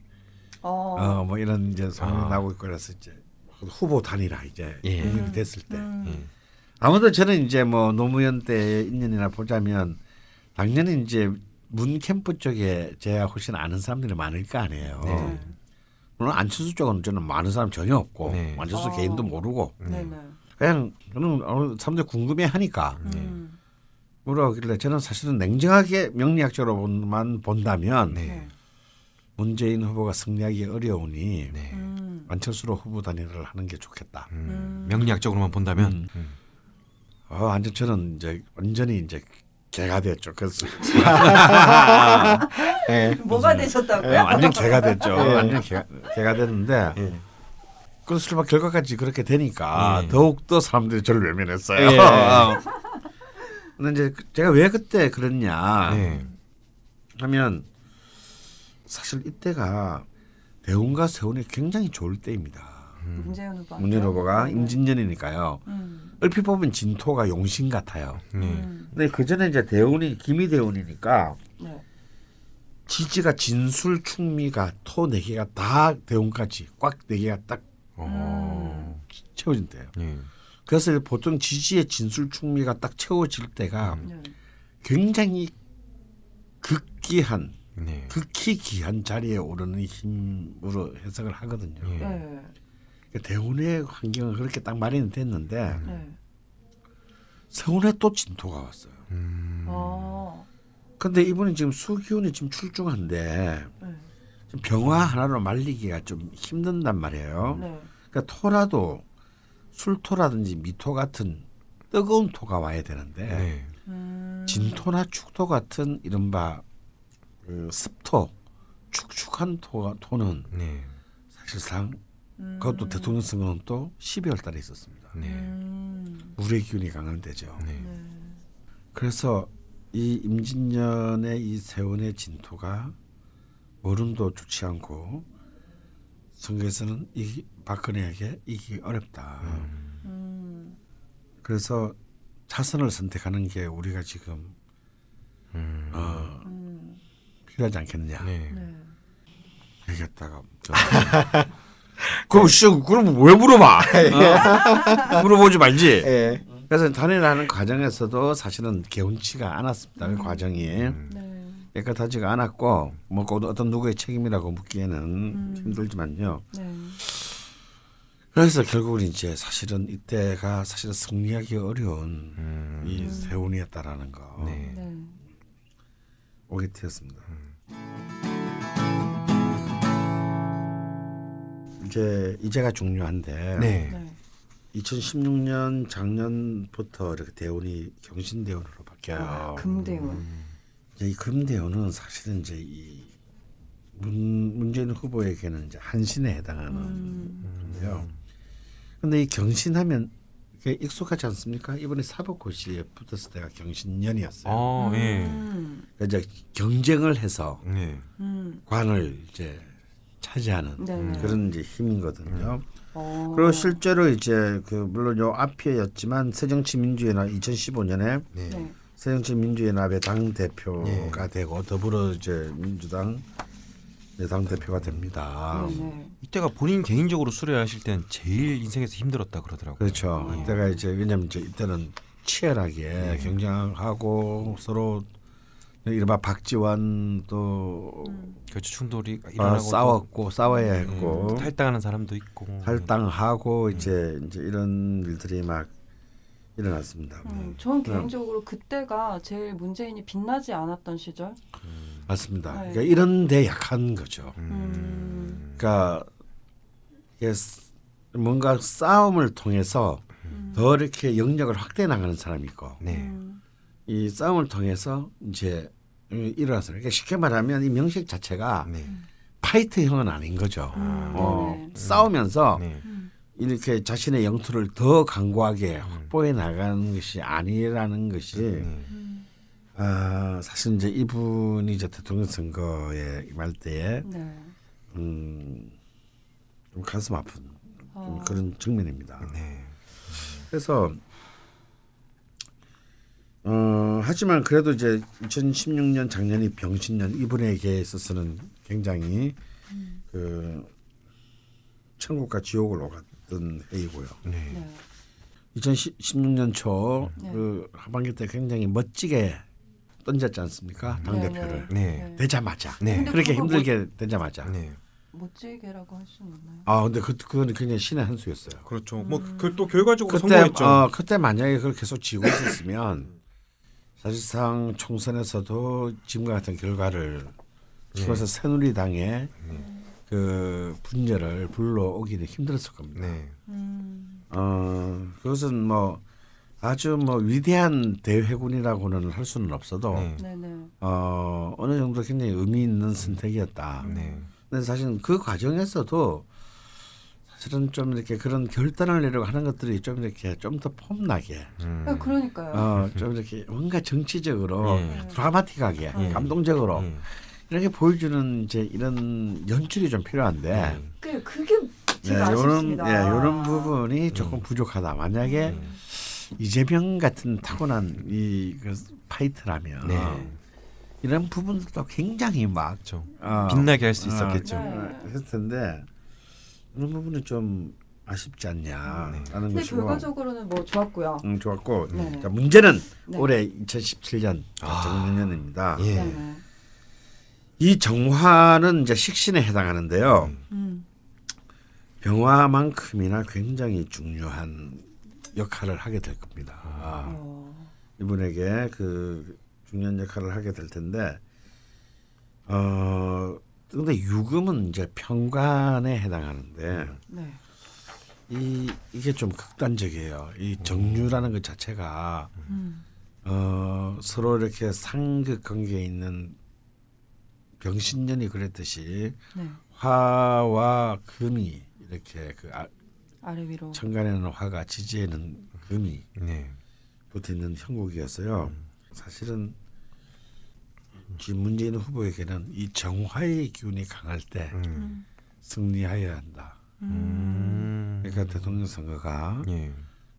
어. 0.66 0.96
어, 0.98 1.24
뭐 1.24 1.38
이런 1.38 1.72
이제 1.72 1.88
소문이 1.90 2.24
아. 2.24 2.28
나고 2.28 2.50
있고 2.52 2.66
그래서 2.66 2.92
이제 2.92 3.12
후보 3.48 4.02
단위라 4.02 4.42
이제 4.44 4.76
예. 4.84 5.02
국민이 5.02 5.32
됐을 5.32 5.62
때 5.62 5.76
음. 5.76 6.04
예. 6.08 6.24
아무튼 6.80 7.12
저는 7.12 7.44
이제 7.44 7.64
뭐 7.64 7.92
노무현 7.92 8.42
때 8.42 8.82
인연이나 8.82 9.28
보자면 9.28 9.96
당연히 10.54 11.02
이제 11.02 11.30
문 11.68 11.98
캠프 11.98 12.38
쪽에 12.38 12.92
제가 12.98 13.26
훨씬 13.26 13.54
아는 13.54 13.78
사람들이 13.78 14.14
많을 14.14 14.44
거 14.44 14.58
아니에요. 14.58 15.00
네. 15.04 15.40
물론 16.18 16.34
안철수 16.34 16.74
쪽은 16.74 17.02
저는 17.02 17.22
많은 17.22 17.50
사람 17.50 17.70
전혀 17.70 17.96
없고 17.96 18.32
네. 18.32 18.56
안철수 18.58 18.88
어. 18.88 18.96
개인도 18.96 19.22
모르고 19.22 19.72
네네. 19.78 20.16
그냥 20.56 20.92
저는 21.12 21.42
어느 21.44 21.76
사람들 21.78 22.04
이 22.04 22.06
궁금해 22.06 22.44
하니까 22.44 22.98
네. 23.12 23.20
음. 23.20 23.58
물어보길래 24.24 24.78
저는 24.78 24.98
사실은 24.98 25.38
냉정하게 25.38 26.10
명리학적으로만 26.14 27.42
본다면 27.42 28.14
네. 28.14 28.48
문재인 29.36 29.82
후보가 29.84 30.12
승리하기 30.12 30.64
어려우니 30.64 31.50
네. 31.52 31.70
음. 31.74 32.24
안철수로 32.28 32.76
후보 32.76 33.02
단일을 33.02 33.44
하는 33.44 33.66
게 33.66 33.76
좋겠다. 33.76 34.28
음, 34.32 34.86
명리학적으로만 34.88 35.50
본다면 35.50 35.92
음. 35.92 36.08
음. 36.16 36.28
어, 37.28 37.44
완전 37.44 37.74
저는 37.74 38.16
이제 38.16 38.42
완전히 38.54 38.98
이제 38.98 39.22
개가 39.70 40.00
됐죠. 40.00 40.32
그래서 40.34 40.66
예. 42.88 43.14
뭐가 43.24 43.56
되셨다고요? 43.56 44.12
예, 44.12 44.16
완전 44.18 44.50
개가 44.50 44.80
됐죠. 44.80 45.10
예. 45.10 45.34
완전 45.34 45.60
개가, 45.60 45.84
개가 46.14 46.34
됐는데 46.34 46.92
예. 46.96 47.12
그래서 48.06 48.36
막 48.36 48.46
결과까지 48.46 48.96
그렇게 48.96 49.22
되니까 49.22 50.00
예. 50.04 50.08
더욱 50.08 50.46
더 50.46 50.60
사람들이 50.60 51.02
저를 51.02 51.26
외면했어요. 51.26 51.90
예. 51.92 51.98
근데 53.76 53.90
이제 53.90 54.14
그- 54.16 54.32
제가 54.32 54.50
왜 54.50 54.70
그때 54.70 55.10
그랬냐 55.10 55.90
네. 55.94 56.24
하면 57.20 57.64
사실 58.86 59.26
이때가 59.26 60.04
대운과 60.62 61.06
세운이 61.06 61.46
굉장히 61.48 61.88
좋을 61.90 62.16
때입니다. 62.16 62.60
음. 63.04 63.22
문재인 63.24 63.52
후보. 63.56 63.78
문재인 63.78 64.02
후보가 64.02 64.48
임진년이니까요. 64.48 65.60
음. 65.66 66.16
얼핏 66.20 66.42
보면 66.42 66.72
진토가 66.72 67.28
용신 67.28 67.68
같아요. 67.68 68.18
네. 68.32 68.46
음. 68.46 68.88
근데 68.90 69.08
그 69.08 69.24
전에 69.24 69.48
이제 69.48 69.64
대운이 69.64 70.18
기미 70.18 70.48
대운이니까 70.48 71.36
네. 71.60 71.82
지지가 72.88 73.32
진술 73.36 74.02
충미가 74.02 74.72
토 74.84 75.08
네 75.08 75.20
개가 75.20 75.46
다 75.54 75.94
대운까지 76.06 76.68
꽉 76.78 76.96
네 77.08 77.18
개가 77.18 77.38
딱 77.46 77.62
어. 77.96 79.00
채워진 79.34 79.66
때예요. 79.68 79.86
예. 79.98 80.16
그래서 80.66 80.98
보통 81.00 81.38
지지의 81.38 81.86
진술 81.86 82.30
충미가 82.30 82.78
딱 82.80 82.96
채워질 82.98 83.48
때가 83.50 83.98
네. 84.04 84.22
굉장히 84.82 85.48
극기한 86.60 87.54
네. 87.76 88.06
극히 88.10 88.56
귀한 88.56 89.04
자리에 89.04 89.36
오르는 89.36 89.80
힘으로 89.80 90.94
해석을 91.04 91.32
하거든요. 91.32 91.80
예. 91.94 91.98
네. 91.98 92.42
그 93.12 93.22
대운의 93.22 93.84
환경은 93.86 94.34
그렇게 94.34 94.60
딱 94.60 94.76
마련이 94.78 95.10
됐는데 95.10 95.80
네. 95.86 96.10
서운에 97.48 97.92
또 97.98 98.12
진토가 98.12 98.62
왔어요. 98.62 98.92
음. 99.10 99.64
어. 99.68 100.46
근데 100.98 101.22
이분이 101.22 101.54
지금 101.54 101.72
수기운이 101.72 102.32
지금 102.32 102.50
출중한데 102.50 103.66
네. 103.80 103.94
지금 104.46 104.60
병화 104.62 104.98
하나로 104.98 105.40
말리기가 105.40 106.00
좀 106.00 106.30
힘든단 106.32 106.98
말이에요. 106.98 107.58
네. 107.60 107.80
그러니까 108.10 108.34
토라도 108.34 109.04
술토라든지 109.72 110.56
미토 110.56 110.94
같은 110.94 111.44
뜨거운 111.90 112.30
토가 112.30 112.58
와야 112.58 112.82
되는데 112.82 113.26
네. 113.26 113.66
음. 113.88 114.44
진토나 114.48 115.04
축토 115.10 115.46
같은 115.46 116.00
이른바 116.02 116.62
그 117.46 117.68
습토, 117.72 118.28
축축한 118.90 119.58
토가 119.58 119.94
토는 120.00 120.42
네. 120.50 120.84
사실상 121.28 121.92
음. 122.40 122.58
그것도 122.60 122.88
대통령 122.88 123.20
선거는 123.20 123.60
또 123.64 123.92
12월 123.98 124.42
달에 124.42 124.58
있었습니다. 124.58 125.12
네. 125.14 125.28
음. 125.28 126.34
물의 126.36 126.62
기운이 126.62 126.90
강한 126.90 127.20
때죠. 127.20 127.56
네. 127.64 127.80
네. 127.80 128.10
그래서 128.92 129.48
이 129.92 130.14
임진년의 130.24 131.40
이 131.40 131.56
세운의 131.58 132.14
진토가 132.14 132.92
모름도 133.82 134.34
좋지 134.34 134.64
않고 134.66 135.24
선거에서는 136.32 137.08
이 137.14 137.44
박근혜에게 137.64 138.40
이기기 138.44 138.80
어렵다. 138.82 139.40
음. 140.04 140.76
그래서 141.42 141.94
차선을 142.48 142.90
선택하는 142.90 143.46
게 143.46 143.66
우리가 143.66 144.02
지금 144.02 144.54
음. 145.54 145.90
어, 145.94 146.40
음. 146.44 146.55
필요하지 147.56 147.78
않겠느냐 147.78 148.22
네. 148.24 148.50
네. 148.54 148.74
얘기했다가 149.88 150.42
저- 150.62 150.72
그럼 152.28 152.46
씨 152.48 152.66
그럼 152.86 153.22
왜 153.22 153.34
물어봐? 153.34 153.78
어? 155.16 155.22
물어보지 155.22 155.56
말지. 155.56 155.86
예. 156.04 156.44
그래서 156.68 156.92
단일하는 156.92 157.48
과정에서도 157.48 158.34
사실은 158.34 158.82
개운치가 158.82 159.56
않았습니다. 159.58 160.08
그 160.08 160.16
과정이 160.16 160.68
음. 160.68 161.10
네. 161.14 161.80
깨끗하지가 161.80 162.30
않았고 162.32 162.92
뭐 163.08 163.24
어떤 163.44 163.70
누구의 163.70 163.94
책임이라고 163.94 164.50
묻기에는 164.50 164.98
음. 164.98 165.54
힘들지만요. 165.56 166.42
네. 166.58 166.74
그래서 168.32 168.62
결국은 168.62 169.00
이제 169.02 169.34
사실은 169.34 169.86
이때가 169.88 170.64
사실은 170.64 170.92
승리하기 170.92 171.56
어려운 171.56 172.34
음. 172.36 172.84
이 172.86 173.08
세운이었다라는 173.08 174.12
거 174.12 174.42
네. 174.44 174.72
네. 174.76 174.92
오게트였습니다. 176.48 177.22
이제 181.86 182.36
이제가 182.42 182.70
중요한데 182.72 183.58
네. 183.60 183.90
네. 183.90 184.12
2016년 184.74 185.88
작년부터 185.88 187.14
이렇게 187.14 187.32
대운이 187.32 187.90
경신대운으로 188.02 188.84
바뀌어요. 188.84 189.18
아, 189.18 189.54
금대운. 189.54 190.26
이제 190.94 191.08
이 191.08 191.14
금대운은 191.14 191.90
사실은 191.90 192.40
이제 192.40 192.56
이 192.58 193.06
문, 193.92 194.58
문재인 194.58 194.90
후보에게는 194.90 195.66
이제 195.66 195.78
한신에 195.80 196.34
해당하는 196.34 196.76
음. 196.76 197.70
건데요. 197.72 198.06
근데 199.00 199.22
이 199.22 199.26
경신하면 199.26 200.10
이게 200.58 200.72
익숙하지 200.72 201.26
않습니까? 201.26 201.76
이번에 201.76 202.02
사법고시에 202.02 202.82
붙었을 202.94 203.30
때가 203.30 203.48
경신년이었어요. 203.48 204.52
어, 204.52 204.90
예. 204.94 205.24
음. 205.26 205.86
그러니까 205.96 206.18
이제 206.18 206.28
경쟁을 206.52 207.16
해서 207.18 207.62
네. 207.64 207.98
음. 208.20 208.60
관을 208.66 209.18
이제 209.30 209.58
차지하는 210.26 210.84
네. 210.84 211.12
그런 211.20 211.48
이제 211.48 211.62
힘이거든요. 211.62 212.60
어. 212.94 213.32
그리고 213.36 213.52
실제로 213.52 214.08
이제 214.08 214.60
그 214.66 214.74
물론 214.74 215.18
요 215.18 215.32
앞이었지만 215.36 216.32
새정치민주연합 216.32 217.28
2015년에 217.28 218.24
네. 218.32 218.48
네. 218.50 218.72
새정치민주연합의 218.96 220.00
당 220.00 220.32
대표가 220.32 221.28
되고 221.28 221.62
더불어 221.62 222.12
이제 222.12 222.50
민주당 222.56 223.22
당 224.28 224.44
대표가 224.46 224.80
됩니다. 224.80 225.66
네. 225.68 225.76
네. 225.76 226.10
이때가 226.22 226.48
본인 226.48 226.82
개인적으로 226.82 227.30
수료하실 227.30 227.82
때는 227.84 228.04
제일 228.08 228.62
인생에서 228.62 228.94
힘들었다 228.94 229.42
그러더라고요. 229.42 229.78
그렇죠. 229.78 230.32
예. 230.34 230.42
이때가 230.42 230.68
이제 230.68 230.88
왜냐면 230.88 231.26
이제 231.26 231.40
이때는 231.40 231.92
치열하게 232.24 233.20
경쟁하고 233.22 234.56
서로 234.58 235.04
이른바 235.92 236.16
박지원 236.16 237.24
또 237.28 238.04
교체 238.50 238.70
충돌이 238.70 239.20
아, 239.24 239.30
일어나고 239.30 239.60
싸웠고 239.60 240.30
싸워야 240.30 240.84
또, 240.84 240.92
했고 240.92 241.28
음, 241.30 241.36
탈당하는 241.36 241.80
사람도 241.80 242.16
있고 242.16 242.46
탈당하고 242.64 243.70
이제 243.70 244.18
이제 244.26 244.40
이런 244.40 245.04
일들이 245.06 245.42
막 245.42 245.68
일어났습니다. 246.56 247.22
음, 247.26 247.54
저는 247.58 247.82
네. 247.82 247.92
개인적으로 247.92 248.42
그때가 248.42 249.20
제일 249.22 249.54
문재인이 249.54 250.04
빛나지 250.04 250.52
않았던 250.54 250.96
시절. 250.96 251.34
맞습니다. 252.08 252.52
네. 252.52 252.58
그러니까 252.70 252.82
이런 252.82 253.28
데 253.28 253.46
약한 253.46 253.94
거죠. 253.94 254.32
음. 254.38 255.54
그러니까 255.56 256.04
뭔가 258.14 258.56
싸움을 258.58 259.34
통해서 259.34 260.00
더 260.54 260.74
이렇게 260.74 261.18
영역을 261.18 261.54
확대해 261.54 261.86
나가는 261.86 262.14
사람이 262.14 262.44
있고 262.48 262.72
네. 262.80 262.96
음. 262.96 263.42
이 263.86 264.08
싸움을 264.08 264.48
통해서 264.48 265.10
이제 265.28 265.70
일어나서 266.10 266.68
그러니까 266.68 266.90
쉽게 266.90 267.16
말하면 267.16 267.64
이 267.64 267.70
명식 267.70 268.08
자체가 268.08 268.66
네. 268.70 268.84
파이트형은 269.40 270.08
아닌 270.08 270.34
거죠. 270.34 270.72
음, 270.76 271.12
어, 271.14 271.54
네네. 271.56 271.70
싸우면서 271.74 272.58
네. 272.60 272.80
이렇게 273.38 273.82
자신의 273.82 274.24
영토를 274.24 274.68
더 274.74 275.04
강구하게 275.04 275.76
확보해 275.76 276.32
나가는 276.32 276.94
것이 276.94 277.20
아니라는 277.20 278.08
것이 278.08 278.40
네. 278.40 278.82
아, 279.76 280.40
사실 280.42 280.74
이제 280.74 280.88
이분이 280.88 281.74
이제 281.74 281.86
대통령 281.88 282.24
선거에 282.26 283.26
임할 283.30 283.52
때에 283.52 284.02
네. 284.06 284.34
음, 284.96 285.70
좀 286.72 286.82
가슴 286.82 287.14
아픈 287.14 287.42
좀 287.42 287.90
어. 287.94 288.24
그런 288.26 288.54
측면입니다. 288.58 289.20
네. 289.32 289.64
그래서 290.48 290.92
어, 293.48 294.00
하지만 294.02 294.42
그래도 294.42 294.72
이제 294.72 295.00
2016년 295.22 296.10
작년이 296.10 296.50
병신년 296.50 297.14
이분에게 297.14 297.80
있어서는 297.80 298.38
굉장히 298.64 299.34
그 300.10 300.66
천국과 301.98 302.40
지옥을 302.40 302.82
오갔던 302.82 303.62
해이고요. 303.72 304.08
네. 304.24 304.30
네. 304.52 304.74
2016년 305.56 306.52
초 306.52 307.08
네. 307.22 307.30
그 307.32 307.68
하반기 307.72 308.12
때 308.12 308.26
굉장히 308.26 308.66
멋지게 308.66 309.36
던졌지 310.04 310.40
않습니까? 310.40 311.00
당 311.04 311.20
대표를 311.20 311.68
네. 311.70 312.14
되자마자 312.18 312.76
네. 312.80 313.04
그렇게 313.04 313.34
힘들게 313.34 313.86
되자마자. 313.96 314.44
네. 314.46 314.72
멋지게라고 315.12 315.96
할 315.96 316.04
수는 316.06 316.32
없나요? 316.32 316.62
아 316.64 316.82
근데 316.82 317.00
그 317.00 317.16
그건 317.16 317.54
그냥 317.54 317.78
신의 317.78 318.04
한 318.04 318.16
수였어요. 318.16 318.60
그렇죠. 318.64 319.02
뭐그 319.04 319.54
또 319.56 319.66
결과적으로 319.66 320.18
그때 320.18 320.34
성공했죠. 320.34 320.64
어 320.64 320.90
그때 320.92 321.16
만약에 321.16 321.56
그걸 321.56 321.74
계속 321.74 322.02
지고 322.02 322.26
있었으면 322.26 323.14
사실상 324.06 324.72
총선에서도 324.76 325.92
지금과 326.06 326.34
같은 326.34 326.56
결과를 326.56 327.26
지금서 327.92 328.24
새누리당의 328.24 329.28
그 330.08 330.76
분열을 330.84 331.48
불러오기는 331.48 332.24
힘들었을 332.24 332.72
겁니다. 332.72 333.00
네. 333.00 333.28
음. 333.48 334.22
어 334.30 335.04
그것은 335.22 335.64
뭐 335.64 336.00
아주 336.60 336.96
뭐 336.96 337.16
위대한 337.16 337.96
대회군이라고는 338.00 339.10
할 339.10 339.24
수는 339.24 339.52
없어도 339.52 339.94
네. 339.94 340.16
네네. 340.22 340.66
어 340.82 341.54
어느 341.58 341.76
정도 341.76 342.00
굉장히 342.02 342.30
의미 342.30 342.62
있는 342.62 342.94
선택이었다. 342.94 343.86
네. 343.92 344.16
근데 344.48 344.64
사실 344.64 345.02
그 345.02 345.18
과정에서도 345.18 346.24
사실은 347.46 347.70
좀 347.70 347.92
이렇게 347.92 348.16
그런 348.16 348.46
결단을 348.48 349.02
내려고 349.02 349.24
하는 349.24 349.44
것들이 349.44 349.80
좀 349.80 350.02
이렇게 350.02 350.34
좀 350.36 350.58
더 350.58 350.70
폼나게 350.76 351.46
음. 351.60 351.84
아, 351.86 351.96
그러니까요. 351.96 352.52
어 352.54 352.90
좀 352.98 353.12
이렇게 353.14 353.44
뭔가 353.48 353.78
정치적으로 353.80 354.78
예. 354.78 355.06
드라마틱하게 355.08 355.92
예. 355.98 356.08
감동적으로 356.12 356.82
예. 356.82 356.92
이렇게 357.50 357.68
보여주는 357.68 358.42
이제 358.44 358.60
이런 358.72 359.44
연출이 359.48 359.88
좀 359.88 360.02
필요한데 360.02 360.80
그 361.00 361.22
그게 361.22 361.56
네, 361.60 361.68
제가 362.02 362.32
요런 362.32 362.50
아쉽습니다. 362.56 362.90
예, 362.90 363.08
요런 363.08 363.42
부분이 363.44 364.10
조금 364.12 364.40
부족하다. 364.40 364.94
만약에 364.94 365.50
음. 365.50 365.74
이재명 366.38 366.98
같은 366.98 367.36
타고난 367.40 368.04
이 368.08 368.56
그 368.62 368.74
파이트라면 369.08 369.86
네. 369.86 370.00
이런 371.02 371.28
부분들도 371.28 371.84
굉장히 371.84 372.46
막 372.48 372.72
그렇죠. 372.74 373.04
어, 373.20 373.46
빛나게 373.50 373.84
할수 373.84 374.08
어, 374.08 374.12
있었겠죠. 374.12 374.56
네. 374.58 375.10
했을 375.10 375.24
텐데 375.26 375.84
이런 376.76 376.92
부분이 376.92 377.22
좀 377.24 377.74
아쉽지 378.04 378.46
않냐라는 378.46 379.48
네. 379.48 379.54
것이고 379.54 379.78
결과적으로는 379.78 380.48
뭐 380.48 380.64
좋았고요. 380.64 381.18
음, 381.24 381.38
좋았고 381.38 381.88
네. 381.88 382.20
자, 382.20 382.28
문제는 382.28 382.78
네. 383.06 383.18
올해 383.18 383.48
2017년 383.48 384.44
아. 384.62 384.82
정년입니다. 384.82 385.78
예. 385.80 385.94
네네. 385.96 386.36
이 387.58 387.78
정화는 387.78 388.82
이제 388.82 388.94
식신에 388.94 389.42
해당하는데요. 389.42 390.30
음. 390.52 390.86
병화만큼이나 392.00 393.24
굉장히 393.24 393.84
중요한 393.86 394.80
역할을 395.36 395.76
하게 395.76 395.98
될 395.98 396.18
겁니다. 396.20 396.60
어. 396.64 397.68
이분에게 398.00 398.68
그 398.70 399.36
중요한 399.68 399.98
역할을 399.98 400.36
하게 400.36 400.52
될 400.52 400.68
텐데 400.68 401.18
어 402.46 403.36
근데 403.70 403.94
유금은 403.96 404.68
이제 404.68 404.90
평관에 404.94 405.98
해당하는데 406.00 406.88
네. 407.08 407.32
이 408.28 408.70
이게 408.92 409.12
좀 409.12 409.30
극단적이에요. 409.30 410.30
이 410.38 410.56
정유라는 410.62 411.32
것 411.32 411.42
자체가 411.42 412.28
음. 412.48 412.84
어, 413.24 413.98
서로 414.02 414.38
이렇게 414.38 414.70
상극 414.72 415.42
관계에 415.42 415.84
있는 415.84 416.34
병신년이 417.60 418.28
그랬듯이 418.28 419.12
네. 419.36 419.50
화와 419.72 421.00
금이 421.04 421.62
이렇게 421.80 422.34
그 422.36 422.50
아, 422.52 422.66
아래 423.22 423.42
위로. 423.48 423.72
천간에는 423.72 424.26
화가 424.26 424.64
지지에는 424.64 425.48
금이 425.68 426.04
네. 426.20 426.50
붙어 427.10 427.32
있는 427.32 427.54
형국이었어요. 427.56 428.52
사실은 428.92 429.52
지금 429.52 429.65
문재인 431.34 431.74
후보에게는 431.76 432.50
이 432.52 432.68
정화의 432.72 433.48
기운이 433.48 433.84
강할 433.84 434.20
때 434.20 434.50
음. 434.54 435.04
승리하여야 435.40 436.16
한다. 436.16 436.56
음. 436.82 438.00
그러니까 438.02 438.32
대통령 438.32 438.66
선거가 438.66 439.42
예. 439.48 439.72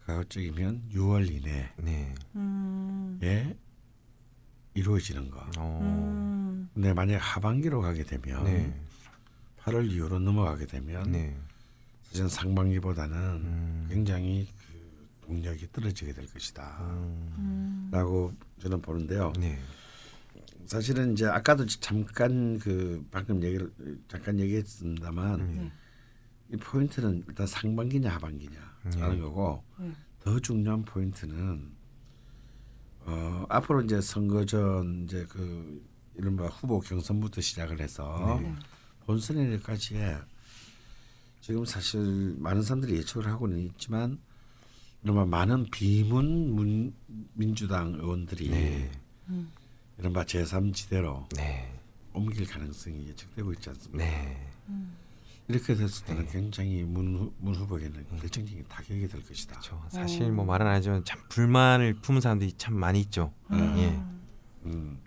가급적이면 0.06 0.90
6월 0.94 1.30
이내에 1.30 1.70
네. 1.78 2.16
음. 2.36 3.20
이루어지는 4.74 5.30
거. 5.30 5.40
어. 5.58 5.80
음. 5.82 6.70
근데 6.74 6.94
만약 6.94 7.18
하반기로 7.18 7.82
가게 7.82 8.04
되면 8.04 8.44
네. 8.44 8.80
8월 9.62 9.92
이후로 9.92 10.20
넘어가게 10.20 10.66
되면 10.66 11.12
네. 11.12 11.36
사실은 12.04 12.30
상반기보다는 12.30 13.18
음. 13.18 13.88
굉장히 13.90 14.48
그 14.58 15.26
동력이 15.26 15.72
떨어지게 15.72 16.14
될 16.14 16.26
것이다. 16.28 16.78
음. 16.82 17.34
음. 17.38 17.90
라고 17.92 18.34
저는 18.62 18.82
보는데요. 18.82 19.34
네. 19.40 19.60
사실은 20.68 21.14
이제 21.14 21.26
아까도 21.26 21.66
잠깐 21.66 22.60
그 22.60 23.06
방금 23.10 23.42
얘기를 23.42 23.72
잠깐 24.08 24.40
얘기했습니다만 24.40 25.56
네. 25.56 25.72
이 26.54 26.58
포인트는 26.58 27.24
일단 27.28 27.48
상반기냐 27.48 28.10
하반기냐 28.14 28.60
하는 28.84 29.16
네. 29.16 29.22
거고 29.22 29.64
네. 29.80 29.92
더 30.20 30.40
중요한 30.40 30.84
포인트는 30.84 31.72
어 33.06 33.46
앞으로 33.48 33.82
이제 33.82 34.02
선거 34.02 34.46
전 34.46 35.06
이제 35.06 35.26
그 35.30 35.86
이른바 36.16 36.48
후보 36.48 36.80
경선부터 36.80 37.40
시작을 37.40 37.80
해서 37.80 38.40
네. 38.42 38.54
본선에까지에 39.06 40.18
지금 41.40 41.64
사실 41.64 42.36
많은 42.40 42.62
사람들이 42.62 42.98
예측을 42.98 43.28
하고는 43.28 43.60
있지만 43.60 44.20
이른바 45.02 45.26
많은 45.26 45.68
비문 45.72 46.52
문, 46.54 46.94
민주당 47.34 47.94
의원들이 47.94 48.50
네. 48.50 48.92
음. 49.30 49.50
이른바 49.98 50.24
제3지대로 50.24 51.28
네. 51.36 51.74
옮길 52.14 52.46
가능성이 52.48 53.08
예측되고 53.10 53.54
있지 53.54 53.70
않습니까? 53.70 54.04
네. 54.06 54.48
이렇게 55.48 55.76
됐을 55.76 56.06
때는 56.06 56.28
굉장히 56.28 56.84
문, 56.84 57.16
후- 57.16 57.34
문 57.40 57.56
후보에게는 57.56 58.06
결정적인 58.20 58.66
타격이 58.68 59.08
될 59.08 59.26
것이다. 59.26 59.60
저 59.64 59.82
사실 59.90 60.30
뭐 60.32 60.44
말은 60.46 60.68
안 60.68 60.74
하지만 60.74 61.04
참 61.06 61.20
불만을 61.30 61.96
품은 62.02 62.20
사람들이 62.22 62.54
참 62.58 62.76
많이 62.76 63.00
있죠. 63.02 63.34
예. 63.54 63.98
음. 64.66 65.00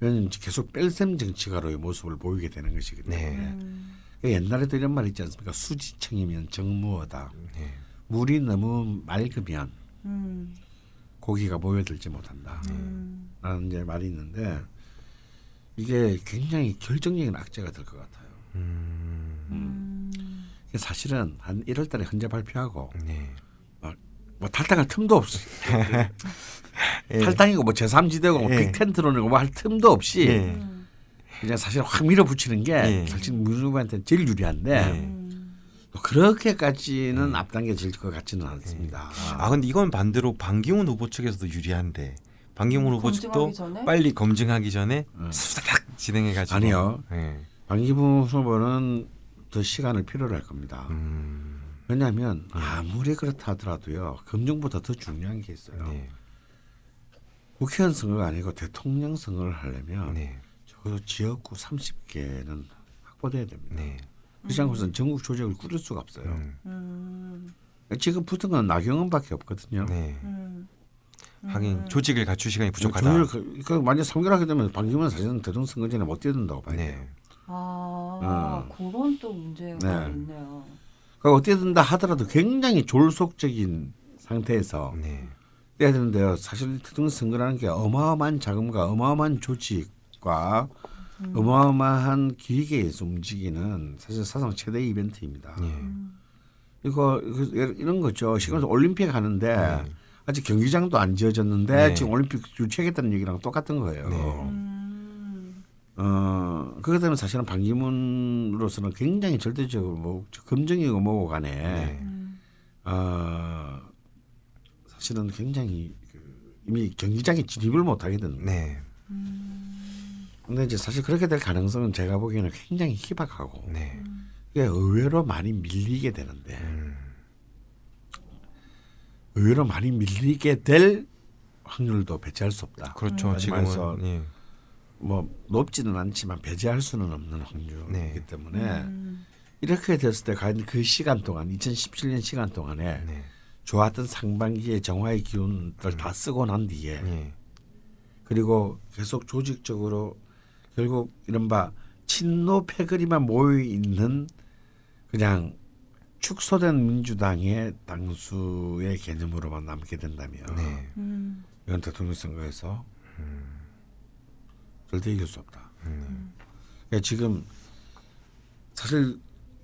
왜냐하면 0.00 0.30
계속 0.30 0.72
뺄셈 0.72 1.18
정치가로의 1.18 1.76
모습을 1.76 2.16
보이게 2.16 2.48
되는 2.48 2.72
것이기 2.74 3.02
때문에 3.02 3.30
네. 3.36 3.36
음. 3.52 3.94
옛날에도 4.24 4.76
이런 4.76 4.92
말 4.94 5.06
있지 5.06 5.22
않습니까? 5.22 5.52
수지청이면 5.52 6.48
정무어다. 6.50 7.30
네. 7.54 7.74
물이 8.08 8.40
너무 8.40 9.02
맑으면 9.04 9.70
음. 10.06 10.54
고기가 11.22 11.56
모여들지 11.56 12.08
못한다. 12.08 12.60
음. 12.70 13.30
라는 13.40 13.68
이제 13.68 13.84
말이 13.84 14.06
있는데 14.06 14.58
이게 15.76 16.18
굉장히 16.24 16.76
결정적인 16.78 17.34
악재가 17.34 17.70
될 17.70 17.84
것 17.84 17.96
같아요. 17.98 18.28
음. 18.56 19.48
음. 19.50 20.48
사실은 20.76 21.36
한 21.38 21.64
1월 21.64 21.88
달에 21.88 22.04
헌재 22.04 22.28
발표하고 22.28 22.90
네. 23.06 23.30
뭐 24.38 24.48
탈당할 24.48 24.88
틈도 24.88 25.14
없이 25.16 25.38
예. 27.12 27.18
탈당이고 27.20 27.62
뭐 27.62 27.72
제3지대고 27.72 28.40
뭐 28.40 28.50
예. 28.52 28.56
빅텐트로 28.72 29.12
내고 29.12 29.28
뭐 29.28 29.38
할 29.38 29.48
틈도 29.48 29.92
없이 29.92 30.26
예. 30.26 30.38
음. 30.40 30.88
그냥 31.40 31.56
사실 31.56 31.80
확 31.82 32.04
밀어붙이는 32.04 32.64
게 32.64 32.72
예. 32.72 33.06
사실 33.06 33.34
문 33.34 33.62
후보한테 33.62 34.02
제일 34.02 34.26
유리한데 34.26 34.72
예. 34.72 35.21
그렇게까지는 36.00 37.34
앞당겨질 37.34 37.92
것 37.92 38.10
같지는 38.10 38.46
않습니다. 38.46 39.10
아 39.36 39.50
근데 39.50 39.66
이건 39.66 39.90
반대로 39.90 40.34
반기문 40.34 40.88
후보 40.88 41.10
측에서도 41.10 41.48
유리한데 41.48 42.16
반기문 42.54 42.94
후보 42.94 43.12
측도 43.12 43.52
전에? 43.52 43.84
빨리 43.84 44.12
검증하기 44.12 44.70
전에 44.70 45.04
음. 45.16 45.30
수다닥 45.32 45.98
진행해가지고 45.98 46.56
아니요. 46.56 47.02
예. 47.12 47.40
방기문 47.66 48.24
후보는 48.24 49.08
더 49.50 49.62
시간을 49.62 50.04
필요로 50.04 50.34
할 50.34 50.42
겁니다. 50.42 50.86
음. 50.90 51.60
왜냐하면 51.88 52.48
아무리 52.52 53.14
그렇다 53.14 53.52
하더라도요 53.52 54.18
검증보다 54.26 54.80
더 54.80 54.94
중요한 54.94 55.40
게 55.42 55.52
있어요. 55.52 55.82
네. 55.88 56.08
국회의원 57.58 57.94
선거가 57.94 58.26
아니고 58.26 58.54
대통령 58.54 59.14
선거를 59.14 59.52
하려면 59.52 60.14
네. 60.14 60.40
적어도 60.64 60.98
지역구 61.04 61.54
30개는 61.54 62.64
확보돼야 63.02 63.46
됩니다. 63.46 63.74
네. 63.76 63.98
그렇지 64.42 64.60
않고서는 64.62 64.92
전국 64.92 65.22
조직을 65.22 65.54
꾸릴 65.54 65.78
수가 65.78 66.00
없어요. 66.00 66.26
음. 66.26 66.58
음. 66.66 67.48
지금 67.98 68.24
붙은 68.24 68.50
건 68.50 68.66
나경원밖에 68.66 69.34
없거든요. 69.34 69.86
네. 69.86 70.16
음. 70.24 70.68
하긴 71.44 71.88
조직을 71.88 72.24
갖출 72.24 72.50
시간이 72.50 72.70
부족하다. 72.70 73.24
조직을 73.24 73.26
그, 73.26 73.62
그 73.64 73.72
만약 73.74 74.02
3개월 74.02 74.30
하게 74.30 74.46
되면 74.46 74.70
방기문 74.70 75.10
사실은 75.10 75.38
대통령 75.42 75.66
선거 75.66 75.88
전에 75.88 76.04
못 76.04 76.20
뛰어든다고 76.20 76.62
봐야 76.62 76.76
돼요. 76.76 76.98
네. 77.00 77.08
아, 77.46 78.64
어. 78.68 78.74
그런 78.76 79.18
또 79.18 79.32
문제가 79.32 79.78
네. 79.78 80.12
있네요. 80.12 80.64
그러니까 81.18 81.38
어떻게든다 81.38 81.82
하더라도 81.82 82.26
굉장히 82.26 82.86
졸속적인 82.86 83.92
상태에서 84.18 84.94
네. 85.00 85.28
떼야 85.78 85.92
되는데요. 85.92 86.36
사실 86.36 86.78
대통령 86.78 87.08
선거라는 87.10 87.58
게 87.58 87.66
어마어마한 87.66 88.40
자금과 88.40 88.86
어마어마한 88.86 89.40
조직과 89.40 90.68
음. 91.24 91.32
어마어마한 91.36 92.36
기획에 92.36 92.78
의해서 92.78 93.04
움직이는 93.04 93.96
사실 93.98 94.24
사상 94.24 94.54
최대 94.54 94.84
이벤트입니다. 94.84 95.54
예. 95.60 95.64
음. 95.64 96.18
이거, 96.84 97.20
이거 97.24 97.64
이런 97.78 98.00
거죠. 98.00 98.36
지금 98.38 98.64
올림픽 98.64 99.14
하는데 99.14 99.56
네. 99.56 99.84
아직 100.26 100.42
경기장도 100.44 100.98
안 100.98 101.14
지어졌는데 101.14 101.88
네. 101.88 101.94
지금 101.94 102.12
올림픽 102.12 102.42
유치하겠다는 102.58 103.12
얘기랑 103.12 103.38
똑같은 103.38 103.78
거예요. 103.78 104.08
네. 104.08 104.16
음. 104.16 105.64
어, 105.96 106.74
그렇게 106.82 107.00
되면 107.00 107.16
사실은 107.16 107.44
반기문으로서는 107.44 108.90
굉장히 108.90 109.38
절대적으로 109.38 109.96
뭐 109.96 110.26
검증이고 110.46 110.98
뭐고 111.00 111.28
간에 111.28 111.50
네. 111.50 111.98
음. 112.02 112.40
어, 112.84 113.80
사실은 114.86 115.28
굉장히 115.28 115.94
그 116.10 116.20
이미 116.66 116.90
경기장에 116.90 117.42
진입을 117.42 117.82
못 117.82 118.04
하게 118.04 118.16
되는. 118.16 118.44
네. 118.44 118.80
근데 120.42 120.64
이제 120.64 120.76
사실 120.76 121.02
그렇게 121.02 121.26
될 121.26 121.38
가능성은 121.38 121.92
제가 121.92 122.18
보기에는 122.18 122.50
굉장히 122.52 122.94
희박하고 122.94 123.70
네. 123.72 124.02
이게 124.50 124.64
의외로 124.64 125.24
많이 125.24 125.52
밀리게 125.52 126.10
되는데 126.10 126.58
음. 126.58 126.96
의외로 129.34 129.64
많이 129.64 129.90
밀리게 129.90 130.62
될 130.62 131.06
확률도 131.64 132.18
배제할 132.18 132.50
수 132.52 132.64
없다. 132.66 132.94
그렇죠. 132.94 133.30
음. 133.30 133.38
지금은 133.38 133.62
말해서 133.62 133.98
예. 134.02 134.22
뭐 134.98 135.28
높지는 135.48 135.96
않지만 135.96 136.40
배제할 136.42 136.80
수는 136.80 137.12
없는 137.12 137.40
확률이기 137.40 137.92
네. 137.92 138.24
때문에 138.26 138.82
음. 138.82 139.24
이렇게 139.60 139.96
됐을 139.96 140.24
때 140.24 140.34
과연 140.34 140.66
그 140.66 140.82
시간 140.82 141.22
동안 141.22 141.48
2017년 141.48 142.20
시간 142.20 142.50
동안에 142.50 143.04
네. 143.06 143.24
좋았던 143.64 144.06
상반기의 144.06 144.80
정화의 144.82 145.22
기운들 145.22 145.96
다 145.96 146.12
쓰고 146.12 146.46
난 146.46 146.66
뒤에 146.66 147.00
예. 147.04 147.32
그리고 148.24 148.80
계속 148.94 149.26
조직적으로 149.26 150.16
결국 150.74 151.12
이른바 151.26 151.72
친노 152.06 152.66
패거리만 152.66 153.22
모여 153.22 153.58
있는 153.58 154.26
그냥 155.08 155.56
축소된 156.20 156.86
민주당의 156.86 157.74
당수의 157.84 158.96
개념으로만 158.98 159.64
남게 159.64 159.96
된다면 159.96 160.44
네. 160.56 160.92
음. 160.96 161.44
이건 161.66 161.80
대통령 161.80 162.14
선거에서 162.14 162.84
절대 164.90 165.10
이길 165.12 165.26
수 165.26 165.40
없다. 165.40 165.70
음. 165.86 166.32
그러니까 166.88 167.06
지금 167.06 167.44
사실 168.74 169.18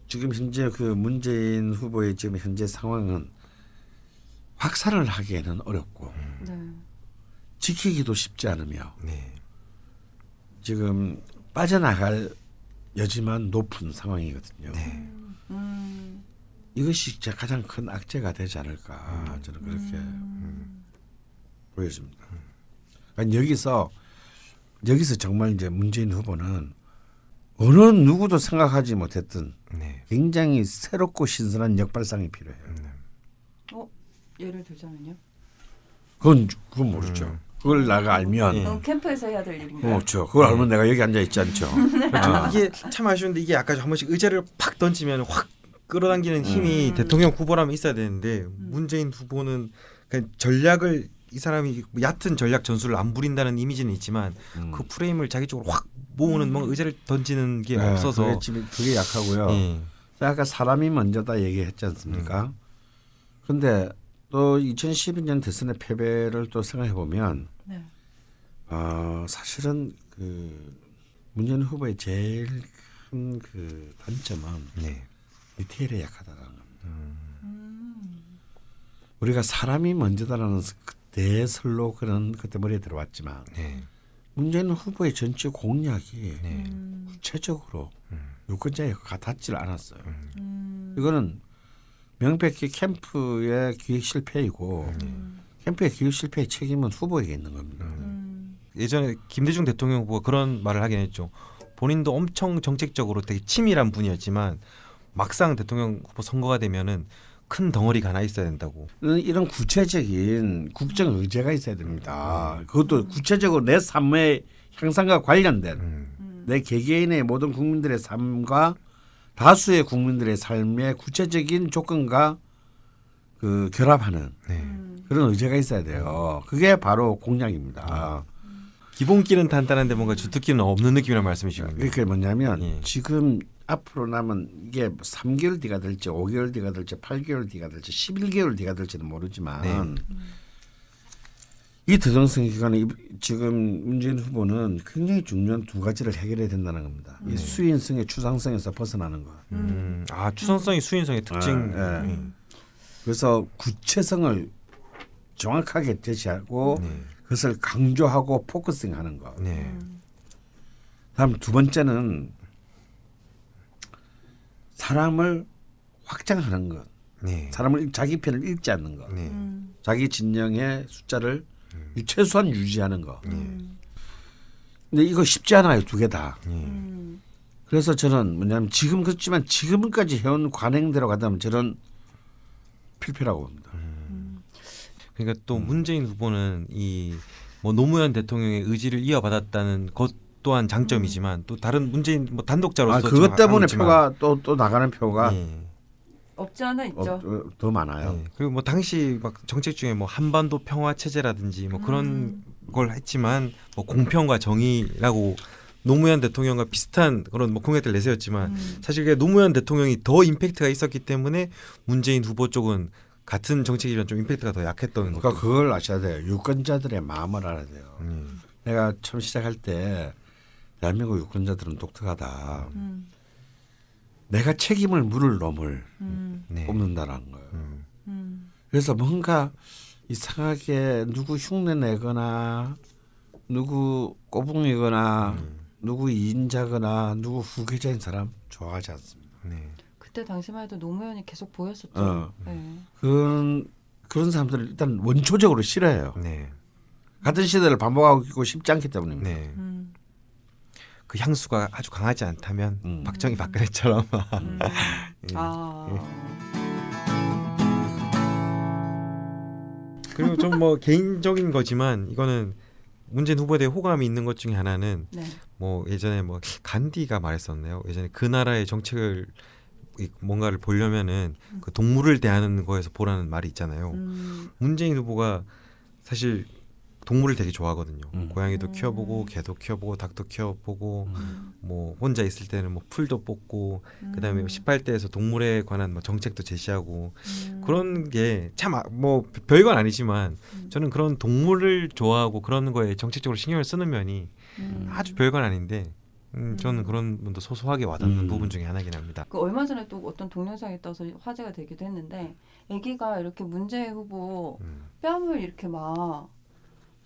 지금 0.09 0.33
현재 0.33 0.71
그 0.71 0.83
문재인 0.83 1.75
후보의 1.75 2.17
지금 2.17 2.39
현재 2.39 2.67
상황은 2.67 3.31
확산을 4.57 5.05
하기에는 5.05 5.61
어렵고 5.63 6.13
네. 6.47 6.75
지키기도 7.59 8.15
쉽지 8.15 8.49
않으며 8.49 8.97
네. 9.03 9.38
지금 10.69 11.19
빠져나갈 11.55 12.31
여지만 12.95 13.51
높은 13.51 13.91
상황이거든요. 13.91 14.71
네. 14.73 15.11
음. 15.49 16.23
이것이 16.75 17.19
제 17.21 17.31
가장 17.31 17.63
큰 17.63 17.89
악재가 17.89 18.35
되지 18.35 18.59
않을까 18.59 19.39
저는 19.41 19.63
그렇게 19.63 19.97
음. 19.97 20.85
보여집니다. 21.75 22.23
그러니까 23.15 23.39
여기서 23.39 23.91
여기서 24.87 25.15
정말 25.15 25.55
이제 25.55 25.71
문재인 25.71 26.13
후보는 26.13 26.75
어느 27.57 27.81
누구도 27.81 28.37
생각하지 28.37 28.95
못했던 28.95 29.55
네. 29.73 30.05
굉장히 30.11 30.65
새롭고 30.65 31.25
신선한 31.25 31.79
역발상이 31.79 32.29
필요해요. 32.29 32.63
어? 33.73 33.89
예를 34.39 34.63
들자면요. 34.65 35.17
그건 36.19 36.47
그건 36.69 36.91
모르죠. 36.91 37.39
음. 37.59 37.63
그걸 37.63 37.87
내가 37.87 38.15
알면 38.15 38.57
예. 38.57 38.81
캠프에서 38.83 39.27
해야 39.27 39.43
될 39.43 39.57
일인가요? 39.57 39.95
그렇죠. 39.95 40.27
그걸 40.27 40.47
알면 40.47 40.69
내가 40.69 40.89
여기 40.89 41.03
앉아 41.03 41.21
있지 41.21 41.41
않죠. 41.41 41.69
아. 42.13 42.49
이게 42.49 42.71
참 42.91 43.07
아쉬운데 43.07 43.41
이게 43.41 43.57
아까 43.57 43.75
한 43.75 43.87
번씩 43.87 44.11
의제를 44.11 44.45
팍 44.57 44.79
던지면 44.79 45.23
확 45.23 45.49
끌어당기는 45.89 46.45
힘이 46.45 46.91
음. 46.91 46.95
대통령 46.95 47.31
후보라면 47.31 47.73
있어야 47.73 47.95
되는데 47.95 48.47
문재인 48.57 49.11
후보는 49.13 49.71
그냥 50.09 50.29
전략을 50.37 51.09
이 51.31 51.39
사람이 51.39 51.83
얕은 52.01 52.37
전략 52.37 52.65
전술을 52.65 52.97
안 52.97 53.13
부린다는 53.13 53.59
이미지는 53.59 53.93
있지만 53.95 54.35
음. 54.57 54.73
그 54.73 54.85
프레임을 54.87 55.29
자기 55.29 55.47
쪽으로 55.47 55.71
확 55.71 55.87
모으는 56.17 56.53
뭔가 56.53 56.71
의제를 56.71 56.95
던지는 57.07 57.63
게 57.63 57.77
네, 57.77 57.91
없어서 57.91 58.25
그게, 58.25 58.39
지금 58.41 58.67
그게 58.71 58.97
약하고요. 58.97 59.51
예. 59.51 59.81
아까 60.21 60.45
사람이 60.45 60.91
먼저다 60.91 61.41
얘기했지 61.43 61.87
않습니까? 61.87 62.53
근데 63.47 63.89
또 64.31 64.59
2012년 64.59 65.43
대선의 65.43 65.77
패배를 65.79 66.49
또 66.51 66.63
생각해 66.63 66.93
보면 66.93 67.49
네. 67.65 67.83
어, 68.69 69.25
사실은 69.29 69.95
그 70.11 70.77
문재인 71.35 71.63
후보의 71.63 71.97
제일 71.97 72.47
큰 73.11 73.39
그 73.39 73.95
단점은 73.99 74.69
네. 74.83 75.03
디테일에 75.57 76.03
약하다는 76.03 76.41
겁니다. 76.41 76.65
음. 76.85 78.23
우리가 79.21 79.43
사람이 79.43 79.95
먼저다라는 79.95 80.61
그 80.85 80.95
대설로 81.11 81.95
그런 81.95 82.33
그때 82.33 82.59
머리에 82.59 82.79
들어왔지만 82.79 83.45
네. 83.55 83.83
문재인 84.35 84.71
후보의 84.71 85.15
전체 85.15 85.49
공약이 85.49 86.39
네. 86.43 86.65
음. 86.71 87.07
구체적으로 87.09 87.91
음. 88.13 88.19
유권자에 88.51 88.93
같았질 88.93 89.57
않았어요. 89.57 90.01
음. 90.39 90.95
이거는 90.99 91.41
명백히 92.19 92.69
캠프의 92.69 93.77
기획 93.77 94.03
실패이고 94.05 94.93
음. 95.03 95.39
캠프의 95.65 95.91
기획 95.91 96.13
실패의 96.13 96.49
책임은 96.49 96.91
후보에게 96.91 97.33
있는 97.35 97.53
겁니다. 97.53 97.85
음. 97.87 98.59
예전에 98.77 99.15
김대중 99.29 99.65
대통령 99.65 100.03
후보가 100.03 100.21
그런 100.21 100.63
말을 100.63 100.83
하긴 100.83 100.99
했죠. 100.99 101.31
본인도 101.77 102.15
엄청 102.15 102.61
정책적으로 102.61 103.21
되게 103.21 103.41
치밀한 103.45 103.93
분이었지만 103.93 104.59
막상 105.15 105.57
대통령 105.57 106.01
후보 106.09 106.23
선거가 106.23 106.59
되면은 106.59 107.07
큰 107.47 107.73
덩어리가 107.73 108.11
하나 108.11 108.21
있어야 108.21 108.45
된다고. 108.47 108.89
이런- 109.01 109.21
이런 109.21 109.49
구체적인 109.49 110.71
국정 110.75 111.15
의제가 111.19 111.53
있어야 111.53 111.77
됩니다. 111.77 112.61
그것도 112.67 113.09
구체적으로 113.09 113.65
내 113.65 113.79
삶의 113.81 114.43
향상과 114.77 115.23
관련된 115.23 115.81
음. 115.81 116.45
내 116.47 116.61
개개인의 116.61 117.23
모든 117.23 117.53
국민들의 117.53 117.99
삶과 117.99 118.75
다수의 119.39 119.85
국민들의 119.85 120.37
삶의 120.37 120.95
구체적인 120.95 121.71
조건과 121.71 122.39
그 123.39 123.71
결합하는 123.73 124.33
네. 124.49 124.57
음. 124.57 125.05
그런 125.09 125.31
의제가 125.31 125.55
있어야 125.55 125.85
돼요. 125.85 126.43
그게 126.49 126.75
바로 126.75 127.15
공약입니다. 127.15 128.25
기본기는 128.97 129.47
단단한데 129.47 129.95
뭔가 129.95 130.17
주특기는 130.17 130.61
없는 130.61 130.95
느낌이란 130.95 131.23
말씀이시군요. 131.23 131.77
그게 131.77 132.05
뭐냐면 132.05 132.61
예. 132.65 132.81
지금 132.83 133.39
앞으로 133.69 134.09
남은 134.09 134.65
이게 134.67 134.89
3개월 134.89 135.63
뒤가 135.63 135.79
될지 135.79 136.09
5개월 136.09 136.53
뒤가 136.53 136.73
될지 136.73 136.97
8개월 136.97 137.49
뒤가 137.49 137.69
될지 137.69 137.93
11개월 137.93 138.57
뒤가 138.57 138.75
될지는 138.75 139.07
모르지만 139.07 139.63
네. 139.63 140.03
이 141.89 141.97
대정성 141.97 142.45
기간에 142.45 142.81
이- 142.81 142.87
지금 143.19 143.89
문재인 143.89 144.19
후보는 144.19 144.79
굉장히 144.87 145.23
중요한 145.25 145.65
두 145.65 145.81
가지를 145.81 146.13
해결해야 146.15 146.47
된다는 146.47 146.83
겁니다. 146.83 147.19
이 147.27 147.35
수인성의 147.35 148.07
추상성에서 148.07 148.73
벗어나는 148.73 149.25
것. 149.25 149.33
음. 149.53 150.05
아 150.11 150.31
추선성이 150.33 150.83
수인성의 150.83 151.23
특징. 151.23 151.73
아, 151.75 152.05
예. 152.05 152.09
음. 152.11 152.35
그래서 153.05 153.47
구체성을 153.57 154.51
정확하게 155.37 156.01
제시하고 156.03 156.77
네. 156.79 157.01
그것을 157.23 157.57
강조하고 157.59 158.45
포커싱하는 158.47 159.17
것. 159.19 159.35
네. 159.41 159.75
다음 161.15 161.33
두 161.39 161.53
번째는 161.53 162.31
사람을 164.75 165.47
확장하는 166.05 166.69
것. 166.69 166.87
네. 167.23 167.51
사람을 167.53 167.93
자기 167.93 168.19
편을 168.19 168.47
읽지 168.47 168.71
않는 168.73 168.97
것. 168.97 169.11
네. 169.15 169.29
음. 169.29 169.75
자기 169.83 170.07
진영의 170.09 170.85
숫자를 170.89 171.45
최소한 172.07 172.49
유지하는 172.49 173.01
것. 173.01 173.21
음. 173.27 173.79
근데 174.91 175.05
이거 175.05 175.23
쉽지 175.25 175.55
않아요 175.57 175.83
두 175.83 175.99
개 175.99 176.09
다. 176.09 176.39
네. 176.47 176.53
음. 176.53 177.21
그래서 177.67 177.95
저는 177.95 178.37
뭐냐면 178.37 178.71
지금 178.71 179.03
그렇지만 179.05 179.45
지금까지 179.45 180.19
해온 180.19 180.51
관행대로 180.51 181.07
가다면 181.09 181.39
저는 181.41 181.77
필패라고 183.01 183.41
봅니다. 183.43 183.71
그러니까 185.15 185.41
또 185.47 185.59
문재인 185.59 186.07
후보는 186.07 186.67
이 186.71 187.15
뭐 187.61 187.73
노무현 187.73 188.13
대통령의 188.13 188.63
의지를 188.63 189.01
이어받았다는 189.01 189.91
것 189.93 190.15
또한 190.45 190.69
장점이지만 190.69 191.43
또 191.49 191.57
다른 191.57 191.91
문재인 191.91 192.29
뭐 192.31 192.45
단독자로서 192.45 192.99
아좀 192.99 193.11
그것 193.11 193.35
때문에 193.35 193.67
표가 193.67 194.13
또 194.21 194.39
또 194.45 194.55
나가는 194.55 194.89
표가 194.93 195.35
예. 195.35 195.68
없지 196.39 196.65
않아 196.65 196.85
어, 196.85 196.87
있죠. 196.87 197.21
어, 197.25 197.43
더 197.59 197.71
많아요. 197.71 198.19
예. 198.19 198.25
그리고 198.37 198.53
뭐 198.53 198.63
당시 198.63 199.19
막 199.23 199.35
정책 199.47 199.77
중에 199.77 199.95
뭐 199.95 200.07
한반도 200.07 200.59
평화 200.61 200.95
체제라든지 200.95 201.69
뭐 201.69 201.81
그런 201.81 202.07
음. 202.07 202.45
걸 202.73 202.93
했지만 202.93 203.53
뭐 203.77 203.85
공평과 203.85 204.39
정의라고 204.39 205.37
노무현 205.83 206.21
대통령과 206.21 206.65
비슷한 206.65 207.25
그런 207.25 207.53
뭐 207.53 207.63
공약들 207.63 207.93
내세웠지만 207.93 208.53
음. 208.53 208.79
사실 208.83 209.05
그게 209.05 209.17
노무현 209.17 209.53
대통령이 209.53 209.99
더 210.05 210.23
임팩트가 210.23 210.69
있었기 210.69 211.01
때문에 211.01 211.51
문재인 211.85 212.25
후보 212.25 212.49
쪽은 212.49 212.91
같은 213.25 213.65
정책이랑 213.65 214.07
좀 214.07 214.19
임팩트가 214.19 214.53
더 214.53 214.65
약했던 214.65 215.05
그러니까 215.05 215.31
것도. 215.31 215.41
그걸 215.41 215.73
아셔야 215.73 216.01
돼요. 216.01 216.27
유권자들의 216.27 217.01
마음을 217.03 217.47
알아야 217.47 217.67
돼요. 217.67 217.85
음. 218.01 218.41
내가 218.65 218.93
처음 219.03 219.21
시작할 219.21 219.55
때 219.55 220.13
대한민국 220.81 221.19
유권자들은 221.19 221.79
독특하다. 221.79 222.69
음. 222.75 223.07
내가 224.29 224.53
책임을 224.53 225.03
물을 225.03 225.39
놈을 225.39 225.85
음. 226.01 226.45
네. 226.49 226.67
뽑는다라는 226.67 227.33
거예요. 227.33 227.49
음. 227.55 227.85
음. 228.07 228.53
그래서 228.71 228.95
뭔가 228.95 229.51
이상하게 230.09 231.07
누구 231.13 231.37
흉내 231.37 231.75
내거나 231.75 232.77
누구 233.49 234.15
꼬붕이거나 234.31 235.37
음. 235.39 235.59
누구 235.81 236.11
이인자거나 236.11 237.17
누구 237.19 237.41
후계자인 237.41 237.99
사람 237.99 238.33
좋아하지 238.49 238.93
않습니다. 238.93 239.39
네. 239.45 239.71
그때 239.99 240.25
당시만 240.25 240.65
해도 240.65 240.77
노무현이 240.77 241.25
계속 241.25 241.53
보였었죠. 241.53 241.91
어. 241.95 242.33
네. 242.45 242.79
그런 243.01 243.67
그런 244.09 244.31
사람들을 244.31 244.69
일단 244.69 244.99
원초적으로 245.03 245.63
싫어해요. 245.63 246.15
네. 246.23 246.51
같은 247.23 247.47
시대를 247.47 247.79
반복하고 247.79 248.45
싶지 248.45 248.73
않기 248.73 248.89
때문입니다. 248.89 249.31
네. 249.31 249.53
음. 249.57 249.88
그 251.09 251.19
향수가 251.19 251.69
아주 251.73 251.91
강하지 251.91 252.25
않다면 252.25 252.81
음. 252.85 253.03
박정희 253.05 253.37
박근혜처럼 253.37 254.07
음. 254.13 254.59
예. 255.33 255.35
아. 255.35 255.89
그리고 260.15 260.37
좀 260.37 260.59
뭐 260.59 260.77
개인적인 260.81 261.51
거지만 261.51 262.09
이거는 262.11 262.55
문재인 263.11 263.39
후보에 263.39 263.59
대해 263.59 263.69
호감이 263.71 264.05
있는 264.05 264.25
것 264.25 264.37
중에 264.37 264.55
하나는 264.55 265.07
네. 265.13 265.25
뭐 265.57 265.85
예전에 265.89 266.23
뭐 266.23 266.41
간디가 266.63 267.21
말했었네요. 267.21 267.83
예전에 267.89 268.09
그 268.13 268.25
나라의 268.27 268.67
정책을 268.67 269.27
이- 270.01 270.09
뭔가를 270.21 270.59
보려면은 270.59 271.35
그 271.61 271.73
동물을 271.73 272.21
대하는 272.21 272.65
거에서 272.65 272.91
보라는 272.93 273.31
말이 273.31 273.49
있잖아요. 273.49 273.93
음. 273.93 274.51
문재인 274.59 274.97
후보가 274.97 275.45
사실 276.03 276.47
동물을 277.09 277.37
되게 277.37 277.51
좋아하거든요. 277.51 278.03
음. 278.13 278.29
고양이도 278.29 278.67
음. 278.67 278.73
키워보고 278.73 279.25
개도 279.25 279.55
키워보고 279.55 279.97
닭도 279.97 280.25
키워보고 280.25 281.09
음. 281.09 281.55
뭐 281.61 281.97
혼자 281.99 282.23
있을 282.23 282.49
때는 282.49 282.71
뭐 282.71 282.83
풀도 282.91 283.25
뽑고 283.25 283.81
그다음에 284.13 284.43
음. 284.43 284.47
18대에서 284.47 285.11
동물에 285.11 285.63
관한 285.63 285.95
뭐 285.95 286.03
정책도 286.03 286.43
제시하고 286.43 287.15
음. 287.49 287.63
그런 287.65 288.11
게 288.11 288.53
참 288.57 288.75
뭐 288.91 289.25
별건 289.47 289.79
아니지만 289.79 290.37
음. 290.53 290.69
저는 290.69 290.91
그런 290.91 291.17
동물을 291.17 291.89
좋아하고 291.95 292.43
그런 292.43 292.73
거에 292.75 292.95
정책적으로 292.95 293.37
신경을 293.37 293.65
쓰는 293.65 293.89
면이 293.89 294.29
음. 294.59 294.89
아주 294.91 295.15
별건 295.15 295.43
아닌데 295.43 295.85
음, 296.35 296.59
저는 296.59 296.81
음. 296.81 296.85
그런 296.85 297.25
분도 297.25 297.41
소소하게 297.41 297.87
와닿는 297.87 298.19
음. 298.19 298.29
부분 298.29 298.51
중에 298.51 298.65
하나긴 298.65 298.93
합니다. 298.93 299.25
그 299.31 299.39
얼마 299.39 299.65
전에 299.65 299.89
또 299.89 299.97
어떤 300.05 300.29
동영상이 300.29 300.83
떠서 300.83 301.07
화제가 301.21 301.53
되기도 301.53 301.87
했는데 301.87 302.37
아기가 302.71 303.19
이렇게 303.21 303.45
문재인 303.45 303.95
후보 303.95 304.59
음. 304.61 304.85
뺨을 305.01 305.41
이렇게 305.41 305.69
막 305.69 306.29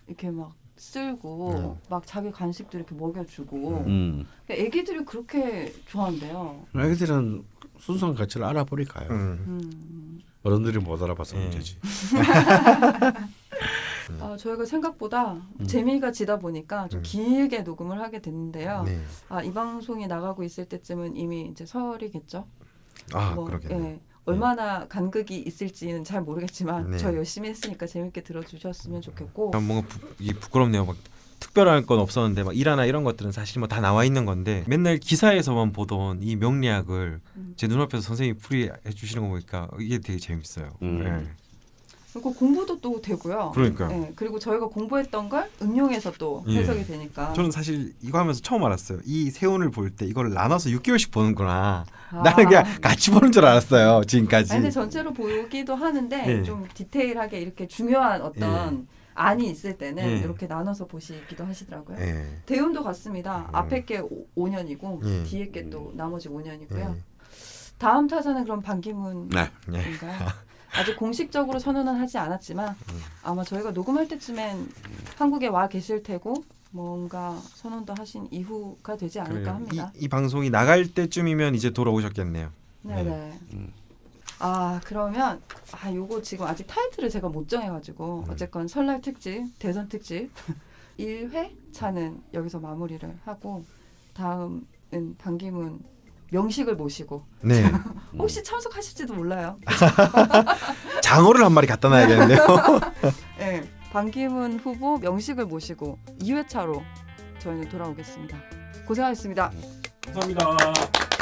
이렇게 0.07 0.31
막 0.31 0.53
쓸고 0.75 1.51
음. 1.51 1.75
막 1.89 2.05
자기 2.05 2.31
간식도 2.31 2.77
이렇게 2.77 2.95
먹여주고 2.95 3.83
음. 3.85 4.25
그러니까 4.45 4.67
아기들이 4.67 5.05
그렇게 5.05 5.73
좋아한대요. 5.85 6.65
애기들은 6.75 7.45
순수한 7.79 8.15
가치를 8.15 8.45
알아버릴까요? 8.45 9.09
음. 9.09 9.43
음. 9.47 10.21
어른들이 10.43 10.79
못 10.79 11.01
알아봐서 11.01 11.37
예. 11.37 11.41
문제지. 11.41 11.77
아, 14.19 14.35
저희가 14.37 14.65
생각보다 14.65 15.33
음. 15.33 15.65
재미가 15.65 16.11
지다 16.11 16.39
보니까 16.39 16.87
좀 16.89 16.99
음. 16.99 17.03
길게 17.03 17.61
녹음을 17.61 17.99
하게 18.01 18.21
됐는데요. 18.21 18.83
네. 18.83 18.99
아, 19.29 19.41
이 19.41 19.53
방송이 19.53 20.07
나가고 20.07 20.43
있을 20.43 20.65
때쯤은 20.65 21.15
이미 21.15 21.47
이제 21.49 21.65
설이겠죠. 21.65 22.45
아 23.13 23.35
뭐, 23.35 23.45
그러겠네. 23.45 23.85
예. 23.85 23.99
얼마나 24.25 24.87
간극이 24.87 25.43
있을지는 25.45 26.03
잘 26.03 26.21
모르겠지만 26.21 26.91
네. 26.91 26.97
저 26.97 27.13
열심히 27.15 27.49
했으니까 27.49 27.85
재밌게 27.85 28.21
들어주셨으면 28.21 29.01
좋겠고 29.01 29.51
아, 29.53 29.59
뭔가 29.59 29.87
부, 29.87 29.99
이게 30.19 30.33
부끄럽네요. 30.33 30.85
막 30.85 30.95
특별한 31.39 31.85
건 31.85 31.99
없었는데 31.99 32.43
막 32.43 32.55
일화나 32.55 32.85
이런 32.85 33.03
것들은 33.03 33.33
사실 33.33 33.59
뭐 33.59 33.67
다 33.67 33.81
나와 33.81 34.05
있는 34.05 34.25
건데 34.25 34.63
맨날 34.67 34.97
기사에서만 34.97 35.73
보던 35.73 36.19
이 36.23 36.35
명리학을 36.37 37.19
음. 37.35 37.53
제 37.57 37.67
눈앞에서 37.67 38.01
선생님이 38.01 38.37
풀이해 38.39 38.71
주시는 38.95 39.23
거 39.23 39.29
보니까 39.29 39.67
이게 39.79 39.97
되게 39.99 40.17
재밌어요. 40.19 40.71
음. 40.81 41.03
네. 41.03 41.27
그리고 42.13 42.31
공부도 42.33 42.79
또 42.79 43.01
되고요. 43.01 43.51
그러니까요. 43.55 43.89
네, 43.89 44.11
그리고 44.15 44.37
저희가 44.37 44.67
공부했던 44.67 45.29
걸 45.29 45.49
응용해서 45.63 46.13
또 46.19 46.45
예. 46.47 46.59
해석이 46.59 46.85
되니까. 46.85 47.33
저는 47.33 47.49
사실 47.49 47.93
이거 48.01 48.19
하면서 48.19 48.39
처음 48.39 48.63
알았어요. 48.63 48.99
이 49.03 49.31
세운을 49.31 49.71
볼 49.71 49.89
때 49.95 50.05
이걸 50.05 50.31
나눠서 50.31 50.69
6개월씩 50.69 51.11
보는구나. 51.11 51.85
아. 52.13 52.21
나는 52.21 52.45
그냥 52.45 52.63
같이 52.81 53.11
보는 53.11 53.31
줄 53.31 53.45
알았어요. 53.45 54.03
지금까지. 54.05 54.53
아니, 54.53 54.61
근데 54.61 54.71
전체로 54.71 55.13
보기도 55.13 55.75
하는데 55.75 56.15
네. 56.25 56.43
좀 56.43 56.67
디테일하게 56.73 57.39
이렇게 57.39 57.67
중요한 57.67 58.21
어떤 58.21 58.87
안이 59.15 59.47
있을 59.49 59.77
때는 59.77 60.03
예. 60.03 60.17
이렇게 60.17 60.47
나눠서 60.47 60.87
보시기도 60.87 61.45
하시더라고요. 61.45 61.97
예. 61.99 62.25
대운도 62.45 62.83
같습니다. 62.83 63.39
음. 63.49 63.55
앞에 63.55 63.85
게 63.85 64.01
5 64.35 64.47
년이고 64.47 65.01
예. 65.05 65.23
뒤에 65.23 65.49
게 65.51 65.69
또 65.69 65.91
나머지 65.95 66.29
5년이고요. 66.29 66.79
예. 66.95 66.95
다음 67.77 68.07
타자는 68.07 68.43
그럼 68.43 68.61
반기문인가요? 68.61 69.47
네. 69.67 69.79
예. 69.79 70.79
아직 70.79 70.95
공식적으로 70.97 71.59
선언은 71.59 71.95
하지 71.95 72.17
않았지만 72.17 72.69
음. 72.69 72.99
아마 73.23 73.43
저희가 73.43 73.71
녹음할 73.71 74.07
때쯤엔 74.07 74.67
한국에 75.17 75.47
와 75.47 75.67
계실 75.67 76.01
테고 76.01 76.33
뭔가 76.73 77.37
선언도 77.53 77.93
하신 77.95 78.27
이후가 78.31 78.97
되지 78.97 79.19
않을까 79.19 79.39
그래요. 79.39 79.49
합니다. 79.53 79.91
이, 79.95 80.05
이 80.05 80.07
방송이 80.07 80.49
나갈 80.49 80.87
때쯤이면 80.87 81.53
이제 81.53 81.69
돌아오셨겠네요. 81.69 82.49
네네. 82.81 83.03
네. 83.03 83.39
음. 83.53 83.71
아 84.39 84.81
그러면 84.83 85.39
아 85.71 85.93
요거 85.93 86.23
지금 86.23 86.47
아직 86.47 86.65
타이틀을 86.65 87.11
제가 87.11 87.29
못 87.29 87.47
정해가지고 87.47 88.25
음. 88.25 88.31
어쨌건 88.31 88.67
설날 88.67 89.01
특집, 89.01 89.47
대선 89.59 89.87
특집 89.87 90.31
1회 90.99 91.51
차는 91.71 92.21
여기서 92.33 92.59
마무리를 92.59 93.19
하고 93.23 93.63
다음은 94.15 94.65
반기문 95.19 95.79
명식을 96.31 96.75
모시고 96.75 97.23
네. 97.41 97.63
혹시 98.17 98.43
참석하실지도 98.43 99.13
몰라요. 99.13 99.59
장어를 101.03 101.45
한 101.45 101.51
마리 101.51 101.67
갖다 101.67 101.89
놔야겠네요. 101.89 102.47
네, 103.37 103.69
반기문 103.93 104.57
후보 104.57 104.97
명식을 104.97 105.45
모시고 105.45 105.99
2회차로 106.19 106.81
저희는 107.37 107.69
돌아오겠습니다. 107.69 108.41
고생하셨습니다. 108.87 109.51
감사합니다. 110.05 111.12